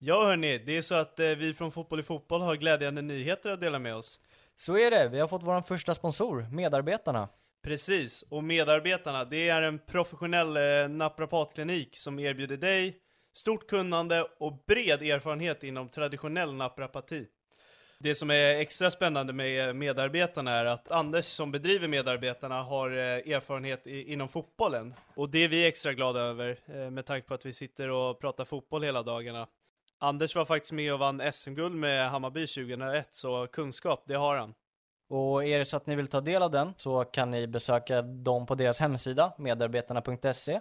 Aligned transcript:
Ja 0.00 0.24
hörni, 0.24 0.58
det 0.58 0.76
är 0.76 0.82
så 0.82 0.94
att 0.94 1.20
eh, 1.20 1.28
vi 1.28 1.54
från 1.54 1.72
Fotboll 1.72 2.00
i 2.00 2.02
Fotboll 2.02 2.40
har 2.40 2.56
glädjande 2.56 3.02
nyheter 3.02 3.50
att 3.50 3.60
dela 3.60 3.78
med 3.78 3.96
oss. 3.96 4.20
Så 4.56 4.78
är 4.78 4.90
det, 4.90 5.08
vi 5.08 5.20
har 5.20 5.28
fått 5.28 5.42
vår 5.42 5.60
första 5.60 5.94
sponsor, 5.94 6.46
Medarbetarna. 6.52 7.28
Precis, 7.62 8.22
och 8.22 8.44
Medarbetarna, 8.44 9.24
det 9.24 9.48
är 9.48 9.62
en 9.62 9.78
professionell 9.78 10.56
eh, 10.56 10.88
naprapatklinik 10.88 11.96
som 11.96 12.18
erbjuder 12.18 12.56
dig 12.56 12.96
stort 13.36 13.66
kunnande 13.66 14.26
och 14.38 14.64
bred 14.66 15.02
erfarenhet 15.02 15.64
inom 15.64 15.88
traditionell 15.88 16.54
naprapati. 16.54 17.26
Det 17.98 18.14
som 18.14 18.30
är 18.30 18.54
extra 18.54 18.90
spännande 18.90 19.32
med 19.32 19.76
medarbetarna 19.76 20.52
är 20.52 20.64
att 20.64 20.90
Anders 20.90 21.24
som 21.24 21.52
bedriver 21.52 21.88
medarbetarna 21.88 22.62
har 22.62 22.90
eh, 22.90 23.34
erfarenhet 23.34 23.86
i, 23.86 24.12
inom 24.12 24.28
fotbollen. 24.28 24.94
Och 25.14 25.30
det 25.30 25.38
är 25.38 25.48
vi 25.48 25.66
extra 25.66 25.92
glada 25.92 26.20
över 26.20 26.58
med 26.90 27.06
tanke 27.06 27.28
på 27.28 27.34
att 27.34 27.46
vi 27.46 27.52
sitter 27.52 27.90
och 27.90 28.20
pratar 28.20 28.44
fotboll 28.44 28.82
hela 28.82 29.02
dagarna. 29.02 29.46
Anders 30.00 30.36
var 30.36 30.44
faktiskt 30.44 30.72
med 30.72 30.92
och 30.92 30.98
vann 30.98 31.32
SM-guld 31.32 31.74
med 31.74 32.10
Hammarby 32.10 32.46
2001, 32.46 33.08
så 33.10 33.46
kunskap, 33.46 34.02
det 34.06 34.14
har 34.14 34.36
han. 34.36 34.54
Och 35.08 35.44
är 35.44 35.58
det 35.58 35.64
så 35.64 35.76
att 35.76 35.86
ni 35.86 35.96
vill 35.96 36.06
ta 36.06 36.20
del 36.20 36.42
av 36.42 36.50
den 36.50 36.74
så 36.76 37.04
kan 37.04 37.30
ni 37.30 37.46
besöka 37.46 38.02
dem 38.02 38.46
på 38.46 38.54
deras 38.54 38.80
hemsida, 38.80 39.32
medarbetarna.se. 39.38 40.60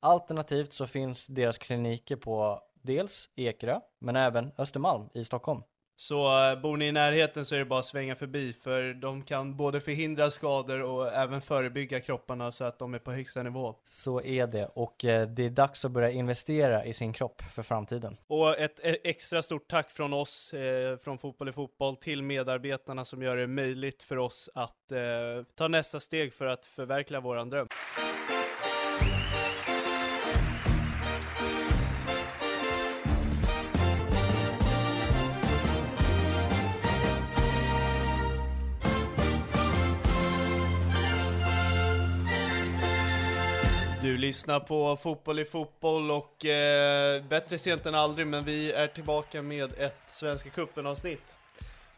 Alternativt 0.00 0.72
så 0.72 0.86
finns 0.86 1.26
deras 1.26 1.58
kliniker 1.58 2.16
på 2.16 2.62
dels 2.82 3.30
Ekerö, 3.36 3.80
men 3.98 4.16
även 4.16 4.52
Östermalm 4.58 5.08
i 5.14 5.24
Stockholm. 5.24 5.62
Så 6.00 6.50
eh, 6.50 6.60
bor 6.60 6.76
ni 6.76 6.86
i 6.86 6.92
närheten 6.92 7.44
så 7.44 7.54
är 7.54 7.58
det 7.58 7.64
bara 7.64 7.80
att 7.80 7.86
svänga 7.86 8.14
förbi, 8.14 8.52
för 8.52 8.94
de 8.94 9.22
kan 9.22 9.56
både 9.56 9.80
förhindra 9.80 10.30
skador 10.30 10.82
och 10.82 11.12
även 11.12 11.40
förebygga 11.40 12.00
kropparna 12.00 12.52
så 12.52 12.64
att 12.64 12.78
de 12.78 12.94
är 12.94 12.98
på 12.98 13.12
högsta 13.12 13.42
nivå. 13.42 13.74
Så 13.84 14.22
är 14.22 14.46
det, 14.46 14.66
och 14.74 15.04
eh, 15.04 15.28
det 15.28 15.44
är 15.44 15.50
dags 15.50 15.84
att 15.84 15.90
börja 15.90 16.10
investera 16.10 16.84
i 16.84 16.92
sin 16.92 17.12
kropp 17.12 17.42
för 17.54 17.62
framtiden. 17.62 18.16
Och 18.26 18.58
ett 18.58 18.80
e- 18.82 18.98
extra 19.04 19.42
stort 19.42 19.68
tack 19.68 19.90
från 19.90 20.12
oss, 20.12 20.54
eh, 20.54 20.96
från 20.96 21.18
Fotboll 21.18 21.48
i 21.48 21.52
Fotboll, 21.52 21.96
till 21.96 22.22
medarbetarna 22.22 23.04
som 23.04 23.22
gör 23.22 23.36
det 23.36 23.46
möjligt 23.46 24.02
för 24.02 24.16
oss 24.16 24.50
att 24.54 24.92
eh, 24.92 24.98
ta 25.54 25.68
nästa 25.68 26.00
steg 26.00 26.32
för 26.34 26.46
att 26.46 26.66
förverkliga 26.66 27.20
våran 27.20 27.50
dröm. 27.50 27.66
Du 44.10 44.18
lyssnar 44.18 44.60
på 44.60 44.96
Fotboll 44.96 45.38
i 45.38 45.44
Fotboll 45.44 46.10
och 46.10 46.44
eh, 46.44 47.22
bättre 47.24 47.58
sent 47.58 47.86
än 47.86 47.94
aldrig, 47.94 48.26
men 48.26 48.44
vi 48.44 48.72
är 48.72 48.86
tillbaka 48.86 49.42
med 49.42 49.72
ett 49.78 50.02
Svenska 50.06 50.50
Cupen 50.50 50.86
avsnitt. 50.86 51.38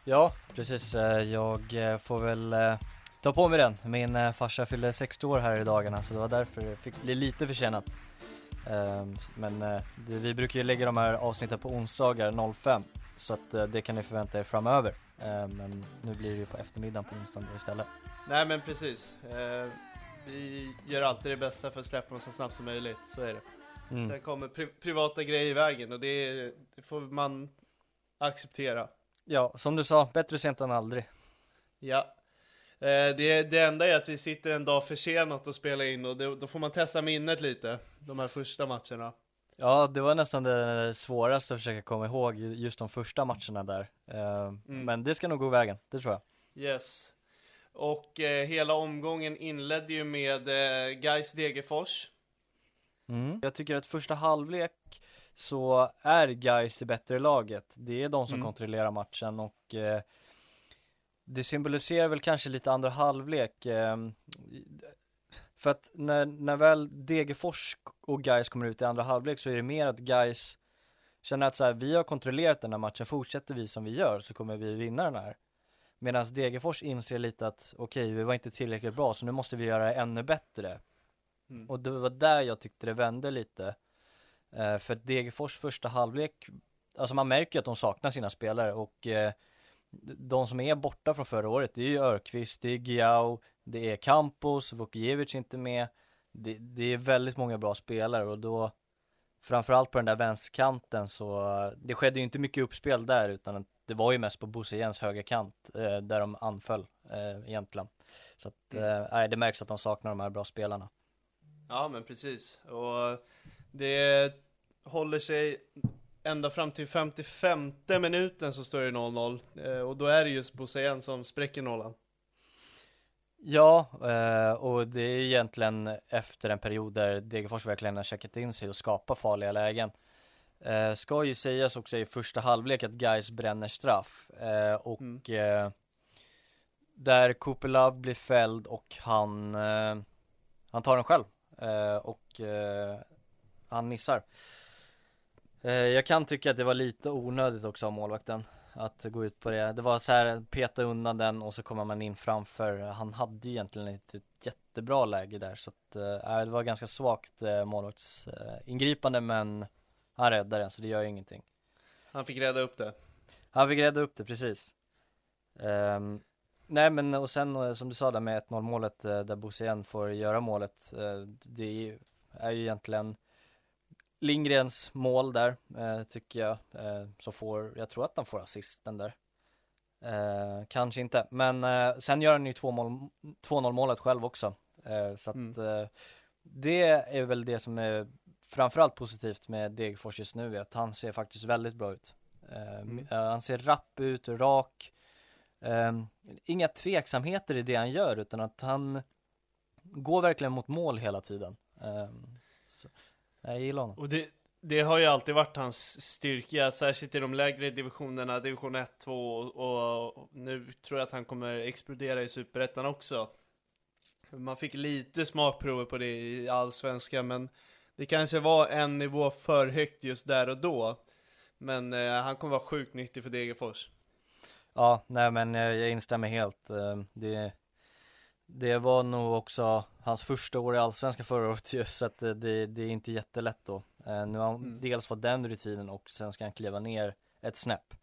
Ja, 0.03 0.33
precis. 0.55 0.95
Eh, 0.95 1.19
Jag 1.19 1.73
eh, 1.73 1.97
får 1.97 2.19
väl 2.19 2.53
eh, 2.53 2.75
ta 3.21 3.33
på 3.33 3.47
mig 3.47 3.57
den. 3.57 3.77
Min 3.83 4.33
farsa 4.33 4.65
fyllde 4.65 4.93
60 4.93 5.25
år 5.27 5.39
här 5.39 5.61
i 5.61 5.63
dagarna 5.63 6.03
så 6.03 6.13
det 6.13 6.19
var 6.19 6.27
därför 6.27 6.61
det 6.61 6.75
fick 6.75 7.01
bli 7.01 7.15
lite 7.15 7.47
försenat. 7.47 7.85
Ehm, 8.69 9.15
Men 9.35 9.81
vi 10.07 10.33
brukar 10.33 10.59
ju 10.59 10.63
lägga 10.63 10.85
de 10.85 10.97
här 10.97 11.13
avsnitten 11.13 11.59
på 11.59 11.69
onsdagar 11.69 12.53
05 12.53 12.83
så 13.15 13.33
att 13.33 13.71
det 13.71 13.81
kan 13.81 13.95
ni 13.95 14.03
förvänta 14.03 14.39
er 14.39 14.43
framöver. 14.43 14.93
Ehm, 15.21 15.49
Men 15.49 15.85
nu 16.01 16.13
blir 16.13 16.29
det 16.31 16.37
ju 16.37 16.45
på 16.45 16.57
eftermiddagen 16.57 17.03
på 17.03 17.15
onsdagen 17.15 17.47
istället. 17.55 17.87
Nej 18.29 18.45
men 18.45 18.61
precis. 18.61 19.15
Eh, 20.25 20.31
vi 20.31 20.73
gör 20.87 21.01
alltid 21.01 21.31
det 21.31 21.37
bästa 21.37 21.71
för 21.71 21.79
att 21.79 21.85
släppa 21.85 22.09
dem 22.09 22.19
så 22.19 22.31
snabbt 22.31 22.53
som 22.53 22.65
möjligt, 22.65 22.97
så 23.15 23.21
är 23.21 23.33
det. 23.33 23.41
Mm. 23.91 24.09
Sen 24.09 24.21
kommer 24.21 24.47
pri 24.47 24.67
privata 24.67 25.23
grejer 25.23 25.45
i 25.45 25.53
vägen 25.53 25.91
och 25.91 25.99
det, 25.99 26.33
det 26.75 26.81
får 26.81 27.01
man 27.01 27.49
acceptera. 28.17 28.87
Ja, 29.25 29.51
som 29.55 29.75
du 29.75 29.83
sa, 29.83 30.09
bättre 30.13 30.37
sent 30.37 30.61
än 30.61 30.71
aldrig. 30.71 31.09
Ja. 31.79 32.15
Eh, 32.79 33.15
det, 33.17 33.43
det 33.43 33.59
enda 33.59 33.87
är 33.87 33.95
att 33.95 34.09
vi 34.09 34.17
sitter 34.17 34.51
en 34.51 34.65
dag 34.65 34.87
försenat 34.87 35.47
och 35.47 35.55
spelar 35.55 35.85
in 35.85 36.05
och 36.05 36.17
det, 36.17 36.35
då 36.35 36.47
får 36.47 36.59
man 36.59 36.71
testa 36.71 37.01
minnet 37.01 37.41
lite, 37.41 37.79
de 37.99 38.19
här 38.19 38.27
första 38.27 38.65
matcherna. 38.65 39.13
Ja, 39.57 39.87
det 39.87 40.01
var 40.01 40.15
nästan 40.15 40.43
det 40.43 40.93
svåraste 40.93 41.53
att 41.53 41.59
försöka 41.59 41.81
komma 41.81 42.05
ihåg 42.05 42.39
just 42.39 42.79
de 42.79 42.89
första 42.89 43.25
matcherna 43.25 43.63
där. 43.63 43.89
Ehm, 44.07 44.61
Men 44.65 45.03
det 45.03 45.15
ska 45.15 45.27
nog 45.27 45.39
gå 45.39 45.49
vägen, 45.49 45.77
det 45.91 45.99
tror 45.99 46.13
jag. 46.13 46.21
Yes. 46.63 47.12
Och 47.73 48.19
eh, 48.19 48.45
hela 48.45 48.73
omgången 48.73 49.37
inledde 49.37 49.93
ju 49.93 50.03
med 50.03 50.47
eh, 50.47 50.91
Gais 50.93 51.31
Degerfors. 51.31 52.09
Mm. 53.09 53.39
Jag 53.41 53.53
tycker 53.53 53.75
att 53.75 53.85
första 53.85 54.15
halvlek 54.15 54.71
så 55.35 55.91
är 56.01 56.27
Gais 56.27 56.77
det 56.77 56.85
bättre 56.85 57.19
laget. 57.19 57.73
Det 57.75 58.03
är 58.03 58.09
de 58.09 58.27
som 58.27 58.35
Mm. 58.35 58.45
kontrollerar 58.45 58.91
matchen 58.91 59.39
och 59.39 59.75
eh, 59.75 60.01
det 61.25 61.43
symboliserar 61.43 62.07
väl 62.07 62.19
kanske 62.19 62.49
lite 62.49 62.71
andra 62.71 62.89
halvlek. 62.89 63.65
Eh, 63.65 63.97
för 65.57 65.69
att 65.69 65.91
när, 65.93 66.25
när 66.25 66.55
väl 66.55 67.05
Degerfors 67.05 67.77
och 68.01 68.23
Gais 68.23 68.49
kommer 68.49 68.65
ut 68.65 68.81
i 68.81 68.85
andra 68.85 69.03
halvlek 69.03 69.39
så 69.39 69.49
är 69.49 69.55
det 69.55 69.63
mer 69.63 69.87
att 69.87 69.99
Gais 69.99 70.57
känner 71.21 71.47
att 71.47 71.55
så 71.55 71.63
här, 71.63 71.73
vi 71.73 71.95
har 71.95 72.03
kontrollerat 72.03 72.61
den 72.61 72.71
här 72.73 72.77
matchen, 72.77 73.05
fortsätter 73.05 73.53
vi 73.53 73.67
som 73.67 73.83
vi 73.83 73.91
gör 73.91 74.19
så 74.19 74.33
kommer 74.33 74.57
vi 74.57 74.73
vinna 74.73 75.03
den 75.03 75.15
här. 75.15 75.37
Medan 76.03 76.25
Degerfors 76.33 76.83
inser 76.83 77.19
lite 77.19 77.47
att 77.47 77.73
okej, 77.77 78.11
vi 78.11 78.23
var 78.23 78.33
inte 78.33 78.51
tillräckligt 78.51 78.95
bra 78.95 79.13
så 79.13 79.25
nu 79.25 79.31
måste 79.31 79.55
vi 79.55 79.65
göra 79.65 79.85
det 79.85 79.93
ännu 79.93 80.23
bättre. 80.23 80.79
Mm. 81.49 81.69
Och 81.69 81.79
det 81.79 81.89
var 81.89 82.09
där 82.09 82.41
jag 82.41 82.59
tyckte 82.59 82.85
det 82.85 82.93
vände 82.93 83.31
lite. 83.31 83.75
Eh, 84.51 84.77
för 84.77 84.95
Degerfors 84.95 85.57
första 85.57 85.87
halvlek, 85.87 86.49
alltså 86.97 87.15
man 87.15 87.27
märker 87.27 87.55
ju 87.55 87.59
att 87.59 87.65
de 87.65 87.75
saknar 87.75 88.11
sina 88.11 88.29
spelare 88.29 88.73
och 88.73 89.07
eh, 89.07 89.33
de 90.17 90.47
som 90.47 90.59
är 90.59 90.75
borta 90.75 91.13
från 91.13 91.25
förra 91.25 91.49
året, 91.49 91.71
det 91.73 91.81
är 91.81 91.89
ju 91.89 91.97
Örqvist, 91.97 92.61
det 92.61 92.69
är 92.69 92.79
Giao, 92.79 93.39
det 93.63 93.91
är 93.91 93.95
Campos, 93.95 94.73
Vukijevic 94.73 95.35
inte 95.35 95.57
med. 95.57 95.87
Det, 96.31 96.57
det 96.57 96.93
är 96.93 96.97
väldigt 96.97 97.37
många 97.37 97.57
bra 97.57 97.75
spelare 97.75 98.25
och 98.25 98.39
då 98.39 98.71
framförallt 99.41 99.91
på 99.91 99.97
den 99.97 100.05
där 100.05 100.15
vänsterkanten 100.15 101.07
så 101.07 101.73
det 101.77 101.95
skedde 101.95 102.19
ju 102.19 102.23
inte 102.23 102.39
mycket 102.39 102.63
uppspel 102.63 103.05
där 103.05 103.29
utan 103.29 103.65
det 103.85 103.93
var 103.93 104.11
ju 104.11 104.17
mest 104.17 104.39
på 104.39 104.47
Bosse 104.47 104.77
Jens 104.77 104.99
högerkant 104.99 105.69
eh, 105.73 105.97
där 105.97 106.19
de 106.19 106.37
anföll 106.41 106.85
eh, 107.09 107.49
egentligen. 107.49 107.87
Så 108.37 108.47
att, 108.47 108.73
eh, 108.73 109.07
nej, 109.11 109.29
det 109.29 109.37
märks 109.37 109.61
att 109.61 109.67
de 109.67 109.77
saknar 109.77 110.11
de 110.11 110.19
här 110.19 110.29
bra 110.29 110.43
spelarna. 110.43 110.89
Ja 111.69 111.87
men 111.87 112.03
precis. 112.03 112.61
Och 112.65 113.19
det 113.71 114.33
håller 114.83 115.19
sig 115.19 115.57
ända 116.23 116.49
fram 116.49 116.71
till 116.71 116.87
55 116.87 117.73
minuten 118.01 118.53
så 118.53 118.63
står 118.63 118.81
det 118.81 118.91
0-0. 118.91 119.39
Eh, 119.55 119.81
och 119.81 119.97
då 119.97 120.05
är 120.05 120.23
det 120.23 120.29
just 120.29 120.53
Bosse 120.53 121.01
som 121.01 121.23
spräcker 121.23 121.61
nollan. 121.61 121.93
Ja, 123.45 123.87
eh, 124.01 124.51
och 124.51 124.87
det 124.87 125.01
är 125.01 125.19
egentligen 125.19 125.89
efter 126.09 126.49
en 126.49 126.59
period 126.59 126.93
där 126.93 127.21
Degerfors 127.21 127.65
verkligen 127.65 127.97
har 127.97 128.03
checkat 128.03 128.37
in 128.37 128.53
sig 128.53 128.69
och 128.69 128.75
skapat 128.75 129.19
farliga 129.19 129.51
lägen. 129.51 129.91
Eh, 130.65 130.93
ska 130.93 131.23
ju 131.23 131.35
sägas 131.35 131.75
också 131.75 131.97
i 131.97 132.05
första 132.05 132.41
halvlek 132.41 132.83
att 132.83 132.91
Gais 132.91 133.31
bränner 133.31 133.67
straff 133.67 134.29
eh, 134.29 134.73
och 134.73 135.29
eh, 135.29 135.71
där 136.95 137.33
Cooper 137.33 137.67
Love 137.67 137.97
blir 137.97 138.13
fälld 138.13 138.67
och 138.67 138.95
han, 138.99 139.55
eh, 139.55 139.95
han 140.71 140.83
tar 140.83 140.95
den 140.95 141.03
själv 141.03 141.23
eh, 141.57 141.95
och 141.95 142.41
eh, 142.41 142.99
han 143.69 143.87
missar. 143.87 144.23
Jag 145.65 146.05
kan 146.05 146.25
tycka 146.25 146.51
att 146.51 146.57
det 146.57 146.63
var 146.63 146.73
lite 146.73 147.09
onödigt 147.09 147.63
också 147.63 147.85
av 147.85 147.93
målvakten 147.93 148.43
att 148.73 149.05
gå 149.09 149.25
ut 149.25 149.39
på 149.39 149.49
det. 149.49 149.73
Det 149.73 149.81
var 149.81 149.99
så 149.99 150.11
här, 150.11 150.41
peta 150.49 150.83
undan 150.83 151.17
den 151.17 151.41
och 151.41 151.53
så 151.53 151.63
kommer 151.63 151.85
man 151.85 152.01
in 152.01 152.15
framför. 152.15 152.79
Han 152.79 153.13
hade 153.13 153.47
ju 153.47 153.53
egentligen 153.53 153.87
inte 153.87 154.17
ett 154.17 154.45
jättebra 154.45 155.05
läge 155.05 155.37
där 155.37 155.55
så 155.55 155.69
att, 155.69 155.95
eh, 155.95 156.45
det 156.45 156.51
var 156.51 156.63
ganska 156.63 156.87
svagt 156.87 157.41
eh, 157.41 157.65
målvaktsingripande 157.65 159.21
men 159.21 159.65
han 160.15 160.31
räddade 160.31 160.63
den 160.63 160.71
så 160.71 160.81
det 160.81 160.87
gör 160.87 161.01
ju 161.01 161.09
ingenting. 161.09 161.43
Han 162.11 162.25
fick 162.25 162.37
rädda 162.37 162.59
upp 162.59 162.77
det. 162.77 162.93
Han 163.51 163.67
fick 163.67 163.79
rädda 163.79 164.01
upp 164.01 164.15
det, 164.15 164.25
precis. 164.25 164.75
Ehm, 165.59 166.21
nej 166.67 166.89
men 166.89 167.13
och 167.13 167.29
sen 167.29 167.55
eh, 167.55 167.73
som 167.73 167.89
du 167.89 167.95
sa 167.95 168.11
där 168.11 168.19
med 168.19 168.43
1-0 168.43 168.61
målet 168.61 169.05
eh, 169.05 169.19
där 169.19 169.35
Bosén 169.35 169.83
får 169.83 170.11
göra 170.13 170.39
målet. 170.39 170.93
eh, 170.93 171.19
det 171.43 171.63
är 171.63 171.71
ju, 171.71 171.99
egentligen 172.41 173.15
Lindgrens 174.19 174.93
mål 174.93 175.33
där, 175.33 175.55
tycker 176.03 176.39
jag. 176.39 176.57
Så 177.19 177.31
får, 177.31 177.77
jag 177.77 177.89
tror 177.89 178.05
att 178.05 178.13
han 178.15 178.25
får 178.25 178.39
assisten 178.41 178.97
där. 178.97 179.15
Eh, 180.03 180.65
kanske 180.67 181.01
inte, 181.01 181.27
men 181.31 181.63
eh, 181.63 181.95
sen 181.97 182.21
gör 182.21 182.31
han 182.31 182.45
ju 182.45 182.51
2-0 182.53 183.09
2-0 183.47 183.71
målet 183.71 183.99
själv 183.99 184.25
också. 184.25 184.55
Eh, 184.85 185.15
så 185.15 185.31
att 185.31 185.57
eh, 185.57 185.87
det 186.41 186.81
är 186.89 187.23
väl 187.23 187.45
det 187.45 187.59
som 187.59 187.77
är 187.77 188.07
framförallt 188.53 188.95
positivt 188.95 189.47
med 189.47 189.71
Degerfors 189.71 190.19
just 190.19 190.35
nu, 190.35 190.57
är 190.57 190.61
att 190.61 190.73
han 190.73 190.93
ser 190.93 191.11
faktiskt 191.11 191.43
väldigt 191.43 191.75
bra 191.75 191.93
ut. 191.93 192.15
Eh, 192.51 192.79
Mm. 192.79 193.07
eh, 193.11 193.17
han 193.17 193.41
ser 193.41 193.57
rapp 193.57 193.99
ut, 193.99 194.27
rak. 194.27 194.93
Eh, 195.61 195.91
inga 196.45 196.67
tveksamheter 196.67 197.55
i 197.55 197.61
det 197.61 197.75
han 197.75 197.91
gör, 197.91 198.17
utan 198.17 198.39
att 198.39 198.61
han 198.61 199.01
går 199.83 200.21
verkligen 200.21 200.51
mot 200.53 200.67
mål 200.67 200.97
hela 200.97 201.21
tiden. 201.21 201.57
Eh, 201.81 202.09
så, 202.65 202.87
jag 203.41 203.59
gillar 203.59 203.81
honom. 203.81 203.97
Och 203.99 204.09
det, 204.09 204.29
det 204.61 204.79
har 204.81 204.97
ju 204.99 205.05
alltid 205.05 205.35
varit 205.35 205.57
hans 205.57 206.01
styrka, 206.01 206.71
särskilt 206.71 207.15
i 207.15 207.19
de 207.19 207.33
lägre 207.33 207.69
divisionerna, 207.69 208.39
division 208.39 208.75
1, 208.75 208.99
2 208.99 209.35
och, 209.37 210.15
och 210.15 210.27
nu 210.31 210.73
tror 210.81 210.99
jag 210.99 211.05
att 211.07 211.11
han 211.11 211.25
kommer 211.25 211.55
explodera 211.59 212.21
i 212.23 212.29
superettan 212.29 212.85
också. 212.85 213.29
Man 214.29 214.57
fick 214.57 214.73
lite 214.73 215.25
smakprover 215.25 215.85
på 215.85 215.97
det 215.97 216.21
i 216.21 216.49
allsvenskan, 216.49 217.27
men 217.27 217.49
det 217.95 218.05
kanske 218.05 218.39
var 218.39 218.67
en 218.67 218.97
nivå 218.97 219.31
för 219.31 219.67
högt 219.67 220.03
just 220.03 220.27
där 220.27 220.49
och 220.49 220.57
då. 220.57 220.99
Men 221.57 221.93
eh, 221.93 222.11
han 222.11 222.35
kommer 222.35 222.51
vara 222.51 222.65
sjukt 222.65 222.93
nyttig 222.93 223.23
för 223.23 223.29
Degerfors. 223.29 223.89
Ja, 224.73 225.05
nej 225.07 225.31
men 225.31 225.53
jag, 225.53 225.75
jag 225.75 225.89
instämmer 225.89 226.27
helt. 226.27 226.69
Eh, 226.69 227.03
det, 227.13 227.53
det 228.45 228.77
var 228.77 229.03
nog 229.03 229.33
också 229.33 229.85
hans 230.01 230.23
första 230.23 230.59
år 230.59 230.75
i 230.75 230.77
Allsvenskan 230.77 231.25
förra 231.25 231.49
året 231.49 231.73
just, 231.73 231.97
så 231.97 232.05
att 232.05 232.17
det, 232.17 232.65
det 232.65 232.81
är 232.81 232.87
inte 232.87 233.11
jättelätt 233.11 233.59
då. 233.65 233.83
Eh, 234.05 234.25
nu 234.27 234.37
har 234.37 234.45
han 234.45 234.55
mm. 234.55 234.81
dels 234.81 235.07
fått 235.07 235.21
den 235.21 235.49
rutinen 235.49 235.89
och 235.89 236.09
sen 236.09 236.33
ska 236.33 236.43
han 236.43 236.53
kliva 236.53 236.79
ner 236.79 237.15
ett 237.41 237.55
snäpp. 237.55 237.93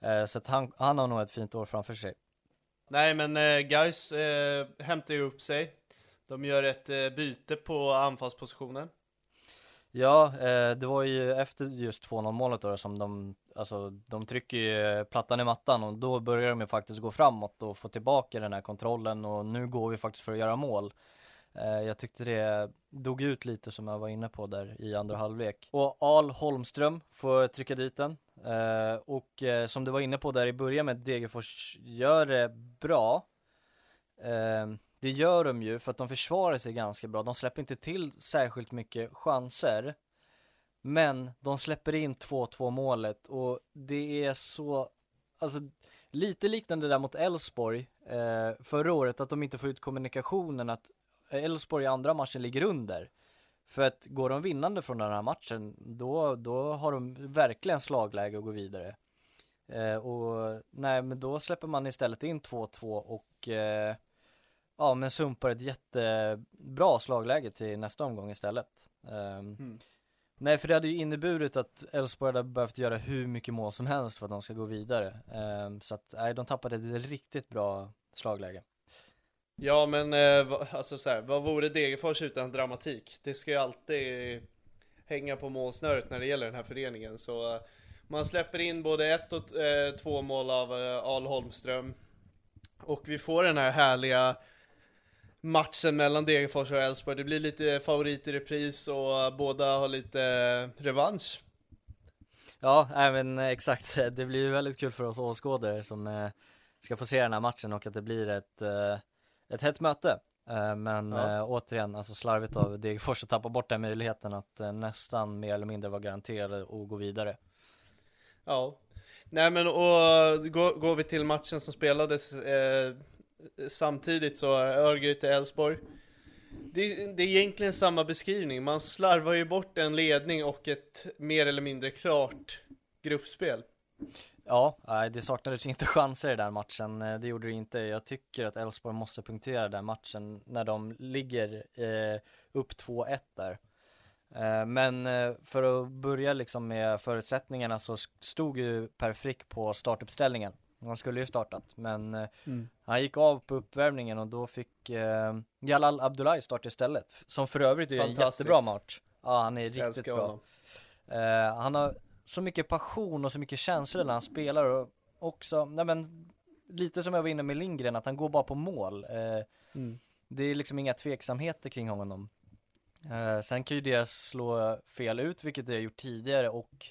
Eh, 0.00 0.24
så 0.24 0.38
att 0.38 0.46
han, 0.46 0.72
han 0.78 0.98
har 0.98 1.06
nog 1.06 1.20
ett 1.20 1.30
fint 1.30 1.54
år 1.54 1.66
framför 1.66 1.94
sig. 1.94 2.14
Nej 2.88 3.14
men 3.14 3.36
eh, 3.36 3.58
guys 3.60 4.12
eh, 4.12 4.66
hämtar 4.78 5.14
ju 5.14 5.20
upp 5.20 5.42
sig. 5.42 5.74
De 6.26 6.44
gör 6.44 6.62
ett 6.62 6.88
eh, 6.88 7.08
byte 7.08 7.56
på 7.56 7.90
anfallspositionen. 7.90 8.88
Ja, 9.92 10.26
eh, 10.26 10.76
det 10.76 10.86
var 10.86 11.02
ju 11.02 11.32
efter 11.32 11.64
just 11.64 12.04
2-0 12.04 12.32
målet 12.32 12.60
då 12.60 12.76
som 12.76 12.98
de, 12.98 13.34
alltså 13.54 13.90
de 13.90 14.26
trycker 14.26 14.56
ju 14.56 15.04
plattan 15.04 15.40
i 15.40 15.44
mattan 15.44 15.82
och 15.84 15.94
då 15.94 16.20
börjar 16.20 16.50
de 16.50 16.60
ju 16.60 16.66
faktiskt 16.66 17.00
gå 17.00 17.10
framåt 17.10 17.62
och 17.62 17.78
få 17.78 17.88
tillbaka 17.88 18.40
den 18.40 18.52
här 18.52 18.60
kontrollen 18.60 19.24
och 19.24 19.46
nu 19.46 19.66
går 19.66 19.90
vi 19.90 19.96
faktiskt 19.96 20.24
för 20.24 20.32
att 20.32 20.38
göra 20.38 20.56
mål. 20.56 20.92
Eh, 21.54 21.82
jag 21.82 21.98
tyckte 21.98 22.24
det 22.24 22.70
dog 22.90 23.22
ut 23.22 23.44
lite 23.44 23.70
som 23.70 23.88
jag 23.88 23.98
var 23.98 24.08
inne 24.08 24.28
på 24.28 24.46
där 24.46 24.76
i 24.78 24.94
andra 24.94 25.16
halvlek. 25.16 25.68
Och 25.70 25.96
Al 26.00 26.30
Holmström 26.30 27.00
får 27.12 27.48
trycka 27.48 27.74
dit 27.74 27.96
den. 27.96 28.16
Eh, 28.44 28.94
och 29.06 29.42
eh, 29.42 29.66
som 29.66 29.84
du 29.84 29.90
var 29.90 30.00
inne 30.00 30.18
på 30.18 30.32
där 30.32 30.46
i 30.46 30.52
början 30.52 30.86
med 30.86 30.96
Degerfors 30.96 31.76
gör 31.80 32.26
det 32.26 32.48
bra. 32.80 33.26
Eh, 34.22 34.66
det 35.00 35.10
gör 35.10 35.44
de 35.44 35.62
ju 35.62 35.78
för 35.78 35.90
att 35.90 35.96
de 35.96 36.08
försvarar 36.08 36.58
sig 36.58 36.72
ganska 36.72 37.08
bra. 37.08 37.22
De 37.22 37.34
släpper 37.34 37.60
inte 37.60 37.76
till 37.76 38.12
särskilt 38.12 38.72
mycket 38.72 39.14
chanser. 39.14 39.94
Men 40.82 41.30
de 41.40 41.58
släpper 41.58 41.94
in 41.94 42.16
2-2 42.16 42.70
målet 42.70 43.26
och 43.26 43.60
det 43.72 44.24
är 44.24 44.34
så, 44.34 44.90
alltså 45.38 45.60
lite 46.10 46.48
liknande 46.48 46.88
där 46.88 46.98
mot 46.98 47.14
Elfsborg 47.14 47.88
eh, 48.06 48.52
förra 48.60 48.92
året, 48.92 49.20
att 49.20 49.30
de 49.30 49.42
inte 49.42 49.58
får 49.58 49.68
ut 49.68 49.80
kommunikationen 49.80 50.70
att 50.70 50.90
Elfsborg 51.30 51.84
i 51.84 51.86
andra 51.86 52.14
matchen 52.14 52.42
ligger 52.42 52.62
under. 52.62 53.10
För 53.66 53.82
att 53.82 54.06
går 54.06 54.28
de 54.28 54.42
vinnande 54.42 54.82
från 54.82 54.98
den 54.98 55.12
här 55.12 55.22
matchen, 55.22 55.76
då, 55.78 56.36
då 56.36 56.72
har 56.72 56.92
de 56.92 57.32
verkligen 57.32 57.80
slagläge 57.80 58.38
att 58.38 58.44
gå 58.44 58.50
vidare. 58.50 58.96
Eh, 59.68 59.96
och 59.96 60.62
nej, 60.70 61.02
men 61.02 61.20
då 61.20 61.40
släpper 61.40 61.68
man 61.68 61.86
istället 61.86 62.22
in 62.22 62.40
2-2 62.40 62.98
och 62.98 63.48
eh, 63.48 63.96
ja 64.80 64.94
men 64.94 65.10
sumpar 65.10 65.50
ett 65.50 65.60
jättebra 65.60 66.98
slagläge 66.98 67.50
till 67.50 67.78
nästa 67.78 68.04
omgång 68.04 68.30
istället. 68.30 68.88
Um, 69.02 69.12
mm. 69.12 69.78
Nej 70.38 70.58
för 70.58 70.68
det 70.68 70.74
hade 70.74 70.88
ju 70.88 70.96
inneburit 70.96 71.56
att 71.56 71.84
Elfsborg 71.92 72.32
hade 72.32 72.48
behövt 72.48 72.78
göra 72.78 72.96
hur 72.96 73.26
mycket 73.26 73.54
mål 73.54 73.72
som 73.72 73.86
helst 73.86 74.18
för 74.18 74.26
att 74.26 74.30
de 74.30 74.42
ska 74.42 74.54
gå 74.54 74.64
vidare. 74.64 75.18
Um, 75.66 75.80
så 75.80 75.94
att 75.94 76.14
nej, 76.16 76.34
de 76.34 76.46
tappade 76.46 76.76
ett 76.76 77.06
riktigt 77.10 77.48
bra 77.48 77.92
slagläge. 78.14 78.62
Ja 79.56 79.86
men 79.86 80.12
eh, 80.12 80.74
alltså 80.74 80.98
så 80.98 81.10
här, 81.10 81.20
vad 81.20 81.42
vore 81.42 81.68
Degerfors 81.68 82.22
utan 82.22 82.52
dramatik? 82.52 83.18
Det 83.22 83.34
ska 83.34 83.50
ju 83.50 83.56
alltid 83.56 84.42
hänga 85.06 85.36
på 85.36 85.48
målsnöret 85.48 86.10
när 86.10 86.20
det 86.20 86.26
gäller 86.26 86.46
den 86.46 86.54
här 86.54 86.62
föreningen 86.62 87.18
så 87.18 87.54
uh, 87.54 87.60
man 88.08 88.24
släpper 88.24 88.58
in 88.58 88.82
både 88.82 89.06
ett 89.06 89.32
och 89.32 89.56
eh, 89.56 89.94
två 89.94 90.22
mål 90.22 90.50
av 90.50 90.72
eh, 90.72 90.98
Al 90.98 91.26
Holmström 91.26 91.94
och 92.82 93.02
vi 93.04 93.18
får 93.18 93.44
den 93.44 93.58
här 93.58 93.70
härliga 93.70 94.36
matchen 95.40 95.96
mellan 95.96 96.24
Degerfors 96.24 96.70
och 96.70 96.78
Elfsborg. 96.78 97.16
Det 97.16 97.24
blir 97.24 97.40
lite 97.40 97.80
favorit 97.80 98.28
i 98.28 98.32
repris 98.32 98.88
och 98.88 99.36
båda 99.38 99.78
har 99.78 99.88
lite 99.88 100.20
revansch. 100.66 101.42
Ja, 102.60 102.88
även 102.94 103.38
exakt. 103.38 103.94
Det 104.12 104.26
blir 104.26 104.40
ju 104.40 104.50
väldigt 104.50 104.78
kul 104.78 104.92
för 104.92 105.04
oss 105.04 105.18
åskådare 105.18 105.82
som 105.82 106.06
eh, 106.06 106.28
ska 106.80 106.96
få 106.96 107.06
se 107.06 107.22
den 107.22 107.32
här 107.32 107.40
matchen 107.40 107.72
och 107.72 107.86
att 107.86 107.94
det 107.94 108.02
blir 108.02 108.28
ett, 108.28 108.62
eh, 108.62 108.98
ett 109.48 109.62
hett 109.62 109.80
möte. 109.80 110.20
Eh, 110.50 110.76
men 110.76 111.12
ja. 111.12 111.44
återigen, 111.44 111.96
alltså 111.96 112.14
slarvigt 112.14 112.56
av 112.56 112.78
Degerfors 112.78 113.22
att 113.22 113.28
tappa 113.28 113.48
bort 113.48 113.68
den 113.68 113.80
möjligheten 113.80 114.32
att 114.32 114.60
nästan 114.74 115.40
mer 115.40 115.54
eller 115.54 115.66
mindre 115.66 115.90
vara 115.90 116.00
garanterade 116.00 116.62
att 116.62 116.88
gå 116.88 116.96
vidare. 116.96 117.36
Ja, 118.44 118.78
nej 119.24 119.50
men 119.50 119.66
och 119.66 120.52
går, 120.52 120.80
går 120.80 120.94
vi 120.94 121.04
till 121.04 121.24
matchen 121.24 121.60
som 121.60 121.72
spelades 121.72 122.32
eh, 122.32 122.94
samtidigt 123.68 124.38
så 124.38 124.56
Örgryte-Elfsborg 124.56 125.76
det, 126.72 127.16
det, 127.16 127.22
är 127.22 127.26
egentligen 127.26 127.72
samma 127.72 128.04
beskrivning, 128.04 128.64
man 128.64 128.80
slarvar 128.80 129.32
ju 129.32 129.44
bort 129.44 129.78
en 129.78 129.96
ledning 129.96 130.44
och 130.44 130.68
ett 130.68 131.06
mer 131.18 131.46
eller 131.46 131.62
mindre 131.62 131.90
klart 131.90 132.60
gruppspel 133.02 133.62
Ja, 134.44 134.76
det 135.12 135.22
saknades 135.22 135.66
inte 135.66 135.86
chanser 135.86 136.32
i 136.32 136.36
den 136.36 136.52
matchen, 136.52 137.02
eh, 137.02 137.18
det 137.18 137.28
gjorde 137.28 137.46
det 137.46 137.52
inte. 137.52 137.78
Jag 137.78 138.04
tycker 138.04 138.46
att 138.46 138.56
Elfsborg 138.56 138.94
måste 138.94 139.22
punktera 139.22 139.68
den 139.68 139.84
matchen 139.84 140.40
när 140.44 140.64
de 140.64 140.96
ligger 140.98 141.64
eh, 141.74 142.20
upp 142.52 142.72
2-1 142.72 143.18
där. 143.36 143.58
Eh, 144.34 144.66
men 144.66 145.04
för 145.44 145.82
att 145.82 145.88
börja 145.88 146.32
liksom 146.32 146.68
med 146.68 147.00
förutsättningarna 147.00 147.78
så 147.78 147.96
stod 148.20 148.58
ju 148.58 148.88
Per 148.88 149.12
Frick 149.12 149.48
på 149.48 149.74
startuppställningen 149.74 150.52
han 150.86 150.96
skulle 150.96 151.20
ju 151.20 151.26
startat, 151.26 151.64
men 151.74 152.14
mm. 152.44 152.68
Han 152.90 153.02
gick 153.02 153.16
av 153.16 153.38
på 153.38 153.54
uppvärmningen 153.54 154.18
och 154.18 154.26
då 154.26 154.46
fick 154.46 154.90
eh, 154.90 155.40
Jalal 155.60 156.00
Abdullahi 156.00 156.40
starta 156.40 156.68
istället. 156.68 157.24
Som 157.26 157.48
för 157.48 157.60
övrigt 157.60 157.90
är 157.90 158.00
en 158.00 158.12
jättebra 158.12 158.60
match. 158.60 159.00
Ja, 159.22 159.42
han 159.42 159.58
är 159.58 159.70
riktigt 159.70 160.04
bra. 160.04 160.38
Eh, 161.08 161.56
han 161.56 161.74
har 161.74 161.96
så 162.24 162.42
mycket 162.42 162.68
passion 162.68 163.24
och 163.24 163.32
så 163.32 163.38
mycket 163.38 163.58
känslor 163.58 164.04
när 164.04 164.12
han 164.12 164.22
spelar 164.22 164.64
och 164.64 164.88
också, 165.18 165.64
nej 165.64 165.84
men 165.84 166.30
lite 166.68 167.02
som 167.02 167.14
jag 167.14 167.22
var 167.22 167.28
inne 167.28 167.42
med 167.42 167.56
Lindgren, 167.56 167.96
att 167.96 168.04
han 168.04 168.16
går 168.16 168.28
bara 168.28 168.42
på 168.42 168.54
mål. 168.54 169.04
Eh, 169.04 169.44
mm. 169.74 169.98
Det 170.28 170.44
är 170.44 170.54
liksom 170.54 170.78
inga 170.78 170.94
tveksamheter 170.94 171.70
kring 171.70 171.88
honom. 171.88 172.28
Eh, 173.10 173.40
sen 173.40 173.64
kan 173.64 173.74
ju 173.74 173.80
det 173.80 174.08
slå 174.08 174.78
fel 174.86 175.20
ut, 175.20 175.44
vilket 175.44 175.66
det 175.66 175.72
har 175.72 175.80
gjort 175.80 175.96
tidigare 175.96 176.48
och 176.48 176.86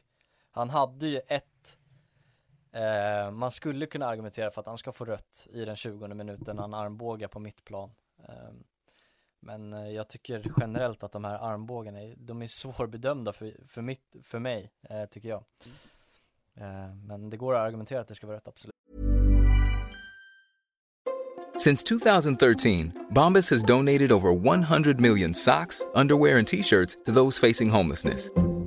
han 0.52 0.70
hade 0.70 1.08
ju 1.08 1.22
ett 1.28 1.78
Eh, 2.72 3.32
man 3.32 3.52
skulle 3.52 3.86
kunna 3.86 4.08
argumentera 4.08 4.52
för 4.52 4.62
att 4.62 4.68
han 4.68 4.78
ska 4.78 4.92
få 4.92 5.06
rött 5.06 5.48
i 5.54 5.66
den 5.66 5.76
20 5.76 6.08
minuten 6.08 6.56
när 6.56 6.62
han 6.62 6.74
armbågar 6.74 7.28
på 7.28 7.40
mittplan. 7.40 7.92
Eh, 8.28 8.50
men 9.40 9.94
jag 9.94 10.08
tycker 10.08 10.52
generellt 10.60 11.04
att 11.04 11.12
de 11.12 11.24
här 11.24 11.36
armbågarna, 11.36 12.00
de 12.18 12.42
är 12.42 12.48
svårbedömda 12.48 13.34
för, 13.34 13.56
för, 13.68 13.82
mitt, 13.82 14.16
för 14.24 14.40
mig, 14.40 14.72
eh, 14.90 15.06
tycker 15.06 15.30
jag. 15.30 15.44
Eh, 16.56 16.96
men 16.96 17.30
det 17.30 17.38
går 17.38 17.56
att 17.56 17.68
argumentera 17.68 18.02
att 18.02 18.08
det 18.08 18.16
ska 18.16 18.28
vara 18.28 18.38
rött, 18.38 18.48
absolut. 18.48 18.76
Since 21.60 21.84
2013, 21.84 22.92
Bombas 23.10 23.50
has 23.50 23.64
donated 23.64 24.12
over 24.12 24.32
100 24.32 24.94
million 25.00 25.34
socks, 25.34 25.86
underwear 25.94 26.38
and 26.38 26.48
t-shirts 26.48 26.96
to 27.06 27.12
those 27.12 27.48
facing 27.48 27.70
homelessness. 27.70 28.32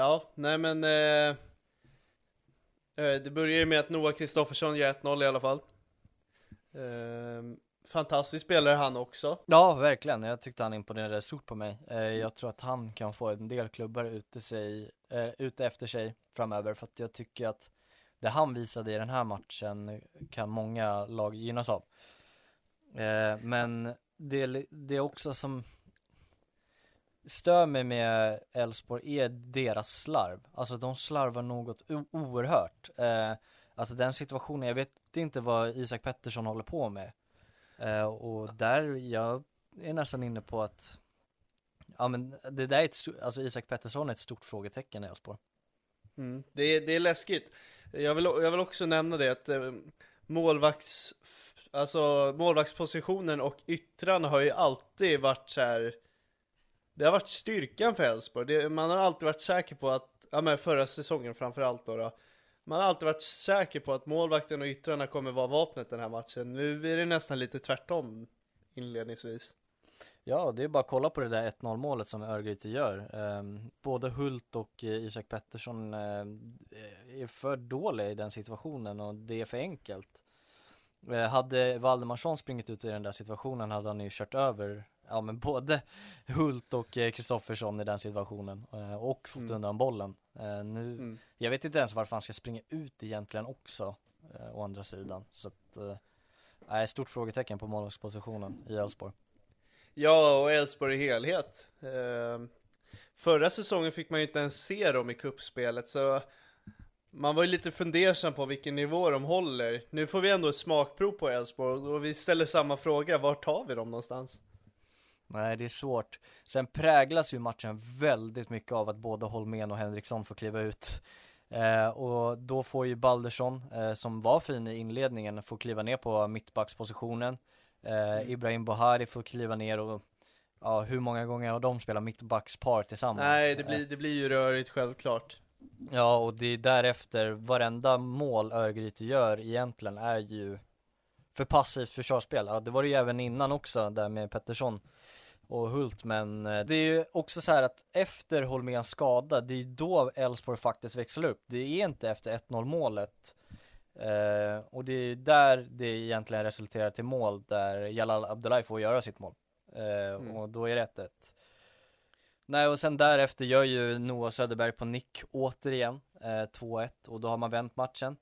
Ja, 0.00 0.32
nej 0.34 0.58
men 0.58 0.84
eh, 0.84 1.36
eh, 2.96 3.22
Det 3.22 3.30
börjar 3.30 3.58
ju 3.58 3.66
med 3.66 3.80
att 3.80 3.90
Noah 3.90 4.12
Kristoffersson 4.12 4.76
gör 4.76 4.92
1-0 4.92 5.22
i 5.22 5.26
alla 5.26 5.40
fall 5.40 5.60
eh, 6.74 7.42
Fantastisk 7.88 8.46
spelare 8.46 8.74
han 8.74 8.96
också 8.96 9.38
Ja, 9.46 9.74
verkligen. 9.74 10.22
Jag 10.22 10.40
tyckte 10.40 10.62
han 10.62 10.74
imponerade 10.74 11.22
stort 11.22 11.46
på 11.46 11.54
mig. 11.54 11.78
Eh, 11.88 11.98
jag 11.98 12.34
tror 12.34 12.50
att 12.50 12.60
han 12.60 12.92
kan 12.92 13.12
få 13.12 13.28
en 13.28 13.48
del 13.48 13.68
klubbar 13.68 14.04
ute, 14.04 14.40
sig, 14.40 14.90
eh, 15.08 15.28
ute 15.38 15.66
efter 15.66 15.86
sig 15.86 16.14
framöver 16.36 16.74
för 16.74 16.86
att 16.86 16.98
jag 16.98 17.12
tycker 17.12 17.48
att 17.48 17.70
det 18.20 18.28
han 18.28 18.54
visade 18.54 18.92
i 18.92 18.98
den 18.98 19.10
här 19.10 19.24
matchen 19.24 20.00
kan 20.30 20.50
många 20.50 21.06
lag 21.06 21.34
gynnas 21.34 21.68
av. 21.68 21.82
Eh, 22.94 23.38
men 23.42 23.94
det, 24.16 24.66
det 24.70 24.96
är 24.96 25.00
också 25.00 25.34
som 25.34 25.64
stör 27.26 27.66
mig 27.66 27.84
med 27.84 28.40
Elfsborg 28.52 29.18
är 29.18 29.28
deras 29.28 29.88
slarv. 29.88 30.40
Alltså 30.52 30.76
de 30.76 30.96
slarvar 30.96 31.42
något 31.42 31.82
oerhört. 32.10 32.90
Eh, 32.96 33.32
alltså 33.74 33.94
den 33.94 34.14
situationen, 34.14 34.68
jag 34.68 34.74
vet 34.74 35.16
inte 35.16 35.40
vad 35.40 35.76
Isak 35.76 36.02
Pettersson 36.02 36.46
håller 36.46 36.64
på 36.64 36.88
med. 36.88 37.12
Eh, 37.78 38.04
och 38.04 38.54
där, 38.54 38.82
jag 38.94 39.44
är 39.82 39.92
nästan 39.92 40.22
inne 40.22 40.40
på 40.40 40.62
att 40.62 40.98
Ja 41.98 42.08
men 42.08 42.30
det 42.50 42.66
där 42.66 42.78
är 42.78 42.84
ett 42.84 42.94
stort, 42.94 43.18
alltså 43.18 43.42
Isak 43.42 43.68
Pettersson 43.68 44.08
är 44.08 44.12
ett 44.12 44.18
stort 44.18 44.44
frågetecken 44.44 45.04
i 45.04 45.06
Elfsborg. 45.06 45.38
mm. 46.16 46.42
det, 46.52 46.62
är, 46.62 46.80
det 46.86 46.92
är 46.92 47.00
läskigt 47.00 47.52
jag 47.92 48.14
vill, 48.14 48.24
jag 48.24 48.50
vill 48.50 48.60
också 48.60 48.86
nämna 48.86 49.16
det 49.16 49.28
att 49.30 49.48
eh, 49.48 49.72
målvakts 50.26 51.14
Alltså 51.72 52.34
målvaktspositionen 52.38 53.40
och 53.40 53.56
yttrarna 53.66 54.28
har 54.28 54.40
ju 54.40 54.50
alltid 54.50 55.20
varit 55.20 55.50
så 55.50 55.60
här. 55.60 55.94
Det 56.94 57.04
har 57.04 57.12
varit 57.12 57.28
styrkan 57.28 57.94
för 57.94 58.02
Elfsborg, 58.02 58.46
Det- 58.46 58.68
man 58.68 58.90
har 58.90 58.96
alltid 58.96 59.26
varit 59.26 59.40
säker 59.40 59.74
på 59.74 59.88
att, 59.88 60.08
ja 60.30 60.40
men 60.40 60.58
förra 60.58 60.86
säsongen 60.86 61.34
framförallt 61.34 61.86
då, 61.86 61.96
då 61.96 62.10
Man 62.64 62.80
har 62.80 62.86
alltid 62.86 63.06
varit 63.06 63.22
säker 63.22 63.80
på 63.80 63.92
att 63.92 64.06
målvakten 64.06 64.60
och 64.62 64.66
yttrarna 64.66 65.06
kommer 65.06 65.32
vara 65.32 65.46
vapnet 65.46 65.90
den 65.90 66.00
här 66.00 66.08
matchen 66.08 66.52
Nu 66.52 66.92
är 66.92 66.96
det 66.96 67.04
nästan 67.04 67.38
lite 67.38 67.58
tvärtom 67.58 68.26
inledningsvis 68.74 69.54
Ja, 70.24 70.52
det 70.52 70.64
är 70.64 70.68
bara 70.68 70.80
att 70.80 70.86
kolla 70.88 71.10
på 71.10 71.20
det 71.20 71.28
där 71.28 71.46
1-0 71.60 71.76
målet 71.76 72.08
som 72.08 72.22
Örgryte 72.22 72.68
gör. 72.68 73.10
Ehm, 73.14 73.70
både 73.82 74.10
Hult 74.10 74.56
och 74.56 74.84
eh, 74.84 74.90
Isak 74.90 75.28
Pettersson 75.28 75.94
eh, 75.94 76.24
är 77.22 77.26
för 77.26 77.56
dåliga 77.56 78.10
i 78.10 78.14
den 78.14 78.30
situationen 78.30 79.00
och 79.00 79.14
det 79.14 79.40
är 79.40 79.44
för 79.44 79.58
enkelt. 79.58 80.08
Eh, 81.10 81.28
hade 81.28 81.78
Valdemarsson 81.78 82.36
springit 82.36 82.70
ut 82.70 82.84
i 82.84 82.88
den 82.88 83.02
där 83.02 83.12
situationen 83.12 83.70
hade 83.70 83.88
han 83.88 84.00
ju 84.00 84.08
kört 84.12 84.34
över 84.34 84.84
ja 85.10 85.20
men 85.20 85.38
både 85.38 85.82
Hult 86.26 86.74
och 86.74 86.96
eh, 86.96 87.10
Kristoffersson 87.10 87.80
i 87.80 87.84
den 87.84 87.98
situationen 87.98 88.66
eh, 88.72 88.94
och 88.94 89.28
fått 89.28 89.40
Mm. 89.40 89.54
undan 89.54 89.78
bollen. 89.78 90.14
Eh, 90.34 90.64
nu, 90.64 90.92
Mm. 90.92 91.18
jag 91.38 91.50
vet 91.50 91.64
inte 91.64 91.78
ens 91.78 91.92
varför 91.94 92.16
han 92.16 92.22
ska 92.22 92.32
springa 92.32 92.60
ut 92.68 93.02
egentligen 93.02 93.46
också, 93.46 93.96
å 94.54 94.62
andra 94.62 94.84
sidan. 94.84 95.24
Så 95.32 95.48
att, 95.48 95.78
nej, 96.68 96.88
stort 96.88 97.10
frågetecken 97.10 97.58
på 97.58 97.66
målvaktspositionen 97.66 98.64
i 98.68 98.74
Elfsborg. 98.76 99.12
Ja, 99.94 100.40
och 100.40 100.52
Elfsborg 100.52 100.94
i 100.94 100.98
helhet. 101.08 101.68
Eh, 101.80 102.46
förra 103.16 103.50
säsongen 103.50 103.92
fick 103.92 104.10
man 104.10 104.20
ju 104.20 104.26
inte 104.26 104.38
ens 104.38 104.64
se 104.64 104.92
dem 104.92 105.10
i 105.10 105.14
kuppspelet 105.14 105.88
så 105.88 106.20
man 107.10 107.34
var 107.34 107.42
ju 107.42 107.48
lite 107.50 107.70
fundersam 107.70 108.32
på 108.34 108.46
vilken 108.46 108.74
nivå 108.74 109.10
de 109.10 109.24
håller. 109.24 109.82
Nu 109.90 110.06
får 110.06 110.20
vi 110.20 110.30
ändå 110.30 110.48
ett 110.48 110.56
smakprov 110.56 111.12
på 111.12 111.28
Elfsborg 111.28 111.88
och 111.88 112.04
vi 112.04 112.14
ställer 112.14 112.46
samma 112.46 112.76
fråga, 112.76 113.18
var 113.18 113.34
tar 113.34 113.64
vi 113.68 113.74
dem 113.74 113.90
någonstans? 113.90 114.40
Nej, 115.32 115.56
det 115.56 115.64
är 115.64 115.68
svårt. 115.68 116.18
Sen 116.44 116.66
präglas 116.66 117.34
ju 117.34 117.38
matchen 117.38 117.80
väldigt 118.00 118.50
mycket 118.50 118.72
av 118.72 118.88
att 118.88 118.96
både 118.96 119.26
Holmén 119.26 119.70
och 119.70 119.76
Henriksson 119.76 120.24
får 120.24 120.34
kliva 120.34 120.60
ut. 120.60 121.02
Eh, 121.50 121.88
och 121.88 122.38
då 122.38 122.62
får 122.62 122.86
ju 122.86 122.94
Baldersson, 122.94 123.62
eh, 123.72 123.92
som 123.92 124.20
var 124.20 124.40
fin 124.40 124.66
i 124.66 124.74
inledningen, 124.76 125.42
få 125.42 125.56
kliva 125.56 125.82
ner 125.82 125.96
på 125.96 126.28
mittbackspositionen. 126.28 127.38
Eh, 127.82 128.30
Ibrahim 128.30 128.64
Bohari 128.64 129.06
får 129.06 129.22
kliva 129.22 129.56
ner 129.56 129.80
och 129.80 130.02
ja, 130.60 130.80
hur 130.82 131.00
många 131.00 131.26
gånger 131.26 131.50
har 131.50 131.60
de 131.60 131.80
spelat 131.80 132.02
mittbackspar 132.02 132.82
tillsammans? 132.82 133.24
Nej, 133.24 133.54
det 133.54 133.62
Eh, 133.62 133.66
blir, 133.66 133.86
det 133.86 133.96
blir 133.96 134.12
ju 134.14 134.28
rörigt 134.28 134.70
självklart. 134.70 135.36
Ja, 135.90 136.16
och 136.16 136.34
det 136.34 136.46
är 136.46 136.56
därefter, 136.58 137.30
varenda 137.30 137.98
mål 137.98 138.52
Örgryte 138.52 139.04
gör 139.04 139.40
egentligen 139.40 139.98
är 139.98 140.18
ju 140.18 140.58
för 141.36 141.44
passivt 141.44 141.90
försvarsspel. 141.90 142.46
Ja, 142.46 142.60
det 142.60 142.70
var 142.70 142.82
det 142.82 142.88
ju 142.88 142.94
även 142.94 143.20
innan 143.20 143.52
också, 143.52 143.90
där 143.90 144.08
med 144.08 144.30
Pettersson 144.30 144.80
och 145.50 145.70
Hult, 145.70 146.04
men 146.04 146.46
eh, 146.46 146.64
det 146.66 146.74
är 146.74 146.92
ju 146.92 147.04
också 147.12 147.40
så 147.40 147.52
här 147.52 147.62
att 147.62 147.86
efter 147.92 148.42
Holméns 148.42 148.88
skada, 148.88 149.40
det 149.40 149.54
är 149.54 149.58
ju 149.58 149.64
då 149.64 150.10
Elfsborg 150.14 150.58
faktiskt 150.58 150.96
växlar 150.96 151.28
upp. 151.28 151.42
Det 151.46 151.58
är 151.58 151.84
inte 151.84 152.10
efter 152.10 152.38
1-0 152.38 152.64
målet. 152.64 153.34
Eh, 153.94 154.64
och 154.70 154.84
det 154.84 154.92
är 154.92 155.14
där 155.16 155.66
det 155.70 155.86
egentligen 155.86 156.44
resulterar 156.44 156.90
till 156.90 157.04
mål, 157.04 157.42
där 157.42 157.80
Jalal 157.80 158.24
Abdullahi 158.24 158.62
får 158.62 158.80
göra 158.80 159.02
sitt 159.02 159.18
mål. 159.18 159.34
Eh, 159.72 160.36
Och 160.36 160.48
då 160.48 160.68
är 160.68 160.74
det 160.76 160.82
1-1. 160.96 161.08
Nej 162.46 162.66
och 162.68 162.80
sen 162.80 162.96
därefter 162.96 163.44
gör 163.44 163.62
ju 163.64 163.98
Noah 163.98 164.30
Söderberg 164.30 164.72
på 164.72 164.84
nick 164.84 165.22
återigen, 165.30 166.00
eh, 166.20 166.28
2-1 166.52 167.08
och 167.08 167.20
då 167.20 167.28
har 167.28 167.36
man 167.36 167.50
vänt 167.50 167.76
matchen. 167.76 168.16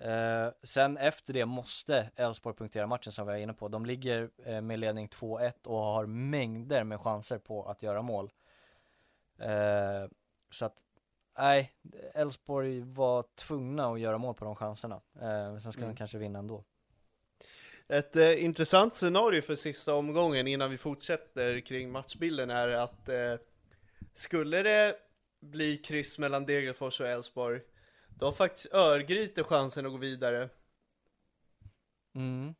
Eh, 0.00 0.48
sen 0.62 0.96
efter 0.96 1.32
det 1.32 1.46
måste 1.46 2.10
Elfsborg 2.16 2.56
punktera 2.56 2.86
matchen 2.86 3.12
som 3.12 3.26
vi 3.26 3.32
var 3.32 3.38
inne 3.38 3.52
på. 3.54 3.68
De 3.68 3.86
ligger 3.86 4.30
eh, 4.44 4.60
med 4.60 4.78
ledning 4.78 5.08
2-1 5.08 5.66
och 5.66 5.78
har 5.78 6.06
mängder 6.06 6.84
med 6.84 7.00
chanser 7.00 7.38
på 7.38 7.64
att 7.64 7.82
göra 7.82 8.02
mål. 8.02 8.32
Eh, 9.38 10.10
så 10.50 10.64
att, 10.64 10.76
nej, 11.38 11.72
Elfsborg 12.14 12.80
var 12.80 13.24
tvungna 13.34 13.92
att 13.92 14.00
göra 14.00 14.18
mål 14.18 14.34
på 14.34 14.44
de 14.44 14.56
chanserna. 14.56 15.00
Eh, 15.20 15.58
sen 15.58 15.72
ska 15.72 15.80
Mm. 15.82 15.90
de 15.94 15.96
kanske 15.98 16.18
vinna 16.18 16.38
ändå. 16.38 16.64
Ett 17.88 18.16
eh, 18.16 18.44
intressant 18.44 18.94
scenario 18.94 19.42
för 19.42 19.56
sista 19.56 19.94
omgången 19.94 20.46
innan 20.46 20.70
vi 20.70 20.78
fortsätter 20.78 21.60
kring 21.60 21.90
matchbilden 21.90 22.50
är 22.50 22.68
att 22.68 23.08
eh, 23.08 23.34
skulle 24.14 24.62
det 24.62 24.96
bli 25.40 25.76
kryss 25.76 26.18
mellan 26.18 26.46
Degerfors 26.46 27.00
och 27.00 27.06
Elfsborg 27.06 27.60
då 28.20 28.26
har 28.26 28.32
faktiskt 28.32 28.74
Örgryte 28.74 29.44
chansen 29.44 29.86
att 29.86 29.92
gå 29.92 29.98
vidare. 29.98 30.48
Mm. 32.14 32.54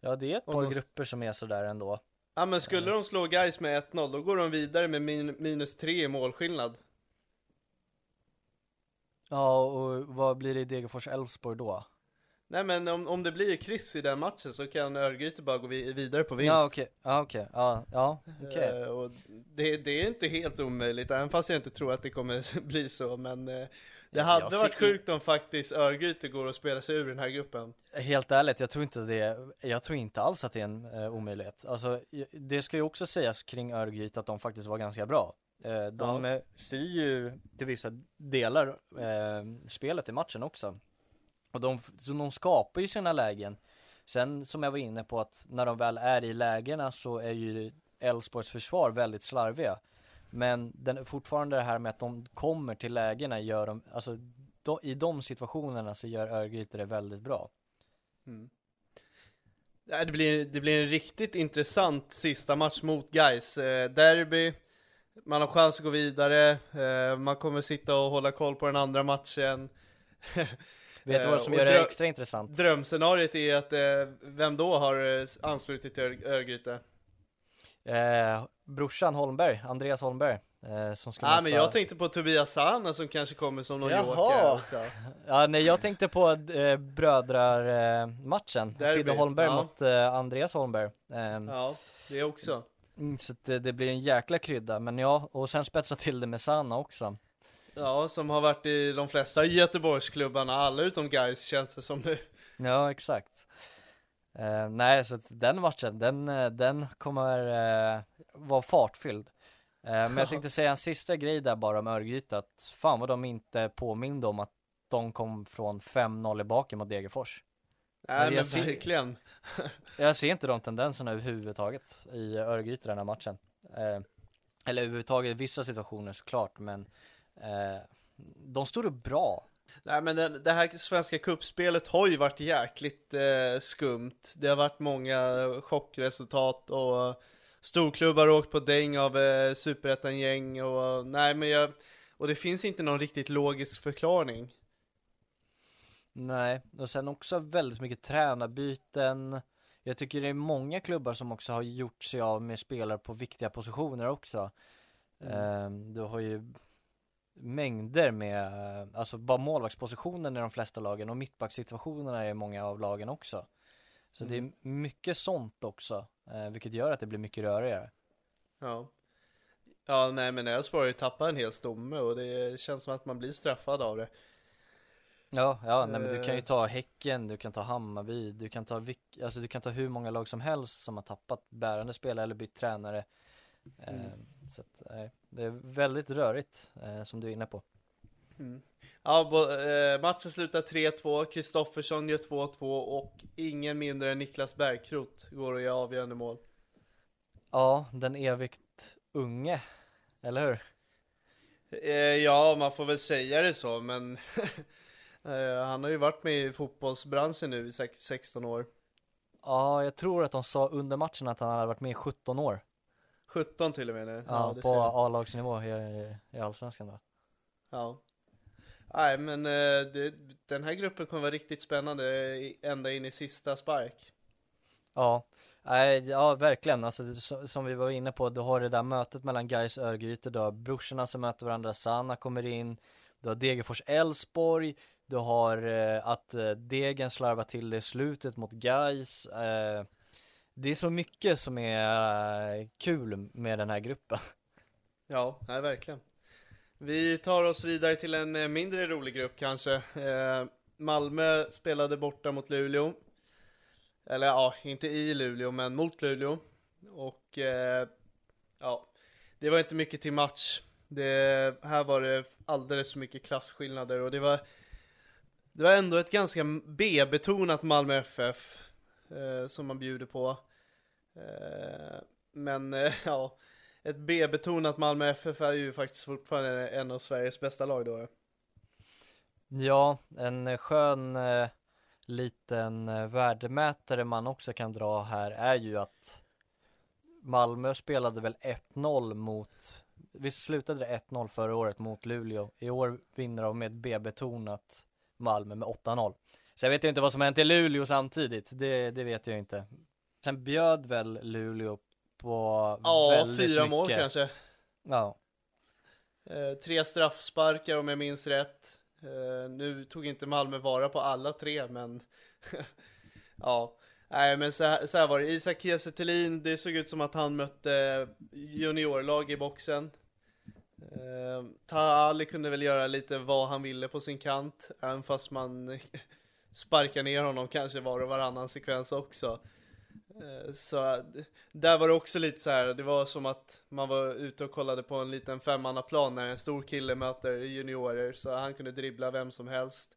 Ja 0.00 0.16
det 0.16 0.32
är 0.32 0.36
ett 0.36 0.48
Om 0.48 0.54
par 0.54 0.62
de 0.62 0.70
grupper 0.70 1.04
som 1.04 1.22
är 1.22 1.32
sådär 1.32 1.64
ändå. 1.64 2.00
Ja 2.34 2.46
men 2.46 2.60
skulle 2.60 2.90
de 2.90 3.04
slå 3.04 3.26
Gais 3.26 3.60
med 3.60 3.82
1-0 3.82 4.12
då 4.12 4.22
går 4.22 4.36
de 4.36 4.50
vidare 4.50 4.88
med 4.88 5.02
min, 5.02 5.36
minus 5.38 5.76
3 5.76 6.04
i 6.04 6.08
målskillnad. 6.08 6.76
Ja 9.28 9.64
och 9.64 10.06
vad 10.06 10.36
blir 10.36 10.54
det 10.54 10.60
i 10.60 10.64
Degerfors 10.64 11.08
Elfsborg 11.08 11.58
då? 11.58 11.86
Nej 12.48 12.64
men 12.64 12.88
om, 12.88 13.08
om 13.08 13.22
det 13.22 13.32
blir 13.32 13.56
kryss 13.56 13.96
i 13.96 14.00
den 14.00 14.18
matchen 14.18 14.52
så 14.52 14.66
kan 14.66 14.96
Örgryte 14.96 15.42
bara 15.42 15.58
gå 15.58 15.66
vi, 15.66 15.92
vidare 15.92 16.24
på 16.24 16.34
vinst. 16.34 16.46
Ja 16.46 16.64
okej, 16.66 16.88
ja 17.02 17.22
okej, 17.22 17.48
ja, 17.52 17.86
ja 17.92 18.22
okej. 18.42 18.82
Eh, 18.82 18.88
och 18.88 19.10
det, 19.54 19.76
det 19.76 20.02
är 20.02 20.08
inte 20.08 20.28
helt 20.28 20.60
omöjligt, 20.60 21.10
även 21.10 21.28
fast 21.28 21.48
jag 21.48 21.56
inte 21.56 21.70
tror 21.70 21.92
att 21.92 22.02
det 22.02 22.10
kommer 22.10 22.60
bli 22.66 22.88
så, 22.88 23.16
men 23.16 23.48
eh, 23.48 23.68
det 24.14 24.20
Jag 24.20 24.26
hade 24.26 24.50
ser- 24.50 24.58
varit 24.58 24.74
sjukt 24.74 25.08
om 25.08 25.20
faktiskt 25.20 25.72
Örgryte 25.72 26.28
går 26.28 26.46
och 26.46 26.54
spelar 26.54 26.80
sig 26.80 26.96
ur 26.96 27.06
den 27.08 27.18
här 27.18 27.28
gruppen. 27.28 27.74
Helt 27.94 28.30
ärligt, 28.32 28.60
jag 28.60 28.70
tror 28.70 28.82
inte 28.82 29.00
det, 29.00 29.38
jag 29.60 29.82
tror 29.82 29.98
inte 29.98 30.20
alls 30.22 30.44
att 30.44 30.52
det 30.52 30.60
är 30.60 30.64
en 30.64 30.84
eh, 30.84 31.14
omöjlighet. 31.14 31.64
Alltså, 31.68 32.00
det 32.32 32.62
ska 32.62 32.76
ju 32.76 32.82
också 32.82 33.06
sägas 33.06 33.42
kring 33.42 33.72
Örgryte 33.72 34.20
att 34.20 34.26
de 34.26 34.38
faktiskt 34.38 34.66
var 34.66 34.78
ganska 34.78 35.06
bra. 35.06 35.34
Eh, 35.64 35.86
de 35.86 36.24
Ja. 36.24 36.40
styr 36.54 36.86
ju 37.00 37.32
till 37.58 37.66
vissa 37.66 37.90
delar 38.16 38.66
eh, 38.98 39.44
spelet 39.68 40.08
i 40.08 40.12
matchen 40.12 40.42
också. 40.42 40.78
Och 41.52 41.60
de, 41.60 41.80
så 41.98 42.12
de 42.12 42.30
skapar 42.30 42.80
ju 42.80 42.88
sina 42.88 43.12
lägen. 43.12 43.56
Sen 44.04 44.46
som 44.46 44.62
jag 44.62 44.70
var 44.70 44.78
inne 44.78 45.04
på 45.04 45.20
att 45.20 45.46
när 45.48 45.66
de 45.66 45.76
väl 45.78 45.98
är 45.98 46.24
i 46.24 46.32
lägena 46.32 46.92
så 46.92 47.18
är 47.18 47.32
ju 47.32 47.72
Elfsborgs 48.00 48.50
försvar 48.50 48.90
väldigt 48.90 49.22
slarviga. 49.22 49.78
Men 50.34 50.72
den, 50.74 51.04
fortfarande 51.04 51.56
det 51.56 51.62
här 51.62 51.78
med 51.78 51.90
att 51.90 51.98
de 51.98 52.26
kommer 52.34 52.74
till 52.74 52.94
lägena 52.94 53.40
gör 53.40 53.66
de, 53.66 53.82
alltså 53.92 54.18
då, 54.62 54.80
i 54.82 54.94
de 54.94 55.22
situationerna 55.22 55.94
så 55.94 56.06
gör 56.06 56.26
Örgryte 56.28 56.76
det 56.76 56.84
väldigt 56.84 57.20
bra. 57.20 57.50
Mm. 58.26 58.50
Det 59.84 60.12
blir, 60.12 60.44
det 60.44 60.60
blir 60.60 60.82
en 60.82 60.88
riktigt 60.88 61.34
intressant 61.34 62.12
sista 62.12 62.56
match 62.56 62.82
mot 62.82 63.10
Guys. 63.10 63.58
Eh, 63.58 63.90
derby, 63.90 64.54
man 65.24 65.40
har 65.40 65.48
chans 65.48 65.78
att 65.78 65.84
gå 65.84 65.90
vidare, 65.90 66.50
eh, 66.72 67.18
man 67.18 67.36
kommer 67.36 67.60
sitta 67.60 67.96
och 67.96 68.10
hålla 68.10 68.32
koll 68.32 68.54
på 68.56 68.66
den 68.66 68.76
andra 68.76 69.02
matchen. 69.02 69.68
Vet 71.04 71.22
du 71.22 71.28
vad 71.28 71.42
som 71.42 71.52
Eh, 71.52 71.58
gör 71.58 71.66
och 71.66 71.72
det 71.72 71.80
extra 71.80 72.06
intressant? 72.06 72.56
Drömscenariot 72.56 73.34
är 73.34 73.54
att, 73.54 73.72
vem 74.20 74.56
då 74.56 74.74
har 74.74 75.26
anslutit 75.46 75.94
till 75.94 76.02
Ör- 76.02 76.26
Örgryte? 76.26 76.80
Eh, 77.88 78.44
brorsan 78.64 79.14
Holmberg, 79.14 79.62
Andreas 79.68 80.00
Holmberg, 80.00 80.38
eh, 80.66 80.94
som 80.94 81.12
ska 81.12 81.26
ah, 81.26 81.34
men 81.34 81.44
möta- 81.44 81.56
jag 81.56 81.72
tänkte 81.72 81.96
på 81.96 82.08
Tobias 82.08 82.52
Sana 82.52 82.94
som 82.94 83.08
kanske 83.08 83.34
kommer 83.34 83.62
som 83.62 83.80
någon 83.80 83.90
joker 83.90 84.52
också. 84.52 84.76
Ja, 85.26 85.46
nej 85.46 85.62
jag 85.62 85.80
tänkte 85.80 86.08
på 86.08 86.30
eh, 86.30 86.76
brödrar-matchen, 86.76 88.76
eh, 88.80 88.92
Fidde 88.92 89.12
Holmberg 89.12 89.46
ja. 89.46 89.62
mot 89.62 89.82
eh, 89.82 90.14
Andreas 90.14 90.54
Holmberg. 90.54 90.90
Ehm, 91.12 91.48
Ja, 91.48 91.74
det 92.08 92.22
också. 92.22 92.62
mm, 92.98 93.18
Så 93.18 93.34
det, 93.44 93.58
det 93.58 93.72
blir 93.72 93.88
en 93.88 94.00
jäkla 94.00 94.38
krydda, 94.38 94.78
men 94.78 94.98
ja, 94.98 95.28
och 95.32 95.50
sen 95.50 95.64
spetsa 95.64 95.96
till 95.96 96.20
det 96.20 96.26
med 96.26 96.40
Sanna 96.40 96.78
också. 96.78 97.16
Ja, 97.74 98.08
som 98.08 98.30
har 98.30 98.40
varit 98.40 98.66
i 98.66 98.92
de 98.92 99.08
flesta 99.08 99.44
Göteborgsklubbarna, 99.44 100.54
alla 100.54 100.82
utom 100.82 101.08
Guys 101.08 101.44
känns 101.44 101.74
det 101.74 101.82
som 101.82 102.00
nu. 102.00 102.18
Ja, 102.56 102.90
exakt. 102.90 103.28
Eh, 104.38 104.68
nej, 104.68 105.04
så 105.04 105.14
att 105.14 105.26
den 105.28 105.60
matchen, 105.60 105.98
den, 105.98 106.28
eh, 106.28 106.50
den 106.50 106.86
kommer 106.98 107.38
eh, 107.96 108.02
vara 108.32 108.62
fartfylld. 108.62 109.30
Eh, 109.86 109.92
men 109.92 110.16
jag 110.16 110.28
tänkte 110.28 110.50
säga 110.50 110.70
en 110.70 110.76
sista 110.76 111.16
grej 111.16 111.40
där 111.40 111.56
bara 111.56 111.78
om 111.78 111.86
Örgryte, 111.86 112.38
att 112.38 112.72
fan 112.76 113.00
vad 113.00 113.08
de 113.08 113.24
inte 113.24 113.70
påminde 113.76 114.26
om 114.26 114.40
att 114.40 114.52
de 114.88 115.12
kom 115.12 115.46
från 115.46 115.80
5-0 115.80 116.40
i 116.40 116.44
baken 116.44 116.78
mot 116.78 116.88
Degerfors. 116.88 117.44
Nej 118.08 118.26
Men 118.26 118.34
men, 118.34 118.44
ser- 118.44 118.64
verkligen. 118.66 119.16
Jag 119.98 120.16
ser 120.16 120.28
inte 120.28 120.46
de 120.46 120.60
tendenserna 120.60 121.10
överhuvudtaget 121.10 122.06
i 122.12 122.36
Örgryte 122.38 122.88
den 122.88 122.98
här 122.98 123.04
matchen. 123.04 123.38
Eller 124.66 124.82
överhuvudtaget 124.82 125.30
i 125.30 125.34
vissa 125.34 125.64
situationer 125.64 126.12
såklart, 126.12 126.58
men 126.58 126.86
de 128.36 128.66
stod 128.66 128.84
upp 128.84 129.02
bra. 129.02 129.46
Nej 129.82 130.02
men 130.02 130.16
det, 130.16 130.38
det 130.38 130.52
här 130.52 130.68
svenska 130.68 131.18
kuppspelet 131.18 131.88
har 131.88 132.06
ju 132.06 132.16
varit 132.16 132.40
jäkligt 132.40 133.14
eh, 133.14 133.60
skumt. 133.60 134.20
Det 134.34 134.48
har 134.48 134.56
varit 134.56 134.80
många 134.80 135.48
chockresultat 135.62 136.70
och 136.70 137.22
storklubbar 137.60 138.26
har 138.26 138.34
åkt 138.34 138.50
på 138.50 138.60
däng 138.60 138.98
av 138.98 139.18
eh, 139.18 139.54
superettan-gäng 139.54 140.62
och 140.62 141.06
nej 141.06 141.34
men 141.34 141.48
jag, 141.48 141.72
och 142.16 142.28
det 142.28 142.34
finns 142.34 142.64
inte 142.64 142.82
någon 142.82 143.00
riktigt 143.00 143.28
logisk 143.28 143.82
förklaring. 143.82 144.52
Nej, 146.12 146.62
och 146.78 146.90
sen 146.90 147.08
också 147.08 147.38
väldigt 147.38 147.80
mycket 147.80 148.02
tränarbyten. 148.02 149.40
Jag 149.82 149.96
tycker 149.96 150.20
det 150.20 150.28
är 150.28 150.34
många 150.34 150.80
klubbar 150.80 151.12
som 151.12 151.32
också 151.32 151.52
har 151.52 151.62
gjort 151.62 152.04
sig 152.04 152.20
av 152.20 152.42
med 152.42 152.58
spelare 152.58 152.98
på 152.98 153.12
viktiga 153.12 153.50
positioner 153.50 154.08
också. 154.08 154.50
Eh, 155.20 155.70
du 155.70 156.00
har 156.00 156.18
ju 156.18 156.52
mängder 157.34 158.10
med, 158.10 158.96
alltså 158.96 159.18
bara 159.18 159.38
målvaktspositionen 159.38 160.36
i 160.36 160.40
de 160.40 160.50
flesta 160.50 160.80
lagen 160.80 161.10
och 161.10 161.16
mittbacksituationerna 161.16 162.28
i 162.28 162.34
många 162.34 162.64
av 162.64 162.80
lagen 162.80 163.08
också. 163.08 163.46
Så 164.12 164.24
det 164.24 164.36
är 164.36 164.52
mycket 164.60 165.16
sånt 165.16 165.64
också, 165.64 166.06
eh, 166.26 166.50
vilket 166.50 166.72
gör 166.72 166.92
att 166.92 167.00
det 167.00 167.06
blir 167.06 167.18
mycket 167.18 167.44
rörigare. 167.44 167.90
Ja. 168.58 168.88
Ja 169.86 170.10
nej 170.12 170.32
men 170.32 170.46
Elfsborg 170.46 170.80
har 170.82 170.86
ju 170.86 170.92
tappat 170.92 171.28
en 171.28 171.36
hel 171.36 171.52
stomme 171.52 171.98
och 171.98 172.16
det 172.16 172.60
känns 172.60 172.82
som 172.84 172.94
att 172.94 173.04
man 173.04 173.18
blir 173.18 173.32
straffad 173.32 173.82
av 173.82 173.96
det. 173.96 174.08
Ja, 175.30 175.60
ja, 175.66 175.86
nej 175.86 176.00
men 176.00 176.10
du 176.10 176.18
kan 176.18 176.34
ju 176.34 176.40
Eh. 176.40 176.44
ta 176.44 176.66
Häcken, 176.66 177.28
du 177.28 177.36
kan 177.36 177.52
ta 177.52 177.62
Hammarby, 177.62 178.32
du 178.32 178.48
kan 178.48 178.64
ta 178.64 178.86
alltså 179.22 179.40
du 179.40 179.48
kan 179.48 179.62
ta 179.62 179.70
hur 179.70 179.88
många 179.88 180.10
lag 180.10 180.28
som 180.28 180.40
helst 180.40 180.82
som 180.82 180.96
har 180.96 181.02
tappat 181.02 181.50
bärande 181.50 181.92
spelare 181.94 182.22
eller 182.24 182.34
bytt 182.34 182.54
tränare. 182.54 183.04
Mm. 183.86 184.00
Eh, 184.00 184.12
så 184.48 184.60
att, 184.60 184.82
det 185.30 185.42
är 185.42 185.60
väldigt 185.64 186.10
rörigt, 186.10 186.72
eh, 186.82 187.02
som 187.02 187.20
du 187.20 187.28
är 187.28 187.32
inne 187.32 187.46
på. 187.46 187.62
Ja, 189.02 189.28
bo, 189.30 189.50
eh, 189.50 190.00
matchen 190.00 190.30
slutar 190.30 190.62
3-2, 190.62 191.24
Kristoffersson 191.24 192.08
gör 192.08 192.18
2-2 192.18 192.80
och 192.80 193.12
ingen 193.36 193.78
mindre 193.78 194.12
än 194.12 194.18
Niklas 194.18 194.56
Bergkrot 194.56 195.28
går 195.30 195.52
och 195.52 195.60
gör 195.60 195.82
avgörande 195.82 196.14
mål. 196.14 196.38
Ja, 197.50 197.86
den 197.92 198.16
evigt 198.16 198.96
unge, 199.12 199.62
eller 200.22 200.46
hur? 200.46 200.62
Eh, 201.82 201.94
ja, 201.96 202.56
man 202.58 202.72
får 202.72 202.84
väl 202.84 202.98
säga 202.98 203.42
det 203.42 203.54
så, 203.54 203.80
men 203.80 204.18
han 205.66 205.84
har 205.84 205.90
ju 205.90 205.96
varit 205.96 206.24
med 206.24 206.34
i 206.34 206.52
fotbollsbranschen 206.52 207.50
nu 207.50 207.68
i 207.68 207.72
sex- 207.72 208.00
16 208.00 208.44
år. 208.44 208.66
Ja, 209.42 209.84
jag 209.84 209.96
tror 209.96 210.24
att 210.24 210.32
de 210.32 210.44
sa 210.44 210.68
under 210.68 210.96
matchen 210.96 211.28
att 211.28 211.40
han 211.40 211.50
hade 211.50 211.66
varit 211.66 211.80
med 211.80 211.90
i 211.90 211.94
17 211.94 212.38
år. 212.38 212.60
17 213.34 213.72
till 213.72 213.90
och 213.90 213.96
med 213.96 214.06
nu. 214.06 214.24
Ja, 214.28 214.52
det 214.54 214.62
på. 214.62 214.74
A-lagsnivå 214.74 215.62
i, 215.62 216.16
i, 216.32 216.38
Allsvenskan 216.38 216.86
då. 216.86 216.98
Ja. 217.70 218.00
Nej, 218.94 219.18
men 219.18 219.46
eh, 219.46 219.92
det, 219.92 220.14
den 220.48 220.64
här 220.64 220.74
gruppen 220.74 221.06
kommer 221.06 221.20
vara 221.20 221.30
riktigt 221.30 221.62
spännande 221.62 222.04
ända 222.62 222.92
in 222.92 223.04
i 223.04 223.10
sista 223.10 223.56
spark. 223.56 224.12
Ja, 224.94 225.26
nej, 225.62 226.08
ja 226.08 226.34
verkligen. 226.34 226.84
Alltså, 226.84 227.14
som 227.46 227.64
vi 227.64 227.74
var 227.74 227.90
inne 227.90 228.12
på, 228.12 228.30
du 228.30 228.40
har 228.40 228.60
det 228.60 228.68
där 228.68 228.82
mötet 228.82 229.24
mellan 229.24 229.48
Gais 229.48 229.78
och 229.78 229.86
Örgryte, 229.86 230.30
du 230.30 230.38
har 230.38 230.52
brorsorna 230.52 231.06
som 231.06 231.20
möter 231.20 231.46
varandra, 231.46 231.74
Sanna 231.74 232.16
kommer 232.16 232.46
in, 232.46 232.76
du 233.20 233.28
har 233.28 233.36
Degerfors 233.36 233.82
Elfsborg, 233.86 234.74
du 235.06 235.16
har 235.16 235.66
eh, 235.66 236.08
att 236.08 236.34
eh, 236.34 236.50
Degen 236.50 237.10
slarvar 237.10 237.44
till 237.44 237.70
det 237.70 237.76
i 237.76 237.80
slutet 237.80 238.36
mot 238.36 238.50
Gais. 238.50 239.26
Eh, 239.26 239.84
det 240.54 240.70
är 240.70 240.74
så 240.74 240.90
mycket 240.90 241.38
som 241.38 241.58
är 241.58 242.58
eh, 242.60 242.66
kul 242.78 243.28
med 243.32 243.58
den 243.58 243.70
här 243.70 243.80
gruppen. 243.80 244.18
Ja, 245.06 245.40
nej, 245.48 245.60
verkligen. 245.60 246.00
Vi 246.78 247.18
tar 247.18 247.44
oss 247.44 247.64
vidare 247.64 247.96
till 247.96 248.14
en 248.14 248.36
eh, 248.36 248.48
mindre 248.48 248.86
rolig 248.86 249.14
grupp 249.14 249.32
kanske. 249.36 249.74
Eh, 249.74 250.44
Malmö 250.76 251.50
spelade 251.50 251.96
borta 251.96 252.32
mot 252.32 252.50
Luleå. 252.50 252.94
Eller 254.06 254.26
ja, 254.26 254.54
inte 254.62 254.86
i 254.86 255.14
Luleå, 255.14 255.50
men 255.50 255.74
mot 255.74 256.02
Luleå. 256.02 256.38
Och 256.92 257.38
eh, 257.38 257.88
ja, 258.58 258.88
det 259.38 259.50
var 259.50 259.58
inte 259.58 259.74
mycket 259.74 260.00
till 260.00 260.12
match. 260.12 260.60
Det, 260.88 261.58
här 261.62 261.84
var 261.84 262.00
det 262.00 262.24
alldeles 262.46 262.92
för 262.92 262.98
mycket 262.98 263.26
klasskillnader 263.26 264.00
och 264.00 264.10
det 264.10 264.20
var 264.20 264.40
Det 265.52 265.62
var 265.62 265.76
ändå 265.76 265.96
ett 265.96 266.10
ganska 266.10 266.44
B-betonat 266.66 267.62
Malmö 267.62 267.94
FF 267.94 268.58
eh, 269.10 269.46
som 269.46 269.66
man 269.66 269.78
bjuder 269.78 270.06
på. 270.06 270.28
Eh, 271.16 271.98
men 272.32 272.74
eh, 272.74 272.92
ja, 273.04 273.36
ett 273.82 273.96
B-betonat 273.96 274.78
Malmö 274.78 275.08
FF 275.08 275.40
är 275.40 275.52
ju 275.52 275.72
faktiskt 275.72 276.04
fortfarande 276.04 276.68
en 276.68 276.90
av 276.90 276.98
Sveriges 276.98 277.40
bästa 277.40 277.66
lag 277.66 277.84
då. 277.84 277.98
Eh. 277.98 278.08
Ja, 279.48 279.98
en 280.16 280.58
skön 280.58 281.16
eh, 281.16 281.48
liten 282.06 282.88
eh, 282.88 283.06
värdemätare 283.06 284.04
man 284.04 284.26
också 284.26 284.52
kan 284.52 284.72
dra 284.72 285.02
här 285.02 285.30
är 285.30 285.54
ju 285.54 285.78
att 285.78 286.22
Malmö 287.22 287.74
spelade 287.74 288.20
väl 288.20 288.36
1-0 288.74 289.14
mot, 289.14 289.84
visst 290.12 290.42
slutade 290.42 290.80
det 290.80 291.00
1-0 291.08 291.28
förra 291.28 291.56
året 291.56 291.78
mot 291.78 292.06
Luleå. 292.06 292.50
I 292.58 292.70
år 292.70 293.00
vinner 293.14 293.42
de 293.42 293.58
med 293.58 293.66
ett 293.66 293.72
B-betonat 293.72 294.86
Malmö 295.16 295.54
med 295.54 295.68
8-0. 295.68 296.14
Jag 296.60 296.70
vet 296.70 296.84
ju 296.84 296.88
inte 296.88 297.00
vad 297.00 297.12
som 297.12 297.20
hänt 297.20 297.38
i 297.38 297.44
Luleå 297.44 297.86
samtidigt, 297.86 298.50
det, 298.52 298.90
det 298.90 299.04
vet 299.04 299.26
jag 299.26 299.38
inte. 299.38 299.64
Sen 300.24 300.44
bjöd 300.44 300.86
väl 300.86 301.18
Luleå 301.22 301.78
på 302.18 302.30
Ja, 302.84 303.10
väldigt 303.10 303.36
fyra 303.36 303.62
mycket. 303.62 303.70
mål 303.70 303.88
kanske. 303.88 304.28
Ja, 304.88 305.18
Eh, 306.30 306.54
tre 306.54 306.84
straffsparkar 306.84 307.78
om 307.78 307.88
jag 307.88 307.98
minns 307.98 308.26
rätt. 308.26 308.78
Eh, 309.02 309.50
nu 309.50 309.84
tog 309.84 310.06
inte 310.06 310.26
Malmö 310.26 310.58
vara 310.58 310.88
på 310.88 311.00
alla 311.00 311.32
tre, 311.32 311.68
men 311.68 312.00
ja. 313.36 313.76
Nej, 314.08 314.36
men 314.36 314.52
så 314.52 314.64
här, 314.64 314.86
så 314.86 314.98
här 314.98 315.08
var 315.08 315.20
det. 315.20 315.30
Isak 315.30 315.60
Kiese 315.60 315.90
det 316.42 316.56
såg 316.56 316.72
ut 316.72 316.90
som 316.90 317.00
att 317.00 317.14
han 317.14 317.36
mötte 317.36 318.08
juniorlag 318.32 319.30
i 319.30 319.36
boxen. 319.36 319.90
Eh, 320.92 321.44
Taha 321.66 321.94
Ali 321.94 322.26
kunde 322.26 322.50
väl 322.50 322.62
göra 322.62 322.86
lite 322.86 323.18
vad 323.18 323.48
han 323.48 323.62
ville 323.62 323.88
på 323.88 324.00
sin 324.00 324.18
kant, 324.18 324.70
även 324.80 325.02
fast 325.02 325.30
man 325.30 325.78
sparkar 326.54 327.02
ner 327.02 327.24
honom 327.24 327.48
kanske 327.48 327.80
var 327.80 328.00
och 328.00 328.08
varannan 328.08 328.48
sekvens 328.48 328.92
också. 328.92 329.40
Eh, 330.20 330.52
så 330.52 330.94
eh, 330.94 331.04
där 331.52 331.78
var 331.78 331.88
det 331.88 331.94
också 331.94 332.18
lite 332.18 332.38
så 332.40 332.50
här, 332.50 332.74
det 332.74 332.82
var 332.82 333.06
som 333.06 333.26
att 333.26 333.62
man 333.68 333.88
var 333.88 334.14
ute 334.14 334.44
och 334.44 334.50
kollade 334.50 334.82
på 334.82 334.94
en 334.94 335.10
liten 335.10 335.40
femmannaplan 335.40 336.14
när 336.14 336.26
en 336.26 336.38
stor 336.38 336.62
kille 336.62 336.94
möter 336.94 337.36
juniorer, 337.36 338.12
så 338.12 338.36
han 338.36 338.54
kunde 338.54 338.72
dribbla 338.72 339.10
vem 339.10 339.30
som 339.30 339.48
helst. 339.48 339.96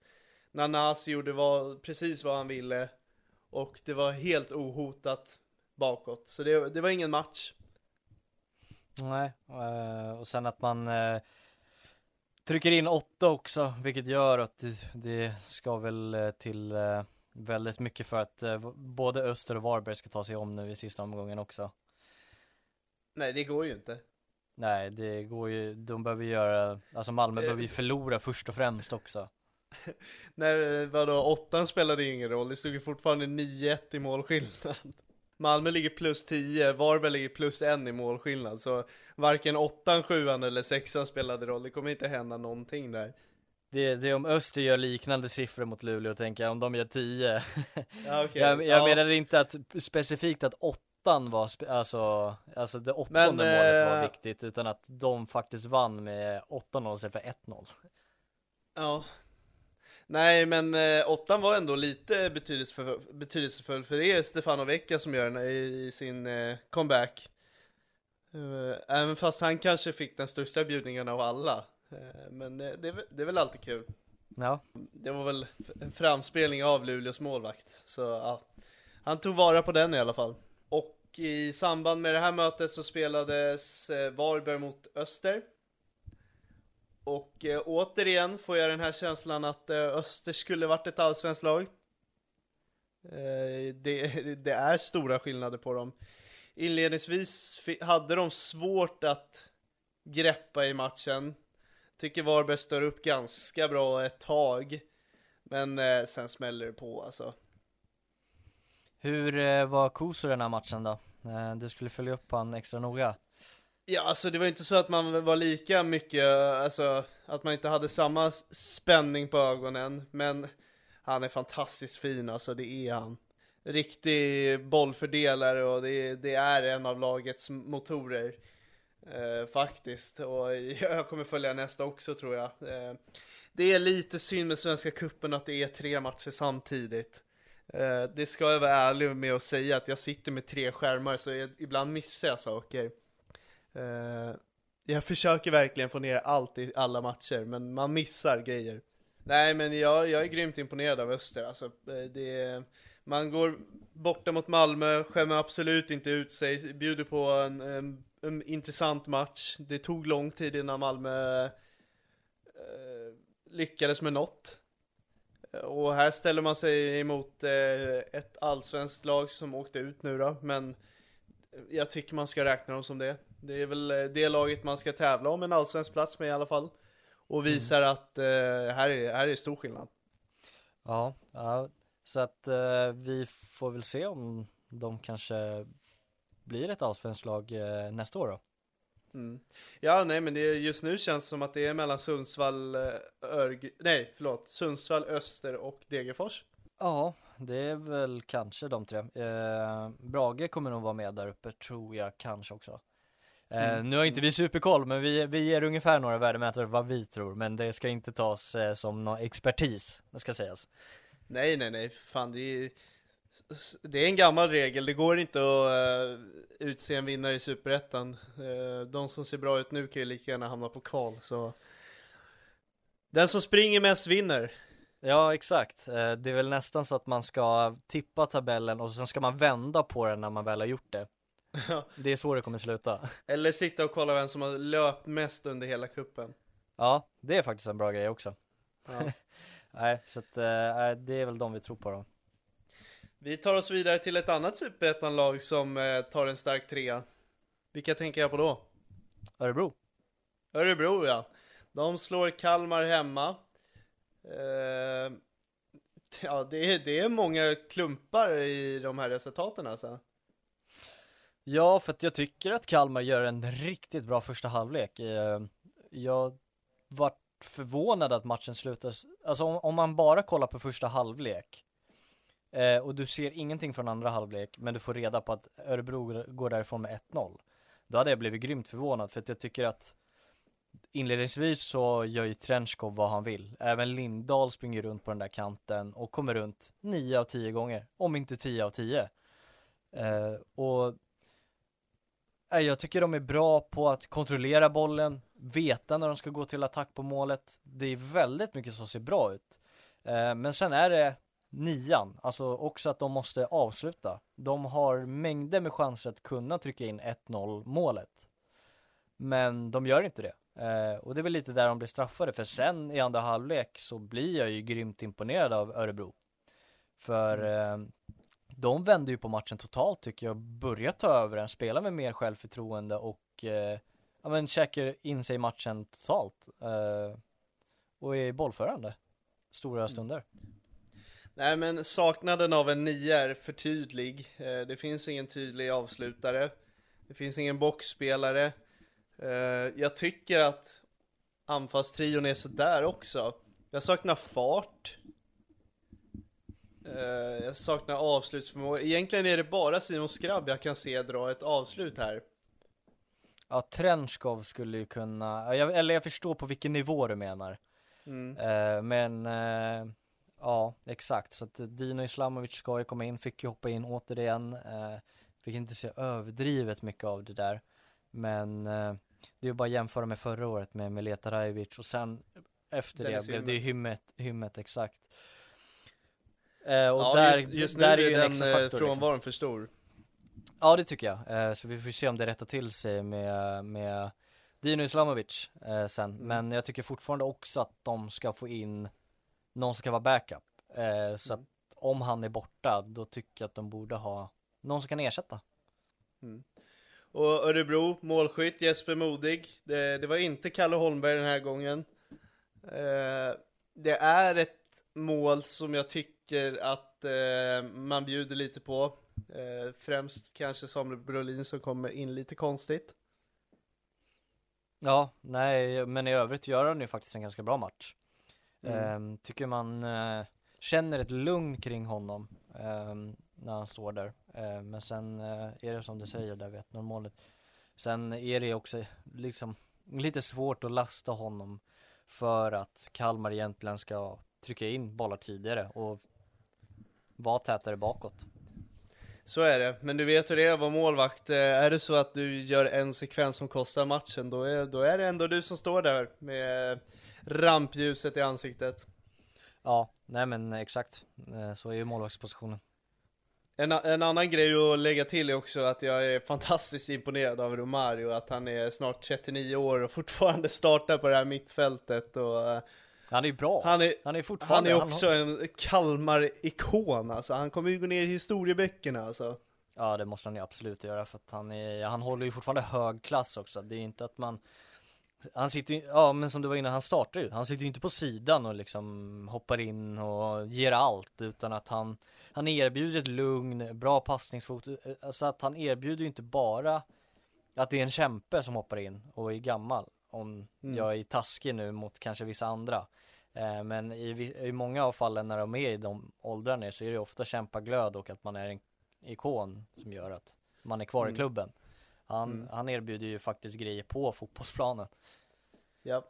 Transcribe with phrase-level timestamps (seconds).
[0.51, 2.89] Nanasi gjorde vad, precis vad han ville,
[3.49, 5.39] och det var helt ohotat
[5.75, 7.53] bakåt, så det, det var ingen match.
[9.01, 10.87] Nej, eh, och sen att man
[12.47, 17.03] trycker in åtta också, vilket gör att det, ska väl eh, till eh,
[17.39, 20.75] Väldigt mycket för att eh, både Öster och Varberg ska ta sig om nu i
[20.75, 21.71] sista omgången också.
[23.15, 23.99] Nej, det går ju inte.
[24.55, 27.43] Nej, det går ju, de behöver göra, alltså Malmö Eh.
[27.43, 29.29] behöver ju förlora först och främst också.
[30.35, 32.49] Nej, vadå, åttan spelade ingen roll.
[32.49, 34.93] Det stod ju fortfarande 9-1 i målskillnad.
[35.37, 38.59] Malmö ligger plus 10, Varberg ligger plus 1 i målskillnad.
[38.59, 38.83] Så
[39.15, 41.63] varken åttan, sjuan eller sexan spelade roll.
[41.63, 43.13] Det kommer inte hända någonting där.
[43.71, 46.85] Det, det är om Öster gör liknande siffror mot Luleå tänker jag, om de gör
[46.85, 47.43] 10.
[48.05, 48.41] Ja, okej.
[48.41, 48.83] jag jag Ja.
[48.95, 53.97] menar inte att specifikt att åttan var, spe, alltså, alltså det åttonde Men, målet var
[53.97, 57.67] eh, viktigt, utan att de faktiskt vann med 8-0 istället för 1-0.
[58.75, 59.03] Ja.
[60.09, 65.13] Nej, men eh, åttan var ändå lite betydelsefull, betydelsefull för det är Stefano Vecchia som
[65.13, 65.55] gör den i,
[65.87, 67.29] i sin eh, comeback.
[68.33, 71.65] Eh, även fast han kanske fick den största bjudningen av alla.
[71.91, 73.83] Eh, men eh, det, är väl- det är väl alltid kul.
[74.37, 74.59] Ja,
[74.91, 75.45] Det var väl
[75.81, 77.83] en framspelning av Luleås målvakt.
[77.85, 78.41] Så ja,
[79.03, 80.35] han tog vara på den i alla fall.
[80.69, 85.41] Och i samband med det här mötet så spelades eh, Varberg mot Öster.
[87.07, 91.43] Och eh, återigen får jag den här känslan att eh, Öster skulle varit ett allsvenskt
[91.43, 91.61] lag.
[93.03, 94.07] Eh, det,
[94.43, 95.91] det är stora skillnader på dem.
[96.55, 99.49] Inledningsvis hade de svårt att
[100.03, 101.35] greppa i matchen.
[101.97, 104.79] Tycker Varberg står upp ganska bra ett tag.
[105.43, 107.33] Men eh, sen smäller det på alltså.
[108.99, 110.99] hur eh, var Koso den här matchen då?
[111.25, 113.15] Eh, du skulle följa upp han extra noga.
[113.89, 117.67] Ja, alltså det var inte så att man var lika mycket, alltså att man inte
[117.67, 120.03] hade samma spänning på ögonen.
[120.11, 120.47] Men
[121.01, 123.17] han är fantastiskt fin, alltså det är han.
[123.63, 128.33] Riktig bollfördelare och det, det är en av lagets motorer.
[129.11, 130.19] Eh, faktiskt.
[130.19, 132.45] Och jag kommer följa nästa också tror jag.
[132.45, 132.93] Eh,
[133.53, 137.23] det är lite synd med Svenska Cupen att det är tre matcher samtidigt.
[137.73, 141.17] Eh, det ska jag vara ärlig med att säga att jag sitter med tre skärmar
[141.17, 142.91] så jag, ibland missar jag saker.
[143.77, 144.35] Eh,
[144.85, 148.81] jag försöker verkligen få ner allt i alla matcher, men man missar grejer.
[149.23, 151.43] Nej, men jag, jag är grymt imponerad av Öster.
[151.43, 152.63] Alltså, eh, det,
[153.03, 153.57] man går
[153.93, 159.55] borta mot Malmö, skämmer absolut inte ut sig, bjuder på en, en, en intressant match.
[159.59, 161.51] Det tog lång tid innan Malmö eh,
[163.51, 164.59] lyckades med något.
[165.53, 170.17] Eh, och här ställer man sig emot eh, ett allsvenskt lag som åkte ut nu
[170.17, 170.75] då, men
[171.69, 173.17] jag tycker man ska räkna dem som det.
[173.41, 176.31] Det är väl eh, det laget man ska tävla om en allsvensk plats med i
[176.31, 176.69] alla fall.
[177.27, 179.87] Och visar att eh, här, är, här är stor skillnad.
[180.83, 181.69] Ja, ja
[182.03, 185.65] så att eh, vi får väl se om de kanske
[186.43, 188.39] blir ett allsvenskt lag eh, nästa år då.
[189.13, 189.39] Mm.
[189.79, 192.81] Ja, nej men det, just nu känns det som att det är mellan Sundsvall, eh,
[193.21, 196.43] Örg, nej förlåt, Sundsvall, Öster och Degerfors.
[196.79, 198.99] Ja, det är väl kanske de tre.
[198.99, 202.79] Eh, Brage kommer nog vara med där uppe tror jag kanske också.
[203.49, 207.05] Eh, Nu har inte vi superkoll men vi, vi ger ungefär några värdemätare vad vi
[207.05, 210.67] tror men det ska inte tas eh, som någon expertis, det ska sägas.
[211.27, 212.69] Nej, nej, nej, fan det är,
[213.81, 216.19] det är en gammal regel, det går inte att uh,
[216.59, 218.17] utse en vinnare i Superettan.
[218.37, 221.53] Eh, de som ser bra ut nu kan ju lika gärna hamna på kval, så
[223.09, 224.51] Den som springer mest vinner.
[224.99, 229.07] Ja exakt, Eh, det är väl nästan så att man ska tippa tabellen och sen
[229.07, 231.07] ska man vända på den när man väl har gjort det.
[231.95, 233.09] Det är så det kommer sluta.
[233.27, 236.33] Eller sitta och kolla vem som har löpt mest under hela kuppen.
[236.75, 238.35] Ja, det är faktiskt en bra grej också.
[238.87, 239.11] Ja.
[239.71, 242.05] Nej, så att eh, det är väl de vi tror på då.
[243.19, 247.03] Vi tar oss vidare till ett annat Superettan-lag som eh, tar en stark trea.
[247.73, 248.61] Vilka tänker jag på då?
[249.39, 249.73] Örebro.
[250.53, 251.27] Örebro ja.
[251.71, 253.35] De slår Kalmar hemma.
[254.23, 255.11] Eh,
[256.21, 259.99] ja, det är, det är många klumpar i de här resultaten alltså.
[261.49, 264.99] Ja, för att jag tycker att Kalmar gör en riktigt bra första halvlek.
[264.99, 265.41] Eh,
[265.89, 266.37] jag
[266.87, 271.65] vart förvånad att matchen slutas, alltså om, om man bara kollar på första halvlek
[272.51, 276.23] eh, och du ser ingenting från andra halvlek, men du får reda på att Örebro
[276.27, 277.39] går därifrån med 1-0.
[277.87, 279.95] Då hade jag blivit grymt förvånad för att jag tycker att
[280.91, 283.55] inledningsvis så gör ju Trenchkov vad han vill.
[283.59, 287.87] Även Lindahl springer runt på den där kanten och kommer runt 9 av 10 gånger,
[287.97, 289.09] om inte 10 av 10.
[289.91, 290.95] Eh, och
[292.49, 296.63] jag tycker de är bra på att kontrollera bollen, veta när de ska gå till
[296.63, 297.59] attack på målet.
[297.63, 299.59] Det är väldigt mycket som ser bra ut.
[300.03, 301.15] Eh, men sen är det
[301.49, 304.19] nian, alltså också att de måste avsluta.
[304.35, 308.27] De har mängder med chanser att kunna trycka in 1-0 målet.
[309.17, 310.33] Men de gör inte det.
[310.63, 313.79] Eh, och det är väl lite där de blir straffade, för sen i andra halvlek
[313.79, 316.13] så blir jag ju grymt imponerad av Örebro.
[316.97, 317.77] För eh,
[318.59, 322.13] de vände ju på matchen totalt tycker jag, börjar ta över den, spela med mer
[322.13, 323.79] självförtroende och eh,
[324.23, 326.49] ja men käkar in sig i matchen totalt.
[326.61, 327.19] Eh,
[327.99, 328.95] och är bollförande
[329.51, 329.87] stora Mm.
[329.87, 330.23] stunder.
[331.33, 334.27] Nej men saknaden av en nia är för tydlig.
[334.37, 336.49] Eh, Det finns ingen tydlig avslutare.
[337.07, 338.53] Det finns ingen boxspelare.
[339.21, 339.29] Eh,
[339.75, 340.81] Jag tycker att
[341.45, 343.33] anfallstrion är sådär också.
[343.71, 344.97] Jag saknar fart.
[346.95, 348.81] Eh, Jag saknar avslutsförmåga.
[348.81, 352.21] Egentligen är det bara Simon Skrabb jag kan se dra ett avslut här.
[353.49, 357.57] Ja, Trenchkov skulle ju kunna, ja, jag, eller jag förstår på vilken nivå du menar.
[358.05, 358.37] Mm.
[358.37, 359.91] Eh, men eh,
[360.39, 361.33] ja, exakt.
[361.33, 364.57] Så att Dino Islamovic ska ju komma in, fick ju hoppa in återigen.
[365.41, 367.61] Fick inte se överdrivet mycket av det där.
[368.11, 372.23] Men det är ju bara att jämföra med förra året med Mileta Rajovic och sen
[372.71, 374.99] efter Dennis det blev det ju hymmet, hymmet exakt.
[376.67, 378.79] Eh, och Ja, där, just, just nu där är är en den eh, liksom.
[378.79, 379.69] frånvaron för stor.
[380.59, 383.65] Ja det tycker jag, eh, så vi får se om det rättar till sig med,
[383.65, 384.11] med
[384.61, 386.27] Dino Islamovic eh, sen, Mm.
[386.27, 388.89] men jag tycker fortfarande också att de ska få in
[389.53, 390.43] någon som kan vara backup.
[391.17, 391.43] Så Mm.
[391.43, 394.99] att om han är borta, då tycker jag att de borde ha någon som kan
[394.99, 395.39] ersätta.
[397.11, 399.47] Och Örebro, målskytt Jesper Modig.
[399.63, 401.85] Det, det var inte Kalle Holmberg den här gången.
[403.73, 404.57] Det är ett
[404.93, 406.16] mål som jag tycker
[406.61, 408.97] att eh, man bjuder lite på.
[409.29, 412.95] Eh, främst kanske Samuel Brolin som kommer in lite konstigt.
[414.79, 417.95] Ja, nej, men i övrigt gör han ju faktiskt en ganska bra match.
[418.61, 419.13] Mm.
[419.13, 420.25] Eh, tycker man eh,
[420.59, 422.95] känner ett lugn kring honom eh,
[423.35, 424.13] när han står där.
[424.33, 427.23] Eh, men sen eh, är det som du säger där vid 1-0 målet.
[427.75, 429.55] Sen är det också liksom
[429.91, 431.59] lite svårt att lasta honom
[432.07, 436.01] för att Kalmar egentligen ska trycka in bollar tidigare och
[437.17, 438.25] vara tätare bakåt.
[439.25, 441.29] Så är det, men du vet hur det är att vara målvakt.
[441.29, 444.81] Eh, Är det så att du gör en sekvens som kostar matchen, då är, då
[444.81, 446.79] är det ändå du som står där med
[447.25, 448.87] rampljuset i ansiktet.
[449.63, 451.01] Ja, nej men exakt.
[451.27, 452.59] Eh, så är ju målvaktspositionen.
[453.57, 457.57] En, en annan grej att lägga till är också att jag är fantastiskt imponerad av
[457.57, 462.49] Romario, att han är snart 39 år och fortfarande startar på det här mittfältet och
[462.49, 462.61] eh,
[463.11, 463.61] Han är ju bra.
[463.63, 467.79] han är, Han är han fortfarande är han också en Kalmar-ikon alltså, han kommer ju
[467.79, 469.37] gå ner i historieböckerna alltså.
[469.75, 472.61] Ja det måste han ju absolut göra för att han är, han håller ju fortfarande
[472.61, 473.61] hög klass också.
[473.61, 474.39] Det är inte att man
[475.33, 477.31] Han sitter ju, ja men som du var inne, han startar ju.
[477.31, 481.67] Han sitter ju inte på sidan och liksom hoppar in och ger allt utan att
[481.67, 481.97] han
[482.31, 484.67] Han erbjuder ett lugn, bra passningsfot,
[485.01, 486.81] alltså att han erbjuder ju inte bara
[487.55, 490.77] Att det är en kämpe som hoppar in och är gammal Om Mm.
[490.77, 492.87] jag är taskig nu mot kanske vissa andra
[493.33, 496.91] eh, Men i, i många av fallen när de är i de åldrarna så är
[496.91, 498.59] det ofta kämpaglöd och att man är en
[499.01, 501.15] ikon som gör att man är kvar i Mm.
[501.15, 501.51] klubben.
[502.05, 502.47] Han, Mm.
[502.51, 504.87] han erbjuder ju faktiskt grejer på fotbollsplanen.
[505.83, 506.03] Ja.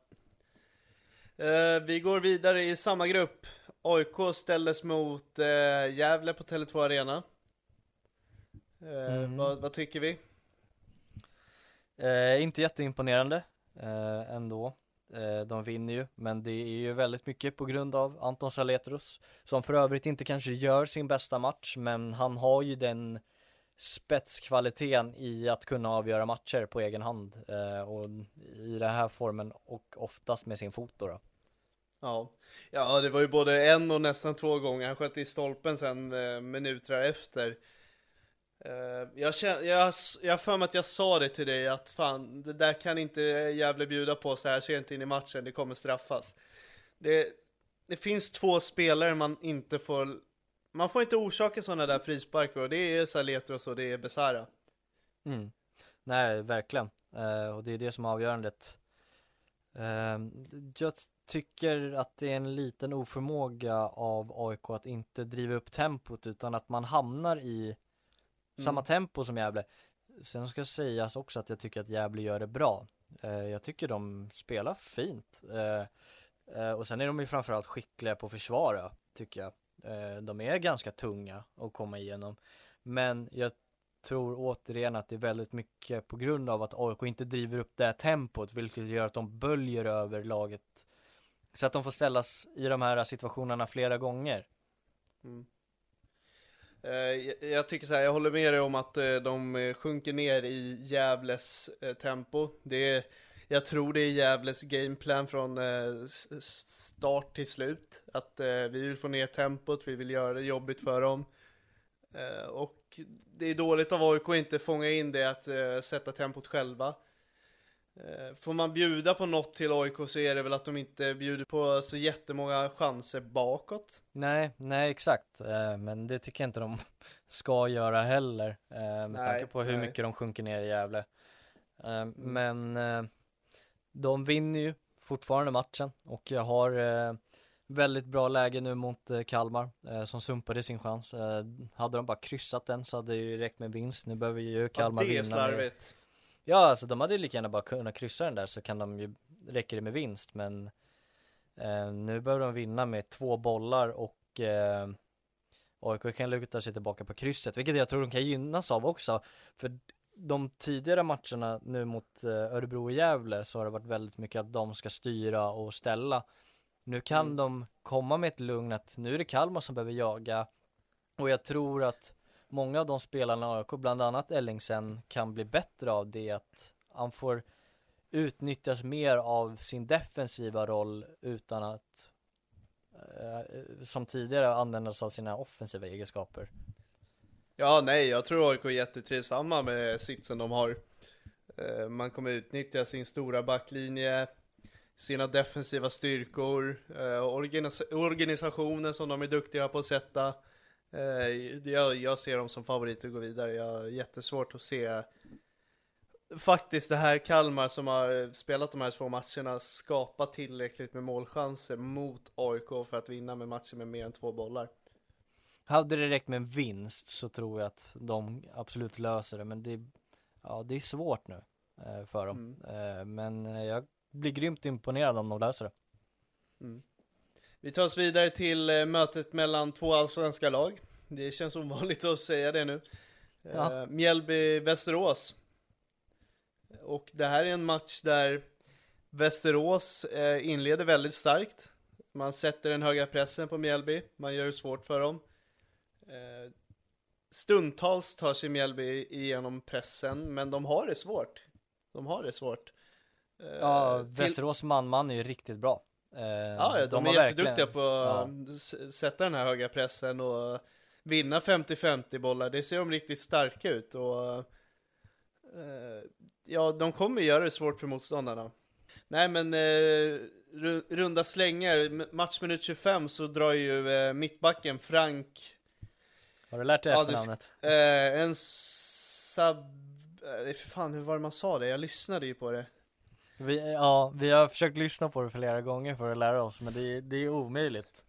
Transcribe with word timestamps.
Eh, 1.37 1.79
vi 1.85 1.99
går 1.99 2.19
vidare 2.19 2.63
i 2.63 2.77
samma 2.77 3.07
grupp. 3.07 3.45
AIK 3.81 4.33
ställdes 4.35 4.83
mot 4.83 5.39
eh, 5.39 5.93
Gävle 5.93 6.33
på 6.33 6.43
Tele2 6.43 6.83
Arena. 6.85 7.23
Eh, 8.81 9.13
Mm. 9.15 9.37
vad, 9.37 9.61
vad 9.61 9.73
tycker 9.73 9.99
vi? 9.99 10.19
Eh, 11.97 12.41
inte 12.43 12.61
jätteimponerande 12.61 13.43
eh, 13.79 14.35
ändå. 14.35 14.77
Eh, 15.13 15.41
de 15.41 15.63
vinner 15.63 15.93
ju, 15.93 16.07
men 16.15 16.43
det 16.43 16.51
är 16.51 16.67
ju 16.67 16.93
väldigt 16.93 17.25
mycket 17.25 17.57
på 17.57 17.65
grund 17.65 17.95
av 17.95 18.23
Anton 18.23 18.51
Saletros 18.51 19.19
som 19.43 19.63
för 19.63 19.73
övrigt 19.73 20.05
inte 20.05 20.23
kanske 20.23 20.51
gör 20.51 20.85
sin 20.85 21.07
bästa 21.07 21.39
match, 21.39 21.77
men 21.77 22.13
han 22.13 22.37
har 22.37 22.61
ju 22.61 22.75
den 22.75 23.19
spetskvaliteten 23.77 25.15
i 25.17 25.49
att 25.49 25.65
kunna 25.65 25.89
avgöra 25.89 26.25
matcher 26.25 26.65
på 26.65 26.81
egen 26.81 27.01
hand 27.01 27.35
eh, 27.47 27.89
och 27.89 28.05
i 28.55 28.79
den 28.79 28.89
här 28.89 29.07
formen 29.09 29.51
och 29.51 29.95
oftast 29.97 30.45
med 30.45 30.59
sin 30.59 30.71
fot 30.71 30.93
då. 30.97 31.07
då. 31.07 31.19
Ja. 32.01 32.31
ja, 32.71 33.01
det 33.01 33.09
var 33.09 33.19
ju 33.19 33.27
både 33.27 33.71
en 33.71 33.91
och 33.91 34.01
nästan 34.01 34.35
två 34.35 34.59
gånger. 34.59 34.87
Han 34.87 34.95
sköt 34.95 35.17
i 35.17 35.25
stolpen 35.25 35.77
sen 35.77 36.13
eh, 36.13 36.41
minuter 36.41 37.01
efter. 37.01 37.57
Eh, 38.67 39.07
jag 39.15 39.35
känner, 39.35 39.61
jag, 39.61 39.93
jag 40.21 40.33
har 40.33 40.37
för 40.37 40.57
mig 40.57 40.65
att 40.65 40.73
jag 40.73 40.85
sa 40.85 41.19
det 41.19 41.29
till 41.29 41.47
dig 41.47 41.67
att 41.67 41.89
fan, 41.89 42.41
det 42.41 42.53
där 42.53 42.73
kan 42.73 42.97
inte 42.97 43.21
Gävle 43.21 43.87
bjuda 43.87 44.15
på 44.15 44.35
så 44.35 44.47
här 44.47 44.59
sent 44.59 44.91
in 44.91 45.01
i 45.01 45.05
matchen, 45.05 45.43
det 45.43 45.51
kommer 45.51 45.73
straffas. 45.73 46.35
Det, 46.97 47.27
det 47.87 47.97
finns 47.97 48.31
två 48.31 48.59
spelare 48.59 49.15
man 49.15 49.37
inte 49.41 49.79
får, 49.79 50.19
man 50.71 50.89
får 50.89 51.01
inte 51.01 51.15
orsaka 51.15 51.61
sådana 51.61 51.85
där 51.85 51.99
frisparker 51.99 52.61
och 52.61 52.69
det 52.69 52.97
är 52.97 53.05
Saletros 53.05 53.67
och 53.67 53.75
det 53.75 53.91
är 53.91 53.97
Besara. 53.97 54.45
Mm. 55.25 55.51
Nej, 56.03 56.41
verkligen. 56.41 56.89
Eh, 57.15 57.55
och 57.55 57.63
det 57.63 57.71
är 57.71 57.77
det 57.77 57.91
som 57.91 58.05
är 58.05 58.09
avgörandet. 58.09 58.77
Ehm, 59.75 60.45
jag 60.77 60.93
tycker 61.25 61.91
att 61.91 62.17
det 62.17 62.31
är 62.31 62.35
en 62.35 62.55
liten 62.55 62.93
oförmåga 62.93 63.75
av 63.77 64.47
AIK 64.47 64.69
att 64.69 64.85
inte 64.85 65.23
driva 65.23 65.53
upp 65.53 65.71
tempot 65.71 66.27
utan 66.27 66.55
att 66.55 66.69
man 66.69 66.83
hamnar 66.83 67.37
i 67.37 67.75
samma 68.57 68.81
Mm. 68.81 68.85
tempo 68.85 69.23
som 69.25 69.37
Gävle. 69.37 69.63
Sen 70.21 70.47
ska 70.47 70.65
sägas 70.65 71.15
också 71.15 71.39
att 71.39 71.49
jag 71.49 71.59
tycker 71.59 71.81
att 71.81 71.89
Gävle 71.89 72.21
gör 72.21 72.39
det 72.39 72.47
bra. 72.47 72.87
Eh, 73.21 73.43
jag 73.43 73.63
tycker 73.63 73.87
de 73.87 74.29
spelar 74.33 74.73
fint. 74.75 75.41
Eh, 75.51 75.85
eh, 76.61 76.71
och 76.71 76.87
sen 76.87 77.01
är 77.01 77.07
de 77.07 77.19
ju 77.19 77.25
framförallt 77.25 77.65
skickliga 77.65 78.15
på 78.15 78.25
att 78.25 78.31
försvara, 78.31 78.91
tycker 79.13 79.41
jag. 79.41 79.53
De 80.23 80.41
är 80.41 80.57
ganska 80.57 80.91
tunga 80.91 81.43
att 81.57 81.73
komma 81.73 81.99
igenom. 81.99 82.35
Men 82.83 83.29
jag 83.31 83.51
tror 84.01 84.35
återigen 84.37 84.95
att 84.95 85.09
det 85.09 85.15
är 85.15 85.19
väldigt 85.19 85.51
mycket 85.51 86.07
på 86.07 86.17
grund 86.17 86.49
av 86.49 86.63
att 86.63 86.73
AIK 86.73 87.03
inte 87.03 87.25
driver 87.25 87.59
upp 87.59 87.71
det 87.75 87.85
här 87.85 87.93
tempot, 87.93 88.53
vilket 88.53 88.83
gör 88.83 89.05
att 89.05 89.13
de 89.13 89.39
böljer 89.39 89.85
över 89.85 90.23
laget. 90.23 90.61
Så 91.53 91.65
att 91.65 91.73
de 91.73 91.83
får 91.83 91.91
ställas 91.91 92.47
i 92.55 92.67
de 92.67 92.81
här 92.81 93.03
situationerna 93.03 93.67
flera 93.67 93.97
gånger. 93.97 94.47
Eh, 95.23 95.43
Eh, 96.83 97.49
jag, 97.49 97.69
tycker 97.69 97.87
så 97.87 97.93
här, 97.93 98.01
jag 98.01 98.13
håller 98.13 98.31
med 98.31 98.53
dig 98.53 98.59
om 98.59 98.75
att 98.75 98.97
eh, 98.97 99.15
de 99.15 99.55
eh, 99.55 99.73
sjunker 99.73 100.13
ner 100.13 100.43
i 100.43 100.77
Gävles 100.81 101.69
tempo. 102.01 102.49
Det 102.63 102.89
är, 102.89 103.03
jag 103.47 103.65
tror 103.65 103.93
det 103.93 103.99
är 103.99 104.11
Gävles 104.11 104.61
gameplan 104.61 105.27
från 105.27 105.59
start 106.39 107.35
till 107.35 107.47
slut. 107.47 108.01
Att 108.13 108.33
vi 108.71 108.81
vill 108.81 108.97
få 108.97 109.07
ner 109.07 109.27
tempot, 109.27 109.87
vi 109.87 109.95
vill 109.95 110.09
göra 110.09 110.33
det 110.33 110.41
jobbigt 110.41 110.83
för 110.83 111.01
dem. 111.01 111.25
Och 112.49 112.99
det 113.37 113.45
är 113.45 113.55
dåligt 113.55 113.91
av 113.91 114.03
AIK 114.03 114.29
att 114.29 114.35
inte 114.35 114.59
fånga 114.59 114.89
in 114.89 115.11
det, 115.11 115.29
att 115.29 115.85
sätta 115.85 116.11
tempot 116.11 116.47
själva. 116.47 116.95
Eh, 118.05 118.35
får 118.35 118.53
man 118.53 118.73
bjuda 118.73 119.13
på 119.13 119.25
något 119.25 119.53
till 119.55 119.71
AIK 119.71 119.93
så 120.07 120.19
är 120.19 120.35
det 120.35 120.41
väl 120.43 120.53
att 120.53 120.65
de 120.65 120.77
inte 120.77 121.13
bjuder 121.13 121.45
på 121.45 121.81
så 121.81 121.97
jättemånga 121.97 122.69
chanser 122.69 123.21
bakåt. 123.21 124.03
Nej, 124.11 124.51
nej 124.57 124.91
exakt, 124.91 125.41
eh, 125.41 125.77
men 125.77 126.07
det 126.07 126.19
tycker 126.19 126.43
jag 126.43 126.47
inte 126.49 126.59
de 126.59 126.77
ska 127.27 127.67
göra 127.67 128.01
heller 128.03 128.57
eh, 128.69 128.77
med 128.79 129.11
Nej, 129.11 129.25
tanke 129.39 129.47
på 129.53 129.61
hur 129.63 129.71
nej. 129.77 129.81
mycket 129.81 130.03
de 130.05 130.13
sjunker 130.13 130.43
ner 130.43 130.61
i 130.61 130.67
Gävle. 130.67 131.05
Mm. 131.83 132.13
Men 132.17 133.09
de 133.91 134.25
vinner 134.25 134.59
ju 134.59 134.73
fortfarande 135.01 135.51
matchen 135.51 135.91
och 136.03 136.31
jag 136.31 136.41
har 136.41 137.17
väldigt 137.67 138.05
bra 138.05 138.27
läge 138.27 138.61
nu 138.61 138.75
mot 138.75 139.11
Kalmar 139.27 139.69
som 140.05 140.21
sumpade 140.21 140.63
sin 140.63 140.79
chans. 140.79 141.15
Hade 141.75 141.97
de 141.97 142.05
bara 142.05 142.17
kryssat 142.17 142.65
den 142.65 142.85
så 142.85 142.97
hade 142.97 143.11
det 143.13 143.17
ju 143.17 143.37
räckt 143.37 143.59
med 143.59 143.71
vinst. 143.71 144.05
Nu 144.05 144.15
behöver 144.15 144.41
ju 144.41 144.69
Kalmar 144.69 145.03
ja, 145.03 145.07
det 145.09 145.17
är 145.17 145.23
vinna. 145.23 145.35
med- 145.35 145.49
slarvigt. 145.49 145.95
Ja, 146.49 146.57
alltså 146.57 146.87
de 146.87 147.01
hade 147.01 147.13
ju 147.13 147.17
lika 147.17 147.37
gärna 147.37 147.49
bara 147.49 147.61
kunnat 147.61 147.95
kryssa 147.95 148.25
den 148.25 148.35
där 148.35 148.45
så 148.45 148.61
kan 148.61 148.77
de 148.79 148.99
ju, 148.99 149.13
räcker 149.47 149.77
det 149.77 149.81
med 149.81 149.93
vinst 149.93 150.33
men 150.33 150.69
eh, 151.55 151.91
nu 151.91 152.21
behöver 152.21 152.45
de 152.45 152.53
vinna 152.53 152.85
med 152.85 153.09
två 153.09 153.37
bollar 153.37 153.89
och 153.89 154.39
eh, 154.39 154.89
AIK 155.79 156.15
kan 156.15 156.29
luta 156.29 156.61
sig 156.61 156.73
tillbaka 156.73 157.05
på 157.05 157.13
krysset, 157.13 157.57
vilket 157.57 157.75
jag 157.77 157.89
tror 157.89 158.01
de 158.01 158.11
kan 158.11 158.25
gynnas 158.25 158.71
av 158.71 158.85
också. 158.85 159.21
För 159.57 159.79
de 160.15 160.49
tidigare 160.49 161.03
matcherna 161.03 161.59
nu 161.63 161.85
mot 161.85 162.23
eh, 162.23 162.29
Örebro 162.29 162.83
och 162.83 162.91
Gävle 162.91 163.45
så 163.45 163.59
har 163.59 163.65
det 163.65 163.71
varit 163.71 163.85
väldigt 163.85 164.17
mycket 164.17 164.39
att 164.39 164.53
de 164.53 164.75
ska 164.75 164.89
styra 164.89 165.49
och 165.49 165.73
ställa. 165.73 166.23
Nu 166.83 167.01
kan 167.01 167.25
Mm. 167.25 167.35
de 167.35 167.65
komma 167.83 168.17
med 168.17 168.27
ett 168.27 168.39
lugn 168.39 168.71
att 168.71 168.97
nu 168.97 169.13
är 169.13 169.17
det 169.17 169.25
Kalmar 169.25 169.61
som 169.61 169.75
behöver 169.75 169.91
jaga 169.91 170.47
och 171.17 171.29
jag 171.29 171.43
tror 171.43 171.83
att 171.83 172.13
många 172.47 172.79
av 172.79 172.85
de 172.85 172.99
spelarna 172.99 173.45
i 173.45 173.57
AIK, 173.57 173.67
bland 173.67 174.01
annat 174.01 174.31
Ellingsen, 174.31 175.01
kan 175.07 175.33
bli 175.33 175.45
bättre 175.45 175.91
av 175.91 176.11
det 176.11 176.31
att 176.31 176.73
han 176.93 177.11
får 177.11 177.43
utnyttjas 178.11 178.83
mer 178.83 179.17
av 179.17 179.57
sin 179.57 179.87
defensiva 179.87 180.65
roll 180.65 181.05
utan 181.21 181.63
att 181.63 182.09
eh, 182.93 183.83
som 183.83 184.05
tidigare 184.05 184.53
användas 184.53 185.03
av 185.03 185.09
sina 185.09 185.35
offensiva 185.35 185.87
egenskaper. 185.87 186.49
Ja, 187.55 187.81
nej, 187.83 188.07
jag 188.07 188.25
tror 188.25 188.51
AIK 188.51 188.65
är 188.65 188.69
jättetrivsamma 188.69 189.61
med 189.61 190.01
sitsen 190.01 190.37
de 190.37 190.51
har. 190.51 190.77
Eh, 191.57 191.89
Man 191.89 192.11
kommer 192.11 192.31
utnyttja 192.31 192.85
sin 192.85 193.05
stora 193.05 193.43
backlinje, 193.43 194.27
sina 194.95 195.27
defensiva 195.27 195.89
styrkor, 195.89 196.81
eh, 196.95 197.23
organisationen 197.93 198.93
som 198.93 199.09
de 199.09 199.21
är 199.21 199.27
duktiga 199.27 199.67
på 199.67 199.79
att 199.79 199.85
sätta. 199.85 200.33
Eh, 200.91 201.27
Jag, 201.71 201.95
jag 201.95 202.19
ser 202.19 202.37
dem 202.37 202.49
som 202.49 202.63
favoriter 202.63 203.07
att 203.07 203.13
gå 203.13 203.19
vidare. 203.19 203.53
Jag 203.53 203.79
har 203.79 203.87
jättesvårt 203.87 204.55
att 204.55 204.61
se 204.61 205.03
faktiskt 206.37 206.89
det 206.89 206.95
här 206.95 207.17
Kalmar 207.17 207.67
som 207.67 207.87
har 207.87 208.33
spelat 208.33 208.71
de 208.71 208.81
här 208.81 208.91
två 208.91 209.09
matcherna 209.09 209.59
skapa 209.59 210.25
tillräckligt 210.25 210.93
med 210.93 211.03
målchanser 211.03 211.77
mot 211.77 212.31
AIK 212.35 212.87
för 212.89 212.97
att 212.97 213.09
vinna 213.09 213.35
med 213.35 213.47
matcher 213.47 213.75
med 213.75 213.87
mer 213.87 214.05
än 214.05 214.11
två 214.11 214.31
bollar. 214.31 214.69
Hade 215.65 215.95
det 215.95 216.09
räckt 216.09 216.27
med 216.27 216.37
en 216.37 216.47
vinst 216.47 217.07
så 217.07 217.29
tror 217.29 217.59
jag 217.59 217.67
att 217.67 217.89
de 217.93 218.43
absolut 218.53 218.99
löser 218.99 219.37
det, 219.37 219.45
men 219.45 219.63
det, 219.63 219.85
ja, 220.43 220.63
det 220.63 220.75
är 220.75 220.79
svårt 220.79 221.27
nu 221.27 221.41
eh, 221.85 222.05
för 222.05 222.25
dem. 222.25 222.55
Mm. 222.63 222.99
Eh, 222.99 223.05
men 223.05 223.45
jag 223.65 223.85
blir 224.11 224.31
grymt 224.31 224.65
imponerad 224.65 225.17
om 225.17 225.29
de 225.29 225.39
löser 225.39 225.65
det. 225.65 225.71
Vi 227.67 227.73
tar 227.73 227.85
oss 227.85 227.97
vidare 227.97 228.29
till 228.29 228.69
eh, 228.69 228.85
mötet 228.85 229.33
mellan 229.33 229.71
två 229.71 229.93
allsvenska 229.93 230.49
lag. 230.49 230.81
Det 231.07 231.31
känns 231.31 231.55
ovanligt 231.55 232.05
att 232.05 232.19
säga 232.19 232.51
det 232.51 232.65
nu. 232.65 232.81
Ja. 233.41 233.81
Eh, 233.81 233.87
Mjällby-Västerås. 233.87 235.35
Och 236.81 237.09
det 237.13 237.25
här 237.25 237.45
är 237.45 237.49
en 237.49 237.63
match 237.63 238.01
där 238.01 238.43
Västerås 239.09 240.05
eh, 240.05 240.47
inleder 240.49 240.85
väldigt 240.85 241.13
starkt. 241.13 241.71
Man 242.13 242.33
sätter 242.33 242.69
den 242.69 242.81
höga 242.81 243.05
pressen 243.05 243.47
på 243.47 243.57
Mjällby, 243.57 244.01
man 244.15 244.35
gör 244.35 244.45
det 244.45 244.53
svårt 244.53 244.85
för 244.85 244.99
dem. 244.99 245.19
Stundtals 247.31 248.15
tar 248.15 248.33
sig 248.33 248.49
Mjällby 248.49 249.05
igenom 249.09 249.61
pressen, 249.61 250.33
men 250.33 250.51
de 250.51 250.65
har 250.65 250.87
det 250.87 250.95
svårt. 250.95 251.45
De 251.93 252.07
har 252.07 252.23
det 252.23 252.31
svårt. 252.31 252.73
Ja, 253.59 253.99
till- 253.99 254.07
Västerås 254.23 254.63
man-man 254.63 255.11
är 255.11 255.15
ju 255.15 255.23
riktigt 255.23 255.57
bra. 255.57 255.83
Eh, 256.15 256.23
Ja, 256.57 256.79
ja, 256.79 256.85
de, 256.87 257.05
är 257.05 257.13
jätteduktiga 257.13 257.45
verkligen- 257.45 257.73
på 257.73 257.79
ja. 257.79 258.21
att 258.23 258.49
s- 258.55 258.95
sätta 258.95 259.23
den 259.23 259.33
här 259.33 259.45
höga 259.45 259.69
pressen 259.69 260.19
och 260.21 260.59
vinna 261.03 261.39
50-50 261.39 262.19
bollar. 262.19 262.49
Det 262.49 262.63
ser 262.63 262.77
de 262.77 262.91
riktigt 262.91 263.19
starka 263.19 263.69
ut 263.69 263.95
och 263.95 264.33
eh, 265.55 266.03
ja, 266.45 266.71
de 266.71 266.91
kommer 266.91 267.21
göra 267.21 267.43
det 267.43 267.51
svårt 267.51 267.79
för 267.79 267.87
motståndarna. 267.87 268.51
Nej, 269.07 269.27
men 269.27 269.53
eh, 269.53 270.19
ru- 270.53 270.83
runda 270.95 271.23
slängar, 271.23 272.05
matchminut 272.15 272.63
25 272.63 273.09
så 273.09 273.27
drar 273.27 273.53
ju 273.53 273.89
eh, 273.91 274.13
mittbacken 274.13 274.79
Frank 274.79 275.55
Har 276.51 276.57
du 276.57 276.63
lärt 276.63 276.83
dig 276.83 276.93
Ja, 276.93 277.01
efternamnet? 277.01 277.51
eh, 277.61 278.21
en 278.21 278.35
sub... 278.35 279.57
Eh, 280.47 280.53
för 280.53 280.69
fan, 280.69 280.93
hur 280.93 281.01
var 281.01 281.13
det 281.15 281.21
man 281.21 281.31
sa 281.31 281.59
det? 281.59 281.67
Jag 281.67 281.79
lyssnade 281.79 282.25
ju 282.25 282.33
på 282.33 282.51
det. 282.51 282.65
Vi, 283.37 283.71
ja, 283.73 284.13
vi 284.15 284.29
har 284.31 284.47
försökt 284.47 284.77
lyssna 284.77 285.09
på 285.09 285.21
det 285.23 285.29
flera 285.29 285.61
gånger 285.61 285.95
för 285.95 286.11
att 286.11 286.17
lära 286.17 286.43
oss, 286.43 286.61
men 286.61 286.73
det, 286.73 286.81
är- 286.97 287.01
det 287.01 287.17
är 287.17 287.29
omöjligt. 287.29 288.03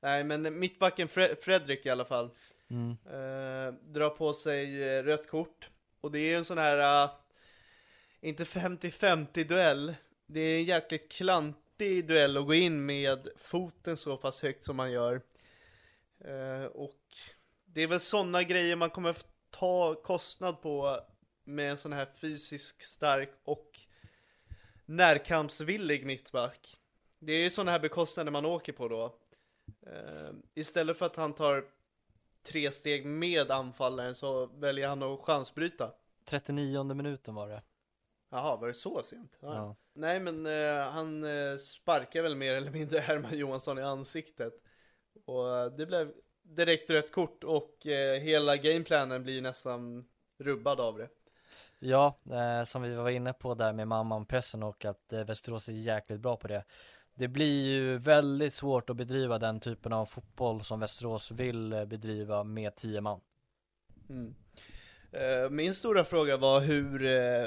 Nej, 0.00 0.24
men 0.24 0.58
mittbacken 0.58 1.08
Fre- 1.08 1.34
Fredrik 1.40 1.86
i 1.86 1.90
alla 1.90 2.04
fall. 2.04 2.30
Mm. 2.70 2.90
Eh, 3.06 3.74
drar 3.74 4.10
på 4.10 4.34
sig 4.34 4.82
eh, 4.96 5.02
rött 5.02 5.28
kort. 5.28 5.70
Och 6.00 6.12
det 6.12 6.18
är 6.18 6.36
en 6.36 6.44
sån 6.44 6.58
här, 6.58 7.04
eh, 7.04 7.10
inte 8.20 8.44
50-50 8.44 9.44
duell. 9.44 9.94
Det 10.26 10.40
är 10.40 10.56
en 10.58 10.64
jäkligt 10.64 11.12
klantig 11.12 12.06
duell 12.06 12.36
att 12.36 12.46
gå 12.46 12.54
in 12.54 12.86
med 12.86 13.28
foten 13.36 13.96
så 13.96 14.16
pass 14.16 14.42
högt 14.42 14.64
som 14.64 14.76
man 14.76 14.92
gör. 14.92 15.20
Eh, 16.24 16.64
och 16.64 17.00
det 17.64 17.82
är 17.82 17.86
väl 17.86 18.00
sådana 18.00 18.42
grejer 18.42 18.76
man 18.76 18.90
kommer 18.90 19.16
ta 19.50 19.94
kostnad 19.94 20.62
på 20.62 21.00
med 21.44 21.70
en 21.70 21.76
sån 21.76 21.92
här 21.92 22.06
fysisk 22.20 22.82
stark 22.82 23.30
och 23.44 23.80
närkampsvillig 24.86 26.06
mittback. 26.06 26.76
Det 27.18 27.32
är 27.32 27.50
sådana 27.50 27.70
här 27.70 27.78
bekostnader 27.78 28.32
man 28.32 28.46
åker 28.46 28.72
på 28.72 28.88
då. 28.88 29.04
Eh, 29.86 30.32
istället 30.54 30.98
för 30.98 31.06
att 31.06 31.16
han 31.16 31.32
tar 31.32 31.64
tre 32.42 32.72
steg 32.72 33.06
med 33.06 33.50
anfallaren 33.50 34.14
så 34.14 34.46
väljer 34.46 34.88
han 34.88 35.02
att 35.02 35.20
chansbryta. 35.20 35.92
39 36.24 36.94
minuten 36.94 37.34
var 37.34 37.48
det. 37.48 37.62
Jaha, 38.30 38.56
var 38.56 38.68
det 38.68 38.74
så 38.74 39.02
sent? 39.02 39.38
Ja. 39.40 39.54
Ja. 39.56 39.76
Nej 39.94 40.20
men 40.20 40.46
eh, 40.46 40.90
han 40.90 41.24
eh, 41.24 41.56
sparkar 41.56 42.22
väl 42.22 42.36
mer 42.36 42.54
eller 42.54 42.70
mindre 42.70 42.98
Herman 42.98 43.38
Johansson 43.38 43.78
i 43.78 43.82
ansiktet. 43.82 44.52
Och 45.24 45.56
eh, 45.56 45.72
det 45.72 45.86
blev 45.86 46.12
direkt 46.42 46.90
rött 46.90 47.12
kort 47.12 47.44
och 47.44 47.76
hela 48.20 48.56
gameplanen 48.56 49.22
blir 49.22 49.42
nästan 49.42 50.08
rubbad 50.38 50.80
av 50.80 50.98
det. 50.98 51.08
Ja, 51.84 52.18
eh, 52.30 52.64
som 52.64 52.82
vi 52.82 52.94
var 52.94 53.10
inne 53.10 53.32
på 53.32 53.54
där 53.54 53.72
med 53.72 53.88
mamman-pressen 53.88 54.62
och 54.62 54.84
att 54.84 55.12
eh, 55.12 55.24
Västerås 55.24 55.68
är 55.68 55.72
jäkligt 55.72 56.20
bra 56.20 56.36
på 56.36 56.48
det. 56.48 56.64
Det 57.14 57.28
blir 57.28 57.64
ju 57.64 57.98
väldigt 57.98 58.54
svårt 58.54 58.90
att 58.90 58.96
bedriva 58.96 59.38
den 59.38 59.60
typen 59.60 59.92
av 59.92 60.06
fotboll 60.06 60.64
som 60.64 60.80
Västerås 60.80 61.30
vill 61.30 61.72
eh, 61.72 61.84
bedriva 61.84 62.44
med 62.44 62.76
tio 62.76 63.00
man. 63.00 63.20
Mm. 64.08 64.34
Eh, 65.12 65.50
Min 65.50 65.74
stora 65.74 66.04
fråga 66.04 66.36
var 66.36 66.60
hur 66.60 67.04
eh, 67.04 67.46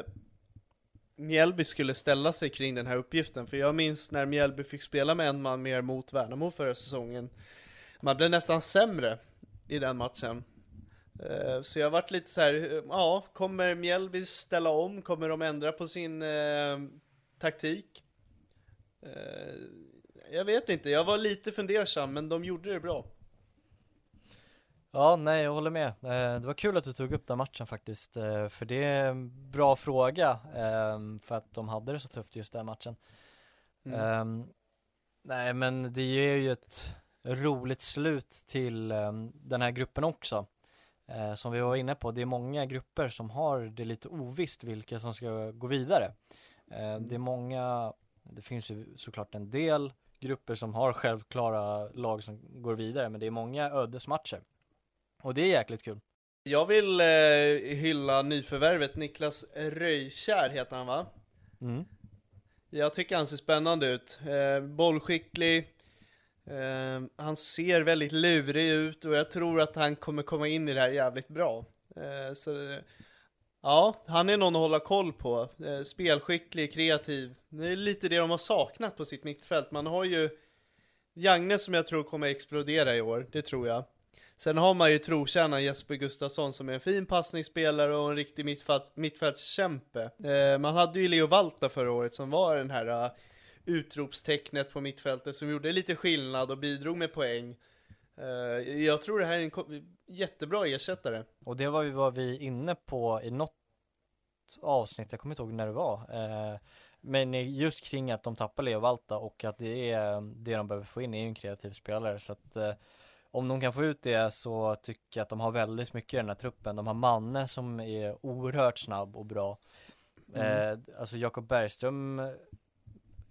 Mjällby 1.16 1.64
skulle 1.64 1.94
ställa 1.94 2.34
sig 2.34 2.50
kring 2.50 2.76
den 2.76 2.88
här 2.88 2.98
uppgiften. 2.98 3.48
För 3.48 3.58
jag 3.58 3.76
minns 3.76 4.12
när 4.12 4.26
Mjällby 4.26 4.64
fick 4.64 4.82
spela 4.82 5.16
med 5.16 5.30
en 5.30 5.42
man 5.42 5.62
mer 5.62 5.82
mot 5.82 6.14
Värnamo 6.14 6.52
förra 6.52 6.76
säsongen. 6.76 7.30
Man 8.02 8.18
blev 8.18 8.30
nästan 8.30 8.62
sämre 8.62 9.20
i 9.68 9.80
den 9.80 9.98
matchen. 9.98 10.44
Eh, 11.20 11.62
Så 11.62 11.80
jag 11.80 11.90
varit 11.92 12.12
lite 12.12 12.30
så 12.32 12.42
här, 12.42 12.54
eh, 12.54 12.84
ja, 12.90 13.26
kommer 13.34 13.76
Mjällby 13.76 14.26
ställa 14.26 14.70
om? 14.70 15.02
Kommer 15.02 15.30
de 15.30 15.42
ändra 15.42 15.72
på 15.72 15.88
sin 15.88 16.22
eh, 16.22 16.80
taktik? 17.40 18.04
Eh, 19.02 19.56
jag 20.32 20.46
vet 20.46 20.70
inte, 20.70 20.90
jag 20.90 21.04
var 21.06 21.18
lite 21.18 21.52
fundersam, 21.52 22.14
men 22.14 22.30
de 22.30 22.46
gjorde 22.46 22.74
det 22.74 22.80
bra. 22.80 23.06
Ja, 24.92 25.16
nej 25.16 25.44
jag 25.44 25.54
håller 25.54 25.70
med. 25.70 25.88
Eh, 25.88 26.40
Det 26.42 26.48
var 26.48 26.54
kul 26.54 26.78
att 26.78 26.84
du 26.84 26.94
tog 26.94 27.14
upp 27.14 27.28
den 27.28 27.38
matchen 27.38 27.68
faktiskt, 27.68 28.14
för 28.50 28.66
det 28.66 28.84
är 28.84 29.08
en 29.10 29.52
bra 29.52 29.76
fråga, 29.76 30.40
för 31.24 31.36
att 31.36 31.54
de 31.54 31.70
hade 31.70 31.92
det 31.94 32.00
så 32.00 32.08
tufft 32.10 32.36
just 32.36 32.54
den 32.54 32.66
matchen. 32.66 32.96
Mm. 33.86 34.00
Ehm, 34.00 34.48
nej 35.24 35.54
men 35.54 35.94
det 35.94 36.02
ger 36.04 36.36
ju 36.36 36.52
ett 36.52 36.96
roligt 37.24 37.82
slut 37.82 38.30
till 38.48 38.88
den 39.34 39.62
här 39.62 39.72
gruppen 39.72 40.04
också. 40.04 40.48
Eh, 41.08 41.34
som 41.34 41.52
vi 41.52 41.60
var 41.60 41.76
inne 41.76 41.96
på, 41.96 42.12
det 42.12 42.22
är 42.22 42.26
många 42.26 42.66
grupper 42.66 43.10
som 43.10 43.30
har 43.30 43.60
det 43.60 43.86
lite 43.86 44.08
ovisst 44.08 44.64
vilka 44.64 45.00
som 45.00 45.14
ska 45.14 45.52
gå 45.52 45.68
vidare. 45.68 46.06
Eh, 46.72 47.00
det 47.00 47.16
är 47.16 47.20
många, 47.20 47.94
det 48.24 48.42
finns 48.42 48.72
ju 48.72 48.98
såklart 48.98 49.36
en 49.36 49.50
del 49.52 49.94
grupper 50.20 50.56
som 50.56 50.74
har 50.76 50.94
självklara 50.94 51.90
lag 51.90 52.24
som 52.24 52.40
går 52.62 52.76
vidare, 52.76 53.10
men 53.10 53.20
det 53.20 53.26
är 53.26 53.32
många 53.32 53.70
ödesmatcher. 53.70 54.42
Och 55.22 55.34
det 55.34 55.42
är 55.42 55.48
jäkligt 55.48 55.84
kul. 55.84 56.00
Jag 56.44 56.66
vill 56.66 57.00
eh, 57.00 57.06
hylla 57.76 58.22
nyförvärvet 58.22 58.96
Niklas 58.96 59.46
Röjkär 59.56 60.50
heter 60.50 60.76
han 60.76 60.88
va? 60.88 61.06
Mm. 61.62 61.86
Jag 62.70 62.94
tycker 62.94 63.18
han 63.18 63.28
ser 63.28 63.38
spännande 63.38 63.88
ut. 63.88 64.20
Eh, 64.28 64.64
bollskicklig, 64.64 65.75
Ehm, 66.52 67.10
han 67.16 67.36
ser 67.36 67.82
väldigt 67.82 68.12
lurig 68.12 68.70
ut 68.70 69.06
och 69.06 69.16
jag 69.16 69.32
tror 69.32 69.62
att 69.62 69.76
han 69.76 69.96
kommer 69.96 70.24
komma 70.24 70.48
in 70.48 70.70
i 70.70 70.74
det 70.74 70.82
här 70.82 70.90
jävligt 70.90 71.28
bra. 71.28 71.66
Eh, 71.96 72.34
så, 72.34 72.80
ja, 73.62 74.04
han 74.08 74.30
är 74.30 74.38
någon 74.38 74.56
att 74.56 74.62
hålla 74.62 74.80
koll 74.80 75.14
på. 75.14 75.50
Eh, 75.66 75.82
spelskicklig, 75.82 76.74
kreativ. 76.74 77.36
Det 77.50 77.68
är 77.68 77.76
lite 77.76 78.10
det 78.10 78.18
de 78.18 78.30
har 78.30 78.38
saknat 78.38 78.98
på 78.98 79.06
sitt 79.06 79.24
mittfält. 79.24 79.72
Man 79.72 79.86
har 79.86 80.04
ju 80.04 80.30
Jagne 81.14 81.58
som 81.58 81.74
jag 81.74 81.88
tror 81.88 82.04
kommer 82.04 82.28
explodera 82.28 82.96
i 82.96 83.02
år, 83.02 83.28
det 83.32 83.42
tror 83.42 83.68
jag. 83.68 83.84
Sen 84.38 84.58
har 84.58 84.74
man 84.74 84.92
ju 84.92 85.00
trotjänaren 85.00 85.64
Jesper 85.64 85.96
Gustafsson 85.96 86.54
som 86.54 86.70
är 86.70 86.74
en 86.74 86.80
fin 86.80 87.06
passningsspelare 87.06 87.96
och 87.96 88.10
en 88.10 88.16
riktig 88.16 88.46
mittfält, 88.46 88.92
mittfältskämpe. 88.96 90.12
Eh, 90.24 90.60
man 90.60 90.76
hade 90.76 91.00
ju 91.00 91.08
Leo 91.08 91.28
Valta 91.28 91.70
förra 91.70 91.92
året 91.92 92.14
som 92.14 92.30
var 92.30 92.56
den 92.56 92.72
här 92.72 92.88
uh, 92.88 93.12
utropstecknet 93.66 94.74
på 94.74 94.82
mittfältet 94.82 95.36
som 95.36 95.50
gjorde 95.50 95.72
lite 95.72 95.96
skillnad 95.96 96.52
och 96.52 96.58
bidrog 96.58 96.98
med 96.98 97.14
poäng. 97.14 97.56
Eh, 98.18 98.84
jag 98.84 99.02
tror 99.02 99.20
det 99.20 99.26
här 99.26 99.40
är 99.40 99.44
en 99.44 99.96
jättebra 100.08 100.68
ersättare. 100.68 101.24
Och 101.46 101.58
det 101.58 101.68
var 101.68 101.84
vi, 101.84 101.92
var 101.92 102.12
vi 102.12 102.38
inne 102.38 102.76
på 102.76 103.22
i 103.24 103.32
något 103.32 103.54
avsnitt, 104.62 105.08
jag 105.12 105.20
kommer 105.20 105.34
inte 105.34 105.42
ihåg 105.44 105.54
när 105.54 105.66
det 105.66 105.72
var. 105.72 105.98
Eh, 105.98 106.60
men 107.02 107.54
just 107.54 107.84
kring 107.84 108.12
att 108.12 108.24
de 108.24 108.36
tappar 108.36 108.64
Leo 108.64 108.80
Valta 108.80 109.18
och 109.18 109.44
att 109.44 109.58
det 109.58 109.92
är 109.92 110.22
det 110.22 110.56
de 110.56 110.68
behöver 110.68 110.86
få 110.86 111.02
in 111.02 111.14
är 111.14 111.26
en 111.26 111.36
kreativ 111.36 111.72
spelare. 111.72 112.20
Så 112.20 112.34
att 112.34 112.56
eh, 112.56 112.74
om 113.32 113.48
de 113.48 113.62
kan 113.62 113.74
få 113.74 113.84
ut 113.84 114.02
det 114.02 114.34
så 114.34 114.76
tycker 114.76 115.20
jag 115.20 115.24
att 115.24 115.30
de 115.30 115.40
har 115.40 115.52
väldigt 115.52 115.94
mycket 115.94 116.14
i 116.14 116.18
den 116.18 116.28
här 116.28 116.36
truppen. 116.36 116.76
De 116.76 116.88
har 116.88 116.94
Manne 116.94 117.48
som 117.48 117.80
är 117.80 118.26
oerhört 118.26 118.80
snabb 118.80 119.16
och 119.16 119.26
bra. 119.26 119.58
Mm. 120.34 120.72
Eh, 120.72 121.00
alltså 121.00 121.18
Jakob 121.18 121.48
Bergström 121.48 122.22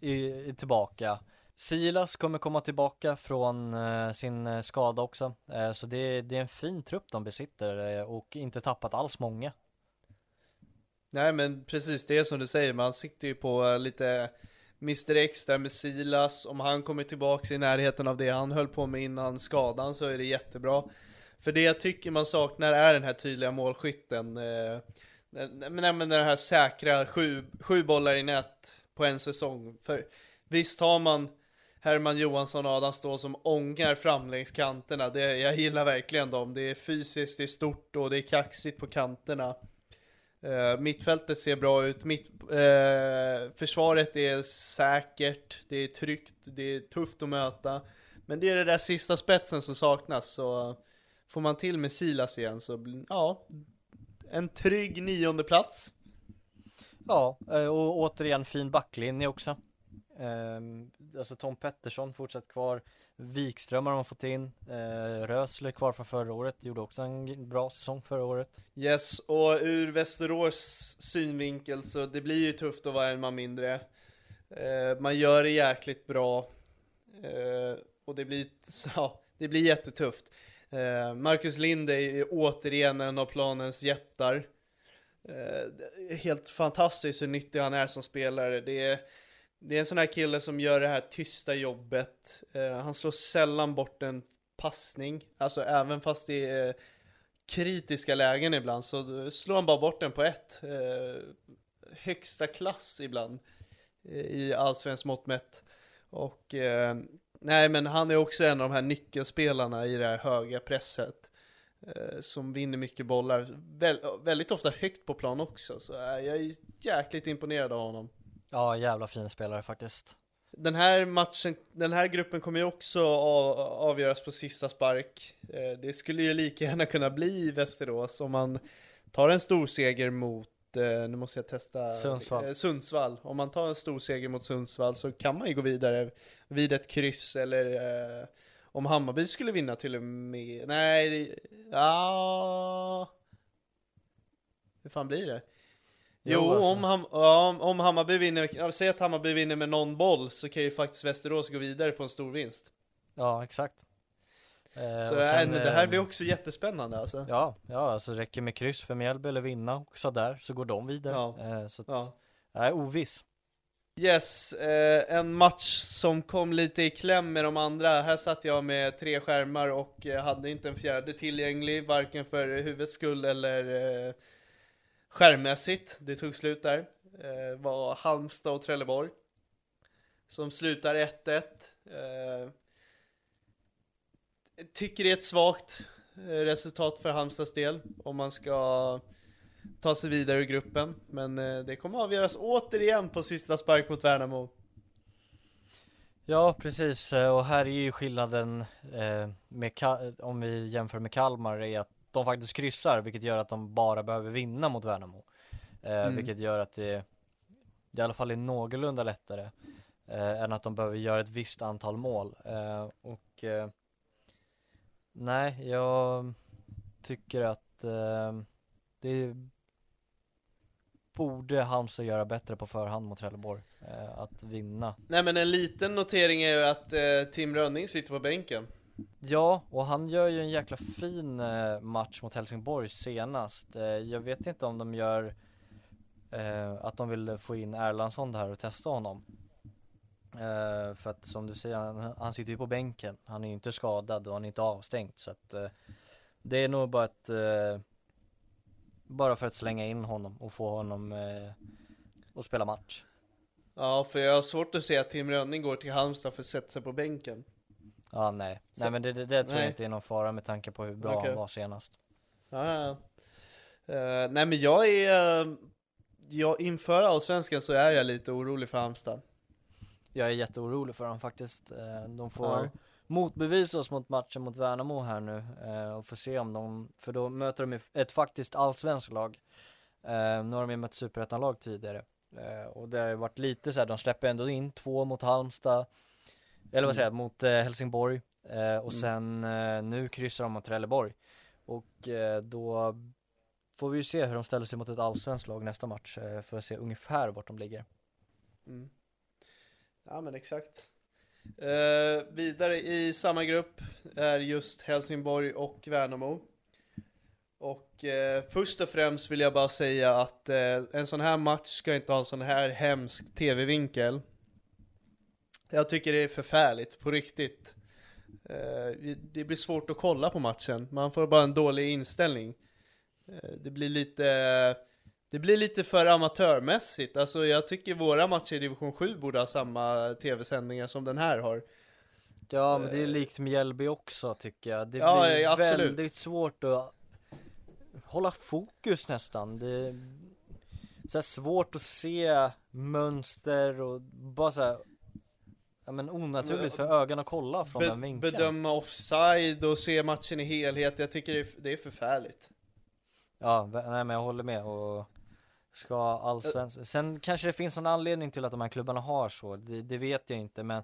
är, 0.04 0.48
är, 0.48 0.52
tillbaka. 0.52 1.18
Silas 1.56 2.16
kommer 2.16 2.38
komma 2.38 2.60
tillbaka 2.60 3.16
från 3.16 3.74
eh, 3.74 4.12
sin 4.12 4.46
eh, 4.46 4.60
skada 4.60 5.02
också. 5.02 5.34
Eh, 5.52 5.72
så 5.72 5.86
det, 5.86 6.22
det, 6.22 6.36
är 6.36 6.40
en 6.40 6.48
fin 6.48 6.82
trupp 6.82 7.04
de 7.12 7.24
besitter 7.24 7.98
eh, 7.98 8.02
och 8.02 8.36
inte 8.36 8.60
tappat 8.60 8.94
alls 8.94 9.18
många. 9.18 9.52
Nej 11.10 11.32
men 11.32 11.64
precis, 11.64 12.06
det 12.06 12.18
är 12.18 12.24
som 12.24 12.38
du 12.38 12.46
säger, 12.46 12.72
man 12.72 12.92
sitter 12.92 13.28
ju 13.28 13.34
på 13.34 13.66
eh, 13.66 13.78
lite 13.78 14.30
Mr 14.82 15.16
X 15.16 15.46
där 15.46 15.58
med 15.58 15.72
Silas, 15.72 16.46
om 16.46 16.60
han 16.60 16.82
kommer 16.82 17.04
tillbaka 17.04 17.54
i 17.54 17.58
närheten 17.58 18.08
av 18.08 18.16
det 18.16 18.28
han 18.28 18.52
höll 18.52 18.68
på 18.68 18.86
med 18.86 19.02
innan 19.02 19.40
skadan 19.40 19.94
så 19.94 20.04
är 20.04 20.18
det 20.18 20.24
jättebra. 20.24 20.84
För 21.38 21.52
det 21.52 21.60
jag 21.60 21.80
tycker 21.80 22.10
man 22.10 22.26
saknar 22.26 22.72
är 22.72 22.94
den 22.94 23.02
här 23.02 23.12
tydliga 23.12 23.50
målskytten. 23.50 24.36
Eh, 24.36 24.78
men 25.70 25.98
den 25.98 26.10
här 26.12 26.36
säkra 26.36 27.06
sju, 27.06 27.44
sju 27.60 27.82
bollar 27.82 28.14
i 28.14 28.22
nät 28.22 28.83
på 28.94 29.04
en 29.04 29.20
säsong. 29.20 29.76
För 29.82 30.06
visst 30.48 30.80
har 30.80 30.98
man 30.98 31.28
Herman 31.80 32.18
Johansson 32.18 32.66
och 32.66 32.72
Adam 32.72 32.92
Ståhl 32.92 33.18
som 33.18 33.36
ångar 33.42 33.94
fram 33.94 34.30
längs 34.30 34.50
kanterna. 34.50 35.08
Det, 35.08 35.36
jag 35.36 35.56
gillar 35.56 35.84
verkligen 35.84 36.30
dem. 36.30 36.54
Det 36.54 36.62
är 36.62 36.74
fysiskt, 36.74 37.36
det 37.36 37.42
är 37.42 37.46
stort 37.46 37.96
och 37.96 38.10
det 38.10 38.18
är 38.18 38.22
kaxigt 38.22 38.78
på 38.78 38.86
kanterna. 38.86 39.56
Uh, 40.46 40.80
mittfältet 40.80 41.38
ser 41.38 41.56
bra 41.56 41.86
ut, 41.86 42.04
Mitt, 42.04 42.26
uh, 42.42 43.52
försvaret 43.56 44.16
är 44.16 44.42
säkert, 44.42 45.58
det 45.68 45.76
är 45.76 45.86
tryggt, 45.86 46.34
det 46.44 46.62
är 46.62 46.80
tufft 46.80 47.22
att 47.22 47.28
möta. 47.28 47.80
Men 48.26 48.40
det 48.40 48.48
är 48.48 48.54
det 48.54 48.64
där 48.64 48.78
sista 48.78 49.16
spetsen 49.16 49.62
som 49.62 49.74
saknas, 49.74 50.34
så 50.34 50.70
eh, 50.70 50.76
får 51.28 51.40
man 51.40 51.56
till 51.56 51.78
med 51.78 51.92
Silas 51.92 52.38
igen 52.38 52.60
så, 52.60 53.04
ja, 53.08 53.46
en 54.30 54.48
trygg 54.48 55.02
nionde 55.02 55.44
plats. 55.44 55.94
Ja, 57.06 57.38
eh, 57.50 57.66
och 57.66 57.98
återigen 57.98 58.44
fin 58.44 58.70
backlinje 58.70 59.26
också. 59.26 59.56
Ehm, 60.18 60.90
alltså 61.18 61.36
Tom 61.36 61.56
Pettersson 61.56 62.14
fortsatt 62.14 62.48
kvar. 62.48 62.82
Wikström 63.16 63.86
har 63.86 63.94
man 63.94 64.04
fått 64.04 64.24
in. 64.24 64.52
Rösle 64.66 65.26
Rösler 65.26 65.70
kvar 65.70 65.92
från 65.92 66.06
förra 66.06 66.32
året 66.32 66.56
Gjorde 66.60 66.80
också 66.80 67.02
en 67.02 67.48
bra 67.48 67.70
säsong 67.70 68.02
förra 68.02 68.24
året. 68.24 68.60
Yes, 68.74 69.18
och 69.18 69.58
ur 69.62 69.92
Västerås 69.92 70.96
synvinkel 70.98 71.82
så 71.82 72.06
det 72.06 72.20
blir 72.20 72.46
ju 72.46 72.52
tufft 72.52 72.86
att 72.86 72.94
vara 72.94 73.08
en 73.08 73.20
man 73.20 73.34
mindre. 73.34 73.80
Eh, 74.50 75.00
man 75.00 75.18
gör 75.18 75.42
det 75.42 75.50
jäkligt 75.50 76.06
bra. 76.06 76.50
Och 78.04 78.14
det 78.14 78.24
blir, 78.24 78.46
ja, 78.96 79.20
det 79.38 79.48
blir 79.48 79.66
jättetufft. 79.66 80.30
Marcus 81.16 81.58
Lind 81.58 81.90
är 81.90 82.26
återigen 82.30 83.00
en 83.00 83.18
av 83.18 83.26
planens 83.26 83.82
jättar. 83.82 84.46
Eh, 85.28 86.16
helt 86.16 86.48
fantastiskt 86.48 87.22
hur 87.22 87.26
nyttig 87.26 87.60
han 87.60 87.74
är 87.74 87.86
som 87.86 88.02
spelare 88.02 88.60
Det 88.60 88.82
är 88.82 89.00
det 89.58 89.76
är 89.76 89.80
en 89.80 89.86
sån 89.86 89.98
här 89.98 90.12
kille 90.12 90.40
som 90.40 90.60
gör 90.60 90.80
det 90.80 90.88
här 90.88 91.00
tysta 91.00 91.54
jobbet. 91.54 92.42
Eh, 92.52 92.76
han 92.76 92.94
slår 92.94 93.10
sällan 93.10 93.74
bort 93.74 94.02
en 94.02 94.22
passning. 94.56 95.24
Alltså 95.38 95.62
även 95.62 96.00
fast 96.00 96.26
det 96.26 96.50
är 96.50 96.74
kritiska 97.46 98.14
lägen 98.14 98.54
ibland 98.54 98.84
så 98.84 99.30
slår 99.30 99.54
han 99.54 99.66
bara 99.66 99.78
bort 99.78 100.00
den 100.00 100.12
på 100.12 100.22
ett. 100.22 100.60
Eh, 100.62 101.22
högsta 101.92 102.46
klass 102.46 103.00
ibland. 103.00 103.38
I 104.28 104.52
allsvensk 104.52 105.04
mått 105.04 105.26
mätt. 105.26 105.62
Och 106.10 106.54
nej 107.40 107.68
men 107.68 107.86
han 107.86 108.10
är 108.10 108.16
också 108.16 108.44
en 108.44 108.60
av 108.60 108.68
de 108.68 108.74
här 108.74 108.82
nyckelspelarna 108.82 109.86
i 109.86 109.96
det 109.96 110.06
här 110.06 110.18
höga 110.18 110.60
presset. 110.60 111.23
Som 112.20 112.52
vinner 112.52 112.78
mycket 112.78 113.06
bollar. 113.06 113.60
Vä 113.78 113.96
väldigt 114.24 114.50
ofta 114.50 114.70
högt 114.70 115.06
på 115.06 115.14
plan 115.14 115.40
också. 115.40 115.80
Så 115.80 115.92
jag 115.92 116.26
är 116.26 116.54
jäkligt 116.80 117.26
imponerad 117.26 117.72
av 117.72 117.80
honom. 117.80 118.08
Ja, 118.50 118.76
jävla 118.76 119.06
fin 119.06 119.30
spelare 119.30 119.62
faktiskt. 119.62 120.16
Den 120.56 120.74
här 120.74 121.04
matchen, 121.06 121.56
den 121.72 121.92
här 121.92 122.06
gruppen 122.06 122.40
kommer 122.40 122.58
ju 122.58 122.64
också 122.64 123.04
avgöras 123.04 124.24
på 124.24 124.32
sista 124.32 124.68
spark. 124.68 125.34
Eh, 125.48 125.78
det 125.82 125.92
skulle 125.92 126.22
ju 126.22 126.34
lika 126.34 126.64
gärna 126.64 126.86
kunna 126.86 127.10
bli 127.10 127.50
Västerås 127.50 128.20
om 128.20 128.30
man 128.30 128.58
tar 129.12 129.28
en 129.28 129.40
stor 129.40 129.66
seger 129.66 130.10
mot 130.10 130.48
eh, 130.76 131.08
nu 131.08 131.16
måste 131.16 131.38
jag 131.38 131.48
testa 131.48 131.92
Sundsvall. 131.92 132.44
Eh, 132.44 132.52
Sundsvall. 132.52 133.16
Om 133.22 133.36
man 133.36 133.50
tar 133.50 133.68
en 133.68 133.74
stor 133.74 133.98
seger 133.98 134.28
mot 134.28 134.44
Sundsvall 134.44 134.94
så 134.94 135.12
kan 135.12 135.38
man 135.38 135.48
ju 135.48 135.54
gå 135.54 135.62
vidare 135.62 136.10
vid 136.48 136.72
ett 136.72 136.88
kryss 136.88 137.36
eller 137.36 137.74
eh, 137.74 138.26
om 138.74 138.86
Hammarby 138.86 139.26
skulle 139.26 139.52
vinna 139.52 139.76
till 139.76 139.96
och 139.96 140.02
med, 140.02 140.68
nej, 140.68 141.34
ja, 141.70 143.10
hur 144.82 144.90
fan 144.90 145.08
blir 145.08 145.26
det? 145.26 145.42
Jo, 146.22 146.52
alltså. 146.52 146.68
om, 146.68 146.84
ham 146.84 147.06
ja, 147.12 147.56
om 147.60 147.80
Hammarby 147.80 148.18
vinner, 148.18 148.48
jag 148.52 148.74
säger 148.74 148.90
att 148.90 149.00
Hammarby 149.00 149.34
vinner 149.34 149.56
med 149.56 149.68
någon 149.68 149.96
boll 149.96 150.30
så 150.30 150.48
kan 150.48 150.62
ju 150.62 150.70
faktiskt 150.70 151.04
Västerås 151.04 151.50
gå 151.50 151.58
vidare 151.58 151.90
på 151.90 152.02
en 152.02 152.08
stor 152.08 152.30
vinst. 152.30 152.70
Ja, 153.14 153.44
exakt. 153.44 153.84
Eh, 154.74 155.08
så 155.08 155.14
det 155.14 155.24
här, 155.24 155.46
det 155.46 155.70
här 155.70 155.86
blir 155.86 155.98
också 155.98 156.24
jättespännande 156.24 156.98
alltså. 156.98 157.26
Ja, 157.28 157.54
ja, 157.66 157.92
alltså 157.92 158.12
räcker 158.12 158.40
med 158.40 158.54
kryss 158.54 158.82
för 158.82 158.94
Mjällby 158.94 159.28
eller 159.28 159.40
vinna 159.40 159.76
också 159.76 160.10
där 160.10 160.38
så 160.42 160.54
går 160.54 160.64
de 160.64 160.86
vidare. 160.86 161.14
Ja. 161.14 161.36
Eh, 161.38 161.68
så 161.68 161.82
att, 161.82 161.88
ja. 161.88 162.16
Nej, 162.52 162.72
oviss. 162.72 163.24
Yes, 163.96 164.52
eh, 164.52 165.16
en 165.18 165.34
match 165.34 165.82
som 165.82 166.22
kom 166.22 166.52
lite 166.52 166.82
i 166.82 166.90
kläm 166.90 167.32
med 167.32 167.44
de 167.44 167.56
andra. 167.56 168.02
Här 168.02 168.16
satt 168.16 168.44
jag 168.44 168.64
med 168.64 168.98
tre 168.98 169.20
skärmar 169.20 169.68
och 169.68 170.06
eh, 170.06 170.24
hade 170.24 170.50
inte 170.50 170.68
en 170.68 170.76
fjärde 170.76 171.12
tillgänglig, 171.12 171.86
varken 171.86 172.24
för 172.24 172.48
huvudets 172.48 172.92
skull 172.92 173.24
eller 173.24 173.64
eh, 174.08 174.14
skärmmässigt, 175.08 175.96
det 176.00 176.16
tog 176.16 176.34
slut 176.34 176.62
där, 176.62 176.78
eh, 177.18 177.58
var 177.58 177.94
Halmstad 177.94 178.52
och 178.52 178.62
Trelleborg. 178.62 179.10
Som 180.28 180.50
slutar 180.50 180.94
1-1. 180.94 181.42
Eh, 181.86 182.50
tycker 184.72 185.04
det 185.04 185.10
är 185.10 185.16
ett 185.16 185.24
svagt 185.24 185.80
eh, 186.16 186.44
resultat 186.44 186.98
för 187.02 187.10
Halmstads 187.10 187.54
del, 187.54 187.80
om 188.04 188.16
man 188.16 188.30
ska 188.30 189.00
ta 189.80 189.94
sig 189.94 190.10
vidare 190.10 190.40
ur 190.40 190.44
gruppen. 190.44 190.94
Men 191.06 191.38
eh, 191.38 191.58
det 191.58 191.76
kommer 191.76 191.98
avgöras 191.98 192.36
återigen 192.36 193.08
på 193.08 193.22
sista 193.22 193.58
spark 193.58 193.88
mot 193.88 194.04
Värnamo. 194.04 194.48
Ja, 196.24 196.54
precis. 196.58 197.12
Eh, 197.12 197.36
och 197.36 197.44
här 197.44 197.66
är 197.66 197.70
ju 197.70 197.92
skillnaden 197.92 198.64
eh, 198.92 199.28
med 199.48 199.72
om 200.18 200.40
vi 200.40 200.68
jämför 200.68 200.98
med 200.98 201.12
Kalmar 201.12 201.62
är 201.62 201.80
att 201.80 201.90
de 202.10 202.24
faktiskt 202.24 202.52
kryssar, 202.52 203.00
vilket 203.00 203.22
gör 203.22 203.38
att 203.38 203.48
de 203.48 203.74
bara 203.74 204.02
behöver 204.02 204.30
vinna 204.30 204.68
mot 204.68 204.84
Värnamo. 204.84 205.24
Mm. 205.82 206.16
Vilket 206.16 206.38
gör 206.38 206.58
att 206.58 206.72
det 206.72 207.04
i 207.96 208.00
alla 208.00 208.14
fall 208.14 208.30
är 208.30 208.36
någorlunda 208.36 209.02
lättare 209.02 209.50
eh, 210.06 210.42
än 210.42 210.52
att 210.52 210.62
de 210.62 210.74
behöver 210.74 210.96
göra 210.96 211.20
ett 211.20 211.28
visst 211.28 211.62
antal 211.62 211.96
mål. 211.96 212.34
Eh, 212.44 212.88
och 213.00 213.44
eh, 213.44 213.70
nej, 215.12 215.68
jag 215.68 216.34
tycker 217.02 217.40
att 217.42 217.60
det 219.00 219.08
är 219.08 219.48
borde 221.14 221.62
Halmstad 221.62 222.06
göra 222.06 222.24
bättre 222.24 222.56
på 222.56 222.66
förhand 222.66 223.06
mot 223.06 223.18
Trelleborg, 223.18 223.62
eh, 223.80 224.18
att 224.18 224.42
vinna. 224.42 224.94
Nej 225.08 225.22
men 225.22 225.36
en 225.36 225.50
liten 225.50 225.94
notering 225.94 226.42
är 226.42 226.58
ju 226.58 226.64
att 226.64 226.92
eh, 226.92 227.32
Tim 227.32 227.54
Rönning 227.54 227.88
sitter 227.88 228.08
på 228.08 228.20
bänken. 228.20 228.66
Ja, 229.20 229.62
och 229.70 229.86
han 229.86 230.08
gör 230.08 230.28
ju 230.28 230.40
en 230.40 230.50
jäkla 230.50 230.76
fin 230.76 231.40
eh, 231.40 231.80
match 231.80 232.22
mot 232.22 232.34
Helsingborg 232.34 232.88
senast. 232.88 233.76
Eh, 233.76 233.82
jag 233.82 234.20
vet 234.20 234.46
inte 234.46 234.66
om 234.66 234.78
de 234.78 234.94
gör 234.94 235.34
eh, 236.30 236.72
att 236.72 236.96
de 236.96 237.08
vill 237.08 237.38
få 237.38 237.56
in 237.56 237.74
Erlandsson 237.74 238.34
här 238.34 238.50
och 238.50 238.58
testa 238.58 238.88
honom. 238.90 239.24
Eh, 240.32 240.94
för 240.94 241.10
att 241.10 241.26
som 241.26 241.46
du 241.46 241.54
säger, 241.54 241.76
han, 241.76 242.14
han 242.18 242.32
sitter 242.32 242.50
ju 242.50 242.58
på 242.58 242.66
bänken. 242.66 243.16
Han 243.24 243.44
är 243.44 243.48
ju 243.48 243.54
inte 243.54 243.72
skadad 243.72 244.26
och 244.26 244.32
han 244.32 244.44
är 244.44 244.48
inte 244.48 244.62
avstängd 244.62 245.12
så 245.14 245.30
att 245.30 245.54
det 246.42 246.58
är 246.58 246.68
nog 246.68 246.88
bara 246.88 247.04
ett 247.04 247.30
bara 249.16 249.36
för 249.36 249.46
att 249.46 249.54
slänga 249.54 249.86
in 249.86 250.04
honom 250.04 250.36
och 250.36 250.52
få 250.52 250.70
honom 250.70 251.12
eh, 251.12 251.52
att 252.34 252.44
spela 252.44 252.64
match. 252.64 253.04
Ja, 253.74 254.06
för 254.10 254.18
jag 254.18 254.34
har 254.34 254.42
svårt 254.42 254.74
att 254.74 254.84
se 254.84 254.98
att 254.98 255.10
Tim 255.10 255.30
Rönning 255.30 255.62
går 255.62 255.76
till 255.76 255.92
Halmstad 255.92 256.34
för 256.34 256.42
att 256.42 256.46
sätta 256.46 256.68
sig 256.70 256.82
på 256.82 256.92
bänken. 256.92 257.44
Ja 258.12 258.30
nej, 258.30 258.62
Så- 258.72 258.82
nej 258.84 258.90
men 258.90 259.02
det, 259.02 259.12
det, 259.12 259.26
det 259.26 259.44
tror 259.44 259.54
nej. 259.54 259.62
jag 259.64 259.70
inte 259.72 259.84
är 259.84 259.88
någon 259.88 260.02
fara 260.02 260.32
med 260.32 260.44
tanke 260.44 260.70
på 260.70 260.84
hur 260.84 260.94
bra 260.94 261.16
Okej. 261.16 261.28
han 261.30 261.38
var 261.38 261.46
senast. 261.46 261.92
Ja, 262.48 262.74
ja. 262.74 262.90
Eh, 263.94 264.30
nej 264.30 264.46
men 264.46 264.60
jag 264.60 264.88
är, 264.88 265.44
uh, 265.46 265.54
jag, 266.28 266.60
inför 266.60 267.02
allsvenskan 267.02 267.60
så 267.60 267.72
är 267.72 267.90
jag 267.90 268.06
lite 268.06 268.32
orolig 268.32 268.68
för 268.68 268.78
Halmstad. 268.78 269.20
Jag 270.12 270.26
är 270.26 270.30
jätteorolig 270.32 270.94
för 270.96 271.04
dem 271.08 271.20
faktiskt. 271.20 271.70
Eh, 271.70 272.08
De 272.08 272.30
får 272.30 272.46
Ja. 272.46 272.68
Motbevisa 273.14 273.78
oss 273.78 273.90
mot 273.90 274.08
matchen 274.08 274.42
mot 274.42 274.56
Värnamo 274.56 275.00
här 275.02 275.20
nu 275.20 275.44
eh, 275.64 275.92
och 275.96 276.06
få 276.06 276.16
se 276.16 276.38
om 276.38 276.52
de, 276.52 276.88
för 276.98 277.12
då 277.12 277.28
möter 277.28 277.66
de 277.66 277.78
ett 277.92 278.12
faktiskt 278.12 278.54
allsvenskt 278.54 279.12
lag. 279.12 279.38
Eh, 280.02 280.44
Nu 280.44 280.56
har 280.56 280.60
de 280.60 280.70
ju 280.70 280.76
mött 280.76 280.94
superettan-lag 280.94 281.60
tidigare. 281.60 282.04
Eh, 282.36 282.66
Och 282.66 282.88
det 282.88 282.98
har 282.98 283.08
ju 283.08 283.14
varit 283.14 283.38
lite 283.38 283.72
så 283.72 283.80
här, 283.80 283.86
de 283.86 283.98
släpper 283.98 284.28
ändå 284.28 284.48
in 284.48 284.72
två 284.72 285.04
mot 285.04 285.22
Halmstad, 285.22 285.86
eller 286.72 286.86
vad 286.86 286.94
säger 286.94 287.06
jag, 287.06 287.14
mot 287.14 287.42
eh, 287.42 287.50
Helsingborg. 287.50 288.20
Eh, 288.42 288.76
Och 288.76 288.92
sen 288.92 289.44
eh, 289.44 289.82
nu 289.82 290.08
kryssar 290.08 290.44
de 290.44 290.52
mot 290.52 290.64
Trelleborg. 290.64 291.14
Och 291.66 292.08
eh, 292.08 292.42
då 292.42 292.96
får 293.76 293.90
vi 293.90 293.96
ju 293.98 294.04
se 294.04 294.24
hur 294.26 294.34
de 294.34 294.44
ställer 294.44 294.66
sig 294.66 294.78
mot 294.78 294.88
ett 294.88 294.98
allsvenskt 294.98 295.48
lag 295.48 295.62
nästa 295.62 295.86
match, 295.86 296.18
för 296.42 296.56
att 296.56 296.64
se 296.64 296.76
ungefär 296.76 297.28
vart 297.28 297.46
de 297.46 297.58
ligger. 297.58 297.84
Mm. 298.66 298.90
Ja 300.04 300.20
men 300.20 300.34
exakt. 300.34 300.82
Eh, 301.58 302.22
vidare 302.32 302.80
i 302.80 303.12
samma 303.12 303.44
grupp 303.44 303.80
är 304.16 304.40
just 304.40 304.82
Helsingborg 304.82 305.52
och 305.52 305.88
Värnamo. 305.88 306.40
Och 307.58 308.04
eh, 308.04 308.44
först 308.50 308.80
och 308.80 308.88
främst 308.88 309.30
vill 309.30 309.40
jag 309.40 309.52
bara 309.52 309.68
säga 309.68 310.14
att 310.14 310.48
eh, 310.48 310.82
en 310.92 311.06
sån 311.06 311.20
här 311.20 311.36
match 311.36 311.66
ska 311.68 311.94
inte 311.94 312.12
ha 312.12 312.18
en 312.18 312.24
sån 312.24 312.40
här 312.40 312.70
hemsk 312.70 313.34
tv-vinkel. 313.34 314.20
Jag 315.70 315.88
tycker 315.88 316.12
det 316.12 316.24
är 316.24 316.28
förfärligt, 316.28 317.00
på 317.00 317.10
riktigt. 317.10 317.74
Eh, 318.48 319.14
det 319.32 319.44
blir 319.44 319.56
svårt 319.56 319.90
att 319.90 319.96
kolla 319.96 320.30
på 320.30 320.38
matchen, 320.38 320.88
man 320.90 321.12
får 321.12 321.26
bara 321.26 321.42
en 321.42 321.54
dålig 321.54 321.90
inställning. 321.90 322.54
Eh, 323.28 323.50
det 323.64 323.70
blir 323.70 323.88
lite 323.88 324.76
det 325.34 325.40
blir 325.40 325.56
lite 325.56 325.84
för 325.84 326.06
amatörmässigt, 326.06 327.16
alltså 327.16 327.46
jag 327.46 327.68
tycker 327.68 327.94
våra 327.94 328.26
matcher 328.26 328.54
i 328.56 328.58
division 328.58 328.92
7 328.92 329.16
borde 329.16 329.38
ha 329.38 329.46
samma 329.46 330.14
tv-sändningar 330.22 330.86
som 330.86 331.04
den 331.04 331.18
här 331.18 331.38
har. 331.38 331.62
Ja 332.50 332.78
men 332.78 332.90
det 332.90 333.02
är 333.02 333.06
likt 333.06 333.38
Mjällby 333.38 333.88
också 333.88 334.34
tycker 334.34 334.70
jag. 334.70 334.88
Det 334.88 334.98
Ja, 334.98 335.24
blir 335.26 335.38
ja, 335.40 335.56
väldigt 335.56 336.14
svårt 336.14 336.64
att 336.64 336.92
hålla 338.04 338.30
fokus 338.30 339.08
nästan. 339.08 339.58
Det 339.58 339.68
är 339.70 339.94
så 341.08 341.22
svårt 341.22 341.74
att 341.74 341.82
se 341.82 342.50
mönster 342.70 343.80
och 343.80 344.00
bara 344.00 344.52
så 344.52 344.62
här, 344.62 344.78
ja 345.84 345.92
men 345.92 346.10
onaturligt 346.10 346.74
för 346.76 347.00
ögonen 347.02 347.18
att 347.18 347.26
kolla 347.26 347.64
från 347.66 347.82
den 347.82 348.00
Be- 348.00 348.06
vinkeln. 348.06 348.32
bedöma 348.32 348.72
offside 348.72 349.64
och 349.64 349.78
se 349.78 350.02
matchen 350.02 350.40
i 350.40 350.44
helhet, 350.44 350.98
jag 350.98 351.12
tycker 351.12 351.34
det 351.34 351.40
är, 351.40 351.46
det 351.58 351.72
är 351.72 351.76
förfärligt. 351.76 352.50
Ja, 353.38 353.70
nej 353.72 354.04
men 354.04 354.10
jag 354.10 354.22
håller 354.22 354.44
med 354.44 354.64
och 354.64 355.04
ska 355.74 356.18
allsvenskan, 356.18 356.84
sen 356.84 357.20
kanske 357.20 357.46
det 357.46 357.52
finns 357.52 357.76
någon 357.76 357.86
anledning 357.86 358.30
till 358.30 358.44
att 358.44 358.50
de 358.50 358.60
här 358.60 358.68
klubbarna 358.68 359.00
har 359.00 359.28
så, 359.28 359.56
det, 359.56 359.82
det 359.82 359.98
vet 359.98 360.30
jag 360.30 360.38
inte 360.38 360.62
men 360.62 360.82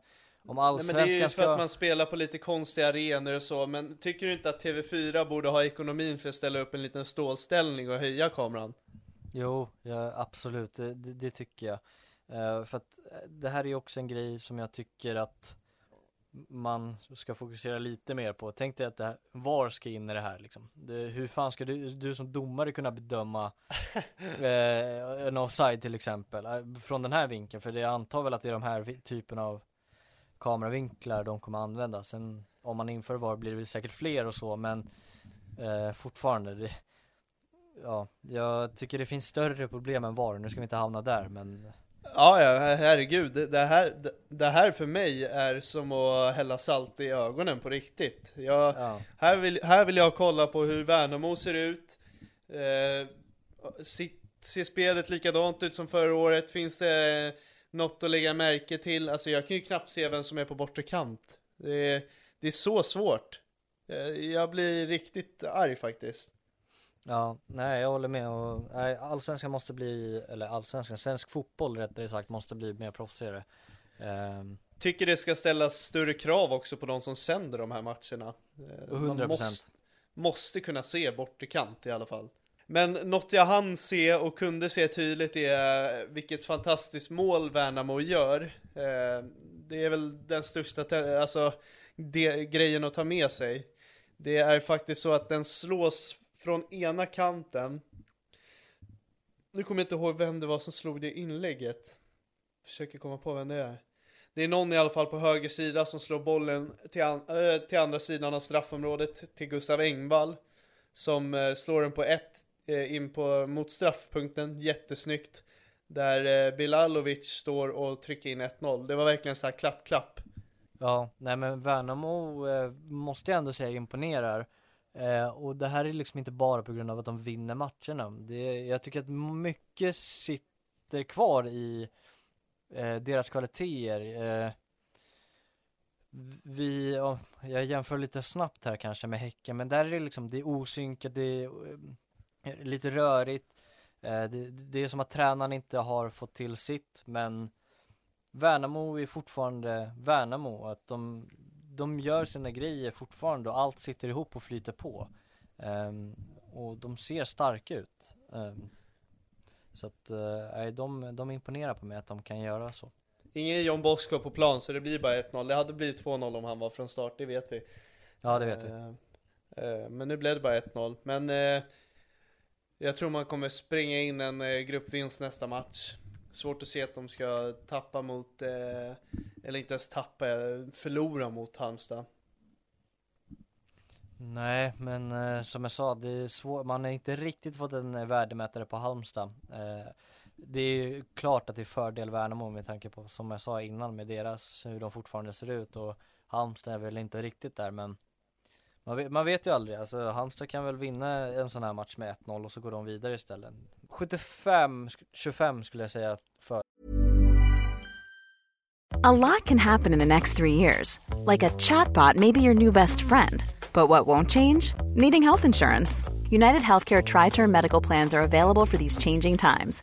om 0.48 0.56
Nej, 0.56 0.86
men 0.86 0.94
det 0.96 1.02
är 1.02 1.06
ju 1.06 1.12
allsvenskan 1.12 1.44
för 1.44 1.50
att 1.50 1.56
ska 1.56 1.62
man 1.62 1.68
spelar 1.68 2.06
på 2.06 2.16
lite 2.16 2.38
konstiga 2.38 2.88
arenor 2.88 3.34
och 3.34 3.42
så, 3.42 3.66
men 3.66 3.98
tycker 3.98 4.26
du 4.26 4.32
inte 4.32 4.48
att 4.48 4.64
TV4 4.64 5.28
borde 5.28 5.48
ha 5.48 5.64
ekonomin 5.64 6.18
för 6.18 6.28
att 6.28 6.34
ställa 6.34 6.58
upp 6.58 6.74
en 6.74 6.82
liten 6.82 7.04
stålställning 7.04 7.90
och 7.90 7.96
höja 7.96 8.28
kameran? 8.28 8.74
Jo, 9.32 9.68
ja, 9.82 10.12
absolut, 10.16 10.74
det, 10.74 10.94
det, 10.94 11.14
det 11.14 11.30
tycker 11.30 11.66
jag. 11.66 11.78
Eh, 12.28 12.64
för 12.64 12.76
att 12.76 12.86
eh, 13.12 13.28
det 13.28 13.48
här 13.48 13.60
är 13.60 13.68
ju 13.68 13.74
också 13.74 14.00
en 14.00 14.08
grej 14.08 14.40
som 14.40 14.58
jag 14.58 14.72
tycker 14.72 15.14
att 15.14 15.54
man 16.48 16.96
ska 16.96 17.34
fokusera 17.34 17.78
lite 17.78 18.14
mer 18.14 18.32
på. 18.32 18.52
Tänk 18.52 18.76
dig 18.76 18.86
att 18.86 18.96
det 18.96 19.04
här, 19.04 19.16
VAR 19.32 19.68
ska 19.68 19.88
in 19.88 20.10
i 20.10 20.14
det 20.14 20.20
här 20.20 20.38
liksom. 20.38 20.68
Det, 20.74 20.94
hur 20.94 21.26
fan 21.26 21.52
ska 21.52 21.64
du, 21.64 21.90
du 21.90 22.14
som 22.14 22.32
domare 22.32 22.72
kunna 22.72 22.90
bedöma 22.90 23.52
eh, 24.38 25.26
en 25.26 25.36
offside 25.36 25.82
till 25.82 25.94
exempel, 25.94 26.46
eh, 26.46 26.80
från 26.80 27.02
den 27.02 27.12
här 27.12 27.26
vinkeln? 27.26 27.60
För 27.60 27.72
det 27.72 27.80
jag 27.80 27.94
antar 27.94 28.22
väl 28.22 28.34
att 28.34 28.42
det 28.42 28.48
är 28.48 28.52
de 28.52 28.62
här 28.62 29.00
typen 29.04 29.38
av 29.38 29.62
kameravinklar 30.38 31.24
de 31.24 31.40
kommer 31.40 31.58
använda. 31.58 32.02
Sen 32.02 32.44
om 32.62 32.76
man 32.76 32.88
inför 32.88 33.14
VAR 33.14 33.36
blir 33.36 33.56
det 33.56 33.66
säkert 33.66 33.92
fler 33.92 34.26
och 34.26 34.34
så, 34.34 34.56
men 34.56 34.90
eh, 35.58 35.92
fortfarande, 35.92 36.54
det, 36.54 36.70
ja, 37.82 38.08
jag 38.20 38.76
tycker 38.76 38.98
det 38.98 39.06
finns 39.06 39.26
större 39.26 39.68
problem 39.68 40.04
än 40.04 40.14
VAR. 40.14 40.38
Nu 40.38 40.50
ska 40.50 40.60
vi 40.60 40.64
inte 40.64 40.76
hamna 40.76 41.02
där, 41.02 41.28
men 41.28 41.72
Ja, 42.02 42.42
ja, 42.42 42.58
herregud. 42.76 43.32
Det- 43.32 43.46
Det 43.46 43.58
här, 43.58 43.90
det- 43.90 44.12
det 44.28 44.46
här 44.46 44.70
för 44.72 44.86
mig 44.86 45.24
är 45.24 45.60
som 45.60 45.92
att 45.92 46.34
hälla 46.34 46.58
salt 46.58 47.00
i 47.00 47.08
ögonen 47.08 47.60
på 47.60 47.70
riktigt. 47.70 48.32
Jag, 48.36 48.74
ja. 48.76 49.00
här, 49.18 49.36
vill, 49.36 49.60
här 49.62 49.84
vill 49.84 49.96
jag 49.96 50.14
kolla 50.14 50.46
på 50.46 50.62
hur 50.62 50.84
Värnamo 50.84 51.36
ser 51.36 51.54
ut. 51.54 51.98
Eh, 52.52 53.08
sit, 53.84 54.22
ser 54.40 54.64
spelet 54.64 55.10
likadant 55.10 55.62
ut 55.62 55.74
som 55.74 55.88
förra 55.88 56.14
året? 56.14 56.50
Finns 56.50 56.76
det 56.76 57.34
något 57.70 58.02
att 58.02 58.10
lägga 58.10 58.34
märke 58.34 58.78
till? 58.78 59.08
Alltså 59.08 59.30
jag 59.30 59.48
kan 59.48 59.56
ju 59.56 59.60
knappt 59.62 59.90
se 59.90 60.08
vem 60.08 60.22
som 60.22 60.38
är 60.38 60.44
på 60.44 60.54
bortre 60.54 60.82
kant. 60.82 61.38
Det 61.56 61.74
är, 61.74 62.02
det 62.40 62.46
är 62.46 62.50
så 62.52 62.82
svårt. 62.82 63.40
Eh, 63.88 64.30
Jag 64.32 64.50
blir 64.50 64.86
riktigt 64.86 65.44
arg 65.44 65.76
faktiskt. 65.76 66.30
Ja, 67.04 67.38
nej 67.46 67.80
jag 67.80 67.88
håller 67.90 68.08
med 68.08 68.28
och 68.28 68.70
nej, 68.74 68.96
allsvenskan 68.96 69.50
måste 69.50 69.72
bli, 69.72 70.22
eller 70.28 70.46
allsvenskan, 70.46 70.98
svensk 70.98 71.30
fotboll 71.30 71.76
rättare 71.76 72.08
sagt 72.08 72.28
måste 72.28 72.54
bli 72.54 72.72
mer 72.72 72.90
proffsigare. 72.90 73.44
Ehm, 74.00 74.58
Tycker 74.78 75.06
det 75.06 75.16
ska 75.16 75.34
ställas 75.34 75.74
större 75.74 76.14
krav 76.14 76.52
också 76.52 76.76
på 76.76 76.86
de 76.86 77.00
som 77.00 77.16
sänder 77.16 77.58
de 77.58 77.70
här 77.70 77.82
matcherna. 77.82 78.34
Eh, 78.88 78.98
man 79.00 79.18
100%. 79.20 79.26
måste, 79.28 79.70
måste 80.14 80.60
kunna 80.60 80.82
se 80.82 81.10
bort 81.10 81.42
i 81.42 81.46
kant 81.46 81.86
i 81.86 81.90
alla 81.90 82.06
fall. 82.06 82.28
Men 82.66 82.92
något 82.92 83.32
jag 83.32 83.46
hann 83.46 83.76
se 83.76 84.14
och 84.14 84.38
kunde 84.38 84.70
se 84.70 84.88
tydligt 84.88 85.36
är 85.36 86.06
vilket 86.06 86.44
fantastiskt 86.44 87.10
mål 87.10 87.50
Värnamo 87.50 88.00
gör. 88.00 88.42
Eh, 88.74 89.24
Det 89.68 89.84
är 89.84 89.90
väl 89.90 90.26
den 90.26 90.42
största, 90.42 90.84
alltså 91.20 91.52
det, 91.96 92.44
grejen 92.44 92.84
att 92.84 92.94
ta 92.94 93.04
med 93.04 93.30
sig. 93.30 93.66
Det 94.16 94.36
är 94.36 94.60
faktiskt 94.60 95.02
så 95.02 95.12
att 95.12 95.28
den 95.28 95.44
slås 95.44 96.16
från 96.40 96.74
ena 96.74 97.06
kanten. 97.06 97.80
Nu 99.52 99.62
kommer 99.62 99.80
jag 99.80 99.84
inte 99.84 99.94
ihåg 99.94 100.18
vem 100.18 100.40
det 100.40 100.46
var 100.46 100.58
som 100.58 100.72
slog 100.72 101.00
det 101.00 101.12
inlägget. 101.12 102.00
Försöker 102.64 102.98
komma 102.98 103.18
på 103.18 103.34
vem 103.34 103.48
det 103.48 103.54
är. 103.54 103.82
Det 104.34 104.42
är 104.44 104.48
någon 104.48 104.72
i 104.72 104.76
alla 104.76 104.90
fall 104.90 105.06
på 105.06 105.18
höger 105.18 105.48
sida 105.48 105.84
som 105.84 106.00
slår 106.00 106.18
bollen 106.18 106.72
till, 106.90 107.02
an- 107.02 107.28
äh, 107.28 107.58
till 107.68 107.78
andra 107.78 108.00
sidan 108.00 108.34
av 108.34 108.40
straffområdet 108.40 109.34
till 109.34 109.48
Gustav 109.48 109.80
Engvall. 109.80 110.36
Som 110.92 111.34
äh, 111.34 111.54
slår 111.54 111.82
den 111.82 111.92
på 111.92 112.04
ett 112.04 112.44
äh, 112.66 112.94
in 112.96 113.12
på, 113.12 113.46
mot 113.46 113.70
straffpunkten, 113.70 114.56
jättesnyggt. 114.58 115.44
Där 115.86 116.46
äh, 116.52 116.56
Bilalovic 116.56 117.28
står 117.28 117.68
och 117.68 118.02
trycker 118.02 118.30
in 118.30 118.42
1-0. 118.42 118.86
Det 118.86 118.96
var 118.96 119.04
verkligen 119.04 119.36
så 119.36 119.46
här 119.46 119.58
klapp, 119.58 119.84
klapp. 119.86 120.20
ja, 120.78 121.10
nej 121.18 121.36
men 121.36 121.62
Värnamo 121.62 122.44
måste 122.88 123.30
jag 123.30 123.38
ändå 123.38 123.52
säga 123.52 123.70
imponerar. 123.70 124.46
Eh, 124.94 125.28
och 125.28 125.56
det 125.56 125.68
här 125.68 125.84
är 125.84 125.92
liksom 125.92 126.18
inte 126.18 126.30
bara 126.30 126.62
på 126.62 126.72
grund 126.72 126.90
av 126.90 126.98
att 126.98 127.04
de 127.04 127.18
vinner 127.18 127.54
matcherna. 127.54 128.10
Det, 128.10 128.66
jag 128.66 128.82
tycker 128.82 129.00
att 129.00 129.08
mycket 129.34 129.96
sitter 129.96 131.02
kvar 131.02 131.48
i 131.48 131.88
eh, 132.70 132.96
deras 132.96 133.30
kvaliteter. 133.30 134.44
Eh, 134.46 134.52
vi, 136.42 136.98
oh, 136.98 137.18
jag 137.42 137.64
jämför 137.64 137.98
lite 137.98 138.22
snabbt 138.22 138.64
här 138.64 138.76
kanske 138.76 139.06
med 139.06 139.20
Häcken, 139.20 139.56
men 139.56 139.68
där 139.68 139.84
är 139.84 139.90
det 139.90 140.00
liksom, 140.00 140.30
det 140.30 140.38
är 140.38 140.48
osynkat, 140.48 141.14
det 141.14 141.44
är 141.44 141.50
eh, 142.42 142.62
lite 142.62 142.90
rörigt. 142.90 143.62
Eh, 144.00 144.24
det, 144.24 144.50
det 144.50 144.78
är 144.78 144.88
som 144.88 145.00
att 145.00 145.10
tränaren 145.10 145.52
inte 145.52 145.78
har 145.78 146.10
fått 146.10 146.34
till 146.34 146.56
sitt, 146.56 147.02
men 147.04 147.50
Värnamo 148.30 148.98
är 148.98 149.06
fortfarande 149.06 149.92
Värnamo, 149.98 150.66
att 150.66 150.86
de, 150.86 151.28
de 151.80 152.00
gör 152.00 152.24
sina 152.24 152.50
grejer 152.50 152.90
fortfarande 152.90 153.50
och 153.50 153.58
allt 153.58 153.78
sitter 153.80 154.08
ihop 154.08 154.36
och 154.36 154.42
flyter 154.42 154.72
på. 154.72 155.08
Ehm, 155.58 156.14
och 156.52 156.76
de 156.76 156.96
ser 156.96 157.24
starka 157.24 157.74
ut. 157.74 158.14
Ehm, 158.32 158.70
Så 159.72 159.86
att, 159.86 160.10
eh, 160.10 160.66
de, 160.72 161.16
de 161.16 161.30
imponerar 161.30 161.74
på 161.74 161.86
mig 161.86 161.96
att 161.96 162.06
de 162.06 162.22
kan 162.22 162.40
göra 162.40 162.72
så. 162.72 162.90
Ingen 163.32 163.62
John 163.64 163.82
Bosko 163.82 164.18
på 164.18 164.30
plan 164.30 164.60
så 164.60 164.72
det 164.72 164.80
blir 164.80 164.98
bara 164.98 165.16
1-0. 165.16 165.48
Det 165.48 165.54
hade 165.54 165.72
blivit 165.72 166.00
2-0 166.04 166.36
om 166.36 166.44
han 166.44 166.58
var 166.58 166.70
från 166.70 166.88
start, 166.88 167.14
det 167.18 167.26
vet 167.26 167.52
vi. 167.52 167.60
Ja 168.20 168.38
det 168.38 168.46
vet 168.46 168.64
vi. 168.64 168.70
Eh, 169.56 169.88
Men 169.90 170.08
nu 170.08 170.16
blev 170.16 170.34
det 170.34 170.40
bara 170.40 170.56
1-0. 170.56 170.96
Men 171.02 171.30
eh, 171.30 171.62
jag 172.78 172.96
tror 172.96 173.10
man 173.10 173.24
kommer 173.24 173.48
springa 173.48 174.00
in 174.00 174.20
en 174.20 174.40
eh, 174.40 174.58
gruppvinst 174.60 175.20
nästa 175.20 175.46
match. 175.46 175.94
Svårt 176.32 176.62
att 176.62 176.68
se 176.68 176.82
att 176.82 176.94
de 176.94 177.08
ska 177.08 177.52
tappa 177.66 178.02
mot, 178.02 178.42
eh, 178.42 178.92
eller 179.44 179.58
inte 179.58 179.74
ens 179.74 179.88
tappa, 179.88 180.28
eh, 180.28 180.66
förlora 180.72 181.28
mot 181.28 181.56
Halmstad. 181.56 182.04
Nej, 184.16 184.72
men 184.78 185.12
eh, 185.12 185.42
som 185.42 185.64
jag 185.64 185.72
sa, 185.72 185.94
det 185.94 186.08
är 186.08 186.28
svår, 186.28 186.64
man 186.64 186.84
har 186.84 186.90
inte 186.90 187.16
riktigt 187.16 187.56
fått 187.56 187.72
en 187.72 187.94
eh, 187.94 188.06
värdemätare 188.06 188.64
på 188.64 188.76
Halmstad. 188.76 189.32
Eh, 189.52 189.92
det 190.36 190.60
är 190.60 190.74
ju 190.74 191.04
klart 191.14 191.50
att 191.50 191.56
det 191.56 191.62
är 191.62 191.64
fördel 191.64 192.10
Värnamo 192.10 192.50
med 192.50 192.66
tanke 192.66 192.90
på, 192.90 193.08
som 193.08 193.30
jag 193.30 193.40
sa 193.40 193.62
innan, 193.62 193.96
med 193.96 194.06
deras, 194.06 194.66
hur 194.66 194.80
de 194.80 194.92
fortfarande 194.92 195.32
ser 195.32 195.50
ut 195.50 195.76
och 195.76 195.98
Halmstad 196.26 196.74
är 196.74 196.78
väl 196.78 196.98
inte 196.98 197.22
riktigt 197.22 197.56
där 197.56 197.70
men 197.70 197.96
man 198.86 198.96
vet, 198.96 199.12
man 199.12 199.24
vet 199.24 199.46
ju 199.46 199.50
aldrig, 199.50 199.78
alltså 199.78 200.10
Halmstad 200.10 200.48
kan 200.48 200.64
väl 200.64 200.76
vinna 200.76 201.08
en 201.26 201.50
sån 201.50 201.62
här 201.62 201.72
match 201.72 201.96
med 201.96 202.16
1-0 202.26 202.44
och 202.44 202.52
så 202.52 202.60
går 202.60 202.70
de 202.70 202.84
vidare 202.84 203.14
istället. 203.14 203.54
75-25 203.88 205.62
skulle 205.62 205.82
jag 205.82 205.90
säga 205.90 206.16
för 206.42 206.62
A 209.02 209.12
lot 209.12 209.44
can 209.44 209.58
happen 209.58 209.92
in 209.92 209.98
the 209.98 210.04
next 210.04 210.36
three 210.36 210.54
years. 210.54 211.00
Like 211.26 211.42
a 211.42 211.50
chatbot 211.58 212.16
maybe 212.16 212.40
your 212.40 212.54
new 212.54 212.72
best 212.72 213.00
friend. 213.00 213.44
But 213.72 213.88
what 213.88 214.06
won't 214.06 214.30
change? 214.30 214.74
Needing 214.94 215.22
health 215.22 215.44
insurance. 215.44 216.04
United 216.30 216.60
Healthcare 216.60 217.02
Tri 217.02 217.30
Term 217.30 217.50
Medical 217.50 217.80
Plans 217.80 218.14
are 218.14 218.22
available 218.22 218.66
for 218.66 218.76
these 218.76 218.98
changing 218.98 219.36
times. 219.36 219.82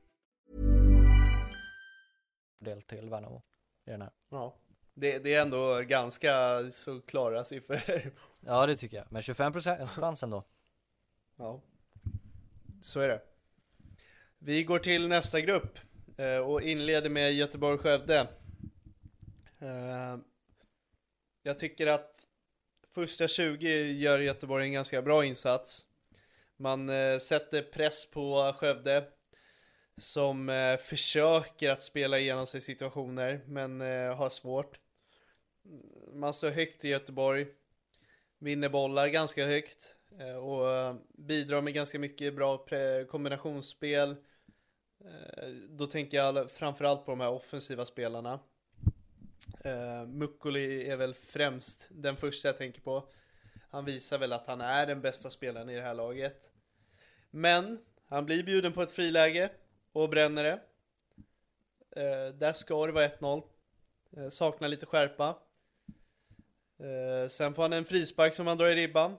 Del 2.61 2.81
till 2.81 3.09
Värnamo 3.09 3.41
i 3.85 3.91
den 3.91 4.01
här. 4.01 4.11
Ja. 4.29 4.55
Det, 4.93 5.19
det 5.19 5.33
är 5.33 5.41
ändå 5.41 5.81
ganska 5.81 6.63
så 6.71 7.01
klara 7.01 7.43
siffror. 7.43 7.81
Ja 8.45 8.65
det 8.65 8.75
tycker 8.75 8.97
jag, 8.97 9.05
men 9.09 9.21
25% 9.21 9.87
chans 9.87 10.23
ändå. 10.23 10.43
Ja, 11.35 11.61
så 12.81 12.99
är 12.99 13.07
det. 13.07 13.21
Vi 14.39 14.63
går 14.63 14.79
till 14.79 15.07
nästa 15.07 15.41
grupp 15.41 15.79
eh, 16.17 16.37
och 16.37 16.61
inleder 16.61 17.09
med 17.09 17.33
Göteborg-Skövde. 17.33 18.27
Eh, 19.59 20.17
Jag 21.43 21.59
tycker 21.59 21.87
att 21.87 22.15
första 22.93 23.27
20 23.27 23.91
gör 23.91 24.19
Göteborg 24.19 24.65
en 24.65 24.71
ganska 24.73 25.01
bra 25.01 25.25
insats. 25.25 25.87
Man 26.57 26.89
eh, 26.89 27.17
sätter 27.17 27.61
press 27.61 28.11
på 28.11 28.53
Skövde 28.57 29.07
som 30.01 30.49
eh, 30.49 30.77
försöker 30.77 31.69
att 31.69 31.83
spela 31.83 32.19
igenom 32.19 32.47
sig 32.47 32.61
situationer 32.61 33.41
men 33.45 33.81
eh, 33.81 34.15
har 34.15 34.29
svårt. 34.29 34.79
Man 36.13 36.33
står 36.33 36.49
högt 36.49 36.85
i 36.85 36.89
Göteborg, 36.89 37.47
vinner 38.39 38.69
bollar 38.69 39.07
ganska 39.07 39.45
högt 39.45 39.95
eh, 40.19 40.35
och 40.35 40.71
eh, 40.71 40.95
bidrar 41.09 41.61
med 41.61 41.73
ganska 41.73 41.99
mycket 41.99 42.35
bra 42.35 42.65
kombinationsspel. 43.09 44.15
Eh, 45.05 45.47
Då 45.69 45.87
tänker 45.87 46.17
jag 46.17 46.51
framförallt 46.51 47.05
på 47.05 47.11
de 47.11 47.19
här 47.19 47.29
offensiva 47.29 47.85
spelarna. 47.85 48.39
Uh, 49.65 50.07
Mukkoli 50.07 50.89
är 50.89 50.97
väl 50.97 51.13
främst 51.13 51.87
den 51.91 52.17
första 52.17 52.47
jag 52.47 52.57
tänker 52.57 52.81
på. 52.81 53.09
Han 53.69 53.85
visar 53.85 54.17
väl 54.17 54.33
att 54.33 54.47
han 54.47 54.61
är 54.61 54.85
den 54.85 55.01
bästa 55.01 55.29
spelaren 55.29 55.69
i 55.69 55.75
det 55.75 55.81
här 55.81 55.93
laget. 55.93 56.51
Men 57.31 57.79
han 58.09 58.25
blir 58.25 58.43
bjuden 58.43 58.73
på 58.73 58.81
ett 58.81 58.91
friläge 58.91 59.49
och 59.91 60.09
bränner 60.09 60.43
det. 60.43 60.59
Eh, 61.95 62.33
där 62.33 62.53
ska 62.53 62.85
det 62.85 62.91
vara 62.91 63.07
1-0. 63.07 63.43
Eh, 64.17 64.29
saknar 64.29 64.67
lite 64.67 64.85
skärpa. 64.85 65.37
Eh, 66.79 67.29
sen 67.29 67.53
får 67.53 67.61
han 67.61 67.73
en 67.73 67.85
frispark 67.85 68.33
som 68.33 68.47
han 68.47 68.57
drar 68.57 68.67
i 68.67 68.75
ribban. 68.75 69.11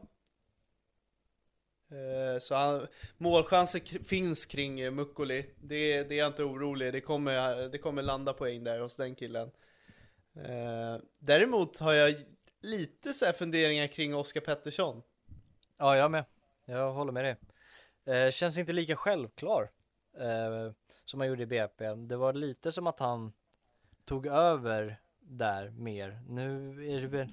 Eh, 1.91 2.39
så 2.41 2.55
han, 2.55 2.87
målchanser 3.19 4.05
finns 4.05 4.47
kring 4.47 4.81
eh, 4.81 4.91
Mukkoli. 4.91 5.47
Det, 5.61 6.03
det 6.03 6.15
är 6.15 6.19
jag 6.19 6.27
inte 6.27 6.45
orolig. 6.45 6.93
Det 6.93 7.01
kommer, 7.01 7.69
det 7.69 7.79
kommer 7.79 8.03
landa 8.03 8.33
poäng 8.33 8.65
där 8.65 8.81
hos 8.81 8.97
den 8.97 9.15
killen. 9.15 9.51
Eh, 10.35 10.97
däremot 11.19 11.79
har 11.79 11.93
jag 11.93 12.15
lite 12.61 13.13
så 13.13 13.25
här 13.25 13.33
funderingar 13.33 13.87
kring 13.87 14.15
Oskar 14.15 14.41
Pettersson. 14.41 15.03
Ja, 15.79 15.97
jag 15.97 16.11
med. 16.11 16.25
Jag 16.65 16.93
håller 16.93 17.13
med 17.13 17.25
dig. 17.25 17.37
Eh, 18.17 18.31
känns 18.31 18.59
inte 18.59 18.73
lika 18.73 18.97
självklar 18.97 19.71
eh, 20.19 20.73
som 21.05 21.21
han 21.21 21.29
gjorde 21.29 21.43
i 21.43 21.47
BP. 21.47 21.95
Det 21.95 22.17
var 22.17 22.33
lite 22.33 22.73
som 22.73 22.87
att 22.87 22.99
han 22.99 23.33
tog 24.05 24.27
över 24.27 25.01
där 25.21 25.71
mer. 25.71 26.23
Nu 26.29 26.71
är 26.97 27.01
det 27.01 27.07
väl, 27.07 27.33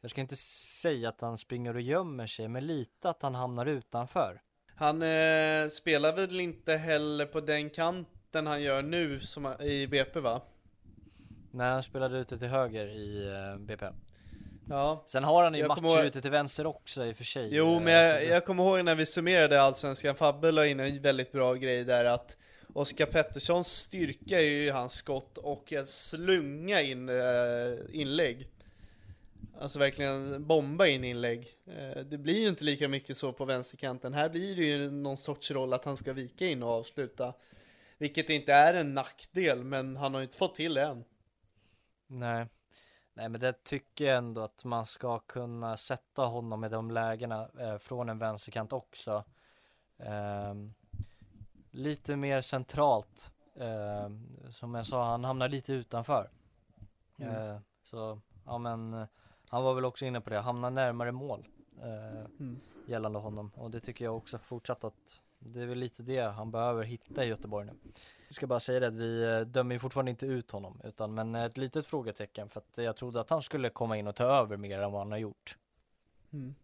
jag 0.00 0.10
ska 0.10 0.20
inte 0.20 0.36
säga 0.36 1.08
att 1.08 1.20
han 1.20 1.38
springer 1.38 1.74
och 1.74 1.80
gömmer 1.80 2.26
sig, 2.26 2.48
men 2.48 2.66
lite 2.66 3.10
att 3.10 3.22
han 3.22 3.34
hamnar 3.34 3.66
utanför. 3.66 4.42
Han 4.76 5.02
eh, 5.02 5.68
spelar 5.68 6.16
väl 6.16 6.40
inte 6.40 6.72
heller 6.76 7.26
på 7.26 7.40
den 7.40 7.70
kanten 7.70 8.46
han 8.46 8.62
gör 8.62 8.82
nu 8.82 9.20
som 9.20 9.60
i 9.60 9.86
BP 9.86 10.20
va? 10.20 10.42
När 11.50 11.70
han 11.70 11.82
spelade 11.82 12.18
ute 12.18 12.38
till 12.38 12.48
höger 12.48 12.86
i 12.86 13.26
eh, 13.28 13.58
BP. 13.58 13.86
Ja. 14.68 15.04
Sen 15.06 15.24
har 15.24 15.44
han 15.44 15.54
ju 15.54 15.60
Jag 15.60 15.68
matcher 15.68 15.80
ihåg- 15.98 16.04
ute 16.04 16.20
till 16.22 16.30
vänster 16.30 16.66
också 16.66 17.06
i 17.06 17.12
och 17.12 17.16
för 17.16 17.24
sig. 17.24 17.48
Jo 17.52 17.74
Eh, 17.76 17.82
men 17.82 17.92
jag, 17.92 18.24
jag 18.24 18.44
kommer 18.44 18.64
ihåg 18.64 18.84
när 18.84 18.94
vi 18.94 19.06
summerade 19.06 19.62
Allsvenskan, 19.62 20.14
Fabbe 20.14 20.50
la 20.52 20.66
in 20.66 20.80
en 20.80 21.02
väldigt 21.02 21.32
bra 21.32 21.54
grej 21.54 21.84
där 21.84 22.04
att 22.04 22.36
Oskar 22.72 23.06
Petterssons 23.06 23.68
styrka 23.68 24.40
är 24.40 24.44
ju 24.44 24.70
hans 24.70 24.92
skott 24.92 25.38
och 25.38 25.72
att 25.72 25.88
slunga 25.88 26.80
in 26.82 27.08
eh, 27.08 27.14
inlägg. 27.92 28.48
Alltså 29.60 29.78
verkligen 29.78 30.46
bomba 30.46 30.86
in 30.86 31.04
inlägg. 31.04 31.48
Eh, 31.66 32.02
det 32.04 32.18
blir 32.18 32.40
ju 32.40 32.48
inte 32.48 32.64
lika 32.64 32.88
mycket 32.88 33.16
så 33.16 33.32
på 33.32 33.44
vänsterkanten. 33.44 34.14
Här 34.14 34.28
blir 34.28 34.56
det 34.56 34.62
ju 34.64 34.90
någon 34.90 35.16
sorts 35.16 35.50
roll 35.50 35.72
att 35.72 35.84
han 35.84 35.96
ska 35.96 36.12
vika 36.12 36.46
in 36.46 36.62
och 36.62 36.70
avsluta. 36.70 37.34
Vilket 37.98 38.30
inte 38.30 38.52
är 38.52 38.74
en 38.74 38.94
nackdel, 38.94 39.64
men 39.64 39.96
han 39.96 40.14
har 40.14 40.20
ju 40.20 40.24
inte 40.24 40.36
fått 40.38 40.54
till 40.54 40.74
det 40.74 40.82
än. 40.82 41.04
Nej. 42.06 42.46
Nej 43.14 43.28
men 43.28 43.40
det 43.40 43.64
tycker 43.64 44.04
jag 44.04 44.16
ändå 44.16 44.40
att 44.42 44.64
man 44.64 44.86
ska 44.86 45.18
kunna 45.18 45.76
sätta 45.76 46.22
honom 46.22 46.64
i 46.64 46.68
de 46.68 46.90
lägena 46.90 47.48
eh, 47.60 47.78
från 47.78 48.08
en 48.08 48.18
vänsterkant 48.18 48.72
också. 48.72 49.24
Ehm, 49.98 50.74
lite 51.70 52.16
mer 52.16 52.40
centralt. 52.40 53.30
Ehm, 53.56 54.36
som 54.50 54.74
jag 54.74 54.86
sa, 54.86 55.04
han 55.04 55.24
hamnar 55.24 55.48
lite 55.48 55.72
utanför. 55.72 56.30
Mm. 57.18 57.34
Eh, 57.34 57.58
så, 57.82 58.20
ja 58.46 58.58
men 58.58 58.94
eh, 58.94 59.06
han 59.48 59.62
var 59.64 59.74
väl 59.74 59.84
också 59.84 60.04
inne 60.04 60.20
på 60.20 60.30
det, 60.30 60.38
hamna 60.40 60.70
närmare 60.70 61.12
mål. 61.12 61.48
Eh, 61.82 62.20
Mm. 62.38 62.60
gällande 62.86 63.18
honom 63.18 63.50
och 63.54 63.70
det 63.70 63.80
tycker 63.80 64.04
jag 64.04 64.16
också 64.16 64.38
fortsatt 64.38 64.84
att 64.84 65.20
det 65.38 65.60
är 65.62 65.66
väl 65.66 65.78
lite 65.78 66.02
det 66.02 66.20
han 66.20 66.50
behöver 66.50 66.84
hitta 66.84 67.24
i 67.24 67.28
Göteborg 67.28 67.66
nu. 67.66 67.72
Ska 68.34 68.46
bara 68.46 68.60
säga 68.60 68.80
det 68.80 68.86
att 68.86 68.94
vi 68.94 69.22
eh, 69.22 69.40
dömer 69.40 69.78
fortfarande 69.78 70.10
inte 70.10 70.26
ut 70.26 70.50
honom 70.50 70.80
utan 70.84 71.14
men 71.14 71.34
ett 71.34 71.56
litet 71.56 71.86
frågetecken 71.86 72.48
för 72.48 72.60
att 72.60 72.84
jag 72.84 72.96
trodde 72.96 73.20
att 73.20 73.30
han 73.30 73.42
skulle 73.42 73.70
komma 73.70 73.96
in 73.96 74.06
och 74.06 74.16
ta 74.16 74.24
över 74.24 74.56
mer 74.56 74.78
än 74.78 74.92
vad 74.92 75.00
han 75.00 75.10
har 75.10 75.18
gjort. 75.18 75.56
Mm. 76.32 76.54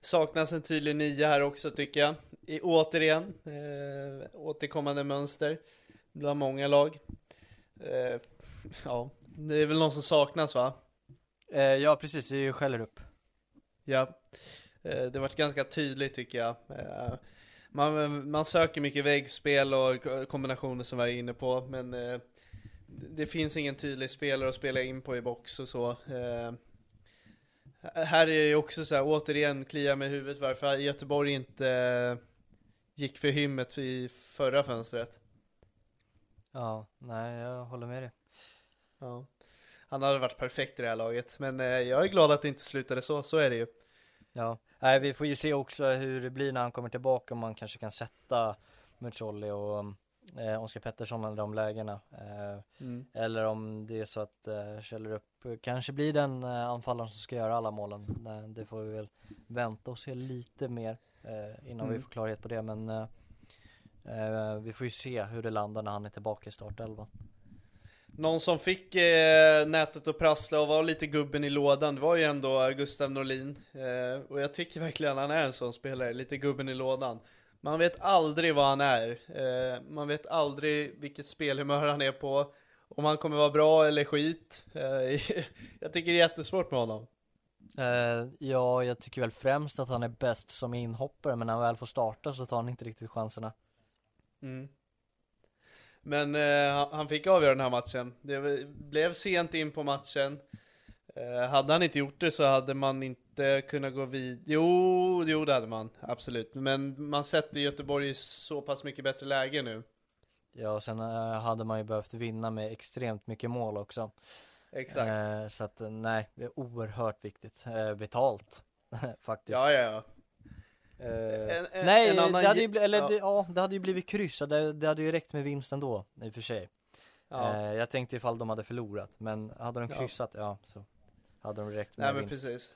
Saknas 0.00 0.52
en 0.52 0.62
tydlig 0.62 0.96
nia 0.96 1.28
här 1.28 1.40
också 1.40 1.70
tycker 1.70 2.00
jag. 2.00 2.14
I, 2.46 2.60
återigen, 2.60 3.34
eh, 3.44 4.28
återkommande 4.32 5.04
mönster 5.04 5.58
bland 6.12 6.38
många 6.38 6.68
lag. 6.68 6.98
Eh, 7.80 8.20
ja, 8.84 9.10
det 9.36 9.56
är 9.56 9.66
väl 9.66 9.78
någon 9.78 9.92
som 9.92 10.02
saknas 10.02 10.54
va? 10.54 10.72
Eh, 11.52 11.62
ja 11.62 11.96
precis, 11.96 12.28
det 12.28 12.36
är 12.36 12.40
ju 12.40 12.52
Skällerup. 12.52 13.00
Ja. 13.84 14.18
Eh, 14.82 15.04
det 15.04 15.18
varit 15.18 15.36
ganska 15.36 15.64
tydligt 15.64 16.14
tycker 16.14 16.38
jag. 16.38 16.56
Eh, 17.70 17.76
man, 17.76 18.30
man 18.30 18.44
söker 18.44 18.80
mycket 18.80 19.04
väggspel 19.04 19.74
och 19.74 20.28
kombinationer 20.28 20.84
som 20.84 20.98
vi 20.98 21.04
är 21.04 21.08
inne 21.08 21.34
på, 21.34 21.60
men 21.60 21.94
eh, 21.94 22.20
det 22.86 23.26
finns 23.26 23.56
ingen 23.56 23.74
tydlig 23.74 24.10
spelare 24.10 24.48
att 24.48 24.54
spela 24.54 24.82
in 24.82 25.02
på 25.02 25.16
i 25.16 25.22
box 25.22 25.60
och 25.60 25.68
så. 25.68 25.90
Eh, 25.90 26.52
här 27.94 28.26
är 28.26 28.48
det 28.48 28.54
också 28.54 28.84
så 28.84 28.94
här, 28.94 29.04
återigen 29.06 29.64
klia 29.64 29.96
med 29.96 30.10
huvudet 30.10 30.40
varför 30.40 30.76
Göteborg 30.76 31.32
inte 31.32 32.18
gick 32.94 33.18
för 33.18 33.28
hymmet 33.28 33.78
i 33.78 34.08
förra 34.08 34.62
fönstret. 34.62 35.20
Ja, 36.52 36.86
nej 36.98 37.38
jag 37.40 37.64
håller 37.64 37.86
med 37.86 38.02
dig. 38.02 38.10
Ja. 39.00 39.26
Han 39.88 40.02
hade 40.02 40.18
varit 40.18 40.38
perfekt 40.38 40.78
i 40.78 40.82
det 40.82 40.88
här 40.88 40.96
laget, 40.96 41.38
men 41.38 41.60
eh, 41.60 41.66
jag 41.66 42.04
är 42.04 42.08
glad 42.08 42.30
att 42.30 42.42
det 42.42 42.48
inte 42.48 42.62
slutade 42.62 43.02
så, 43.02 43.22
så 43.22 43.36
är 43.36 43.50
det 43.50 43.56
ju. 43.56 43.66
Ja, 44.32 44.58
nej 44.78 45.00
vi 45.00 45.14
får 45.14 45.26
ju 45.26 45.36
se 45.36 45.54
också 45.54 45.86
hur 45.86 46.20
det 46.20 46.30
blir 46.30 46.52
när 46.52 46.60
han 46.60 46.72
kommer 46.72 46.88
tillbaka, 46.88 47.34
om 47.34 47.40
man 47.40 47.54
kanske 47.54 47.78
kan 47.78 47.90
sätta 47.90 48.56
Mucolli 48.98 49.50
och 49.50 49.84
eh, 50.40 50.62
Oskar 50.62 50.80
Pettersson 50.80 51.32
i 51.32 51.36
de 51.36 51.54
lägena. 51.54 52.00
Eh, 52.10 52.60
mm. 52.80 53.06
Eller 53.12 53.44
om 53.44 53.86
det 53.86 54.00
är 54.00 54.04
så 54.04 54.20
att 54.20 54.48
eh, 54.48 54.80
Källerup 54.80 55.22
kanske 55.60 55.92
blir 55.92 56.12
den 56.12 56.42
eh, 56.42 56.68
anfallaren 56.68 57.10
som 57.10 57.18
ska 57.18 57.36
göra 57.36 57.56
alla 57.56 57.70
målen. 57.70 58.06
Det 58.54 58.64
får 58.64 58.82
vi 58.82 58.92
väl 58.92 59.08
vänta 59.46 59.90
och 59.90 59.98
se 59.98 60.14
lite 60.14 60.68
mer 60.68 60.98
eh, 61.22 61.70
innan 61.70 61.86
mm. 61.86 61.92
vi 61.92 62.02
får 62.02 62.10
klarhet 62.10 62.42
på 62.42 62.48
det. 62.48 62.62
Men 62.62 62.88
eh, 62.88 63.06
eh, 64.04 64.54
vi 64.54 64.72
får 64.72 64.84
ju 64.84 64.90
se 64.90 65.24
hur 65.24 65.42
det 65.42 65.50
landar 65.50 65.82
när 65.82 65.90
han 65.90 66.06
är 66.06 66.10
tillbaka 66.10 66.48
i 66.48 66.52
startelvan. 66.52 67.06
Någon 68.20 68.40
som 68.40 68.58
fick 68.58 68.94
eh, 68.94 69.66
nätet 69.66 70.08
att 70.08 70.18
prassla 70.18 70.60
och 70.60 70.68
var 70.68 70.82
lite 70.82 71.06
gubben 71.06 71.44
i 71.44 71.50
lådan, 71.50 71.94
det 71.94 72.00
var 72.00 72.16
ju 72.16 72.22
ändå 72.22 72.70
Gustav 72.76 73.10
Norlin. 73.10 73.58
Eh, 73.72 74.22
och 74.28 74.40
jag 74.40 74.54
tycker 74.54 74.80
verkligen 74.80 75.18
han 75.18 75.30
är 75.30 75.44
en 75.44 75.52
sån 75.52 75.72
spelare, 75.72 76.12
lite 76.12 76.36
gubben 76.36 76.68
i 76.68 76.74
lådan. 76.74 77.18
Man 77.60 77.78
vet 77.78 78.00
aldrig 78.00 78.54
vad 78.54 78.66
han 78.66 78.80
är. 78.80 79.10
Eh, 79.10 79.82
man 79.82 80.08
vet 80.08 80.26
aldrig 80.26 80.94
vilket 80.98 81.26
spelhumör 81.26 81.86
han 81.86 82.02
är 82.02 82.12
på. 82.12 82.52
Om 82.88 83.04
han 83.04 83.16
kommer 83.16 83.36
vara 83.36 83.50
bra 83.50 83.86
eller 83.86 84.04
skit. 84.04 84.64
Eh, 84.72 84.82
jag 85.80 85.92
tycker 85.92 86.12
det 86.12 86.20
är 86.20 86.28
jättesvårt 86.28 86.70
med 86.70 86.80
honom. 86.80 87.06
Uh, 87.78 88.28
ja, 88.38 88.84
jag 88.84 88.98
tycker 88.98 89.20
väl 89.20 89.30
främst 89.30 89.78
att 89.78 89.88
han 89.88 90.02
är 90.02 90.08
bäst 90.08 90.50
som 90.50 90.74
inhoppare, 90.74 91.36
men 91.36 91.46
när 91.46 91.54
han 91.54 91.62
väl 91.62 91.76
får 91.76 91.86
starta 91.86 92.32
så 92.32 92.46
tar 92.46 92.56
han 92.56 92.68
inte 92.68 92.84
riktigt 92.84 93.10
chanserna. 93.10 93.52
Mm. 94.42 94.68
Men 96.02 96.34
uh, 96.34 96.88
han 96.92 97.08
fick 97.08 97.26
avgöra 97.26 97.54
den 97.54 97.60
här 97.60 97.70
matchen. 97.70 98.14
Det 98.20 98.66
blev 98.66 99.12
sent 99.12 99.54
in 99.54 99.70
på 99.70 99.82
matchen. 99.82 100.40
Uh, 101.16 101.48
hade 101.48 101.72
han 101.72 101.82
inte 101.82 101.98
gjort 101.98 102.20
det 102.20 102.30
så 102.30 102.44
hade 102.44 102.74
man 102.74 103.02
inte 103.02 103.62
kunnat 103.68 103.94
gå 103.94 104.04
vid. 104.04 104.42
Jo, 104.46 105.24
jo 105.26 105.44
det 105.44 105.52
hade 105.52 105.66
man, 105.66 105.90
absolut. 106.00 106.54
Men 106.54 107.08
man 107.10 107.24
sätter 107.24 107.60
Göteborg 107.60 108.08
i 108.08 108.14
så 108.14 108.62
pass 108.62 108.84
mycket 108.84 109.04
bättre 109.04 109.26
läge 109.26 109.62
nu. 109.62 109.82
Ja, 110.52 110.80
sen 110.80 110.98
hade 110.98 111.64
man 111.64 111.78
ju 111.78 111.84
behövt 111.84 112.14
vinna 112.14 112.50
med 112.50 112.72
extremt 112.72 113.26
mycket 113.26 113.50
mål 113.50 113.76
också. 113.76 114.10
Exakt. 114.72 115.08
Eh, 115.08 115.46
så 115.46 115.64
att 115.64 115.80
nej, 115.80 116.28
det 116.34 116.44
är 116.44 116.58
oerhört 116.58 117.24
viktigt. 117.24 117.66
Eh, 117.66 117.90
vitalt 117.90 118.62
faktiskt. 119.20 119.58
Ja, 119.58 119.72
ja, 119.72 119.80
ja. 119.80 120.04
Eh, 121.00 121.56
en, 121.56 121.66
en, 121.72 121.86
nej, 121.86 122.08
en 122.08 122.32
det 122.32 122.46
hade 122.48 122.60
ju, 122.60 122.78
eller 122.78 122.98
ja. 122.98 123.08
Det, 123.08 123.16
ja, 123.16 123.46
det 123.48 123.60
hade 123.60 123.74
ju 123.74 123.80
blivit 123.80 124.06
kryss, 124.06 124.38
det, 124.38 124.72
det 124.72 124.86
hade 124.86 125.02
ju 125.02 125.12
räckt 125.12 125.32
med 125.32 125.44
vinst 125.44 125.72
ändå 125.72 126.04
i 126.22 126.28
och 126.28 126.34
för 126.34 126.40
sig. 126.40 126.68
Ja. 127.28 127.56
Eh, 127.56 127.74
jag 127.74 127.90
tänkte 127.90 128.16
ifall 128.16 128.38
de 128.38 128.48
hade 128.48 128.64
förlorat, 128.64 129.10
men 129.18 129.52
hade 129.58 129.80
de 129.80 129.88
kryssat, 129.88 130.30
ja, 130.34 130.40
ja 130.40 130.58
så 130.62 130.84
hade 131.42 131.60
de 131.60 131.70
räckt 131.70 131.96
med 131.96 132.04
nej, 132.04 132.14
men 132.14 132.28
vinst. 132.28 132.44
Precis. 132.44 132.74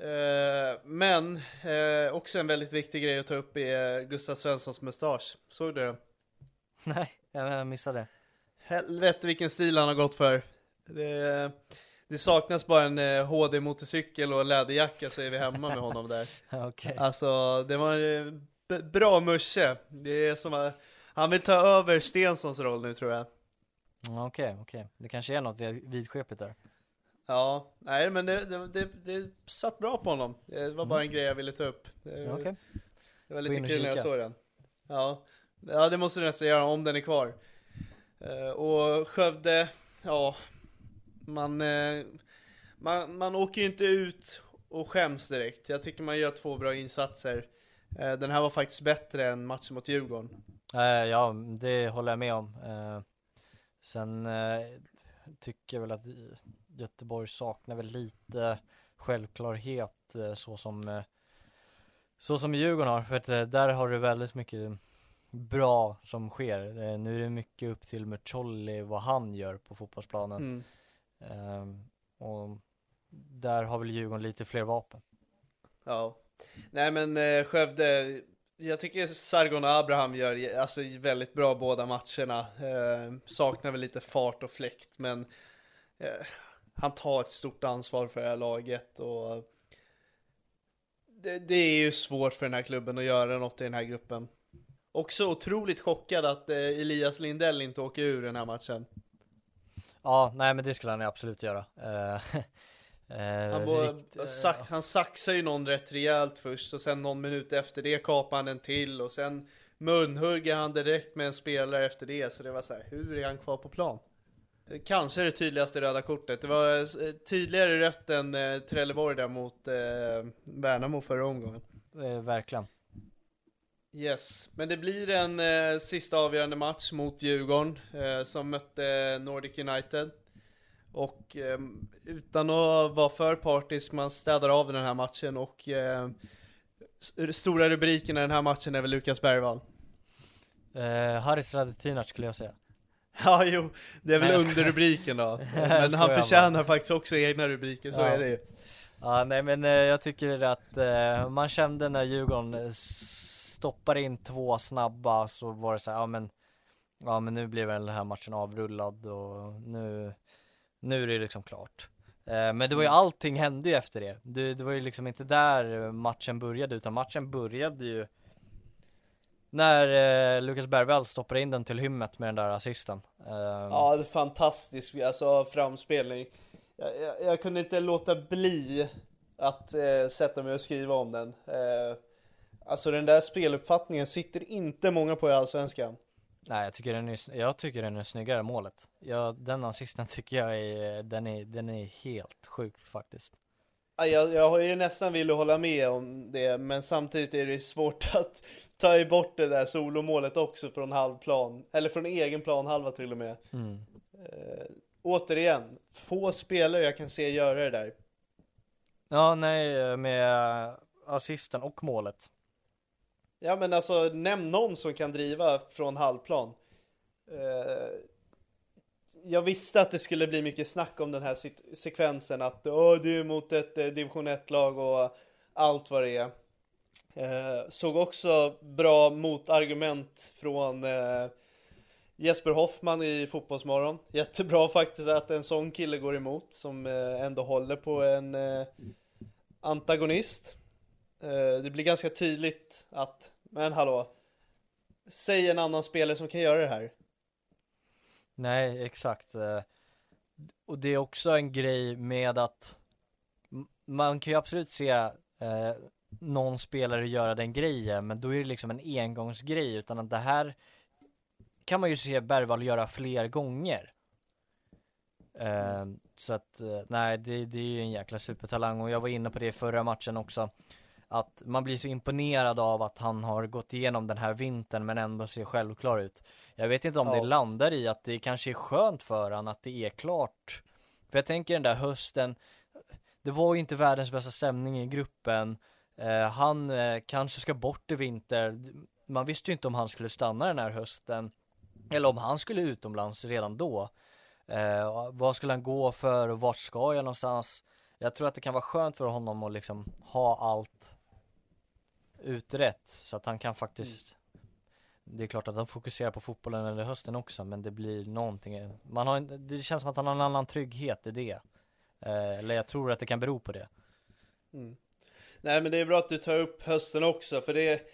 Uh, 0.00 0.80
men 0.84 1.40
uh, 1.66 2.12
också 2.12 2.38
en 2.38 2.46
väldigt 2.46 2.72
viktig 2.72 3.02
grej 3.02 3.18
att 3.18 3.26
ta 3.26 3.34
upp 3.34 3.56
är 3.56 4.02
Gustav 4.02 4.34
Svenssons 4.34 4.80
mustasch. 4.80 5.36
Såg 5.48 5.74
du 5.74 5.80
det? 5.80 5.96
Nej, 6.84 7.12
jag 7.32 7.66
missade. 7.66 8.06
Helvete 8.58 9.26
vilken 9.26 9.50
stil 9.50 9.78
han 9.78 9.88
har 9.88 9.94
gått 9.94 10.14
för. 10.14 10.42
Det, 10.86 11.52
det 12.08 12.18
saknas 12.18 12.66
bara 12.66 12.82
en 12.82 13.26
HD-motorcykel 13.26 14.32
eh, 14.32 14.38
och 14.38 14.44
läderjacka 14.44 15.10
så 15.10 15.22
är 15.22 15.30
vi 15.30 15.38
hemma 15.38 15.68
med 15.68 15.78
honom 15.78 16.08
där. 16.08 16.28
okay. 16.68 16.96
Alltså, 16.96 17.62
det 17.62 17.76
var 17.76 17.96
en 17.96 18.46
bra 18.92 19.20
musche. 19.20 19.76
Det 19.88 20.28
är 20.28 20.34
som 20.34 20.54
att 20.54 20.80
han 21.14 21.30
vill 21.30 21.40
ta 21.40 21.52
över 21.52 22.00
Stensons 22.00 22.60
roll 22.60 22.82
nu 22.82 22.94
tror 22.94 23.12
jag. 23.12 23.26
Okej, 24.08 24.20
okay, 24.20 24.52
okej. 24.52 24.60
Okay. 24.60 24.84
Det 24.96 25.08
kanske 25.08 25.36
är 25.36 25.40
något 25.40 25.60
vidskepligt 25.60 26.38
där. 26.38 26.54
Ja, 27.26 27.72
nej 27.78 28.10
men 28.10 28.26
det, 28.26 28.44
det, 28.44 28.66
det, 28.66 28.88
det 29.04 29.30
satt 29.46 29.78
bra 29.78 29.96
på 29.96 30.10
honom. 30.10 30.34
Det 30.46 30.70
var 30.70 30.86
bara 30.86 31.00
en 31.00 31.06
mm. 31.06 31.14
grej 31.14 31.24
jag 31.24 31.34
ville 31.34 31.52
ta 31.52 31.64
upp. 31.64 31.88
Det, 32.02 32.32
okay. 32.32 32.54
det 33.28 33.34
var 33.34 33.42
lite 33.42 33.68
kul 33.68 33.82
när 33.82 33.88
jag 33.88 33.98
såg 33.98 34.18
den. 34.18 34.34
Ja. 34.88 35.24
ja, 35.60 35.88
det 35.88 35.96
måste 35.96 36.20
du 36.20 36.26
nästan 36.26 36.48
göra 36.48 36.64
om 36.64 36.84
den 36.84 36.96
är 36.96 37.00
kvar. 37.00 37.34
Uh, 38.26 38.50
och 38.50 39.08
Skövde, 39.08 39.68
ja, 40.02 40.36
man, 41.28 41.60
eh, 41.60 42.04
man, 42.78 43.18
man 43.18 43.34
åker 43.34 43.60
ju 43.60 43.66
inte 43.66 43.84
ut 43.84 44.42
och 44.68 44.90
skäms 44.90 45.28
direkt. 45.28 45.68
Jag 45.68 45.82
tycker 45.82 46.02
man 46.02 46.18
gör 46.18 46.30
två 46.30 46.58
bra 46.58 46.74
insatser. 46.74 47.46
Eh, 47.98 48.12
den 48.12 48.30
här 48.30 48.40
var 48.40 48.50
faktiskt 48.50 48.82
bättre 48.82 49.28
än 49.28 49.46
matchen 49.46 49.74
mot 49.74 49.88
Djurgården. 49.88 50.42
Eh, 50.74 50.80
ja, 50.80 51.34
det 51.60 51.88
håller 51.88 52.12
jag 52.12 52.18
med 52.18 52.34
om. 52.34 52.56
Sen 53.82 54.28
tycker 55.40 55.76
jag 55.76 55.80
väl 55.80 55.92
att 55.92 56.04
Göteborg 56.76 57.28
saknar 57.28 57.76
väl 57.76 57.86
lite 57.86 58.58
självklarhet 58.96 60.16
så 60.34 60.56
som 60.56 61.02
så 62.18 62.38
som 62.38 62.54
Djurgården 62.54 62.92
har, 62.92 63.02
för 63.02 63.16
att 63.16 63.26
där 63.26 63.68
har 63.68 63.88
du 63.88 63.98
väldigt 63.98 64.34
mycket 64.34 64.78
bra 65.30 65.96
som 66.00 66.30
sker. 66.30 66.98
Nu 66.98 67.16
är 67.16 67.20
det 67.20 67.30
mycket 67.30 67.68
upp 67.68 67.86
till 67.86 68.06
Mucolli 68.06 68.82
vad 68.82 69.00
han 69.02 69.34
gör 69.34 69.56
på 69.56 69.74
fotbollsplanen. 69.74 70.38
Mm. 70.38 70.64
Ehm, 71.20 71.84
och 72.18 72.58
där 73.30 73.62
har 73.62 73.78
väl 73.78 73.90
Djurgården 73.90 74.22
lite 74.22 74.44
fler 74.44 74.62
vapen. 74.62 75.00
Ja, 75.84 76.18
nej 76.70 76.90
men 76.90 77.16
eh, 77.16 77.44
Skövde, 77.44 78.20
jag 78.56 78.80
tycker 78.80 79.06
Sargon 79.06 79.64
och 79.64 79.70
Abraham 79.70 80.14
gör 80.14 80.58
alltså, 80.58 80.80
väldigt 80.98 81.34
bra 81.34 81.54
båda 81.54 81.86
matcherna. 81.86 82.38
Eh, 82.40 83.14
saknar 83.24 83.70
väl 83.70 83.80
lite 83.80 84.00
fart 84.00 84.42
och 84.42 84.50
fläkt, 84.50 84.98
men 84.98 85.26
eh, 85.98 86.26
han 86.74 86.94
tar 86.94 87.20
ett 87.20 87.30
stort 87.30 87.64
ansvar 87.64 88.08
för 88.08 88.20
det 88.20 88.28
här 88.28 88.36
laget 88.36 89.00
och 89.00 89.44
det, 91.22 91.38
det, 91.38 91.54
är 91.54 91.84
ju 91.84 91.92
svårt 91.92 92.34
för 92.34 92.46
den 92.46 92.54
här 92.54 92.62
klubben 92.62 92.98
att 92.98 93.04
göra 93.04 93.38
något 93.38 93.60
i 93.60 93.64
den 93.64 93.74
här 93.74 93.82
gruppen. 93.82 94.28
Också 94.92 95.30
otroligt 95.30 95.80
chockad 95.80 96.24
att 96.24 96.50
eh, 96.50 96.56
Elias 96.56 97.20
Lindell 97.20 97.62
inte 97.62 97.80
åker 97.80 98.02
ur 98.02 98.22
den 98.22 98.36
här 98.36 98.46
matchen. 98.46 98.86
Ja, 100.02 100.32
nej 100.34 100.54
men 100.54 100.64
det 100.64 100.74
skulle 100.74 100.90
han 100.90 101.02
absolut 101.02 101.42
göra. 101.42 101.58
Uh, 101.58 102.20
han, 103.52 103.66
bara, 103.66 103.92
rikt, 103.92 104.28
sax, 104.28 104.68
han 104.68 104.82
saxar 104.82 105.32
ju 105.32 105.42
någon 105.42 105.66
rätt 105.66 105.92
rejält 105.92 106.38
först 106.38 106.74
och 106.74 106.80
sen 106.80 107.02
någon 107.02 107.20
minut 107.20 107.52
efter 107.52 107.82
det 107.82 108.04
kapar 108.04 108.36
han 108.36 108.48
en 108.48 108.58
till 108.58 109.00
och 109.00 109.12
sen 109.12 109.48
munhugger 109.78 110.56
han 110.56 110.72
direkt 110.72 111.16
med 111.16 111.26
en 111.26 111.32
spelare 111.32 111.86
efter 111.86 112.06
det. 112.06 112.32
Så 112.32 112.42
det 112.42 112.50
var 112.50 112.62
så 112.62 112.74
här, 112.74 112.84
hur 112.90 113.18
är 113.18 113.26
han 113.26 113.38
kvar 113.38 113.56
på 113.56 113.68
plan? 113.68 113.98
Kanske 114.84 115.22
det 115.22 115.30
tydligaste 115.30 115.80
röda 115.80 116.02
kortet. 116.02 116.40
Det 116.40 116.48
var 116.48 116.80
eh, 116.80 117.10
tydligare 117.10 117.80
rött 117.80 118.10
än 118.10 118.34
eh, 118.34 118.58
Trelleborg 118.58 119.16
där 119.16 119.28
mot 119.28 119.68
eh, 119.68 119.74
Värnamo 120.44 121.00
förra 121.00 121.26
omgången. 121.26 121.60
Eh, 121.94 122.22
verkligen. 122.22 122.66
Yes, 123.98 124.50
men 124.54 124.68
det 124.68 124.76
blir 124.76 125.10
en 125.10 125.40
eh, 125.40 125.78
sista 125.78 126.16
avgörande 126.16 126.56
match 126.56 126.92
mot 126.92 127.22
Djurgården 127.22 127.78
eh, 127.94 128.24
som 128.24 128.50
mötte 128.50 129.18
Nordic 129.20 129.58
United. 129.58 130.10
Och 130.92 131.36
eh, 131.36 131.58
utan 132.04 132.50
att 132.50 132.94
vara 132.94 133.08
för 133.08 133.36
partisk, 133.36 133.92
man 133.92 134.10
städar 134.10 134.48
av 134.48 134.72
den 134.72 134.84
här 134.84 134.94
matchen 134.94 135.36
och 135.36 135.68
eh, 135.68 136.10
stora 137.32 137.68
rubriken 137.68 138.16
i 138.16 138.20
den 138.20 138.30
här 138.30 138.42
matchen 138.42 138.74
är 138.74 138.82
väl 138.82 138.90
Lukas 138.90 139.22
Bergvall. 139.22 139.60
Eh, 140.74 141.20
Haris 141.20 141.54
Radetinac 141.54 142.08
skulle 142.08 142.26
jag 142.26 142.36
säga. 142.36 142.52
Ja, 143.24 143.44
jo, 143.44 143.70
det 144.02 144.14
är 144.14 144.18
väl 144.18 144.28
nej, 144.28 144.50
under 144.50 144.64
rubriken 144.64 145.16
då. 145.16 145.40
Men 145.54 145.94
han 145.94 146.14
förtjänar 146.14 146.64
faktiskt 146.64 146.90
också 146.90 147.16
egna 147.16 147.48
rubriker, 147.48 147.90
så 147.90 148.00
ja. 148.00 148.06
är 148.06 148.18
det 148.18 148.28
ju. 148.28 148.38
Ja, 149.00 149.24
nej 149.24 149.42
men 149.42 149.64
eh, 149.64 149.70
jag 149.70 150.02
tycker 150.02 150.42
att 150.42 150.76
eh, 150.76 151.30
man 151.30 151.48
kände 151.48 151.88
när 151.88 152.02
Djurgården 152.02 152.54
eh, 152.54 152.70
stoppar 153.58 153.96
in 153.96 154.16
två 154.16 154.58
snabba 154.58 155.28
så 155.28 155.52
var 155.52 155.72
det 155.72 155.78
så 155.78 155.90
här, 155.90 155.98
ja 155.98 156.06
men 156.06 156.30
Ja 157.04 157.20
men 157.20 157.34
nu 157.34 157.46
blev 157.46 157.68
den 157.68 157.88
här 157.88 158.04
matchen 158.04 158.34
avrullad 158.34 159.06
och 159.06 159.52
nu 159.62 160.14
Nu 160.80 161.02
är 161.02 161.06
det 161.06 161.18
liksom 161.18 161.42
klart 161.42 161.88
eh, 162.24 162.52
Men 162.52 162.70
det 162.70 162.74
var 162.74 162.82
ju 162.82 162.88
allting 162.88 163.36
hände 163.36 163.68
ju 163.68 163.74
efter 163.74 164.00
det. 164.00 164.18
det 164.22 164.54
Det 164.54 164.64
var 164.64 164.72
ju 164.72 164.80
liksom 164.80 165.06
inte 165.06 165.24
där 165.24 165.92
matchen 165.92 166.38
började 166.38 166.74
utan 166.74 166.92
matchen 166.92 167.30
började 167.30 167.84
ju 167.84 168.06
När 169.50 170.36
eh, 170.36 170.42
Lukas 170.42 170.66
Bergvall 170.66 171.06
stoppar 171.06 171.36
in 171.36 171.50
den 171.50 171.64
till 171.64 171.78
hymmet 171.78 172.18
med 172.18 172.28
den 172.28 172.34
där 172.34 172.48
assisten 172.48 173.00
eh, 173.26 173.32
Ja 173.70 173.96
det 173.96 174.02
är 174.02 174.04
fantastiskt, 174.04 174.94
alltså 175.02 175.44
framspelning 175.44 176.26
jag, 176.76 177.00
jag, 177.00 177.22
jag 177.22 177.42
kunde 177.42 177.60
inte 177.60 177.80
låta 177.80 178.14
bli 178.14 178.88
att 179.36 179.74
eh, 179.74 180.08
sätta 180.10 180.42
mig 180.42 180.54
och 180.54 180.60
skriva 180.60 180.94
om 180.94 181.12
den. 181.12 181.28
Eh, 181.28 181.96
alltså 182.68 182.90
den 182.90 183.06
där 183.06 183.20
speluppfattningen 183.20 184.06
sitter 184.06 184.50
inte 184.50 184.90
många 184.90 185.16
på 185.16 185.28
i 185.28 185.32
Allsvenskan. 185.32 185.96
Nej 186.40 186.64
jag 186.64 186.74
tycker 186.74 186.94
den 186.94 187.08
är, 187.08 187.36
jag 187.36 187.56
tycker 187.56 187.82
den 187.82 187.96
är 187.96 188.02
snyggare 188.02 188.42
målet. 188.42 188.88
Ja, 188.98 189.34
den 189.38 189.64
assisten 189.64 190.06
tycker 190.10 190.36
jag 190.36 190.58
är, 190.58 191.02
den 191.02 191.26
är, 191.26 191.44
den 191.44 191.68
är 191.68 191.84
helt 191.84 192.46
sjuk 192.46 192.78
faktiskt. 192.78 193.34
Ja, 193.96 194.06
Jag, 194.06 194.34
jag 194.34 194.50
har 194.50 194.60
ju 194.60 194.76
nästan 194.76 195.12
velat 195.12 195.36
hålla 195.36 195.58
med 195.58 195.88
om 195.88 196.32
det, 196.32 196.60
men 196.60 196.82
samtidigt 196.82 197.34
är 197.34 197.46
det 197.46 197.60
svårt 197.60 198.04
att 198.14 198.42
ta 198.76 199.04
bort 199.04 199.36
det 199.36 199.48
där 199.48 199.64
solomålet 199.64 200.36
också 200.36 200.70
från 200.70 200.92
halvplan, 200.92 201.64
eller 201.72 201.88
från 201.88 202.06
egen 202.06 202.40
plan 202.40 202.66
halva 202.66 202.90
till 202.90 203.12
och 203.12 203.18
med. 203.18 203.36
Mm. 203.52 203.78
Eh, 204.12 204.66
återigen, 205.02 205.78
få 205.94 206.32
spelare 206.32 206.82
jag 206.82 206.96
kan 206.96 207.08
se 207.08 207.30
göra 207.30 207.60
det 207.64 207.70
där. 207.70 207.92
Ja, 209.08 209.34
nej, 209.34 209.96
med 209.96 210.74
assisten 211.06 211.62
och 211.62 211.84
målet. 211.84 212.30
Ja 213.40 213.56
men 213.56 213.72
alltså, 213.72 214.10
nämn 214.12 214.50
någon 214.50 214.76
som 214.76 214.94
kan 214.94 215.12
driva 215.12 215.58
från 215.58 215.96
halvplan. 215.96 216.54
Eh, 217.30 217.88
jag 219.24 219.42
visste 219.42 219.80
att 219.80 219.90
det 219.90 219.98
skulle 219.98 220.26
bli 220.26 220.42
mycket 220.42 220.68
snack 220.68 221.00
om 221.00 221.12
den 221.12 221.22
här 221.22 221.36
sekvensen 221.74 222.42
att 222.42 222.66
Åh, 222.66 222.98
det 223.02 223.16
är 223.16 223.24
mot 223.24 223.52
ett 223.52 223.78
eh, 223.78 223.86
division 223.86 224.28
1-lag 224.28 224.78
och 224.78 225.16
allt 225.52 225.90
vad 225.90 226.02
det 226.02 226.16
är. 226.16 226.30
Eh, 227.14 227.68
såg 227.68 227.96
också 227.96 228.54
bra 228.60 229.10
motargument 229.10 230.32
från 230.36 230.84
eh, 230.84 231.26
Jesper 232.16 232.50
Hoffman 232.50 233.02
i 233.02 233.26
Fotbollsmorgon. 233.26 233.98
Jättebra 234.12 234.68
faktiskt 234.68 235.08
att 235.08 235.30
en 235.30 235.44
sån 235.44 235.70
kille 235.70 235.98
går 235.98 236.16
emot 236.16 236.54
som 236.54 236.86
eh, 236.86 237.24
ändå 237.24 237.42
håller 237.42 237.76
på 237.76 238.02
en 238.02 238.34
eh, 238.34 238.66
antagonist. 239.60 240.56
Eh, 241.20 241.62
det 241.62 241.70
blir 241.70 241.84
ganska 241.84 242.10
tydligt 242.10 242.86
att, 242.90 243.32
men 243.42 243.72
hallå, 243.72 244.12
säg 245.06 245.50
en 245.50 245.58
annan 245.58 245.84
spelare 245.84 246.16
som 246.16 246.28
kan 246.28 246.40
göra 246.40 246.60
det 246.60 246.68
här. 246.68 246.92
Nej, 248.34 248.84
exakt. 248.84 249.34
Eh, 249.34 249.60
och 250.66 250.78
det 250.78 250.88
är 250.88 250.96
också 250.96 251.30
en 251.30 251.52
grej 251.52 251.96
med 251.96 252.38
att 252.38 252.76
man 253.84 254.20
kan 254.20 254.30
ju 254.30 254.38
absolut 254.38 254.70
se 254.70 254.90
eh, 254.90 255.72
någon 256.08 256.58
spelare 256.58 257.08
göra 257.08 257.34
den 257.34 257.52
grejen, 257.52 258.06
men 258.06 258.20
då 258.20 258.34
är 258.34 258.38
det 258.38 258.44
liksom 258.44 258.70
en 258.70 258.80
engångsgrej, 258.84 259.74
utan 259.74 259.98
att 259.98 260.10
det 260.10 260.16
här 260.16 260.54
kan 261.64 261.80
man 261.80 261.90
ju 261.90 261.96
se 261.96 262.20
Bergvall 262.20 262.62
göra 262.62 262.86
fler 262.86 263.28
gånger. 263.28 263.92
Eh, 265.34 265.86
så 266.16 266.32
att, 266.32 266.60
eh, 266.60 266.80
nej, 266.88 267.18
det, 267.18 267.44
det 267.44 267.58
är 267.58 267.62
ju 267.62 267.80
en 267.80 267.90
jäkla 267.90 268.18
supertalang 268.18 268.80
och 268.80 268.90
jag 268.90 269.00
var 269.00 269.08
inne 269.08 269.30
på 269.30 269.38
det 269.38 269.46
i 269.46 269.52
förra 269.52 269.82
matchen 269.82 270.16
också. 270.16 270.50
Att 271.08 271.42
man 271.44 271.64
blir 271.64 271.78
så 271.78 271.88
imponerad 271.88 272.60
av 272.60 272.82
att 272.82 272.98
han 272.98 273.24
har 273.24 273.46
gått 273.46 273.72
igenom 273.74 274.06
den 274.06 274.18
här 274.18 274.34
vintern 274.34 274.86
men 274.86 274.98
ändå 274.98 275.26
ser 275.26 275.44
självklar 275.44 275.98
ut. 275.98 276.22
Jag 276.54 276.68
vet 276.68 276.84
inte 276.84 276.98
om 276.98 277.06
Ja. 277.08 277.14
det 277.14 277.26
landar 277.26 277.72
i 277.72 277.88
att 277.88 278.04
det 278.04 278.18
kanske 278.18 278.50
är 278.50 278.54
skönt 278.54 279.02
för 279.02 279.30
han 279.30 279.48
att 279.48 279.62
det 279.62 279.84
är 279.84 279.90
klart. 279.90 280.62
För 281.10 281.18
jag 281.18 281.26
tänker 281.26 281.54
den 281.54 281.62
där 281.62 281.74
hösten, 281.74 282.34
det 283.22 283.30
var 283.30 283.54
ju 283.54 283.60
inte 283.60 283.76
världens 283.76 284.12
bästa 284.12 284.30
stämning 284.30 284.80
i 284.80 284.86
gruppen. 284.86 285.58
Eh, 285.96 286.28
han 286.30 286.70
eh, 286.70 287.00
kanske 287.06 287.40
ska 287.40 287.54
bort 287.54 287.90
i 287.90 287.94
vinter. 287.94 288.62
Man 289.06 289.26
visste 289.26 289.50
ju 289.50 289.52
inte 289.52 289.66
om 289.66 289.74
han 289.74 289.88
skulle 289.88 290.08
stanna 290.08 290.46
den 290.46 290.58
här 290.58 290.70
hösten. 290.70 291.30
Eller 291.90 292.08
om 292.08 292.16
han 292.16 292.38
skulle 292.38 292.60
utomlands 292.60 293.24
redan 293.24 293.56
då. 293.56 293.88
Eh, 294.48 295.10
vad 295.12 295.36
skulle 295.36 295.52
han 295.52 295.62
gå 295.62 295.92
för 295.92 296.28
och 296.28 296.40
vart 296.40 296.56
ska 296.56 296.94
jag 296.94 297.04
någonstans? 297.04 297.64
Jag 297.98 298.14
tror 298.14 298.28
att 298.28 298.34
det 298.34 298.40
kan 298.40 298.54
vara 298.54 298.62
skönt 298.62 298.98
för 298.98 299.06
honom 299.06 299.42
att 299.42 299.52
liksom 299.52 299.92
ha 300.04 300.38
allt 300.38 300.97
utrett 302.22 302.80
så 302.84 303.16
att 303.16 303.26
han 303.26 303.38
kan 303.38 303.54
faktiskt 303.54 304.16
Det 305.04 305.22
är 305.22 305.26
klart 305.26 305.48
att 305.48 305.54
han 305.54 305.66
fokuserar 305.66 306.10
på 306.10 306.20
fotbollen 306.20 306.66
under 306.66 306.84
hösten 306.84 307.16
också 307.16 307.44
men 307.44 307.62
det 307.62 307.70
blir 307.70 308.04
någonting. 308.04 308.78
Man 308.82 309.06
har 309.06 309.20
det 309.20 309.62
känns 309.62 309.82
som 309.82 309.90
att 309.90 309.96
han 309.96 310.06
har 310.06 310.14
en 310.14 310.20
annan 310.20 310.46
trygghet 310.46 311.06
i 311.06 311.10
det. 311.10 311.40
Eh, 312.00 312.38
Eller 312.38 312.54
jag 312.54 312.66
tror 312.66 312.92
att 312.92 312.98
det 312.98 313.06
kan 313.06 313.20
bero 313.20 313.38
på 313.38 313.52
det. 313.52 313.68
Mm. 314.52 314.76
Nej 315.40 315.62
men 315.62 315.72
det 315.72 315.78
är 315.78 315.86
bra 315.86 315.98
att 315.98 316.08
du 316.08 316.18
tar 316.18 316.40
upp 316.40 316.62
hösten 316.62 317.04
också 317.04 317.40
för 317.40 317.54
det 317.54 317.90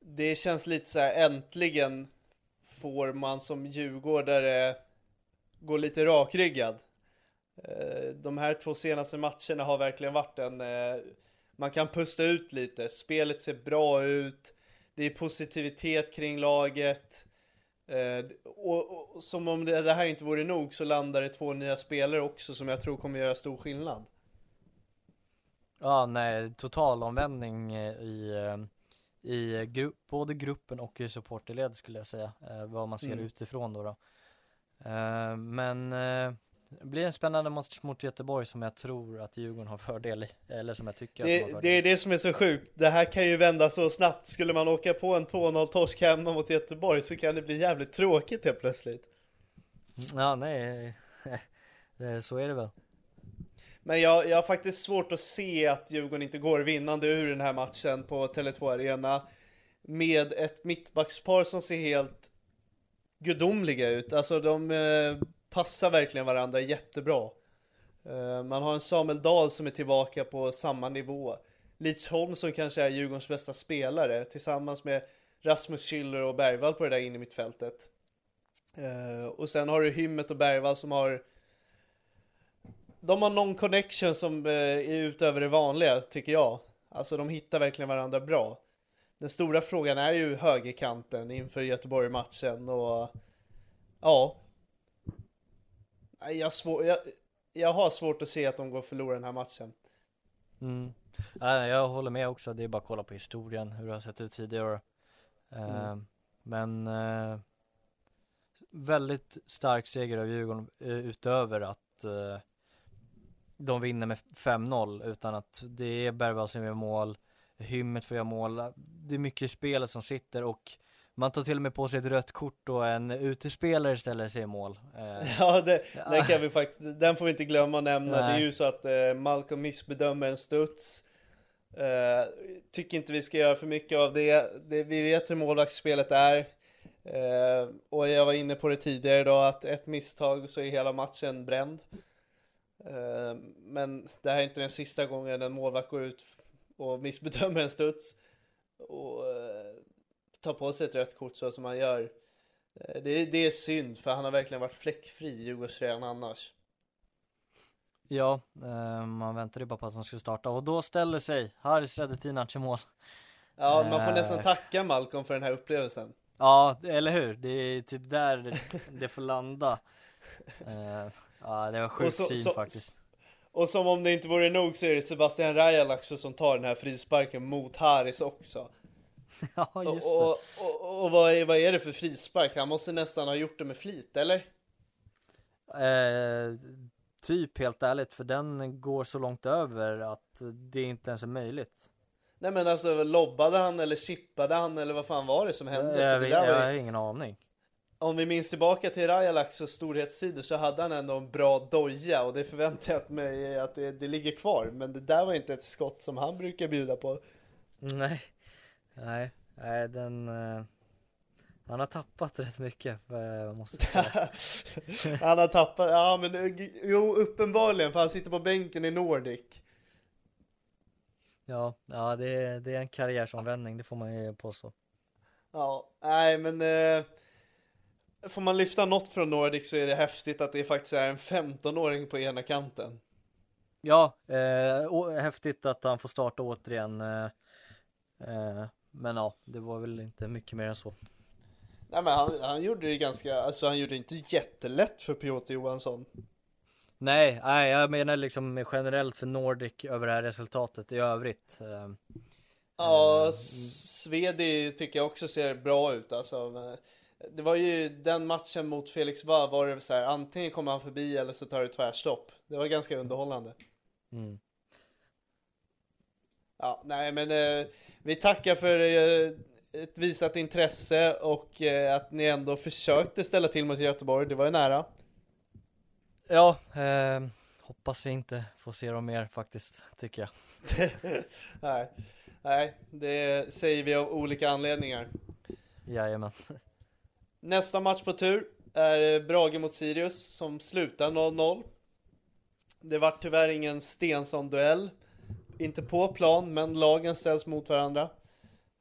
Det 0.00 0.36
känns 0.36 0.66
lite 0.66 0.90
så 0.90 0.98
här 0.98 1.26
äntligen 1.26 2.08
Får 2.66 3.12
man 3.12 3.40
som 3.40 3.66
djurgårdare 3.66 4.76
Gå 5.60 5.76
lite 5.76 6.06
rakryggad. 6.06 6.78
Eh, 7.64 8.14
De 8.14 8.38
här 8.38 8.54
två 8.54 8.74
senaste 8.74 9.18
matcherna 9.18 9.64
har 9.64 9.78
verkligen 9.78 10.12
varit 10.12 10.38
en 10.38 10.60
eh, 10.60 10.96
Man 11.56 11.70
kan 11.70 11.88
pusta 11.88 12.24
ut 12.24 12.52
lite, 12.52 12.88
spelet 12.88 13.40
ser 13.40 13.54
bra 13.54 14.02
ut 14.02 14.54
Det 14.94 15.04
är 15.04 15.10
positivitet 15.10 16.14
kring 16.14 16.38
laget 16.38 17.24
Eh, 17.86 18.24
och, 18.44 19.14
och 19.16 19.22
som 19.24 19.48
om 19.48 19.64
det, 19.64 19.82
det 19.82 19.92
här 19.94 20.06
inte 20.06 20.24
vore 20.24 20.44
nog 20.44 20.74
så 20.74 20.84
landar 20.84 21.22
det 21.22 21.28
två 21.28 21.52
nya 21.52 21.76
spelare 21.76 22.20
också 22.20 22.54
som 22.54 22.68
jag 22.68 22.82
tror 22.82 22.96
kommer 22.96 23.18
göra 23.18 23.34
stor 23.34 23.56
skillnad 23.56 24.04
Ja 25.78 26.06
nej, 26.06 26.54
total 26.54 27.02
omvändning 27.02 27.72
eh, 27.74 28.00
i 28.00 28.30
eh, 28.30 28.66
i 29.32 29.66
gru 29.66 29.92
både 30.08 30.34
gruppen 30.34 30.80
och 30.80 31.00
i 31.00 31.08
supporterled 31.08 31.76
skulle 31.76 31.98
jag 31.98 32.06
säga, 32.06 32.32
eh, 32.50 32.64
vad 32.66 32.88
man 32.88 32.98
ser 32.98 33.12
Mm. 33.12 33.18
utifrån 33.24 33.72
då, 33.72 33.82
då. 33.82 33.96
Eh, 34.90 35.36
Men 35.36 35.92
eh, 35.92 36.32
det 36.80 36.86
blir 36.86 37.06
en 37.06 37.12
spännande 37.12 37.50
match 37.50 37.78
mot 37.82 38.02
Göteborg 38.02 38.46
som 38.46 38.62
jag 38.62 38.74
tror 38.74 39.20
att 39.20 39.36
Djurgården 39.36 39.66
har 39.66 39.78
fördel 39.78 40.24
i, 40.24 40.52
eller 40.52 40.74
som 40.74 40.86
jag 40.86 40.96
tycker 40.96 41.22
att 41.22 41.28
de 41.28 41.40
har 41.40 41.46
Det, 41.46 41.52
fördel 41.52 41.62
det 41.62 41.68
är 41.68 41.82
det 41.82 41.96
som 41.96 42.12
är 42.12 42.18
så 42.18 42.32
sjukt. 42.32 42.70
Det 42.74 42.88
här 42.88 43.12
kan 43.12 43.26
ju 43.26 43.36
vända 43.36 43.70
så 43.70 43.90
snabbt. 43.90 44.26
Skulle 44.26 44.52
man 44.52 44.68
åka 44.68 44.94
på 44.94 45.14
en 45.14 45.26
2-0 45.26 45.66
torsk 45.66 46.00
hemma 46.00 46.32
mot 46.32 46.50
Göteborg 46.50 47.02
så 47.02 47.16
kan 47.16 47.34
det 47.34 47.42
bli 47.42 47.58
jävligt 47.58 47.92
tråkigt 47.92 48.44
helt 48.44 48.60
plötsligt. 48.60 49.02
Ja 50.14 50.34
nej, 50.34 50.94
eh, 51.98 52.18
så 52.20 52.36
är 52.36 52.48
det 52.48 52.54
väl 52.54 52.68
Men 53.82 54.00
jag, 54.00 54.28
jag 54.28 54.36
har 54.36 54.42
faktiskt 54.42 54.82
svårt 54.82 55.12
att 55.12 55.20
se 55.20 55.66
att 55.66 55.90
Djurgården 55.90 56.22
inte 56.22 56.38
går 56.38 56.60
vinnande 56.60 57.06
ur 57.06 57.30
den 57.30 57.40
här 57.40 57.52
matchen 57.52 58.02
på 58.02 58.26
Tele2 58.26 58.72
Arena. 58.72 59.28
Med 59.82 60.32
ett 60.32 60.64
mittbackspar 60.64 61.44
som 61.44 61.62
ser 61.62 61.76
helt 61.76 62.30
gudomliga 63.18 63.90
ut. 63.90 64.12
Alltså 64.12 64.40
de 64.40 64.70
eh, 64.70 65.28
passar 65.54 65.90
verkligen 65.90 66.26
varandra 66.26 66.60
jättebra. 66.60 67.30
Eh, 68.04 68.42
man 68.42 68.62
har 68.62 68.74
en 68.74 68.80
Samuel 68.80 69.22
Dahl 69.22 69.50
som 69.50 69.66
är 69.66 69.70
tillbaka 69.70 70.24
på 70.24 70.52
samma 70.52 70.88
nivå. 70.88 71.36
Leach 71.78 72.08
Holm 72.08 72.36
som 72.36 72.52
kanske 72.52 72.82
är 72.82 72.88
Djurgårdens 72.88 73.28
bästa 73.28 73.54
spelare 73.54 74.24
tillsammans 74.24 74.84
med 74.84 75.02
Rasmus 75.42 75.92
Schüller 75.92 76.20
och 76.20 76.34
Bergvall 76.34 76.74
på 76.74 76.84
det 76.84 76.90
där 76.90 76.98
inne 76.98 77.14
i 77.14 77.18
mittfältet. 77.18 77.74
Eh, 78.76 79.26
och 79.26 79.48
sen 79.48 79.68
har 79.68 79.80
du 79.80 79.90
Hymmet 79.90 80.30
och 80.30 80.36
Bergvall 80.36 80.76
som 80.76 80.92
har 80.92 81.22
de 83.00 83.22
har 83.22 83.30
någon 83.30 83.54
connection 83.54 84.14
som 84.14 84.46
eh, 84.46 84.52
är 84.52 85.00
utöver 85.00 85.40
det 85.40 85.48
vanliga, 85.48 86.00
tycker 86.00 86.32
jag. 86.32 86.60
Alltså 86.88 87.16
de 87.16 87.28
hittar 87.28 87.60
verkligen 87.60 87.88
varandra 87.88 88.20
bra. 88.20 88.58
Den 89.18 89.28
stora 89.28 89.60
frågan 89.60 89.98
är 89.98 90.12
ju 90.12 90.36
högerkanten 90.36 91.30
inför 91.30 91.62
Göteborg-matchen 91.62 92.68
och 92.68 93.10
ja. 94.00 94.43
Jag, 96.32 96.52
svår, 96.52 96.84
jag, 96.84 96.98
jag 97.52 97.72
har 97.72 97.90
svårt 97.90 98.22
att 98.22 98.28
se 98.28 98.46
att 98.46 98.56
de 98.56 98.70
går 98.70 98.78
och 98.78 98.84
förlorar 98.84 99.14
den 99.14 99.24
här 99.24 99.32
matchen. 99.32 99.72
mm. 100.60 100.92
Jag 101.40 101.88
håller 101.88 102.10
med 102.10 102.28
också, 102.28 102.54
det 102.54 102.64
är 102.64 102.68
bara 102.68 102.78
att 102.78 102.86
kolla 102.86 103.02
på 103.02 103.14
historien, 103.14 103.72
hur 103.72 103.86
det 103.86 103.92
har 103.92 104.00
sett 104.00 104.20
ut 104.20 104.32
tidigare 104.32 104.80
Eh, 105.54 105.86
Mm. 105.86 106.06
Men 106.42 106.86
eh, 106.86 107.38
väldigt 108.70 109.36
stark 109.46 109.86
seger 109.86 110.18
av 110.18 110.26
Djurgården 110.26 110.68
eh, 110.78 110.88
utöver 110.88 111.60
att 111.60 111.78
de 113.56 113.80
vinner 113.80 114.06
med 114.06 114.18
5-0 114.36 115.04
utan 115.04 115.34
att 115.34 115.62
det 115.68 116.06
är 116.06 116.12
Bergvall 116.12 116.48
som 116.48 116.64
gör 116.64 116.74
mål, 116.74 117.18
Hymmet 117.58 118.04
får 118.04 118.14
göra 118.14 118.24
mål, 118.24 118.62
det 118.76 119.14
är 119.14 119.18
mycket 119.18 119.42
i 119.42 119.48
spelet 119.48 119.90
som 119.90 120.02
sitter 120.02 120.44
och 120.44 120.72
man 121.14 121.32
tar 121.32 121.42
till 121.42 121.56
och 121.56 121.62
med 121.62 121.74
på 121.74 121.88
sig 121.88 121.98
ett 121.98 122.04
rött 122.04 122.32
kort 122.32 122.68
och 122.68 122.86
en 122.86 123.10
utespelare 123.10 123.96
ställer 123.96 124.28
sig 124.28 124.42
i 124.42 124.46
mål. 124.46 124.78
Eh, 124.98 125.38
Ja, 125.38 125.60
det. 125.60 125.82
Den, 126.10 126.24
kan 126.24 126.40
vi 126.40 126.50
faktiskt, 126.50 126.80
den 127.00 127.16
får 127.16 127.24
vi 127.24 127.30
inte 127.30 127.44
glömma 127.44 127.78
att 127.78 127.84
nämna. 127.84 128.16
Det 128.16 128.22
är 128.22 128.28
Nej. 128.28 128.42
ju 128.42 128.52
så 128.52 128.64
att 128.64 128.84
eh, 128.84 129.14
Malcolm 129.14 129.60
missbedömer 129.60 130.26
en 130.26 130.36
studs. 130.36 131.04
Eh, 131.76 132.28
tycker 132.72 132.96
inte 132.96 133.12
vi 133.12 133.22
ska 133.22 133.38
göra 133.38 133.56
för 133.56 133.66
mycket 133.66 133.98
av 133.98 134.12
det. 134.12 134.50
det 134.68 134.84
vi 134.84 135.02
vet 135.02 135.30
hur 135.30 135.36
målvaktsspelet 135.36 136.12
är. 136.12 136.46
Eh, 137.04 137.68
och 137.90 138.08
jag 138.08 138.26
var 138.26 138.32
inne 138.32 138.54
på 138.54 138.68
det 138.68 138.76
tidigare 138.76 139.20
idag 139.20 139.46
att 139.48 139.64
ett 139.64 139.86
misstag 139.86 140.50
så 140.50 140.60
är 140.60 140.64
hela 140.64 140.92
matchen 140.92 141.44
bränd. 141.44 141.78
Eh, 142.86 143.34
men 143.58 144.08
det 144.22 144.30
här 144.30 144.38
är 144.38 144.44
inte 144.44 144.60
den 144.60 144.70
sista 144.70 145.06
gången 145.06 145.42
en 145.42 145.52
målvakt 145.52 145.88
går 145.90 146.02
ut 146.04 146.24
och 146.76 147.00
missbedömer 147.00 147.60
en 147.60 147.70
studs. 147.70 148.16
Och 148.78 149.28
eh, 149.28 149.63
tar 150.44 150.54
på 150.54 150.72
sig 150.72 150.86
ett 150.86 150.94
rött 150.94 151.18
kort 151.18 151.36
så 151.36 151.50
som 151.50 151.64
han 151.64 151.78
gör. 151.78 152.00
Eh, 152.80 153.02
Det, 153.02 153.26
det 153.26 153.46
är 153.46 153.50
synd 153.50 153.98
för 153.98 154.10
han 154.10 154.24
har 154.24 154.30
verkligen 154.30 154.60
varit 154.60 154.74
fläckfri 154.74 155.28
i 155.28 155.42
Djurgårdströjan 155.42 156.02
annars. 156.02 156.52
Ja, 158.08 158.40
eh, 158.62 159.06
man 159.06 159.34
väntade 159.34 159.60
ju 159.62 159.66
bara 159.66 159.76
på 159.78 159.86
att 159.86 159.94
de 159.94 160.04
skulle 160.04 160.20
starta 160.20 160.50
och 160.50 160.62
då 160.64 160.82
ställer 160.82 161.18
sig 161.18 161.52
Haris 161.60 161.98
Radetinac 161.98 162.56
i 162.56 162.58
mål. 162.58 162.78
Ja, 163.56 163.82
man 163.90 164.00
får 164.04 164.08
Eh. 164.08 164.14
nästan 164.14 164.42
tacka 164.42 164.84
Malcolm 164.84 165.24
för 165.24 165.34
den 165.34 165.42
här 165.42 165.52
upplevelsen. 165.52 166.12
Ja, 166.38 166.76
eller 166.84 167.10
hur? 167.12 167.34
Det 167.34 167.48
är 167.48 167.82
typ 167.82 168.02
där 168.10 168.58
det, 168.92 169.08
får 169.08 169.22
landa. 169.22 169.78
Ja, 171.46 171.70
det 171.70 171.80
var 171.80 171.88
sjukt 171.88 172.14
så- 172.14 172.22
syn 172.24 172.38
så- 172.38 172.54
faktiskt. 172.54 172.96
Och 173.52 173.68
som 173.68 173.86
om 173.86 174.02
det 174.04 174.12
inte 174.12 174.28
vore 174.28 174.50
nog 174.50 174.76
så 174.76 174.86
är 174.86 174.94
det 174.94 175.02
Sebastian 175.02 175.54
Rajalax 175.54 176.08
som 176.08 176.34
tar 176.34 176.54
den 176.56 176.64
här 176.64 176.74
frisparken 176.74 177.44
mot 177.46 177.76
Haris 177.76 178.20
också. 178.20 178.68
Ja, 179.54 179.70
Och, 179.72 179.84
just 179.94 180.18
det. 180.18 180.24
och, 180.24 180.38
och, 180.58 181.04
och 181.04 181.10
vad, 181.10 181.32
är, 181.32 181.44
vad 181.44 181.56
är 181.56 181.72
det 181.72 181.78
för 181.78 181.92
frispark? 181.92 182.56
Han 182.56 182.68
måste 182.68 182.92
nästan 182.92 183.28
ha 183.28 183.34
gjort 183.34 183.58
det 183.58 183.64
med 183.64 183.76
flit, 183.76 184.16
eller? 184.16 184.46
Eh, 185.74 186.54
typ 187.22 187.58
helt 187.58 187.82
ärligt, 187.82 188.14
för 188.14 188.24
den 188.24 188.80
går 188.80 189.04
så 189.04 189.18
långt 189.18 189.46
över 189.46 189.98
att 189.98 190.36
det 190.52 190.82
inte 190.82 191.10
ens 191.10 191.22
är 191.22 191.26
möjligt. 191.26 191.90
Nej 192.38 192.50
men 192.50 192.66
alltså 192.66 193.02
lobbade 193.04 193.58
han 193.58 193.80
eller 193.80 193.96
chippade 193.96 194.54
han 194.54 194.78
eller 194.78 194.94
vad 194.94 195.06
fan 195.06 195.26
var 195.26 195.46
det 195.46 195.52
som 195.52 195.66
hände? 195.66 195.94
För 195.96 196.02
jag, 196.02 196.22
där 196.22 196.28
jag 196.28 196.54
var 196.54 196.62
har 196.62 196.72
ingen 196.72 196.94
aning. 196.96 197.36
om 197.98 198.16
vi 198.16 198.26
minns 198.26 198.50
tillbaka 198.50 198.90
till 198.90 199.06
Rajalax 199.06 199.60
och 199.60 199.68
storhetstider 199.68 200.42
så 200.42 200.56
hade 200.56 200.82
han 200.82 200.92
ändå 200.92 201.16
en 201.16 201.30
bra 201.30 201.68
doja 201.70 202.22
och 202.22 202.32
det 202.34 202.44
förväntar 202.44 202.92
jag 202.92 203.10
mig 203.10 203.58
att 203.60 203.74
det, 203.74 203.92
det 203.92 204.08
ligger 204.08 204.32
kvar. 204.36 204.70
Men 204.72 204.92
det 204.92 205.00
där 205.00 205.26
var 205.26 205.34
inte 205.34 205.54
ett 205.54 205.64
skott 205.64 206.02
som 206.02 206.16
han 206.16 206.38
brukar 206.38 206.68
bjuda 206.68 206.96
på. 206.96 207.20
Nej, 207.78 208.22
nej, 208.94 209.30
nej 209.54 209.88
den 209.88 210.28
eh, 210.28 210.64
Han 211.66 211.80
har 211.80 211.86
tappat 211.86 212.38
rätt 212.38 212.58
mycket, 212.58 213.10
eh, 213.10 213.52
måste 213.54 213.76
jag 213.80 214.04
säga. 214.04 215.16
han 215.20 215.38
har 215.38 215.48
tappat, 215.48 215.90
ja 215.90 216.18
men 216.20 216.32
det- 216.32 216.70
jo 216.82 217.14
uppenbarligen 217.14 217.92
för 217.92 218.00
han 218.00 218.10
sitter 218.10 218.30
på 218.30 218.38
bänken 218.38 218.84
i 218.84 218.90
Nordic. 218.90 219.62
Ja, 221.44 221.74
ja 221.86 222.16
det, 222.16 222.28
är, 222.28 222.60
det 222.60 222.74
är 222.76 222.80
en 222.80 222.88
karriärsomvändning, 222.88 223.76
det 223.76 223.84
får 223.84 223.96
man 223.96 224.14
ju 224.14 224.34
påstå. 224.34 224.72
Ja, 225.52 225.90
nej 226.02 226.38
men 226.38 226.60
eh, 226.62 227.04
Får 228.28 228.40
man 228.42 228.56
lyfta 228.56 228.84
något 228.84 229.08
från 229.08 229.30
Nordic 229.30 229.70
så 229.70 229.76
är 229.76 229.86
det 229.86 229.94
häftigt 229.94 230.40
att 230.40 230.52
det 230.52 230.64
faktiskt 230.64 230.92
är 230.92 231.10
en 231.10 231.16
15-åring 231.16 232.08
på 232.08 232.18
ena 232.18 232.42
kanten. 232.42 233.00
Ja, 233.80 234.16
eh, 234.28 235.10
häftigt 235.20 235.66
att 235.66 235.84
han 235.84 235.98
får 235.98 236.08
starta 236.08 236.42
återigen. 236.42 237.00
Eh, 237.00 237.24
eh, 238.20 238.66
men 238.94 239.16
ja, 239.16 239.34
det 239.44 239.60
var 239.60 239.78
väl 239.78 240.00
inte 240.00 240.28
mycket 240.28 240.56
mer 240.56 240.66
än 240.66 240.76
så. 240.76 240.94
Nej 241.88 242.02
men 242.02 242.12
han, 242.12 242.32
han 242.40 242.62
gjorde 242.62 242.86
det 242.86 242.98
ganska, 242.98 243.34
alltså 243.34 243.66
han 243.66 243.78
gjorde 243.78 243.92
det 243.92 243.96
inte 243.96 244.22
jättelätt 244.28 245.02
för 245.02 245.14
Piotr 245.14 245.52
Johansson. 245.52 246.04
Nej, 246.98 247.40
nej, 247.44 247.70
jag 247.70 247.90
menar 247.90 248.16
liksom 248.16 248.64
generellt 248.72 249.16
för 249.16 249.26
Nordic 249.26 249.84
över 249.84 250.06
det 250.06 250.12
här 250.12 250.22
resultatet 250.22 250.92
i 250.92 250.96
övrigt. 250.96 251.60
Eh, 251.60 251.88
Ja, 252.76 253.26
Eh, 253.26 253.32
Svedi 253.32 254.72
tycker 254.72 254.98
jag 254.98 255.06
också 255.06 255.28
ser 255.28 255.54
bra 255.54 255.94
ut 255.94 256.12
alltså. 256.12 256.52
Det 257.32 257.42
var 257.42 257.54
ju 257.54 257.88
den 257.88 258.26
matchen 258.26 258.68
mot 258.68 258.90
Felix 258.90 259.24
Va 259.24 259.46
var 259.46 259.66
det 259.66 259.80
så 259.80 259.94
här, 259.94 260.06
antingen 260.06 260.50
kommer 260.50 260.72
han 260.72 260.80
förbi 260.80 261.16
eller 261.16 261.32
så 261.32 261.46
tar 261.46 261.62
det 261.62 261.68
tvärstopp. 261.68 262.32
Det 262.46 262.56
var 262.56 262.66
ganska 262.66 262.96
underhållande. 262.96 263.54
mm. 264.12 264.38
Ja, 266.58 266.82
nej 266.84 267.12
men 267.12 267.30
eh, 267.30 267.66
vi 268.02 268.16
tackar 268.16 268.54
för 268.54 268.80
eh, 268.80 269.32
ett 269.82 269.98
visat 269.98 270.36
intresse 270.36 271.14
och 271.14 271.62
eh, 271.62 271.96
att 271.96 272.12
ni 272.12 272.24
ändå 272.24 272.56
försökte 272.56 273.24
ställa 273.24 273.48
till 273.48 273.64
mot 273.64 273.78
Göteborg. 273.78 274.28
Det 274.28 274.34
var 274.34 274.44
ju 274.44 274.50
nära. 274.50 274.84
Ja, 276.28 276.56
eh, 276.74 277.26
hoppas 277.60 278.06
vi 278.06 278.10
inte 278.10 278.44
får 278.58 278.72
se 278.72 278.90
dem 278.90 279.06
mer 279.06 279.28
faktiskt, 279.32 279.82
tycker 279.98 280.22
jag. 280.22 280.30
nej, 281.60 281.90
nej, 282.42 282.74
det 282.90 283.54
säger 283.54 283.82
vi 283.82 283.94
av 283.94 284.08
olika 284.08 284.48
anledningar. 284.48 285.08
Jajamän. 285.86 286.32
Nästa 287.40 287.80
match 287.80 288.02
på 288.02 288.12
tur 288.12 288.46
är 288.74 289.20
Brage 289.20 289.60
mot 289.60 289.74
Sirius 289.74 290.36
som 290.36 290.60
slutar 290.60 291.10
0-0. 291.10 291.62
Det 292.80 292.98
var 292.98 293.10
tyvärr 293.20 293.48
ingen 293.48 293.80
Stensson-duell. 293.80 294.90
Inte 295.58 295.82
på 295.82 296.08
plan, 296.08 296.54
men 296.54 296.74
lagen 296.80 297.16
ställs 297.16 297.46
mot 297.46 297.68
varandra. 297.68 298.02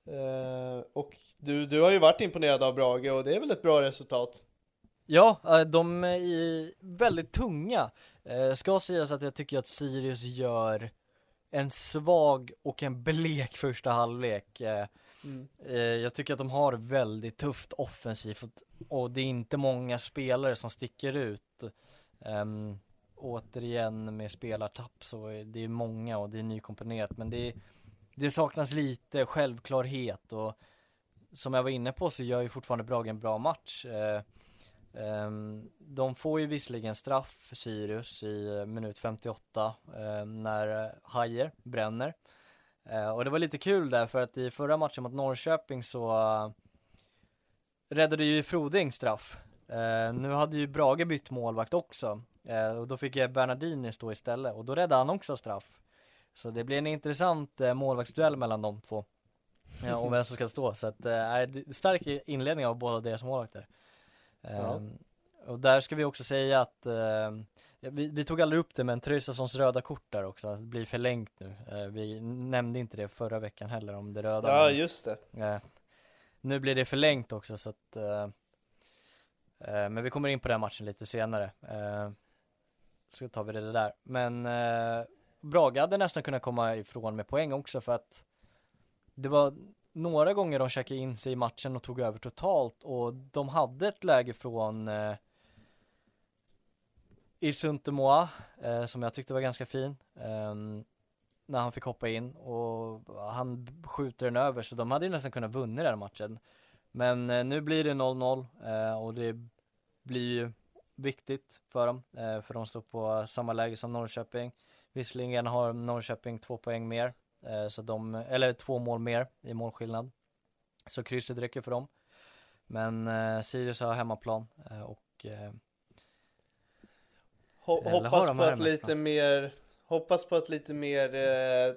Eh, 0.07 0.83
och 0.93 1.17
du, 1.37 1.65
du 1.65 1.81
har 1.81 1.91
ju 1.91 1.99
varit 1.99 2.21
imponerad 2.21 2.63
av 2.63 2.75
Brage 2.75 3.11
och 3.11 3.23
det 3.23 3.35
är 3.35 3.39
väl 3.39 3.51
ett 3.51 3.61
bra 3.61 3.81
resultat? 3.81 4.43
Ja, 5.05 5.39
eh, 5.45 5.61
de 5.61 6.03
är 6.03 6.71
väldigt 6.97 7.31
tunga. 7.31 7.91
Eh, 8.23 8.53
Ska 8.53 8.79
sägas 8.79 9.11
att 9.11 9.21
jag 9.21 9.33
tycker 9.33 9.57
att 9.59 9.67
Sirius 9.67 10.23
gör 10.23 10.89
en 11.51 11.71
svag 11.71 12.51
och 12.63 12.83
en 12.83 13.03
blek 13.03 13.57
första 13.57 13.91
halvlek. 13.91 14.61
Eh, 14.61 14.85
Mm. 15.25 15.47
eh, 15.65 15.75
Jag 15.77 16.13
tycker 16.13 16.33
att 16.33 16.37
de 16.37 16.49
har 16.49 16.73
väldigt 16.73 17.37
tufft 17.37 17.73
offensivt 17.73 18.43
och 18.89 19.11
det 19.11 19.21
är 19.21 19.25
inte 19.25 19.57
många 19.57 19.99
spelare 19.99 20.55
som 20.55 20.69
sticker 20.69 21.13
ut. 21.13 21.63
Återigen 23.23 24.17
med 24.17 24.31
spelartapp 24.31 25.03
så 25.03 25.27
det 25.45 25.63
är 25.63 25.67
många 25.67 26.17
och 26.17 26.29
det 26.29 26.39
är 26.39 26.43
nykomponerat 26.43 27.17
men 27.17 27.29
det, 27.29 27.53
det 28.15 28.31
saknas 28.31 28.73
lite 28.73 29.25
självklarhet 29.25 30.33
och 30.33 30.53
som 31.33 31.53
jag 31.53 31.63
var 31.63 31.69
inne 31.69 31.91
på 31.91 32.09
så 32.09 32.23
gör 32.23 32.41
ju 32.41 32.49
fortfarande 32.49 32.83
Brage 32.83 33.07
en 33.07 33.19
bra 33.19 33.37
match. 33.37 33.85
Eh, 33.85 34.21
ehm, 34.93 35.69
de 35.79 36.15
får 36.15 36.39
ju 36.39 36.45
visserligen 36.47 36.95
straff 36.95 37.49
Sirius 37.53 38.23
i 38.23 38.57
eh, 38.57 38.65
minut 38.65 38.99
58 38.99 39.75
ehm, 39.97 40.43
när 40.43 40.85
eh, 40.85 40.91
Hajer 41.03 41.51
bränner. 41.63 42.13
Och 43.15 43.23
det 43.23 43.29
var 43.29 43.39
lite 43.39 43.57
kul 43.57 43.89
där 43.89 44.07
för 44.07 44.21
att 44.21 44.37
i 44.37 44.51
förra 44.51 44.77
matchen 44.77 45.03
mot 45.03 45.13
Norrköping 45.13 45.83
så 45.83 46.13
räddade 47.89 48.23
ju 48.23 48.43
Froding 48.43 48.91
straff. 48.91 49.37
Nu 50.13 50.31
hade 50.31 50.57
ju 50.57 50.67
Brage 50.67 51.07
bytt 51.07 51.31
målvakt 51.31 51.73
också 51.73 52.21
och 52.79 52.87
då 52.87 52.97
fick 52.97 53.15
jag 53.15 53.31
Bernardini 53.31 53.91
stå 53.91 54.11
istället 54.11 54.53
och 54.55 54.65
då 54.65 54.75
räddade 54.75 54.95
han 54.95 55.09
också 55.09 55.37
straff. 55.37 55.79
Så 56.33 56.49
det 56.51 56.63
blir 56.63 56.77
en 56.77 56.87
intressant 56.87 57.61
eh, 57.61 57.73
målvaktsduell 57.73 58.35
mellan 58.37 58.61
de 58.61 58.81
två. 58.81 59.05
Ja, 59.85 59.95
och 59.95 60.13
vem 60.13 60.23
som 60.23 60.35
ska 60.35 60.47
stå 60.47 60.73
så 60.73 60.87
att, 60.87 61.05
eh, 61.05 61.63
stark 61.71 62.01
inledning 62.25 62.65
av 62.65 62.75
båda 62.75 62.99
deras 62.99 63.23
målvakter. 63.23 63.67
Ja. 64.41 64.75
Ehm, 64.75 64.97
Och 65.45 65.59
där 65.59 65.79
ska 65.81 65.95
vi 65.95 66.03
också 66.03 66.23
säga 66.23 66.61
att 66.61 66.85
ehm, 66.85 67.45
ja, 67.79 67.89
vi, 67.91 68.07
vi 68.09 68.25
tog 68.25 68.41
aldrig 68.41 68.59
upp 68.59 68.75
det 68.75 68.83
men 68.83 68.99
Tröstasons 69.01 69.55
röda 69.55 69.81
kort 69.81 70.03
där 70.09 70.23
också, 70.23 70.47
att 70.47 70.59
det 70.59 70.65
blir 70.65 70.85
förlängt 70.85 71.39
nu. 71.39 71.55
Eh, 71.71 71.85
vi 71.87 72.21
nämnde 72.21 72.79
inte 72.79 72.97
det 72.97 73.07
förra 73.07 73.39
veckan 73.39 73.69
heller 73.69 73.93
om 73.95 74.13
det 74.13 74.23
röda. 74.23 74.49
Ja, 74.57 74.65
men, 74.65 74.77
just 74.77 75.05
det. 75.05 75.17
eh, 75.45 75.57
nu 76.41 76.59
blir 76.59 76.75
det 76.75 76.85
förlängt 76.85 77.31
också 77.31 77.57
så 77.57 77.69
att 77.69 77.95
eh, 77.95 78.23
eh, 79.59 79.89
Men 79.89 80.03
vi 80.03 80.09
kommer 80.09 80.29
in 80.29 80.39
på 80.39 80.47
den 80.47 80.59
matchen 80.61 80.85
lite 80.85 81.05
senare. 81.05 81.51
Så 83.15 83.29
tar 83.29 83.43
vi 83.43 83.53
det 83.53 83.71
där. 83.71 83.93
Men 84.03 84.45
eh, 84.45 85.05
Brage 85.41 85.77
hade 85.77 85.97
nästan 85.97 86.23
kunnat 86.23 86.41
komma 86.41 86.75
ifrån 86.75 87.15
med 87.15 87.27
poäng 87.27 87.53
också 87.53 87.81
för 87.81 87.95
att 87.95 88.25
det 89.15 89.29
var 89.29 89.53
några 89.91 90.33
gånger 90.33 90.59
de 90.59 90.69
checkade 90.69 90.99
in 90.99 91.17
sig 91.17 91.33
i 91.33 91.35
matchen 91.35 91.75
och 91.75 91.83
tog 91.83 91.99
över 91.99 92.19
totalt 92.19 92.83
och 92.83 93.13
de 93.13 93.49
hade 93.49 93.87
ett 93.87 94.03
läge 94.03 94.33
från 94.33 94.87
eh, 94.87 95.15
Isuntemoa 97.39 98.29
eh, 98.61 98.85
som 98.85 99.03
jag 99.03 99.13
tyckte 99.13 99.33
var 99.33 99.41
ganska 99.41 99.65
fin 99.65 99.97
eh, 100.15 100.55
när 101.45 101.59
han 101.59 101.71
fick 101.71 101.83
hoppa 101.83 102.09
in 102.09 102.35
och 102.35 103.01
han 103.31 103.67
skjuter 103.83 104.25
den 104.25 104.37
över 104.37 104.61
så 104.61 104.75
de 104.75 104.91
hade 104.91 105.05
ju 105.05 105.11
nästan 105.11 105.31
kunnat 105.31 105.51
vunnit 105.51 105.85
den 105.85 105.99
matchen 105.99 106.39
men 106.91 107.29
eh, 107.29 107.43
nu 107.43 107.61
blir 107.61 107.83
det 107.83 107.93
0-0 107.93 108.45
eh, 108.65 109.03
och 109.03 109.13
det 109.13 109.35
blir 110.03 110.33
ju 110.33 110.51
viktigt 110.95 111.61
för 111.67 111.87
dem 111.87 112.03
eh, 112.17 112.41
för 112.41 112.53
de 112.53 112.65
står 112.65 112.81
på 112.81 113.27
samma 113.27 113.53
läge 113.53 113.77
som 113.77 113.93
Norrköping. 113.93 114.51
Visserligen 114.93 115.47
har 115.47 115.73
Norrköping 115.73 116.39
två 116.39 116.57
poäng 116.57 116.87
mer 116.87 117.13
eh, 117.45 117.67
så 117.67 117.81
de, 117.81 118.15
eller 118.15 118.53
två 118.53 118.79
mål 118.79 118.99
mer 118.99 119.27
i 119.41 119.53
målskillnad. 119.53 120.11
Så 120.85 121.03
krysset 121.03 121.37
räcker 121.37 121.61
för 121.61 121.71
dem. 121.71 121.87
Men 122.65 123.07
eh, 123.07 123.41
Sirius 123.41 123.79
har 123.79 123.93
hemmaplan 123.93 124.47
och 124.85 125.25
hoppas 127.55 128.27
på 128.27 128.43
att 128.43 128.59
lite 128.59 128.95
mer, 128.95 129.53
hoppas 129.85 130.25
på 130.25 130.35
att 130.35 130.49
lite 130.49 130.73
mer 130.73 131.15
eh, 131.15 131.73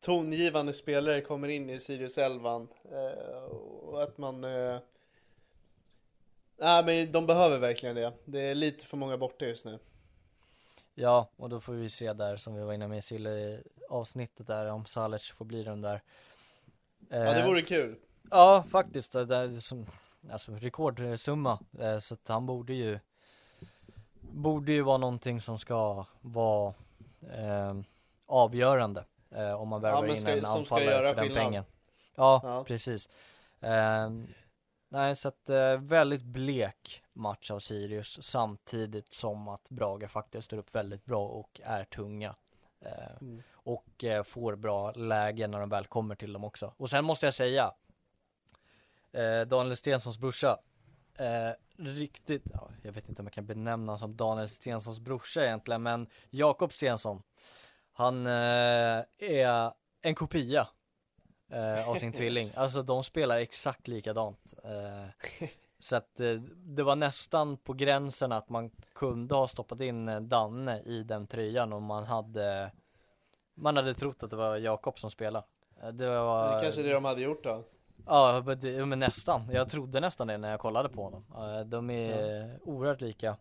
tongivande 0.00 0.72
spelare 0.72 1.20
kommer 1.20 1.48
in 1.48 1.70
i 1.70 1.78
Sirius 1.78 2.18
11 2.18 2.66
eh, 2.92 3.44
och 3.82 4.02
att 4.02 4.18
man 4.18 4.44
eh, 4.44 4.78
Nej 6.56 6.84
men 6.84 7.12
de 7.12 7.26
behöver 7.26 7.58
verkligen 7.58 7.94
det. 7.94 8.12
Det 8.24 8.40
är 8.40 8.54
lite 8.54 8.86
för 8.86 8.96
många 8.96 9.16
borta 9.18 9.44
just 9.44 9.64
nu. 9.64 9.78
Ja, 10.94 11.28
och 11.36 11.48
då 11.48 11.60
får 11.60 11.72
vi 11.72 11.88
se 11.90 12.12
där 12.12 12.36
som 12.36 12.54
vi 12.54 12.62
var 12.62 12.72
inne 12.72 12.88
med 12.88 12.98
i 12.98 13.02
Sille 13.02 13.60
avsnittet 13.88 14.46
där 14.46 14.66
om 14.66 14.86
Salic 14.86 15.30
får 15.30 15.44
bli 15.44 15.62
den 15.62 15.80
där 15.80 16.02
Ja 17.08 17.18
det 17.18 17.40
Eh, 17.40 17.46
vore 17.46 17.62
kul. 17.62 17.96
Ja, 18.30 18.64
faktiskt. 18.70 19.12
Det 19.12 19.24
det 19.24 19.36
är 19.36 19.60
som, 19.60 19.86
alltså 20.30 20.52
rekordsumma. 20.52 21.58
Eh, 21.78 21.98
Så 21.98 22.14
att 22.14 22.28
han 22.28 22.46
borde 22.46 22.74
ju 22.74 22.98
Borde 24.20 24.72
ju 24.72 24.82
vara 24.82 24.98
någonting 24.98 25.40
som 25.40 25.58
ska 25.58 26.06
vara 26.20 26.74
eh, 27.32 27.74
avgörande 28.26 29.04
eh, 29.30 29.52
om 29.52 29.68
man 29.68 29.80
värvar 29.80 30.02
men 30.02 30.16
in 30.16 30.26
en 30.28 30.44
anfallare 30.44 30.96
för 30.96 31.02
den 31.14 31.24
skillnad. 31.24 31.44
pengen. 31.44 31.64
Ja, 32.14 32.40
Ja. 32.44 32.64
precis. 32.64 33.08
Nej, 34.94 35.16
så 35.16 35.28
att 35.28 35.50
eh, 35.50 35.76
väldigt 35.76 36.22
blek 36.22 37.02
match 37.12 37.50
av 37.50 37.58
Sirius 37.58 38.22
samtidigt 38.22 39.12
som 39.12 39.48
att 39.48 39.68
Braga 39.70 40.08
faktiskt 40.08 40.44
står 40.44 40.56
upp 40.56 40.74
väldigt 40.74 41.04
bra 41.04 41.26
och 41.28 41.60
är 41.64 41.84
tunga. 41.84 42.34
Eh, 42.80 43.16
Mm. 43.20 43.42
och 43.52 44.04
eh, 44.04 44.22
får 44.22 44.56
bra 44.56 44.92
lägen 44.92 45.50
när 45.50 45.60
de 45.60 45.68
väl 45.68 45.86
kommer 45.86 46.14
till 46.14 46.32
dem 46.32 46.44
också. 46.44 46.74
Och 46.76 46.90
sen 46.90 47.04
måste 47.04 47.26
jag 47.26 47.34
säga, 47.34 47.72
eh, 49.12 49.40
Daniel 49.40 49.76
Stensons 49.76 50.18
brorsa, 50.18 50.58
eh, 51.14 51.50
riktigt, 51.76 52.42
ja, 52.52 52.70
jag 52.82 52.92
vet 52.92 53.08
inte 53.08 53.22
om 53.22 53.26
jag 53.26 53.32
kan 53.32 53.46
benämna 53.46 53.92
honom 53.92 53.98
som 53.98 54.16
Daniel 54.16 54.48
Stensons 54.48 55.00
brorsa 55.00 55.44
egentligen, 55.44 55.82
men 55.82 56.06
Jakob 56.30 56.72
Stensson, 56.72 57.22
han 57.92 58.26
eh, 58.26 59.04
är 59.18 59.72
en 60.02 60.14
kopia 60.14 60.68
eh, 61.54 61.88
av 61.88 61.94
sin 61.94 62.12
tvilling. 62.18 62.52
Alltså 62.54 62.82
de 62.82 63.04
spelar 63.04 63.38
exakt 63.38 63.88
likadant. 63.88 64.54
Eh, 64.64 65.08
så 65.78 65.96
att 65.96 66.20
eh, 66.20 66.32
det 66.56 66.82
var 66.82 66.96
nästan 66.96 67.56
på 67.56 67.72
gränsen 67.72 68.32
att 68.32 68.48
man 68.48 68.70
kunde 68.94 69.34
ha 69.34 69.48
stoppat 69.48 69.80
in 69.80 70.08
eh, 70.08 70.20
Danne 70.20 70.80
i 70.80 71.02
den 71.02 71.26
tröjan 71.26 71.72
om 71.72 71.84
man 71.84 72.04
hade 72.04 72.70
man 73.54 73.76
hade 73.76 73.94
trott 73.94 74.22
att 74.22 74.30
det 74.30 74.36
var 74.36 74.56
Jakob 74.56 74.98
som 74.98 75.10
spelade. 75.10 75.46
Eh, 75.82 75.88
Det 75.88 76.08
var 76.08 76.54
Det 76.54 76.60
kanske 76.60 76.82
det 76.82 76.92
de 76.92 77.04
hade 77.04 77.22
gjort 77.22 77.44
då. 77.44 77.64
Ja 78.06 78.42
men, 78.46 78.76
ja, 78.76 78.84
nästan, 78.84 79.50
jag 79.52 79.68
trodde 79.68 80.00
nästan 80.00 80.26
det 80.26 80.38
när 80.38 80.50
jag 80.50 80.60
kollade 80.60 80.88
på 80.88 81.02
honom. 81.02 81.24
Eh, 81.36 81.60
De 81.66 81.90
är 81.90 82.58
oerhört 82.64 83.00
lika 83.00 83.36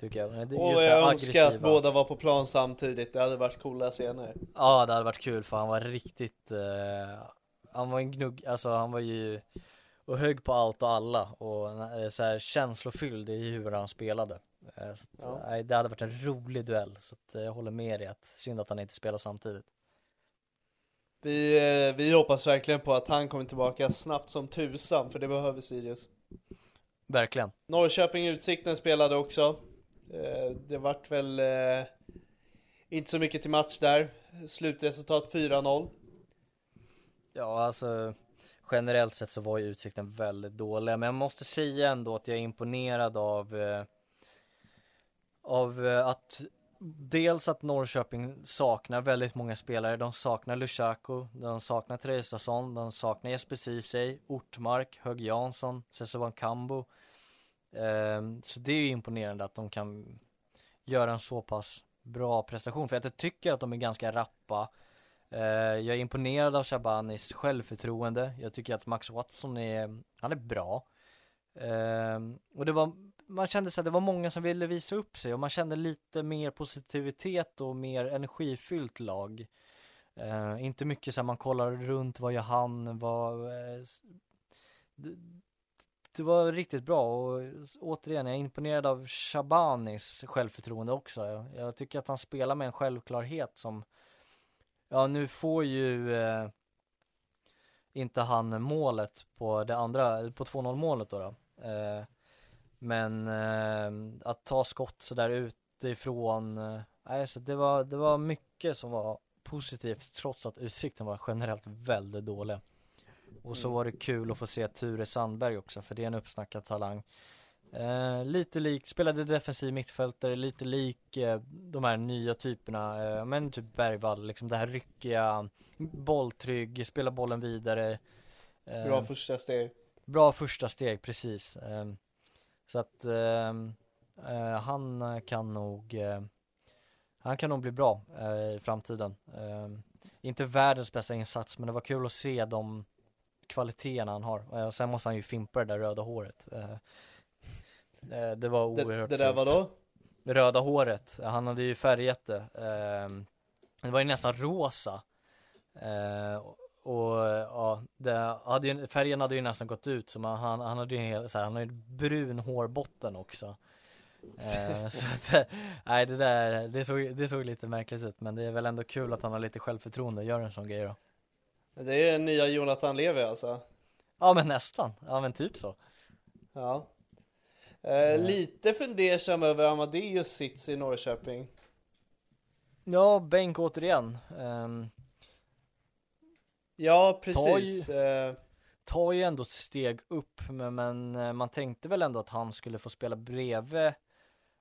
Tycker 0.00 0.20
jag. 0.20 0.30
Och 0.30 0.70
just 0.70 0.78
det 0.80 0.86
jag 0.86 1.10
önskar 1.10 1.46
att 1.46 1.60
båda 1.60 1.90
var 1.90 2.04
på 2.04 2.16
plan 2.16 2.46
samtidigt, 2.46 3.12
det 3.12 3.20
hade 3.20 3.36
varit 3.36 3.62
coola 3.62 3.90
scener. 3.90 4.34
Ja 4.54 4.86
det 4.86 4.92
hade 4.92 5.04
varit 5.04 5.18
kul 5.18 5.44
för 5.44 5.56
han 5.56 5.68
var 5.68 5.80
riktigt 5.80 6.50
eh, 6.50 7.26
Han 7.76 7.90
var 7.90 8.00
en 8.00 8.10
gnugg, 8.10 8.46
alltså 8.46 8.68
han 8.68 8.92
var 8.92 9.00
ju 9.00 9.40
Och 10.04 10.18
hög 10.18 10.44
på 10.44 10.52
allt 10.52 10.82
och 10.82 10.90
alla 10.90 11.24
och 11.24 11.68
så 12.12 12.22
här 12.22 12.38
känslofylld 12.38 13.28
i 13.28 13.50
hur 13.50 13.70
han 13.70 13.88
spelade 13.88 14.38
Eh, 14.76 14.92
så 14.94 15.04
att, 15.04 15.08
Ja. 15.18 15.40
nej, 15.48 15.64
Det 15.64 15.76
hade 15.76 15.88
varit 15.88 16.02
en 16.02 16.24
rolig 16.24 16.64
duell 16.64 16.96
så 17.00 17.14
att, 17.14 17.34
eh, 17.34 17.42
jag 17.42 17.52
håller 17.52 17.70
med 17.70 18.00
dig 18.00 18.06
att 18.08 18.24
synd 18.24 18.60
att 18.60 18.68
han 18.68 18.78
inte 18.78 18.94
spelar 18.94 19.18
samtidigt 19.18 19.66
Vi, 21.22 21.56
eh, 21.88 21.96
vi 21.96 22.12
hoppas 22.12 22.46
verkligen 22.46 22.80
på 22.80 22.94
att 22.94 23.08
han 23.08 23.28
kommer 23.28 23.44
tillbaka 23.44 23.92
snabbt 23.92 24.30
som 24.30 24.48
tusan, 24.48 25.10
för 25.10 25.18
det 25.18 25.28
behöver 25.28 25.60
Sirius. 25.60 26.08
Verkligen 27.06 27.50
Norrköping 27.68 28.26
Utsikten 28.26 28.76
spelade 28.76 29.16
också. 29.16 29.56
Det 30.66 30.78
vart 30.78 31.10
väl 31.10 31.40
inte 32.88 33.10
så 33.10 33.18
mycket 33.18 33.42
till 33.42 33.50
match 33.50 33.78
där. 33.78 34.10
Slutresultat 34.48 35.32
4-0. 35.32 35.88
Ja 37.36 37.64
alltså 37.64 38.14
Generellt 38.70 39.14
sett 39.14 39.30
så 39.30 39.40
var 39.40 39.58
ju 39.58 39.64
utsikten 39.64 40.06
väldigt 40.06 40.52
dåliga 40.52 40.96
men 40.96 41.06
jag 41.06 41.14
måste 41.14 41.44
säga 41.44 41.90
ändå 41.90 42.16
att 42.16 42.28
jag 42.28 42.36
är 42.36 42.40
imponerad 42.40 43.16
av 43.16 43.56
eh, 43.56 43.84
Av 45.42 45.86
eh, 45.86 46.06
att 46.06 46.40
Dels 46.98 47.48
att 47.48 47.62
Norrköping 47.62 48.36
saknar 48.44 49.00
väldigt 49.00 49.34
många 49.34 49.56
spelare, 49.56 49.96
de 49.96 50.12
saknar 50.12 50.56
Lushaku, 50.56 51.26
de 51.32 51.60
saknar 51.60 51.96
Traustason, 51.96 52.74
de 52.74 52.92
saknar 52.92 53.30
Jesper 53.30 53.56
Ceesay, 53.56 54.18
Ortmark, 54.26 54.98
Hög 55.02 55.20
Jansson, 55.20 55.82
Sessovan 55.90 56.32
Kambo 56.32 56.84
Eh, 57.76 58.22
Så 58.42 58.60
det 58.60 58.72
är 58.72 58.80
ju 58.80 58.88
imponerande 58.88 59.44
att 59.44 59.54
de 59.54 59.70
kan 59.70 60.18
göra 60.84 61.12
en 61.12 61.18
så 61.18 61.42
pass 61.42 61.84
bra 62.02 62.42
prestation. 62.42 62.88
För 62.88 62.96
att 62.96 63.04
jag 63.04 63.16
tycker 63.16 63.52
att 63.52 63.60
de 63.60 63.72
är 63.72 63.76
ganska 63.76 64.12
rappa. 64.12 64.68
Eh, 65.30 65.40
jag 65.40 65.96
är 65.96 66.00
imponerad 66.00 66.56
av 66.56 66.64
Shabanis 66.64 67.32
självförtroende. 67.32 68.32
Jag 68.40 68.52
tycker 68.52 68.74
att 68.74 68.86
Max 68.86 69.10
Watson 69.10 69.56
är, 69.56 70.02
han 70.20 70.32
är 70.32 70.36
bra. 70.36 70.86
Eh, 71.54 72.20
och 72.54 72.66
det 72.66 72.72
var, 72.72 72.92
man 73.26 73.46
kände 73.46 73.70
så 73.70 73.82
det 73.82 73.90
var 73.90 74.00
många 74.00 74.30
som 74.30 74.42
ville 74.42 74.66
visa 74.66 74.96
upp 74.96 75.18
sig 75.18 75.32
och 75.32 75.40
man 75.40 75.50
kände 75.50 75.76
lite 75.76 76.22
mer 76.22 76.50
positivitet 76.50 77.60
och 77.60 77.76
mer 77.76 78.04
energifyllt 78.04 79.00
lag. 79.00 79.46
Eh, 80.14 80.64
inte 80.64 80.84
mycket 80.84 81.14
så 81.14 81.20
här 81.20 81.26
man 81.26 81.36
kollar 81.36 81.70
runt, 81.70 82.20
vad 82.20 82.32
gör 82.32 82.42
han, 82.42 82.98
vad 82.98 83.38
det, 84.94 85.16
det 86.16 86.22
var 86.22 86.52
riktigt 86.52 86.84
bra 86.84 87.02
och 87.02 87.42
återigen, 87.80 88.26
jag 88.26 88.36
är 88.36 88.40
imponerad 88.40 88.86
av 88.86 89.06
Shabanis 89.06 90.24
självförtroende 90.26 90.92
också. 90.92 91.26
Jag, 91.26 91.46
jag 91.56 91.76
tycker 91.76 91.98
att 91.98 92.08
han 92.08 92.18
spelar 92.18 92.54
med 92.54 92.66
en 92.66 92.72
självklarhet 92.72 93.56
som 93.56 93.84
Ja 94.88 95.06
nu 95.06 95.28
får 95.28 95.64
ju 95.64 96.14
eh, 96.16 96.48
inte 97.92 98.20
han 98.22 98.62
målet 98.62 99.26
på 99.36 99.64
det 99.64 99.76
andra, 99.76 100.30
på 100.30 100.44
2-0 100.44 100.76
målet 100.76 101.10
då, 101.10 101.18
då. 101.18 101.34
Eh, 101.68 102.04
Men 102.78 103.28
eh, 103.28 104.18
att 104.30 104.44
ta 104.44 104.64
skott 104.64 105.02
sådär 105.02 105.30
utifrån, 105.30 106.58
eh, 107.08 107.24
så 107.24 107.40
det 107.40 107.54
var, 107.54 107.84
det 107.84 107.96
var 107.96 108.18
mycket 108.18 108.78
som 108.78 108.90
var 108.90 109.18
positivt 109.42 110.12
trots 110.14 110.46
att 110.46 110.58
utsikten 110.58 111.06
var 111.06 111.20
generellt 111.26 111.66
väldigt 111.66 112.24
dålig. 112.24 112.58
Och 113.42 113.56
så 113.56 113.68
Mm. 113.68 113.74
var 113.74 113.84
det 113.84 113.92
kul 113.92 114.30
att 114.30 114.38
få 114.38 114.46
se 114.46 114.68
Ture 114.68 115.06
Sandberg 115.06 115.58
också 115.58 115.82
för 115.82 115.94
det 115.94 116.02
är 116.02 116.06
en 116.06 116.14
uppsnackad 116.14 116.64
talang. 116.64 117.02
Eh, 117.72 118.24
lite 118.24 118.60
lik, 118.60 118.86
spelade 118.86 119.24
defensiv 119.24 119.72
mittfältare, 119.72 120.36
lite 120.36 120.64
lik 120.64 121.16
eh, 121.16 121.40
de 121.50 121.84
här 121.84 121.96
nya 121.96 122.34
typerna, 122.34 123.04
eh, 123.04 123.24
men 123.24 123.50
typ 123.50 123.64
Bergvall, 123.76 124.26
liksom 124.26 124.48
det 124.48 124.56
här 124.56 124.66
ryckiga, 124.66 125.48
bolltrygg, 125.78 126.86
spela 126.86 127.10
bollen 127.10 127.40
vidare. 127.40 127.98
Eh, 128.64 128.84
Bra 128.84 129.02
första 129.02 129.38
steg. 129.38 129.70
Bra 130.04 130.32
första 130.32 130.68
steg, 130.68 131.02
precis. 131.02 131.56
Eh, 131.56 131.84
så 132.66 132.78
att 132.78 133.04
eh, 133.04 133.54
han 134.60 135.20
kan 135.26 135.52
nog, 135.52 135.96
han 137.18 137.36
kan 137.36 137.50
nog 137.50 137.60
bli 137.60 137.70
bra 137.70 138.00
i 138.56 138.60
framtiden. 138.60 139.16
Inte 140.20 140.44
världens 140.44 140.92
bästa 140.92 141.14
insats, 141.14 141.58
men 141.58 141.66
det 141.66 141.72
var 141.72 141.80
kul 141.80 142.06
att 142.06 142.12
se 142.12 142.44
de 142.44 142.84
kvaliteterna 143.46 144.12
han 144.12 144.22
har. 144.22 144.44
Eh, 144.52 144.66
och 144.66 144.74
sen 144.74 144.88
måste 144.88 145.08
han 145.08 145.16
ju 145.16 145.22
fimpa 145.22 145.58
det 145.58 145.64
där 145.64 145.78
röda 145.78 146.02
håret. 146.02 146.48
Eh, 148.12 148.30
det 148.32 148.48
var 148.48 148.76
Det, 148.76 148.84
oerhört 148.84 149.10
det 149.10 149.16
där 149.16 149.26
fult. 149.34 149.36
var 149.36 149.46
då? 149.46 149.70
Röda 150.32 150.60
håret, 150.60 151.20
han 151.22 151.46
hade 151.46 151.62
ju 151.62 151.74
färgat 151.74 152.26
det. 152.26 152.44
Ehm, 152.54 153.26
det 153.82 153.90
var 153.90 153.98
ju 153.98 154.04
nästan 154.04 154.32
rosa. 154.32 155.02
Eh, 155.74 156.36
och 156.82 157.16
ja, 157.26 157.82
det 157.96 158.38
hade 158.44 158.68
ju, 158.68 158.86
färgen 158.86 159.20
hade 159.20 159.34
ju 159.34 159.40
nästan 159.40 159.66
gått 159.66 159.86
ut 159.86 160.10
så 160.10 160.18
man, 160.18 160.38
han, 160.38 160.60
han 160.60 160.78
hade 160.78 160.94
ju 160.94 161.00
en 161.00 161.06
hel, 161.06 161.28
så 161.28 161.38
här, 161.38 161.44
han 161.44 161.54
har 161.54 161.60
ju 161.62 161.70
brun 161.72 162.38
hårbotten 162.38 163.16
också. 163.16 163.56
Eh, 164.22 164.88
så 164.88 165.06
att, 165.36 165.48
nej 165.84 166.06
det 166.06 166.16
där, 166.16 166.68
det 166.68 166.84
såg, 166.84 167.16
det 167.16 167.28
såg 167.28 167.44
lite 167.44 167.66
märkligt 167.66 168.02
ut 168.02 168.20
men 168.20 168.34
det 168.34 168.42
är 168.42 168.50
väl 168.52 168.66
ändå 168.66 168.84
kul 168.84 169.12
att 169.12 169.22
han 169.22 169.32
har 169.32 169.38
lite 169.38 169.58
självförtroende 169.58 170.20
och 170.20 170.26
gör 170.26 170.40
en 170.40 170.52
sån 170.52 170.68
grej 170.68 170.84
då. 170.84 170.94
Det 171.82 172.10
är 172.10 172.18
nya 172.18 172.46
Jonathan 172.48 172.96
Levi 172.96 173.22
alltså. 173.22 173.60
Ja 174.20 174.34
men 174.34 174.48
nästan, 174.48 174.92
ja 175.06 175.20
men 175.20 175.32
typ 175.32 175.56
så. 175.56 175.74
Ja. 176.52 176.86
Eh, 177.86 178.18
lite 178.18 178.72
fundersam 178.72 179.42
över 179.42 179.64
Amadeus 179.64 180.28
sits 180.28 180.68
i 180.68 180.76
Norrköping. 180.76 181.46
Ja, 182.84 183.20
bänk 183.20 183.58
återigen. 183.58 184.18
Ehm, 184.38 184.86
Ja, 186.76 187.20
precis. 187.22 187.88
Eh, 187.88 188.34
tar 188.84 189.12
ju 189.12 189.22
ändå 189.22 189.42
ett 189.42 189.48
steg 189.48 190.00
upp 190.08 190.40
men, 190.50 190.74
men 190.74 191.16
eh, 191.16 191.32
man 191.32 191.48
tänkte 191.48 191.88
väl 191.88 192.02
ändå 192.02 192.20
att 192.20 192.28
han 192.28 192.52
skulle 192.52 192.78
få 192.78 192.90
spela 192.90 193.16
bredvid 193.16 193.92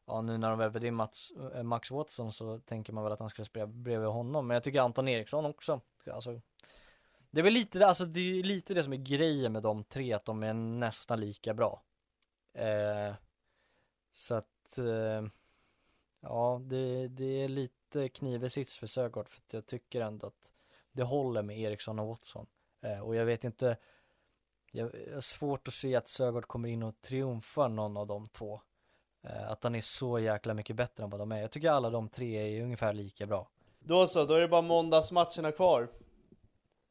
Ja 0.07 0.21
nu 0.21 0.37
när 0.37 0.49
de 0.49 0.59
värvade 0.59 0.87
in 0.87 0.95
Mats, 0.95 1.31
eh, 1.55 1.63
Max 1.63 1.91
Watson 1.91 2.31
så 2.31 2.59
tänker 2.59 2.93
man 2.93 3.03
väl 3.03 3.13
att 3.13 3.19
han 3.19 3.29
skulle 3.29 3.45
spela 3.45 3.67
bredvid 3.67 4.09
honom 4.09 4.47
men 4.47 4.55
jag 4.55 4.63
tycker 4.63 4.79
Anton 4.81 5.07
Eriksson 5.07 5.45
också 5.45 5.81
alltså, 6.13 6.41
Det 7.31 7.41
är 7.41 7.43
väl 7.43 7.53
lite, 7.53 7.79
det- 7.79 7.87
alltså 7.87 8.05
det 8.05 8.19
är 8.19 8.23
ju 8.23 8.43
lite 8.43 8.73
det 8.73 8.83
som 8.83 8.93
är 8.93 8.97
grejen 8.97 9.51
med 9.51 9.63
de 9.63 9.83
tre 9.83 10.13
att 10.13 10.25
de 10.25 10.43
är 10.43 10.53
nästan 10.53 11.19
lika 11.19 11.53
bra 11.53 11.83
eh, 12.55 13.15
Så 14.11 14.35
att 14.35 14.77
eh, 14.77 15.27
Ja 16.19 16.61
det, 16.63 17.07
det 17.07 17.43
är 17.43 17.47
lite 17.47 18.09
knivig 18.09 18.51
sits 18.51 18.77
för 18.77 18.87
Sögaard 18.87 19.29
för 19.29 19.41
att 19.41 19.53
jag 19.53 19.65
tycker 19.65 20.01
ändå 20.01 20.27
att 20.27 20.53
det 20.91 21.03
håller 21.03 21.41
med 21.41 21.59
Eriksson 21.59 21.99
och 21.99 22.07
Watson 22.07 22.47
eh, 22.81 22.99
och 22.99 23.15
jag 23.15 23.25
vet 23.25 23.43
inte 23.43 23.77
jag 24.71 24.91
jag 25.07 25.13
har 25.13 25.21
svårt 25.21 25.67
att 25.67 25.73
se 25.73 25.95
att 25.95 26.07
Sögaard 26.07 26.47
kommer 26.47 26.69
in 26.69 26.83
och 26.83 27.01
triumfar 27.01 27.69
någon 27.69 27.97
av 27.97 28.07
de 28.07 28.27
två. 28.27 28.61
Eh, 29.23 29.51
att 29.51 29.63
han 29.63 29.75
är 29.75 29.81
så 29.81 30.19
jäkla 30.19 30.53
mycket 30.53 30.75
bättre 30.75 31.03
än 31.03 31.09
vad 31.09 31.19
de 31.19 31.31
är. 31.31 31.41
Jag 31.41 31.51
tycker 31.51 31.69
alla 31.69 31.89
de 31.89 32.09
tre 32.09 32.57
är 32.57 32.63
ungefär 32.63 32.93
lika 32.93 33.25
bra. 33.25 33.49
Då 33.79 34.07
så, 34.07 34.25
då 34.25 34.33
är 34.33 34.41
det 34.41 34.47
bara 34.47 34.61
måndagsmatcherna 34.61 35.51
kvar. 35.51 35.87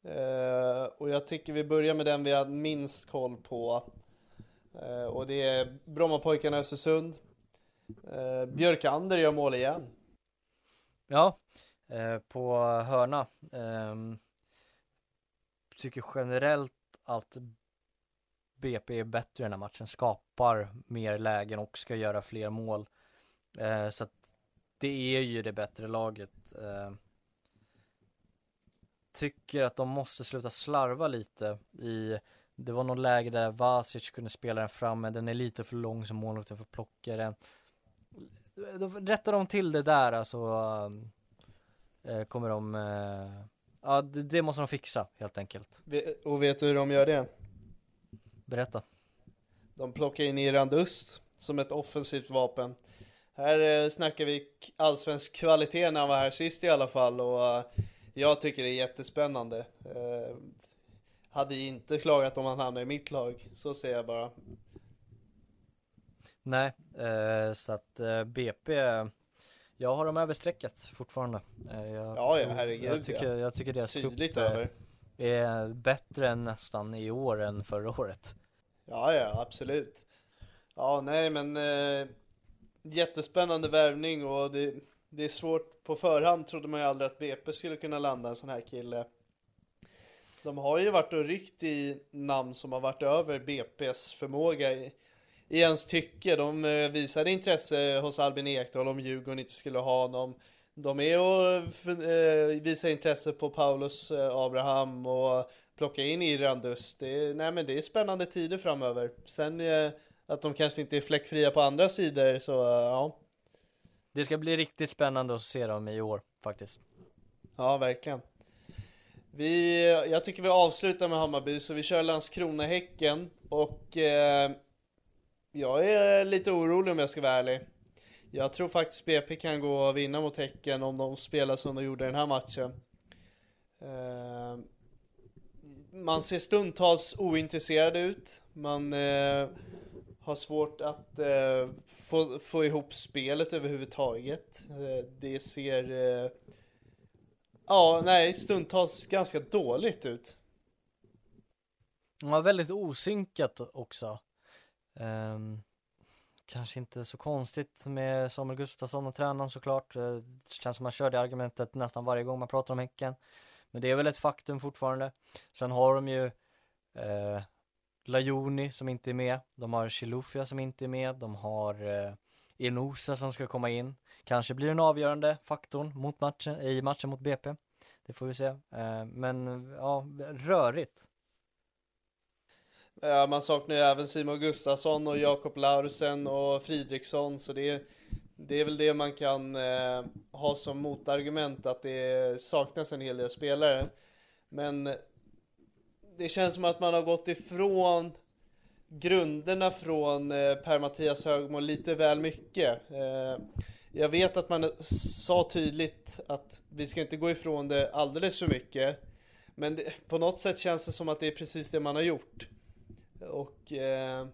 Eh, 0.03 0.83
och 0.97 1.09
jag 1.09 1.27
tycker 1.27 1.53
vi 1.53 1.63
börjar 1.63 1.93
med 1.93 2.05
den 2.05 2.23
vi 2.23 2.31
har 2.31 2.45
minst 2.45 3.09
koll 3.09 3.37
på. 3.37 3.83
Eh, 4.81 5.05
och 5.05 5.27
det 5.27 5.41
är 5.41 5.77
Brommapojkarna 5.85 6.57
Östersund. 6.57 7.15
Eh, 8.11 8.45
Björkander 8.45 9.17
gör 9.17 9.31
mål 9.31 9.55
igen. 9.55 9.87
Ja, 11.07 11.39
Eh, 11.87 12.19
på 12.19 12.57
hörna, 12.63 13.27
eh, 13.51 13.95
tycker 15.77 16.03
generellt 16.15 16.73
att 17.03 17.37
BP 18.55 18.99
är 18.99 19.03
bättre 19.03 19.41
i 19.41 19.45
den 19.45 19.51
här 19.51 19.57
matchen, 19.57 19.87
skapar 19.87 20.69
mer 20.87 21.17
lägen 21.17 21.59
och 21.59 21.77
ska 21.77 21.95
göra 21.95 22.21
fler 22.21 22.49
mål. 22.49 22.89
Eh, 23.57 23.89
så 23.89 24.03
att 24.03 24.29
det 24.77 25.17
är 25.17 25.21
ju 25.21 25.41
det 25.41 25.53
bättre 25.53 25.87
laget. 25.87 26.53
Eh, 26.61 26.91
tycker 29.11 29.63
att 29.63 29.75
de 29.75 29.89
måste 29.89 30.23
sluta 30.23 30.49
slarva 30.49 31.07
lite 31.07 31.59
i 31.71 32.17
det 32.55 32.71
var 32.71 32.83
någon 32.83 33.01
läge 33.01 33.29
där 33.29 33.51
Vasic 33.51 34.09
kunde 34.09 34.29
spela 34.29 34.61
den 34.61 34.69
fram 34.69 35.01
men 35.01 35.13
den 35.13 35.27
är 35.27 35.33
lite 35.33 35.63
för 35.63 35.75
lång 35.75 36.05
som 36.05 36.17
målvakten 36.17 36.57
får 36.57 36.65
plocka 36.65 37.17
den. 37.17 37.35
Rättar 39.01 39.31
de 39.31 39.47
till 39.47 39.71
det 39.71 39.81
där 39.81 40.11
alltså 40.11 40.37
äh, 42.03 42.23
kommer 42.23 42.49
de 42.49 42.75
äh, 42.75 43.45
Ja 43.81 44.01
det, 44.01 44.23
det, 44.23 44.41
måste 44.41 44.61
de 44.61 44.67
fixa 44.67 45.07
helt 45.17 45.37
enkelt. 45.37 45.81
Och 46.23 46.43
vet 46.43 46.59
du 46.59 46.65
hur 46.65 46.75
de 46.75 46.91
gör 46.91 47.05
det? 47.05 47.25
Berätta. 48.45 48.81
De 49.73 49.93
plockar 49.93 50.23
in 50.23 50.37
Iran 50.37 50.69
Dust 50.69 51.21
som 51.37 51.59
ett 51.59 51.71
offensivt 51.71 52.29
vapen. 52.29 52.75
Här 53.33 53.83
eh, 53.83 53.89
snackar 53.89 54.25
vi 54.25 54.47
allsvensk 54.77 55.35
kvalitet 55.35 55.91
när 55.91 55.99
han 55.99 56.09
var 56.09 56.17
här 56.17 56.29
sist 56.29 56.63
i 56.63 56.69
alla 56.69 56.87
fall 56.87 57.21
och 57.21 57.63
jag 58.13 58.41
tycker 58.41 58.63
det 58.63 58.69
är 58.69 58.73
jättespännande. 58.73 59.65
Eh, 61.35 61.39
hade 61.39 61.55
inte 61.55 61.97
klagat 61.97 62.37
om 62.37 62.45
han 62.45 62.59
hamnade 62.59 62.81
i 62.81 62.85
mitt 62.85 63.11
lag, 63.11 63.49
så 63.55 63.73
säger 63.73 63.95
jag 63.95 64.05
bara. 64.05 64.31
Nej, 66.43 66.73
eh, 66.97 67.53
så 67.53 67.73
att 67.73 67.99
eh, 67.99 68.23
BP, 68.23 68.73
jag 69.77 69.95
har 69.95 70.05
dem 70.05 70.17
över 70.17 70.33
strecket 70.33 70.83
fortfarande. 70.83 71.41
Eh, 71.71 71.85
jag 71.85 72.17
ja, 72.17 72.39
ja, 72.39 72.47
herregud 72.49 72.89
jag 72.89 73.03
tycker, 73.03 73.25
ja. 73.25 73.37
jag 73.37 73.53
tycker 73.53 73.73
deras 73.73 73.93
Tydligt 73.93 74.37
över. 74.37 74.69
är 75.17 75.67
bättre 75.67 76.29
än 76.29 76.43
nästan 76.43 76.93
i 76.93 77.11
år 77.11 77.41
än 77.41 77.63
förra 77.63 77.89
året. 78.01 78.35
Ja, 78.85 79.13
ja, 79.13 79.41
absolut. 79.41 80.05
Ja, 80.75 81.01
nej 81.01 81.29
men 81.29 81.57
eh, 81.57 82.07
jättespännande 82.83 83.69
värvning 83.69 84.25
och 84.25 84.51
det, 84.51 84.73
det 85.09 85.25
är 85.25 85.29
svårt 85.29 85.83
på 85.83 85.95
förhand 85.95 86.47
trodde 86.47 86.67
man 86.67 86.79
ju 86.79 86.85
aldrig 86.85 87.11
att 87.11 87.19
BP 87.19 87.53
skulle 87.53 87.75
kunna 87.75 87.99
landa 87.99 88.29
en 88.29 88.35
sån 88.35 88.49
här 88.49 88.61
kille. 88.61 89.05
De 90.45 90.57
har 90.57 90.77
ju 90.77 90.91
varit 90.91 91.13
och 91.13 91.25
ryckt 91.25 91.63
i 91.63 91.97
namn 92.11 92.55
som 92.55 92.71
har 92.71 92.79
varit 92.79 93.03
över 93.03 93.39
BP's 93.39 94.15
förmåga 94.15 94.73
i, 94.73 94.91
i 95.49 95.59
ens 95.59 95.85
tycke. 95.85 96.35
De 96.35 96.65
eh, 96.65 96.91
visade 96.91 97.31
intresse 97.31 97.99
hos 97.99 98.19
Albin 98.19 98.47
Ekdal 98.47 98.87
om 98.87 98.99
Djurgården 98.99 99.39
inte 99.39 99.53
skulle 99.53 99.79
ha 99.79 100.01
honom. 100.01 100.35
De 100.75 100.99
är 100.99 101.19
och 101.19 102.03
eh, 102.03 102.61
visar 102.61 102.89
intresse 102.89 103.31
på 103.31 103.49
Paulus 103.49 104.11
eh, 104.11 104.35
Abraham 104.35 105.05
och 105.05 105.51
plocka 105.77 106.03
in 106.03 106.21
Irandus. 106.21 106.95
Det 106.95 107.07
är, 107.07 107.33
nej 107.33 107.51
men 107.51 107.65
det 107.65 107.77
är 107.77 107.81
spännande 107.81 108.25
tider 108.25 108.57
framöver. 108.57 109.11
Sen 109.25 109.61
att 110.27 110.41
de 110.41 110.53
kanske 110.53 110.81
inte 110.81 110.97
är 110.97 111.01
fläckfria 111.01 111.51
på 111.51 111.61
andra 111.61 111.89
sidor 111.89 112.39
så 112.39 112.51
ja. 112.51 113.17
Det 114.11 114.25
ska 114.25 114.37
bli 114.37 114.57
riktigt 114.57 114.89
spännande 114.89 115.35
att 115.35 115.41
se 115.41 115.67
dem 115.67 115.87
i 115.87 116.01
år 116.01 116.21
faktiskt. 116.43 116.81
Ja, 117.57 117.77
verkligen. 117.77 118.21
Vi, 119.37 119.85
jag 120.11 120.23
tycker 120.23 120.43
vi 120.43 120.49
avslutar 120.49 121.07
med 121.07 121.17
Hammarby, 121.17 121.59
så 121.59 121.73
vi 121.73 121.83
kör 121.83 122.03
Landskrona-Häcken. 122.03 123.29
Och 123.49 123.97
eh, 123.97 124.51
jag 125.51 125.89
är 125.89 126.25
lite 126.25 126.51
orolig 126.51 126.91
om 126.91 126.99
jag 126.99 127.09
ska 127.09 127.21
vara 127.21 127.31
ärlig. 127.31 127.59
Jag 128.31 128.53
tror 128.53 128.67
faktiskt 128.67 129.05
BP 129.05 129.35
kan 129.35 129.59
gå 129.59 129.87
och 129.87 129.97
vinna 129.97 130.21
mot 130.21 130.37
Häcken 130.37 130.83
om 130.83 130.97
de 130.97 131.17
spelar 131.17 131.55
som 131.55 131.75
de 131.75 131.83
gjorde 131.83 132.05
den 132.05 132.15
här 132.15 132.25
matchen. 132.25 132.71
Eh, 133.81 134.57
man 135.91 136.21
ser 136.21 136.39
stundtals 136.39 137.15
ointresserad 137.17 137.97
ut. 137.97 138.41
Man 138.53 138.93
eh, 138.93 139.47
har 140.21 140.35
svårt 140.35 140.81
att 140.81 141.19
eh, 141.19 141.69
få, 141.87 142.39
få 142.39 142.65
ihop 142.65 142.93
spelet 142.93 143.53
överhuvudtaget. 143.53 144.63
Eh, 144.69 145.05
det 145.19 145.39
ser 145.39 145.91
eh, 146.23 146.29
Ja, 147.67 148.01
nej, 148.05 148.33
stundtals 148.33 149.05
ganska 149.05 149.39
dåligt 149.39 150.05
ut. 150.05 150.37
Ja, 152.21 152.41
väldigt 152.41 152.69
osynkat 152.69 153.59
också. 153.73 154.19
Um, 154.99 155.63
kanske 156.45 156.79
inte 156.79 157.05
så 157.05 157.17
konstigt 157.17 157.85
med 157.85 158.31
Samuel 158.31 158.57
Gustafsson 158.57 159.07
och 159.07 159.15
tränaren 159.15 159.49
såklart. 159.49 159.95
Eh, 159.95 160.13
det 160.13 160.53
känns 160.53 160.77
som 160.77 160.83
man 160.83 160.91
kör 160.91 161.09
det 161.09 161.19
argumentet 161.19 161.75
nästan 161.75 162.05
varje 162.05 162.23
gång 162.23 162.39
man 162.39 162.47
pratar 162.47 162.73
om 162.73 162.79
Häcken. 162.79 163.15
Men 163.71 163.81
det 163.81 163.91
är 163.91 163.95
väl 163.95 164.07
ett 164.07 164.17
faktum 164.17 164.59
fortfarande. 164.59 165.11
Sen 165.53 165.71
har 165.71 165.95
de 165.95 166.07
ju 166.07 166.25
eh, 166.95 167.41
Lajoni 168.05 168.71
som 168.71 168.89
inte 168.89 169.11
är 169.11 169.13
med. 169.13 169.39
De 169.55 169.73
har 169.73 169.89
Chilufya 169.89 170.45
som 170.45 170.59
inte 170.59 170.85
är 170.85 170.89
med. 170.89 171.15
De 171.15 171.35
har 171.35 171.87
eh, 171.87 172.13
Enosa 172.57 173.15
som 173.15 173.33
ska 173.33 173.47
komma 173.47 173.69
in. 173.69 173.95
Kanske 174.23 174.53
blir 174.53 174.67
den 174.67 174.79
avgörande 174.79 175.37
faktorn 175.43 175.91
mot 175.95 176.21
matchen, 176.21 176.61
i 176.61 176.81
matchen 176.81 177.09
mot 177.09 177.19
BP. 177.19 177.55
Det 178.05 178.13
får 178.13 178.25
vi 178.25 178.33
se. 178.33 178.45
Eh, 178.45 179.05
men 179.05 179.69
ja, 179.77 180.07
rörigt. 180.33 181.07
Ja, 183.01 183.27
man 183.29 183.41
saknar 183.41 183.75
ju 183.75 183.81
även 183.81 184.07
Simon 184.07 184.39
Gustafsson 184.39 185.07
och 185.07 185.17
Jakob 185.17 185.57
Laursen 185.57 186.27
och 186.27 186.63
Fridriksson 186.63 187.39
så 187.39 187.53
det 187.53 187.69
är, 187.69 187.81
det 188.35 188.61
är 188.61 188.65
väl 188.65 188.77
det 188.77 188.93
man 188.93 189.13
kan 189.13 189.55
eh, 189.55 190.03
ha 190.31 190.55
som 190.55 190.77
motargument 190.77 191.65
att 191.65 191.81
det 191.81 192.41
saknas 192.41 192.91
en 192.91 193.01
hel 193.01 193.17
del 193.17 193.29
spelare. 193.29 193.89
Men 194.49 194.89
det 196.17 196.29
känns 196.29 196.53
som 196.55 196.65
att 196.65 196.79
man 196.79 196.93
har 196.93 197.01
gått 197.01 197.27
ifrån 197.27 198.11
grunderna 198.89 199.71
från 199.71 200.31
eh, 200.31 200.55
Per-Mattias 200.55 201.25
Högmo 201.25 201.59
lite 201.59 201.95
väl 201.95 202.19
mycket. 202.19 202.91
Eh, 202.91 203.43
jag 203.91 204.09
vet 204.09 204.37
att 204.37 204.49
man 204.49 204.71
sa 204.79 205.49
tydligt 205.51 206.19
att 206.27 206.61
vi 206.69 206.87
ska 206.87 207.01
inte 207.01 207.17
gå 207.17 207.31
ifrån 207.31 207.67
det 207.67 207.89
alldeles 207.93 208.39
för 208.39 208.47
mycket. 208.47 209.01
Men 209.55 209.75
det, 209.75 209.93
på 210.07 210.17
något 210.17 210.39
sätt 210.39 210.59
känns 210.59 210.85
det 210.85 210.91
som 210.91 211.09
att 211.09 211.19
det 211.19 211.27
är 211.27 211.31
precis 211.31 211.69
det 211.69 211.79
man 211.79 211.95
har 211.95 212.03
gjort. 212.03 212.47
Och 213.19 213.73
eh, 213.73 214.27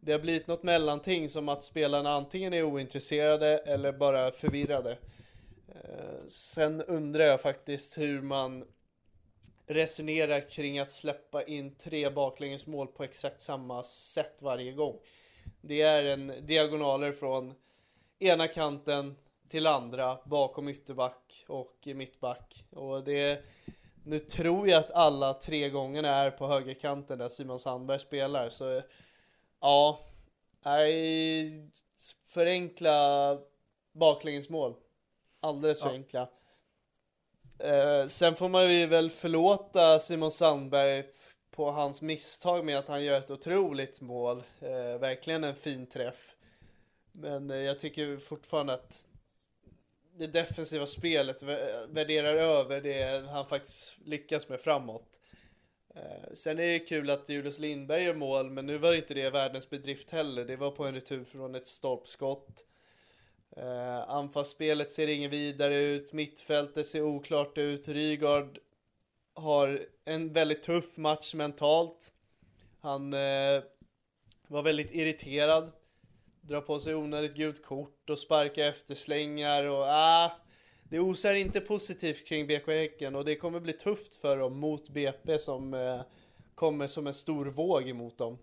det 0.00 0.12
har 0.12 0.18
blivit 0.18 0.46
något 0.46 0.62
mellanting 0.62 1.28
som 1.28 1.48
att 1.48 1.64
spelarna 1.64 2.10
antingen 2.10 2.52
är 2.52 2.62
ointresserade 2.62 3.58
eller 3.58 3.92
bara 3.92 4.30
förvirrade. 4.30 4.98
Eh, 5.68 6.26
sen 6.26 6.82
undrar 6.82 7.24
jag 7.24 7.40
faktiskt 7.40 7.98
hur 7.98 8.22
man 8.22 8.64
resonerar 9.74 10.50
kring 10.50 10.78
att 10.78 10.90
släppa 10.90 11.42
in 11.42 11.74
tre 11.74 12.10
baklängesmål 12.10 12.86
på 12.86 13.04
exakt 13.04 13.42
samma 13.42 13.84
sätt 13.84 14.36
varje 14.38 14.72
gång. 14.72 14.98
Det 15.60 15.82
är 15.82 16.04
en 16.04 16.46
diagonaler 16.46 17.12
från 17.12 17.54
ena 18.18 18.48
kanten 18.48 19.16
till 19.48 19.66
andra 19.66 20.18
bakom 20.24 20.68
ytterback 20.68 21.44
och 21.48 21.88
mittback. 21.94 22.64
Och 22.70 23.04
det, 23.04 23.44
nu 24.04 24.18
tror 24.18 24.68
jag 24.68 24.78
att 24.78 24.90
alla 24.90 25.34
tre 25.34 25.70
gångerna 25.70 26.08
är 26.08 26.30
på 26.30 26.46
högerkanten 26.46 27.18
där 27.18 27.28
Simon 27.28 27.58
Sandberg 27.58 28.00
spelar. 28.00 28.50
Så 28.50 28.82
ja, 29.60 30.00
förenkla 32.28 33.38
baklängesmål. 33.92 34.74
Alldeles 35.40 35.80
för 35.80 35.88
ja. 35.88 35.94
enkla. 35.94 36.28
Eh, 37.64 38.06
sen 38.06 38.36
får 38.36 38.48
man 38.48 38.74
ju 38.74 38.86
väl 38.86 39.10
förlåta 39.10 39.98
Simon 39.98 40.30
Sandberg 40.30 41.04
på 41.50 41.70
hans 41.70 42.02
misstag 42.02 42.64
med 42.64 42.78
att 42.78 42.88
han 42.88 43.04
gör 43.04 43.18
ett 43.18 43.30
otroligt 43.30 44.00
mål. 44.00 44.42
Eh, 44.60 45.00
verkligen 45.00 45.44
en 45.44 45.54
fin 45.54 45.86
träff. 45.86 46.34
Men 47.12 47.50
eh, 47.50 47.56
jag 47.56 47.80
tycker 47.80 48.16
fortfarande 48.16 48.72
att 48.72 49.06
det 50.16 50.26
defensiva 50.26 50.86
spelet 50.86 51.42
värderar 51.88 52.34
över 52.34 52.80
det 52.80 53.26
han 53.30 53.46
faktiskt 53.46 53.96
lyckas 54.04 54.48
med 54.48 54.60
framåt. 54.60 55.06
Eh, 55.94 56.34
sen 56.34 56.58
är 56.58 56.66
det 56.66 56.78
kul 56.78 57.10
att 57.10 57.28
Julius 57.28 57.58
Lindberg 57.58 58.02
gör 58.02 58.14
mål, 58.14 58.50
men 58.50 58.66
nu 58.66 58.78
var 58.78 58.94
inte 58.94 59.14
det 59.14 59.30
världens 59.30 59.70
bedrift 59.70 60.10
heller. 60.10 60.44
Det 60.44 60.56
var 60.56 60.70
på 60.70 60.84
en 60.84 60.94
retur 60.94 61.24
från 61.24 61.54
ett 61.54 61.66
stolpskott. 61.66 62.64
Uh, 63.56 64.10
anfallsspelet 64.10 64.90
ser 64.90 65.06
ingen 65.08 65.30
vidare 65.30 65.76
ut, 65.76 66.12
mittfältet 66.12 66.86
ser 66.86 67.02
oklart 67.02 67.58
ut, 67.58 67.88
Rygaard 67.88 68.58
har 69.34 69.80
en 70.04 70.32
väldigt 70.32 70.62
tuff 70.62 70.96
match 70.96 71.34
mentalt. 71.34 72.12
Han 72.80 73.14
uh, 73.14 73.62
var 74.46 74.62
väldigt 74.62 74.94
irriterad 74.94 75.72
drar 76.42 76.60
på 76.60 76.78
sig 76.78 76.94
onödigt 76.94 77.34
gult 77.34 77.64
kort 77.64 78.10
och 78.10 78.18
sparkar 78.18 78.62
efterslängar 78.62 79.64
och 79.64 79.84
ah, 79.86 80.32
det 80.84 81.00
osar 81.00 81.34
inte 81.34 81.60
positivt 81.60 82.26
kring 82.26 82.46
BK 82.46 82.66
Häcken 82.66 83.16
och 83.16 83.24
det 83.24 83.36
kommer 83.36 83.60
bli 83.60 83.72
tufft 83.72 84.14
för 84.14 84.36
dem 84.36 84.58
mot 84.58 84.88
BP 84.88 85.38
som 85.38 85.74
eh, 85.74 86.00
kommer 86.54 86.86
som 86.86 87.06
en 87.06 87.14
stor 87.14 87.46
våg 87.46 87.88
emot 87.88 88.18
dem. 88.18 88.38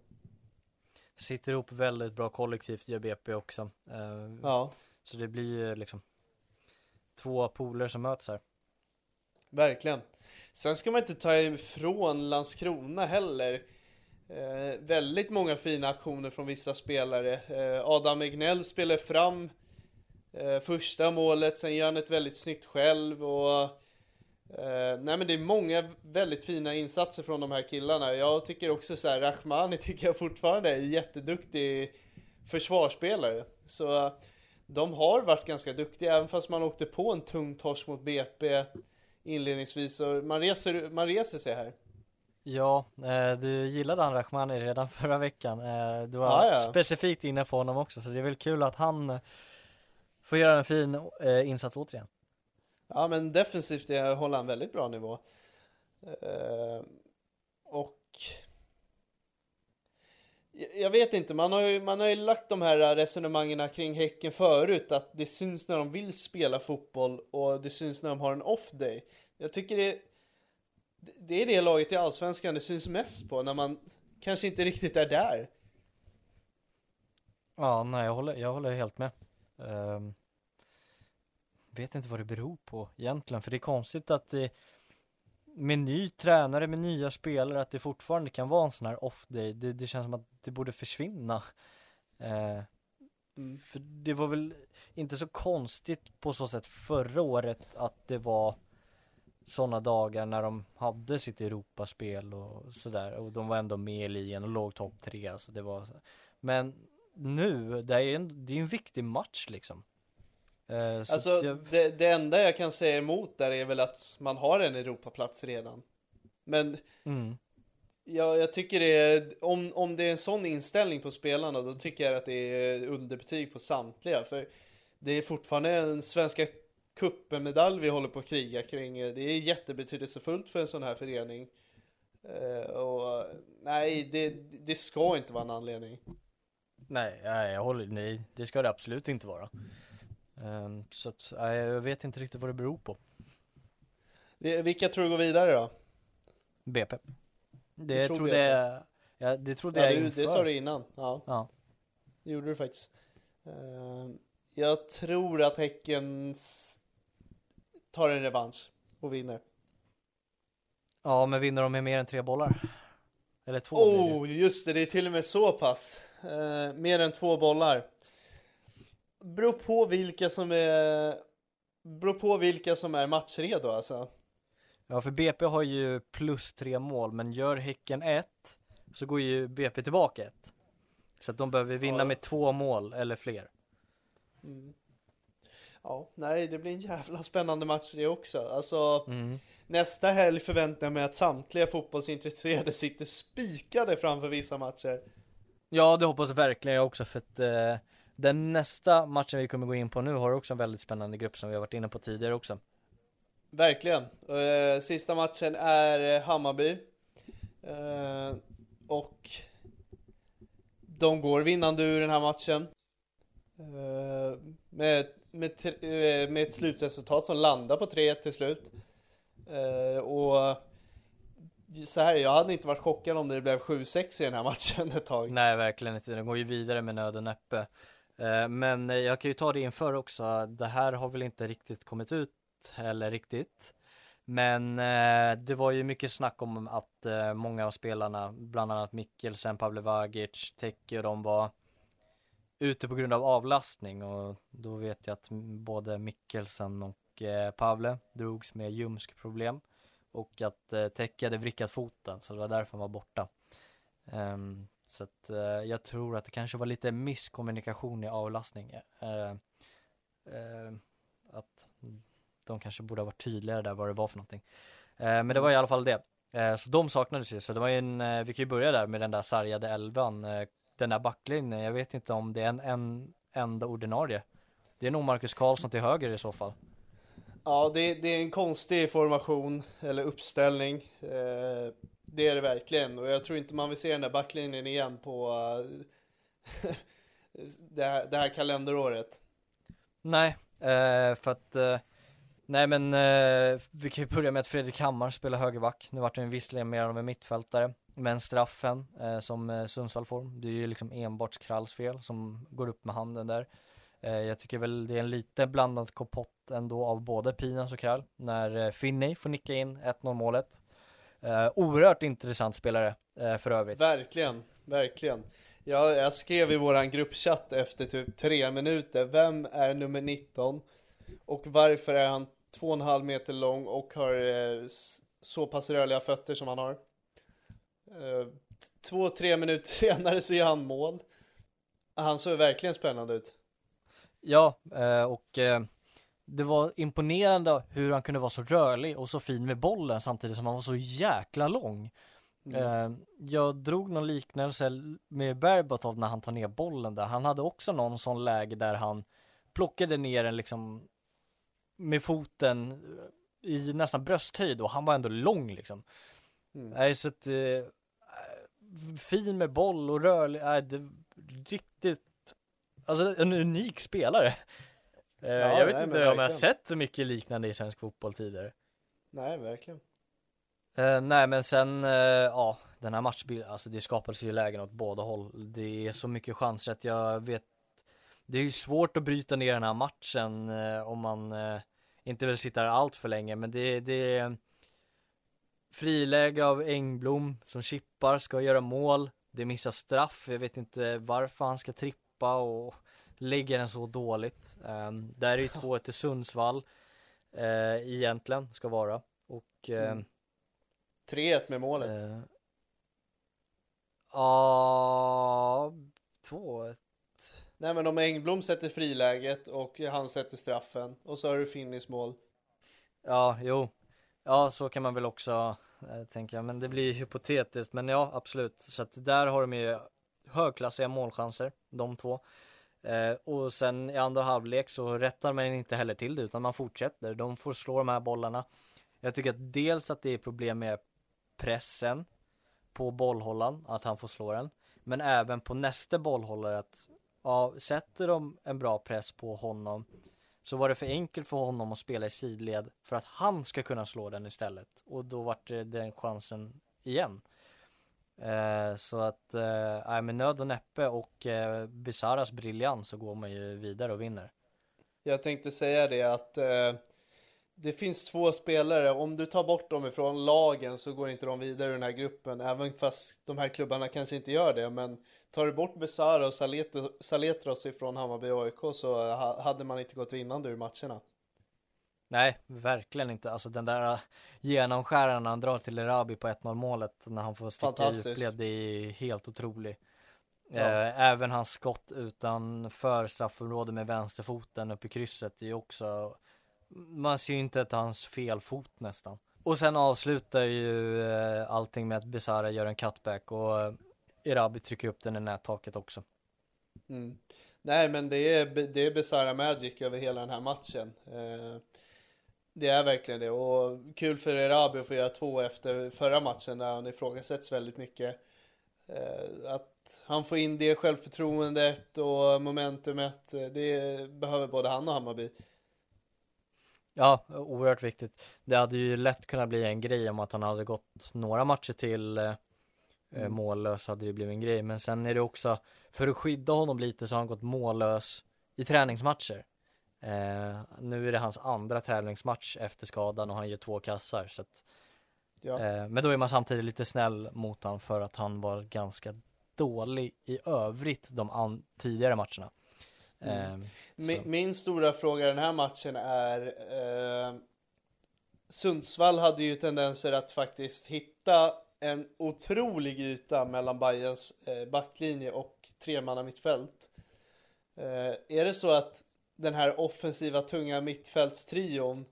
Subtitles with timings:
[1.18, 3.72] Sitter ihop väldigt bra kollektivt gör BP också.
[3.88, 4.74] Eh, ja.
[5.10, 6.02] Så det blir ju liksom
[7.22, 8.40] två poler som möts här.
[9.50, 10.02] Verkligen.
[10.52, 13.54] Sen ska man inte ta ifrån Landskrona heller.
[14.30, 17.34] Eh, väldigt många fina aktioner från vissa spelare.
[17.34, 19.50] Eh, Adam Egnell spelar fram
[20.34, 23.62] eh, första målet, sen gör han ett väldigt snyggt själv och
[24.60, 28.14] eh, nej men det är många väldigt fina insatser från de här killarna.
[28.14, 31.94] Jag tycker också så här, Rahmani tycker jag fortfarande är en jätteduktig
[32.52, 33.46] försvarsspelare.
[33.66, 34.12] Så
[34.72, 38.66] de har varit ganska duktiga, även fast man åkte på en tung torsk mot BP
[39.24, 39.96] inledningsvis.
[39.98, 41.74] Så man reser, man reser sig här.
[42.44, 45.60] Ja, eh, du gillade han Rahmani redan förra veckan.
[45.60, 46.70] Eh, du var Ja, ja.
[46.72, 49.20] specifikt inne på honom också, så det är väl kul att han eh,
[50.22, 52.08] får göra en fin eh, insats återigen.
[52.88, 55.20] Ja men defensivt håller han väldigt bra nivå.
[57.64, 57.98] Och
[60.76, 64.32] jag- vet inte, man har, ju, man har ju lagt de här resonemangen kring Häcken
[64.32, 68.34] förut att det syns när de vill spela fotboll och det syns när de har
[68.34, 69.02] en off day.
[69.38, 70.02] Jag tycker det,
[71.20, 73.80] det är det laget i Allsvenskan det syns mest på när man
[74.20, 75.50] kanske inte riktigt är där.
[77.56, 79.12] Ja, nej jag håller, jag håller helt med.
[79.58, 80.14] Um,
[81.72, 84.50] vet inte vad det beror på egentligen, för det är konstigt att det
[85.60, 89.26] med ny tränare, med nya spelare, att det fortfarande kan vara en sån här off
[89.28, 89.54] day.
[89.54, 91.44] Det, det känns som att det borde försvinna.
[92.18, 92.62] Eh,
[93.62, 94.54] För det var väl
[94.94, 98.56] inte så konstigt på så sätt förra året att det var
[99.46, 104.08] sådana dagar när de hade sitt Europaspel och sådär och de var ändå med i
[104.08, 105.94] ligan och låg topp tre så det var så.
[106.40, 106.76] Men
[107.14, 109.84] nu, det är ju en, det är ju en viktig match liksom.
[110.70, 114.18] Eh, så Alltså jag, det, det enda jag kan säga emot där är väl att
[114.20, 115.82] man har en Europaplats redan.
[116.44, 117.38] Men mm,
[118.12, 121.74] Ja, jag tycker det är, om, om det är en sån inställning på spelarna då
[121.74, 124.24] tycker jag att det är underbetyg på samtliga.
[124.24, 124.48] För
[125.00, 126.48] det är fortfarande en svenska
[126.96, 128.94] cupen-medalj vi håller på att kriga kring.
[128.94, 131.48] Det är jättebetydelsefullt för en sån här förening.
[132.24, 133.26] Eh, och
[133.64, 135.98] nej, det, det ska inte vara en anledning.
[136.88, 139.50] nej, nej, jag håller, nej, det ska det absolut inte vara.
[140.44, 142.98] Ehm, så att, nej, jag vet inte riktigt vad det beror på.
[144.38, 145.72] Det- Vilka tror du går vidare då?
[146.64, 146.98] BP.
[147.76, 148.44] Det tror trodde BP?
[148.44, 148.84] jag,
[149.18, 150.22] ja, det trodde Ja, jag inför.
[150.22, 150.84] det sa du innan.
[150.96, 151.48] Ja, Ja.
[152.24, 152.92] det gjorde du faktiskt.
[153.46, 154.08] Eh,
[154.56, 156.36] jag tror att Häcken
[157.92, 159.40] tar en revansch och vinner.
[161.04, 162.62] ja, men vinner de med mer än tre bollar?
[163.46, 164.14] Eller två blir det.
[164.20, 166.06] Oh, just det, det är till och med så pass.
[166.24, 167.86] Eh, mer än två bollar.
[169.24, 171.16] Beror på vilka som är
[171.82, 174.08] Beror på vilka som är matchredo alltså.
[174.88, 178.58] Ja, för BP har ju plus tre mål, men gör Häcken ett
[178.96, 180.54] så går ju BP tillbaka ett.
[181.20, 182.06] Så att de behöver vinna Ja.
[182.06, 183.50] med två mål eller fler.
[184.44, 184.74] Mm.
[185.84, 188.48] Ja, nej, det blir en jävla spännande match det också.
[188.52, 189.40] Alltså, Mm.
[189.68, 195.02] nästa helg förväntar jag mig att samtliga fotbollsintresserade sitter spikade framför vissa matcher.
[195.70, 197.76] Ja, det hoppas verkligen jag också för att eh,
[198.22, 201.38] den nästa matchen vi kommer gå in på nu har också en väldigt spännande grupp
[201.38, 202.60] som vi har varit inne på tidigare också.
[203.50, 204.04] Verkligen.
[204.04, 206.78] Eh, sista matchen är eh, Hammarby.
[207.64, 208.36] Eh,
[208.88, 209.30] och
[210.82, 212.68] de går vinnande ur den här matchen.
[214.70, 215.56] Med, med,
[216.30, 218.72] med ett slutresultat som landar på 3-1 till slut.
[220.04, 220.36] Och
[221.86, 224.92] så här, jag hade inte varit chockad om det blev 7-6 i den här matchen
[224.92, 225.32] ett tag.
[225.32, 226.12] Nej, verkligen inte.
[226.12, 227.68] Den går ju vidare med nöd och näppe.
[228.20, 230.46] Eh, men jag kan ju ta det inför också.
[230.46, 232.32] Det här har väl inte riktigt kommit ut
[232.74, 233.74] heller riktigt.
[234.26, 238.92] Men eh, det var ju mycket snack om att eh, många av spelarna, bland annat
[238.92, 241.52] Mikkelsen, Pavle Vagic, Tekke och de var
[242.60, 245.28] ute på grund av avlastning och då vet jag att
[245.66, 249.62] både Mikkelsen och eh, Pavle drogs med ljumskproblem
[250.12, 253.28] och att eh, Teki hade vrickat foten så det var därför han var borta.
[254.06, 258.72] Ehm, så att eh, jag tror att det kanske var lite misskommunikation i avlastning.
[259.00, 260.74] Eh, eh,
[261.32, 261.68] att
[262.46, 264.44] de kanske borde ha varit tydligare där vad det var för någonting.
[264.98, 266.04] Eh, men det var i alla fall det.
[266.32, 268.72] Eh, så de saknades ju, så det var ju en, eh, vi kan ju börja
[268.72, 270.26] där med den där sargade elvan.
[270.26, 274.24] Eh, den där backlinjen, jag vet inte om det är en, en enda ordinarie.
[274.78, 276.54] Det är nog Marcus Karlsson till höger i så fall.
[277.44, 280.76] Ja, det, det är en konstig formation eller uppställning.
[281.00, 281.74] Eh,
[282.14, 284.98] det är det verkligen och jag tror inte man vill se den där backlinjen igen
[285.04, 285.32] på
[286.64, 286.72] eh,
[287.70, 289.22] det, här, det här kalenderåret.
[290.02, 291.78] Nej, eh, för att eh,
[292.46, 295.88] Nej men eh, vi kan ju börja med att Fredrik Hammar spelar högerback.
[295.92, 297.74] Nu vart det ju visserligen mer av en mittfältare.
[297.94, 302.46] Men straffen eh, som eh, Sundsvall får, det är ju liksom enbart Kralls fel som
[302.50, 303.48] går upp med handen där.
[304.02, 308.04] Jag tycker väl det är en lite blandad kompott ändå av både Pinas och Krall
[308.16, 310.62] när eh, Finney får nicka in 1-0 målet.
[311.22, 313.82] Eh, oerhört intressant spelare eh, för övrigt.
[313.82, 315.24] Verkligen, verkligen.
[315.64, 320.62] Jag, jag skrev i våran gruppchatt efter typ tre minuter, vem är nummer 19?
[321.26, 322.28] Och varför är han
[322.60, 324.64] två och en halv meter lång och har eh,
[325.22, 326.72] så pass rörliga fötter som han har?
[327.92, 328.28] Eh,
[328.82, 331.00] två, tre minuter senare så gör han mål.
[331.96, 333.36] Han såg verkligen spännande ut.
[334.22, 335.62] Ja, eh, och eh,
[336.32, 340.38] det var imponerande hur han kunde vara så rörlig och så fin med bollen samtidigt
[340.38, 341.90] som han var så jäkla lång.
[342.46, 343.06] Mm.
[343.20, 344.72] Jag drog någon liknelse
[345.08, 347.06] med Berbatov när han tar ner bollen där.
[347.06, 349.04] Han hade också någon sån läge där han
[349.54, 350.88] plockade ner den liksom
[351.78, 352.84] med foten
[353.42, 355.84] i nästan brösthöjd och han var ändå lång liksom.
[356.56, 356.96] Mm.
[356.96, 357.64] Så att eh,
[358.98, 360.90] fin med boll och rörlig, nej, det
[361.50, 362.00] riktigt
[362.90, 364.34] Alltså en unik spelare.
[365.22, 368.52] Ja, jag vet inte om jag har sett så mycket liknande i svensk fotboll tidigare.
[369.10, 369.80] Nej, verkligen.
[370.80, 374.72] Uh, nej men sen, uh, ja, den här matchbilden, alltså det skapades ju lägen åt
[374.72, 375.54] båda håll.
[375.54, 377.44] Det är så mycket chanser att jag vet
[378.26, 381.34] Det är ju svårt att bryta ner den här matchen uh, om man
[382.04, 384.38] inte vill sitta där allt för länge men det, det är
[385.72, 391.46] Friläge av Engblom som chippar, ska göra mål Det missar straff, jag vet inte varför
[391.46, 392.76] han ska trippa och
[393.20, 396.64] lägger den så dåligt um, Där är ju 2-1 till Sundsvall
[397.84, 400.06] Egentligen ska vara och mm
[401.10, 401.90] 3-1 med målet.
[401.90, 402.20] Uh,
[404.14, 405.74] ja,
[406.30, 406.76] 2-1.
[407.58, 411.90] Nej men om Engblom sätter friläget och han sätter straffen och så har du Finnis
[411.90, 412.14] mål.
[413.04, 413.70] Ja, jo.
[414.24, 417.74] Ja, så kan man väl också äh, tänka, men det blir hypotetiskt.
[417.74, 418.62] Men ja, absolut.
[418.62, 419.80] Så att där har de ju
[420.28, 422.20] högklassiga målchanser, de två.
[422.82, 426.54] Eh, och sen i andra halvlek så rättar man inte heller till det utan man
[426.54, 427.16] fortsätter.
[427.16, 428.46] De får slå de här bollarna.
[429.00, 430.80] Jag tycker att dels att det är problem med
[431.38, 432.06] pressen
[432.74, 434.50] på bollhållaren, att han får slå den.
[434.84, 436.88] Men även på nästa bollhållare att,
[437.24, 439.86] ja, sätter de en bra press på honom
[440.44, 443.64] så var det för enkelt för honom att spela i sidled för att han ska
[443.64, 444.84] kunna slå den istället.
[444.86, 447.22] Och då vart det den chansen igen.
[448.22, 453.32] Eh, så att, eh, med nöd och näppe och eh, Bisaras briljans så går man
[453.32, 454.32] ju vidare och vinner.
[455.04, 456.74] Jag tänkte säga det att eh,
[457.56, 461.40] det finns två spelare, om du tar bort dem ifrån lagen så går inte de
[461.40, 464.98] vidare i den här gruppen, även fast de här klubbarna kanske inte gör det, men
[465.32, 466.34] tar du bort Besara och
[467.02, 471.02] Saletros ifrån Hammarby och AIK så hade man inte gått vinnande ur matcherna.
[472.12, 473.32] Nej, verkligen inte.
[473.32, 474.00] Alltså den där
[474.42, 478.46] genomskäraren han drar till Erabi på 1-0 målet när han får sticka i djupled, det
[478.46, 479.80] är helt otroligt.
[480.50, 480.60] Ja.
[480.60, 486.16] Eh, även hans skott utanför straffområdet med vänsterfoten upp i krysset är också
[486.76, 489.18] man ser ju inte att hans fel fot nästan.
[489.44, 493.74] Och sen avslutar ju eh, allting med att Besara gör en cutback och eh,
[494.24, 496.04] Erabi trycker upp den i nättaket också.
[496.90, 497.18] Mm.
[497.62, 500.94] Nej men det är, det är Besara Magic över hela den här matchen.
[501.06, 501.62] Eh,
[502.60, 506.58] det är verkligen det och kul för Erabi att få göra två efter förra matchen
[506.58, 508.16] där han ifrågasätts väldigt mycket.
[509.46, 515.30] Att han får in det självförtroendet och momentumet, det behöver både han och Hammarby.
[516.94, 518.24] Ja, oerhört viktigt.
[518.44, 521.74] Det hade ju lätt kunnat bli en grej om att han hade gått några matcher
[521.74, 522.34] till eh,
[523.16, 523.34] mm.
[523.34, 524.64] mållös hade det blivit en grej.
[524.64, 525.58] Men sen är det också,
[525.92, 528.24] för att skydda honom lite så har han gått mållös
[528.56, 529.46] i träningsmatcher.
[530.02, 534.28] Eh, nu är det hans andra träningsmatch efter skadan och han gör två kassar.
[534.28, 534.66] Så att,
[535.42, 535.60] ja.
[535.60, 539.16] eh, men då är man samtidigt lite snäll mot honom för att han var ganska
[539.56, 542.50] dålig i övrigt de tidigare matcherna.
[543.22, 543.54] Mm.
[543.54, 543.66] Ehm,
[543.96, 547.36] min, min, stora fråga i den här matchen är eh,
[548.50, 555.70] Sundsvall hade ju tendenser att faktiskt hitta en otrolig yta mellan Bayerns eh, backlinje och
[555.84, 556.90] tremanna mittfält.
[557.76, 559.04] Eh, är det så att
[559.40, 562.06] den här offensiva tunga mittfältstrion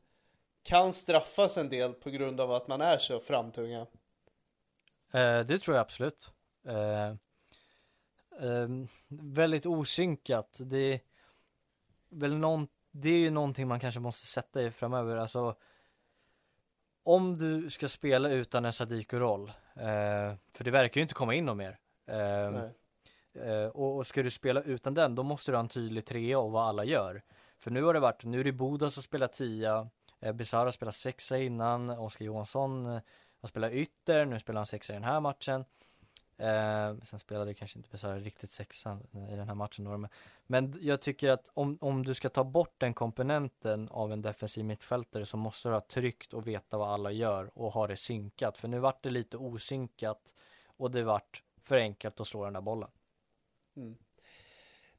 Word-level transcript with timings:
kan 0.63 0.93
straffas 0.93 1.57
en 1.57 1.69
del 1.69 1.93
på 1.93 2.09
grund 2.09 2.41
av 2.41 2.51
att 2.51 2.67
man 2.67 2.81
är 2.81 2.97
så 2.97 3.19
framtunga? 3.19 3.87
Eh, 5.13 5.39
det 5.39 5.59
tror 5.59 5.75
jag 5.77 5.81
absolut. 5.81 6.31
Eh, 6.67 7.07
eh, 8.47 8.67
väldigt 9.09 9.65
osynkat. 9.65 10.57
Det 10.59 10.93
är 10.93 10.99
väl 12.09 12.37
någon, 12.37 12.67
det 12.91 13.09
är 13.09 13.19
ju 13.19 13.29
någonting 13.29 13.67
man 13.67 13.79
kanske 13.79 13.99
måste 13.99 14.27
sätta 14.27 14.61
i 14.61 14.71
framöver. 14.71 15.17
Alltså 15.17 15.55
om 17.03 17.37
du 17.37 17.69
ska 17.69 17.87
spela 17.87 18.29
utan 18.29 18.65
en 18.65 18.73
Sadiko-roll, 18.73 19.47
eh, 19.75 20.35
för 20.51 20.63
det 20.63 20.71
verkar 20.71 20.99
ju 20.99 21.03
inte 21.03 21.13
komma 21.13 21.33
in 21.33 21.45
någon 21.45 21.57
mer. 21.57 21.79
Eh, 23.37 23.67
och, 23.67 23.97
och, 23.97 24.07
ska 24.07 24.23
du 24.23 24.31
spela 24.31 24.61
utan 24.61 24.93
den, 24.93 25.15
då 25.15 25.23
måste 25.23 25.51
du 25.51 25.55
ha 25.55 25.59
en 25.59 25.69
tydlig 25.69 26.05
trea 26.05 26.39
och 26.39 26.51
vad 26.51 26.67
alla 26.67 26.83
gör. 26.83 27.21
För 27.57 27.71
nu 27.71 27.83
har 27.83 27.93
det 27.93 27.99
varit, 27.99 28.23
nu 28.23 28.39
är 28.39 28.43
det 28.43 28.51
Boda 28.51 28.89
som 28.89 29.03
spelar 29.03 29.27
tia, 29.27 29.89
eh, 30.19 30.33
Besara 30.33 30.71
spelar 30.71 30.91
sexa 30.91 31.37
innan, 31.37 31.89
Oskar 31.89 32.25
Johansson 32.25 32.85
eh, 32.85 33.01
har 33.41 33.47
spelat 33.47 33.71
ytter, 33.71 34.25
nu 34.25 34.39
spelar 34.39 34.59
han 34.59 34.65
sexa 34.65 34.93
i 34.93 34.95
den 34.95 35.03
här 35.03 35.19
matchen. 35.19 35.65
Eh, 36.39 36.95
sen 37.03 37.19
spelade 37.19 37.53
kanske 37.53 37.79
inte 37.79 37.89
Besara 37.89 38.19
riktigt 38.19 38.51
sexan 38.51 39.07
i 39.31 39.35
den 39.35 39.47
här 39.47 39.55
matchen 39.55 39.85
då, 39.85 39.97
men, 39.97 40.09
men 40.47 40.77
jag 40.81 41.01
tycker 41.01 41.29
att 41.29 41.51
om, 41.53 41.77
om 41.81 42.05
du 42.05 42.13
ska 42.13 42.29
ta 42.29 42.43
bort 42.43 42.75
den 42.77 42.93
komponenten 42.93 43.89
av 43.89 44.13
en 44.13 44.21
defensiv 44.21 44.65
mittfältare 44.65 45.25
så 45.25 45.37
måste 45.37 45.69
du 45.69 45.73
ha 45.73 45.81
tryggt 45.81 46.33
och 46.33 46.47
veta 46.47 46.77
vad 46.77 46.89
alla 46.89 47.11
gör 47.11 47.51
och 47.53 47.73
ha 47.73 47.87
det 47.87 47.95
synkat. 47.95 48.57
För 48.57 48.67
nu 48.67 48.79
vart 48.79 49.03
det 49.03 49.09
lite 49.09 49.37
osynkat 49.37 50.33
och 50.77 50.91
det 50.91 51.03
vart 51.03 51.43
för 51.61 51.77
enkelt 51.77 52.19
att 52.19 52.27
slå 52.27 52.43
den 52.43 52.53
där 52.53 52.61
bollen. 52.61 52.89
Mm. 53.77 53.95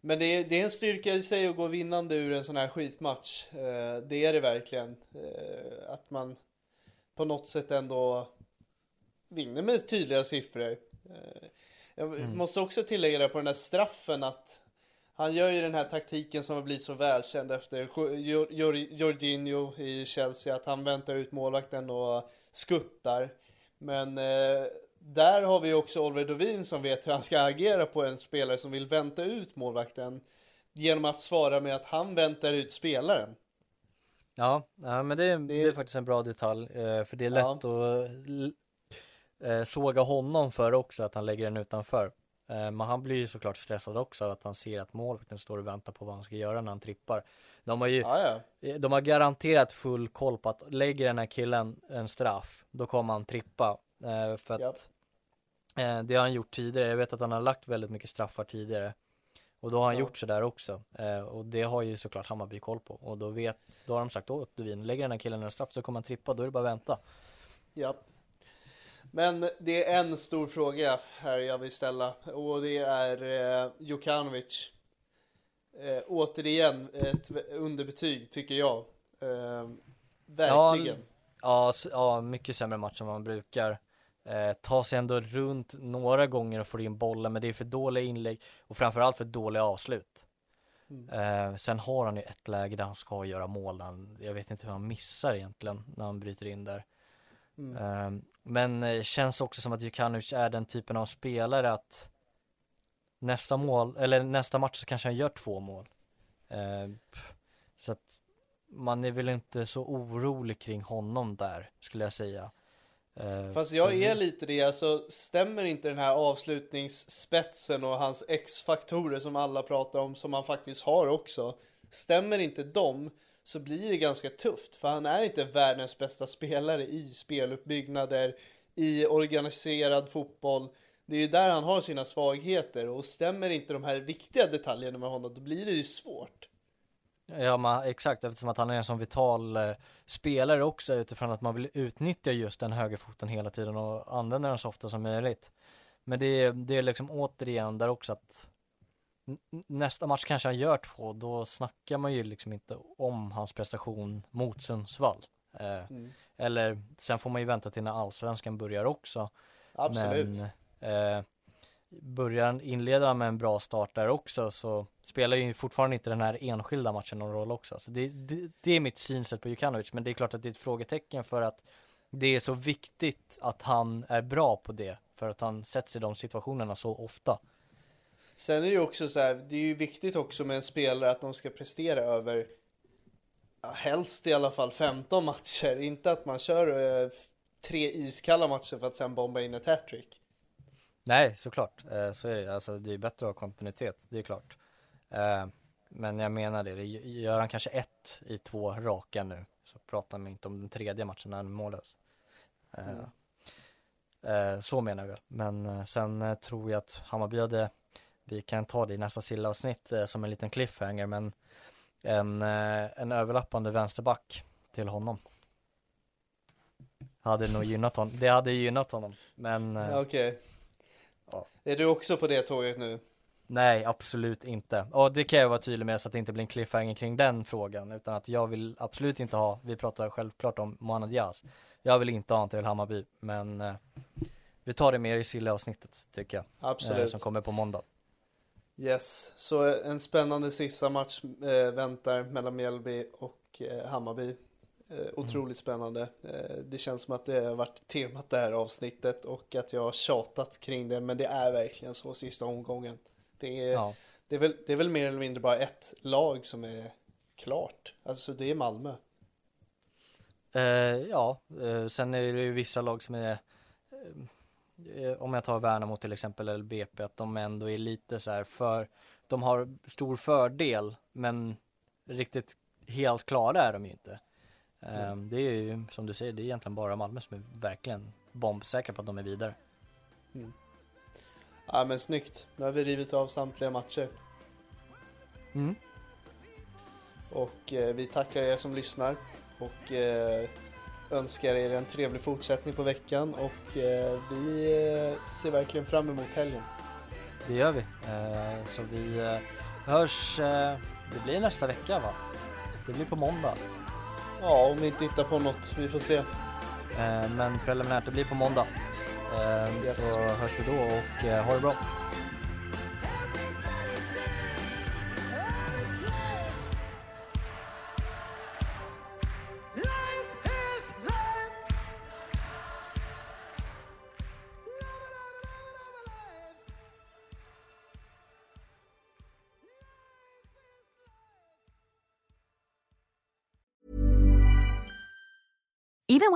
Men 0.01 0.19
det 0.19 0.25
är, 0.25 0.45
det 0.45 0.61
är 0.61 0.65
en 0.65 0.71
styrka 0.71 1.15
i 1.15 1.23
sig 1.23 1.47
att 1.47 1.57
gå 1.57 1.67
vinnande 1.67 2.15
ur 2.15 2.33
en 2.33 2.45
sån 2.45 2.57
här 2.57 2.69
skitmatch. 2.69 3.47
Eh, 3.53 3.97
det 3.97 4.25
är 4.25 4.33
det 4.33 4.41
verkligen. 4.41 4.97
Eh, 5.15 5.93
att 5.93 6.11
man 6.11 6.37
på 7.15 7.25
något 7.25 7.47
sätt 7.47 7.71
ändå 7.71 8.29
vinner 9.29 9.63
med 9.63 9.89
tydliga 9.89 10.25
siffror. 10.25 10.71
Eh, 11.11 11.49
jag 11.95 12.17
mm. 12.17 12.39
måste 12.39 12.61
också 12.61 12.83
tillägga 12.83 13.19
det 13.19 13.29
på 13.29 13.39
den 13.39 13.47
här 13.47 13.55
straffen 13.55 14.23
att 14.23 14.61
han 15.15 15.35
gör 15.35 15.51
ju 15.51 15.61
den 15.61 15.75
här 15.75 15.85
taktiken 15.85 16.43
som 16.43 16.57
har 16.57 16.63
blivit 16.63 16.83
så 16.83 16.95
välkänd 16.95 17.53
efter 17.53 17.89
Jorginho 18.99 19.73
i 19.79 20.07
Chelsea, 20.07 20.55
att 20.55 20.67
han 20.67 20.85
väntar 20.85 21.15
ut 21.15 21.33
målvakten 21.33 21.91
och 21.91 22.31
skuttar. 22.53 23.35
Men 23.79 24.19
där 24.99 25.43
har 25.43 25.61
vi 25.61 25.73
också 25.73 26.01
Oliver 26.01 26.25
Dovin 26.25 26.65
som 26.65 26.83
vet 26.83 27.07
hur 27.07 27.13
han 27.13 27.23
ska 27.23 27.41
agera 27.41 27.87
på 27.87 28.05
en 28.05 28.19
spelare 28.19 28.59
som 28.59 28.71
vill 28.71 28.87
vänta 28.87 29.25
ut 29.25 29.57
målvakten 29.57 30.21
genom 30.73 31.05
att 31.05 31.21
svara 31.21 31.61
med 31.61 31.75
att 31.75 31.85
han 31.85 32.15
väntar 32.15 32.53
ut 32.53 32.73
spelaren. 32.73 33.37
Ja, 34.35 34.69
ja 34.83 35.03
men 35.03 35.19
det 35.19 35.25
är, 35.25 35.39
det, 35.39 35.63
är 35.63 35.73
faktiskt 35.73 35.97
en 35.97 36.05
bra 36.05 36.23
detalj, 36.23 36.65
eh, 36.65 37.05
för 37.05 37.17
det 37.17 37.27
är 37.27 37.31
lätt 37.31 37.45
ja. 37.45 37.53
att 37.53 37.65
eh, 39.45 39.65
såga 39.65 40.03
honom 40.03 40.53
för 40.53 40.75
också 40.75 41.05
att 41.05 41.15
han 41.15 41.27
lägger 41.27 41.45
den 41.45 41.57
utanför. 41.57 42.13
Eh, 42.49 42.71
men 42.71 42.81
han 42.81 43.03
blir 43.03 43.17
ju 43.17 43.27
såklart 43.27 43.57
stressad 43.57 43.97
också 43.97 44.25
att 44.25 44.45
han 44.45 44.55
ser 44.55 44.81
att 44.81 44.93
målvakten 44.93 45.39
står 45.39 45.59
och 45.59 45.67
väntar 45.67 45.93
på 45.93 46.05
vad 46.05 46.15
han 46.15 46.23
ska 46.23 46.37
göra 46.37 46.61
när 46.61 46.73
han 46.73 46.81
trippar. 46.81 47.25
De 47.65 47.81
har 47.81 47.89
ju, 47.89 48.01
ja. 48.01 48.41
de 48.79 48.93
har 48.93 49.01
garanterat 49.01 49.73
full 49.73 50.09
koll 50.09 50.39
på 50.39 50.49
att 50.49 50.63
lägger 50.69 51.07
den 51.07 51.19
här 51.19 51.27
killen 51.27 51.81
en 51.89 52.09
straff, 52.09 52.65
då 52.71 52.87
kommer 52.87 53.13
han 53.13 53.25
trippa. 53.25 53.79
För 54.39 54.69
att 54.69 54.89
Eh, 55.79 56.03
det 56.03 56.15
har 56.15 56.23
han 56.23 56.33
gjort 56.33 56.55
tidigare. 56.55 56.89
Jag 56.89 56.97
vet 56.97 57.13
att 57.13 57.21
han 57.21 57.33
har 57.33 57.41
lagt 57.41 57.69
väldigt 57.69 57.91
mycket 57.91 58.11
straffar 58.11 58.45
tidigare. 58.45 58.95
Och 59.61 59.71
då 59.71 59.79
har 59.79 59.85
han 59.85 59.95
ja. 59.95 60.01
gjort 60.01 60.19
sådär 60.19 60.43
också. 60.43 60.83
Eh, 60.99 61.21
och 61.21 61.45
det 61.45 61.63
har 61.63 61.83
ju 61.83 61.97
såklart 61.97 62.27
Hammarby 62.27 62.61
koll 62.61 62.81
på. 62.81 62.95
Och 62.95 63.19
då 63.19 63.29
vet, 63.29 63.59
då 63.87 63.93
har 63.93 64.01
de 64.01 64.11
sagt 64.11 64.31
åt 64.31 64.57
Duvin, 64.57 64.87
lägger 64.87 65.05
den 65.05 65.11
här 65.11 65.19
killen 65.19 65.43
en 65.43 65.51
straff 65.51 65.73
så 65.73 65.83
kommer 65.83 65.97
han 65.97 66.05
trippa, 66.05 66.35
då 66.35 66.43
är 66.43 66.47
det 66.47 66.51
bara 66.51 66.65
att 66.65 66.73
vänta. 66.73 66.99
Ja. 67.75 67.95
Men 69.11 69.49
det 69.59 69.85
är 69.85 70.01
en 70.01 70.17
stor 70.17 70.47
fråga 70.47 71.01
här 71.19 71.39
jag 71.39 71.59
vill 71.59 71.71
ställa 71.71 72.13
och 72.13 72.63
det 72.63 72.79
är 72.79 73.23
eh, 73.65 73.71
Jokanovic. 73.79 74.73
Eh, 75.81 76.03
återigen 76.07 76.89
ett 76.95 77.31
underbetyg 77.51 78.31
tycker 78.31 78.55
jag. 78.55 78.77
Eh, 79.21 79.69
verkligen. 80.27 80.97
Ja, 81.43 81.73
ja, 81.85 81.91
ja, 81.91 82.21
mycket 82.21 82.57
sämre 82.57 82.79
match 82.79 83.01
än 83.01 83.07
vad 83.07 83.15
man 83.15 83.25
brukar. 83.25 83.79
Eh, 84.29 84.53
tar 84.53 84.83
sig 84.83 84.99
ändå 84.99 85.21
runt 85.21 85.75
några 85.79 86.27
gånger 86.27 86.61
och 86.61 86.67
får 86.67 86.81
in 86.81 86.99
bollen 86.99 87.33
men 87.33 87.43
det 87.43 87.49
är 87.49 87.53
för 87.53 87.65
dåliga 87.65 88.05
inlägg 88.05 88.43
och 88.67 88.77
framförallt 88.77 89.17
för 89.17 89.25
dåliga 89.25 89.65
avslut. 89.65 90.27
Mm. 90.91 91.09
Eh, 91.09 91.57
sen 91.57 91.79
har 91.79 92.05
han 92.05 92.17
ju 92.17 92.23
ett 92.23 92.49
läge 92.49 92.77
där 92.77 92.85
han 92.85 92.95
ska 92.95 93.25
göra 93.25 93.47
mål, 93.47 93.81
han, 93.81 94.17
jag 94.21 94.35
vet 94.35 94.51
inte 94.51 94.67
hur 94.67 94.73
han 94.73 94.87
missar 94.87 95.35
egentligen 95.35 95.85
när 95.97 96.05
han 96.05 96.21
bryter 96.21 96.47
in 96.47 96.65
där. 96.65 96.85
Mm. 97.59 97.77
Eh, 97.77 98.23
men 98.43 99.05
känns 99.05 99.41
också 99.41 99.61
som 99.61 99.73
att 99.73 99.81
Jukanovic 99.81 100.33
är 100.33 100.51
den 100.51 100.65
typen 100.65 100.97
av 100.97 101.07
spelare 101.07 101.73
att 101.73 102.11
nästa 103.19 103.57
mål, 103.57 103.97
eller 103.97 104.23
nästa 104.23 104.59
match 104.59 104.77
så 104.77 104.87
kanske 104.87 105.09
han 105.09 105.17
gör 105.17 105.29
två 105.29 105.61
mål. 105.61 105.89
Eh, 106.49 106.89
så 107.77 107.93
att 107.93 108.03
man 108.71 109.05
är 109.05 109.11
väl 109.11 109.29
inte 109.29 109.67
så 109.67 109.85
orolig 109.85 110.59
kring 110.59 110.83
honom 110.83 111.37
där 111.37 111.71
skulle 111.81 112.05
jag 112.05 112.13
säga. 112.13 112.51
Eh, 113.21 113.53
Fast 113.53 113.73
jag 113.73 114.03
är 114.03 114.15
lite 114.15 114.47
det, 114.47 114.63
alltså 114.63 115.05
stämmer 115.09 115.65
inte 115.65 115.89
den 115.89 115.99
här 115.99 116.15
avslutningsspetsen 116.15 117.85
och 117.85 117.99
hans 117.99 118.25
X-faktorer 118.29 119.19
som 119.19 119.37
alla 119.37 119.63
pratar 119.63 119.99
om, 119.99 120.15
som 120.15 120.33
han 120.33 120.45
faktiskt 120.45 120.83
har 120.83 121.07
också. 121.07 121.59
Stämmer 121.91 122.39
inte 122.39 122.63
dem 122.63 123.11
så 123.45 123.61
blir 123.61 123.91
det 123.91 123.97
ganska 123.97 124.31
tufft, 124.31 124.77
för 124.77 124.89
han 124.89 125.07
är 125.07 125.23
inte 125.23 125.45
världens 125.45 125.99
bästa 125.99 126.27
spelare 126.27 126.85
i 126.85 127.11
speluppbyggnader, 127.15 128.37
i 128.75 129.07
organiserad 129.07 130.09
fotboll. 130.09 130.69
Det 131.07 131.17
är 131.17 131.21
ju 131.21 131.29
där 131.29 131.51
han 131.51 131.65
har 131.65 131.81
sina 131.81 132.05
svagheter 132.05 132.89
och 132.89 133.05
stämmer 133.05 133.51
inte 133.51 133.73
de 133.73 133.85
här 133.85 134.01
viktiga 134.01 134.47
detaljerna 134.47 134.99
med 134.99 135.09
honom, 135.09 135.35
då 135.35 135.41
blir 135.41 135.67
det 135.67 135.73
ju 135.73 135.85
svårt. 135.85 136.48
Ja 137.37 137.57
men 137.57 137.83
exakt 137.83 138.25
eftersom 138.25 138.49
att 138.49 138.57
han 138.57 138.71
är 138.71 138.75
en 138.75 138.85
sån 138.85 138.99
vital 138.99 139.57
eh, 139.57 139.71
spelare 140.07 140.65
också 140.65 140.95
utifrån 140.95 141.31
att 141.31 141.41
man 141.41 141.55
vill 141.55 141.71
utnyttja 141.75 142.33
just 142.33 142.61
den 142.61 142.73
högerfoten 142.73 143.29
hela 143.29 143.51
tiden 143.51 143.77
och 143.77 144.19
använda 144.19 144.49
den 144.49 144.59
så 144.59 144.69
ofta 144.69 144.89
som 144.89 145.03
möjligt. 145.03 145.51
Men 146.05 146.19
det, 146.19 146.51
det 146.51 146.77
är 146.77 146.83
liksom 146.83 147.11
återigen 147.11 147.79
där 147.79 147.89
också 147.89 148.13
att 148.13 148.49
nästa 149.67 150.07
match 150.07 150.25
kanske 150.25 150.49
han 150.49 150.59
gör 150.59 150.77
två, 150.77 151.13
då 151.13 151.45
snackar 151.45 151.99
man 151.99 152.13
ju 152.13 152.23
liksom 152.23 152.53
inte 152.53 152.77
om 152.99 153.33
hans 153.33 153.53
prestation 153.53 154.27
mot 154.31 154.63
Sundsvall. 154.63 155.27
Eh, 155.53 155.91
mm. 155.91 156.13
Eller 156.37 156.83
sen 156.99 157.19
får 157.19 157.31
man 157.31 157.43
ju 157.43 157.47
vänta 157.47 157.71
till 157.71 157.83
när 157.83 158.01
allsvenskan 158.03 158.59
börjar 158.59 158.85
också. 158.85 159.31
Absolut. 159.73 160.37
Men, 160.81 161.19
eh, 161.19 161.25
börjar 161.91 162.47
han 162.47 162.61
inleda 162.61 163.15
med 163.15 163.29
en 163.29 163.39
bra 163.39 163.61
start 163.61 163.95
där 163.95 164.09
också 164.09 164.51
så 164.51 164.87
spelar 165.03 165.37
ju 165.37 165.55
fortfarande 165.55 165.95
inte 165.95 166.11
den 166.11 166.21
här 166.21 166.39
enskilda 166.41 166.93
matchen 166.93 167.19
någon 167.19 167.33
roll 167.33 167.53
också. 167.53 167.79
Så 167.79 167.91
det, 167.91 168.09
det, 168.09 168.51
det 168.61 168.73
är 168.73 168.81
mitt 168.81 168.99
synsätt 168.99 169.41
på 169.41 169.49
Jukanovic, 169.49 169.93
men 169.93 170.05
det 170.05 170.11
är 170.11 170.15
klart 170.15 170.35
att 170.35 170.43
det 170.43 170.49
är 170.49 170.51
ett 170.51 170.59
frågetecken 170.59 171.25
för 171.25 171.43
att 171.43 171.61
det 172.11 172.27
är 172.27 172.41
så 172.41 172.55
viktigt 172.55 173.39
att 173.41 173.63
han 173.63 174.05
är 174.09 174.23
bra 174.23 174.57
på 174.57 174.73
det, 174.73 174.99
för 175.15 175.29
att 175.29 175.41
han 175.41 175.65
sätts 175.65 175.97
i 175.97 175.99
de 175.99 176.15
situationerna 176.15 176.75
så 176.75 176.97
ofta. 176.97 177.39
Sen 178.37 178.57
är 178.57 178.61
det 178.61 178.69
ju 178.69 178.81
också 178.81 179.09
så 179.09 179.21
här, 179.21 179.35
det 179.35 179.57
är 179.57 179.61
ju 179.61 179.75
viktigt 179.75 180.17
också 180.17 180.45
med 180.45 180.57
en 180.57 180.63
spelare 180.63 181.11
att 181.11 181.21
de 181.21 181.35
ska 181.35 181.51
prestera 181.51 182.01
över 182.01 182.47
ja, 183.63 183.71
helst 183.71 184.27
i 184.27 184.33
alla 184.33 184.51
fall 184.51 184.73
15 184.73 185.25
matcher, 185.25 185.77
inte 185.77 186.13
att 186.13 186.25
man 186.25 186.39
kör 186.39 187.03
eh, 187.03 187.09
tre 187.61 187.91
iskalla 187.91 188.49
matcher 188.49 188.79
för 188.79 188.87
att 188.87 188.97
sen 188.97 189.15
bomba 189.15 189.41
in 189.41 189.55
ett 189.55 189.67
hattrick. 189.67 190.21
Nej, 191.09 191.35
såklart. 191.37 191.85
Eh, 191.91 192.13
så 192.13 192.29
är 192.29 192.35
det. 192.35 192.55
Alltså 192.55 192.79
det 192.79 192.93
är 192.93 192.99
bättre 192.99 193.27
att 193.27 193.35
ha 193.35 193.41
kontinuitet, 193.41 194.07
det 194.09 194.19
är 194.19 194.23
klart. 194.23 194.57
Eh, 195.11 195.47
men 195.89 196.19
jag 196.19 196.33
menar 196.33 196.65
det, 196.65 196.85
gör 196.85 197.39
han 197.39 197.49
kanske 197.49 197.71
ett 197.71 198.23
i 198.27 198.39
två 198.39 198.73
raka 198.73 199.25
nu 199.25 199.47
så 199.65 199.79
pratar 199.79 200.19
man 200.19 200.29
inte 200.29 200.49
om 200.49 200.61
den 200.61 200.69
tredje 200.69 201.05
matchen 201.05 201.31
när 201.31 201.37
han 201.37 201.47
är 201.47 201.51
mållös. 201.51 201.97
Eh, 202.73 202.89
mm. 204.23 204.63
Så 204.63 204.81
menar 204.81 205.03
jag 205.03 205.09
väl. 205.09 205.21
Men 205.29 205.87
sen 205.87 206.37
tror 206.41 206.71
jag 206.71 206.79
att 206.79 207.03
Hammarby 207.05 207.41
hade, 207.41 207.71
vi 208.25 208.43
kan 208.43 208.65
ta 208.65 208.87
det 208.87 208.95
i 208.95 208.99
nästa 208.99 209.21
sillavsnitt 209.21 209.93
som 210.07 210.25
en 210.25 210.31
liten 210.31 210.51
cliffhanger, 210.51 211.07
men 211.07 211.33
en, 212.03 212.43
en 212.43 213.13
överlappande 213.13 213.71
vänsterback 213.71 214.45
till 214.75 214.89
honom. 214.89 215.19
Hade 217.21 217.53
nog 217.53 217.65
gynnat 217.65 217.97
honom, 217.97 218.15
det 218.17 218.29
hade 218.29 218.53
gynnat 218.53 218.93
honom, 218.93 219.15
men 219.35 219.77
Okej. 219.77 220.29
Okay. 220.29 220.49
Ja. 221.31 221.47
Är 221.65 221.77
du 221.77 221.85
också 221.85 222.17
på 222.17 222.27
det 222.27 222.43
tåget 222.43 222.79
nu? 222.79 222.99
Nej, 223.47 223.85
absolut 223.85 224.45
inte. 224.45 224.87
Och 224.93 225.13
det 225.13 225.25
kan 225.25 225.39
jag 225.39 225.49
vara 225.49 225.59
tydlig 225.59 225.87
med 225.87 226.01
så 226.01 226.09
att 226.09 226.13
det 226.13 226.19
inte 226.19 226.33
blir 226.33 226.43
en 226.43 226.47
cliffhanger 226.47 226.95
kring 226.95 227.17
den 227.17 227.45
frågan. 227.45 227.93
Utan 227.93 228.15
att 228.15 228.29
jag 228.29 228.47
vill 228.47 228.77
absolut 228.79 229.21
inte 229.21 229.37
ha, 229.37 229.61
vi 229.65 229.77
pratar 229.77 230.11
självklart 230.11 230.59
om 230.59 230.77
Mohamed 230.81 231.09
Diaz. 231.09 231.45
Jag 231.83 231.99
vill 231.99 232.09
inte 232.09 232.35
ha 232.35 232.43
en 232.43 232.49
till 232.49 232.65
Hammarby, 232.65 233.05
men 233.21 233.61
eh, 233.61 233.75
vi 234.65 234.75
tar 234.75 234.93
det 234.93 234.99
mer 234.99 235.17
i 235.17 235.25
Sille-avsnittet 235.25 236.07
tycker 236.15 236.37
jag. 236.37 236.45
Absolut. 236.61 237.01
Eh, 237.01 237.07
som 237.07 237.21
kommer 237.21 237.41
på 237.41 237.53
måndag. 237.53 237.83
Yes, 238.77 239.33
så 239.37 239.75
en 239.85 240.01
spännande 240.01 240.51
sista 240.51 240.91
match 240.91 241.21
eh, 241.25 241.73
väntar 241.75 242.23
mellan 242.23 242.57
Mjällby 242.57 243.07
och 243.19 243.41
eh, 243.61 243.87
Hammarby. 243.89 244.37
Eh, 244.91 245.07
otroligt 245.17 245.35
mm. 245.37 245.55
spännande. 245.55 246.09
Eh, 246.23 246.57
det 246.65 246.79
känns 246.79 247.03
som 247.03 247.15
att 247.15 247.25
det 247.25 247.45
har 247.45 247.55
varit 247.55 247.87
temat 247.87 248.31
det 248.31 248.37
här 248.37 248.53
avsnittet 248.53 249.25
och 249.25 249.55
att 249.55 249.73
jag 249.73 249.81
har 249.81 249.93
tjatat 249.93 250.61
kring 250.61 250.89
det. 250.89 251.01
Men 251.01 251.17
det 251.17 251.25
är 251.25 251.53
verkligen 251.53 251.95
så 251.95 252.15
sista 252.15 252.45
omgången. 252.45 252.99
Det 253.39 253.65
är, 253.65 253.73
ja. 253.73 253.95
det 254.29 254.35
är, 254.35 254.39
väl, 254.39 254.57
det 254.67 254.73
är 254.73 254.77
väl 254.77 254.89
mer 254.89 255.07
eller 255.07 255.19
mindre 255.19 255.41
bara 255.41 255.57
ett 255.57 255.95
lag 256.01 256.45
som 256.45 256.65
är 256.65 256.93
klart. 257.37 257.95
Alltså 258.03 258.33
det 258.33 258.51
är 258.51 258.55
Malmö. 258.55 258.95
Eh, 260.53 260.63
ja, 261.11 261.41
eh, 261.61 261.87
sen 261.87 262.15
är 262.15 262.33
det 262.33 262.41
ju 262.41 262.53
vissa 262.53 262.81
lag 262.81 263.03
som 263.03 263.15
är 263.15 263.39
om 265.19 265.35
jag 265.35 265.45
tar 265.45 265.61
Värnamo 265.61 265.97
till 265.97 266.13
exempel 266.13 266.49
eller 266.49 266.65
BP 266.65 267.03
att 267.03 267.17
de 267.17 267.37
ändå 267.37 267.71
är 267.71 267.79
lite 267.79 268.21
så 268.21 268.31
här 268.31 268.45
för 268.45 268.89
de 269.27 269.43
har 269.43 269.69
stor 269.87 270.17
fördel 270.17 270.97
men 271.13 271.57
riktigt 272.05 272.57
helt 272.87 273.25
klara 273.25 273.63
är 273.63 273.73
de 273.73 273.85
ju 273.85 273.91
inte. 273.91 274.21
Mm. 274.81 275.29
Det 275.29 275.37
är 275.37 275.53
ju 275.53 275.85
som 275.91 276.07
du 276.07 276.15
säger, 276.15 276.33
det 276.33 276.43
är 276.43 276.45
egentligen 276.45 276.75
bara 276.75 276.97
Malmö 276.97 277.21
som 277.21 277.37
är 277.37 277.61
verkligen 277.61 278.13
bombsäkra 278.33 278.95
på 278.95 279.01
att 279.01 279.07
de 279.07 279.19
är 279.19 279.23
vidare. 279.23 279.55
Mm. 280.35 280.53
Ja 281.67 281.85
men 281.85 281.99
snyggt. 281.99 282.47
Nu 282.57 282.65
har 282.65 282.73
vi 282.73 282.85
rivit 282.85 283.15
av 283.15 283.27
samtliga 283.27 283.71
matcher. 283.71 284.09
Mm. 285.53 285.75
Och 287.33 287.73
eh, 287.73 287.95
vi 287.95 288.07
tackar 288.07 288.43
er 288.43 288.57
som 288.57 288.75
lyssnar. 288.75 289.17
Och 289.59 289.93
eh, 289.93 290.49
önskar 291.11 291.55
er 291.55 291.71
en 291.71 291.85
trevlig 291.85 292.21
fortsättning 292.21 292.75
på 292.75 292.83
veckan. 292.83 293.35
Och 293.35 293.77
eh, 293.77 294.21
vi 294.31 294.73
eh, 295.13 295.25
ser 295.25 295.51
verkligen 295.51 295.87
fram 295.87 296.09
emot 296.09 296.27
helgen. 296.35 296.63
Det 297.47 297.55
gör 297.55 297.73
vi. 297.73 297.81
Eh, 297.81 298.67
så 298.67 298.83
vi 298.83 299.19
eh, 299.19 299.39
hörs, 299.85 300.39
eh, 300.39 300.79
det 301.13 301.25
blir 301.25 301.41
nästa 301.41 301.67
vecka 301.67 301.99
va? 301.99 302.11
Det 302.87 302.93
blir 302.93 303.05
på 303.05 303.17
måndag. 303.17 303.55
Ja, 304.41 304.67
om 304.71 304.77
vi 304.77 304.87
inte 304.87 305.05
hittar 305.05 305.25
på 305.25 305.39
något. 305.39 305.75
Vi 305.79 305.89
får 305.89 305.99
se. 305.99 306.17
Eh, 306.17 307.29
men 307.37 307.59
preliminärt, 307.65 308.05
det 308.05 308.11
blir 308.11 308.25
på 308.25 308.35
måndag. 308.35 308.67
Eh, 309.35 309.85
Yes. 309.85 310.11
Så 310.13 310.19
hörs 310.21 310.51
vi 310.59 310.73
då 310.73 310.83
och 310.83 311.29
eh, 311.29 311.45
ha 311.45 311.55
det 311.55 311.61
bra. 311.61 311.75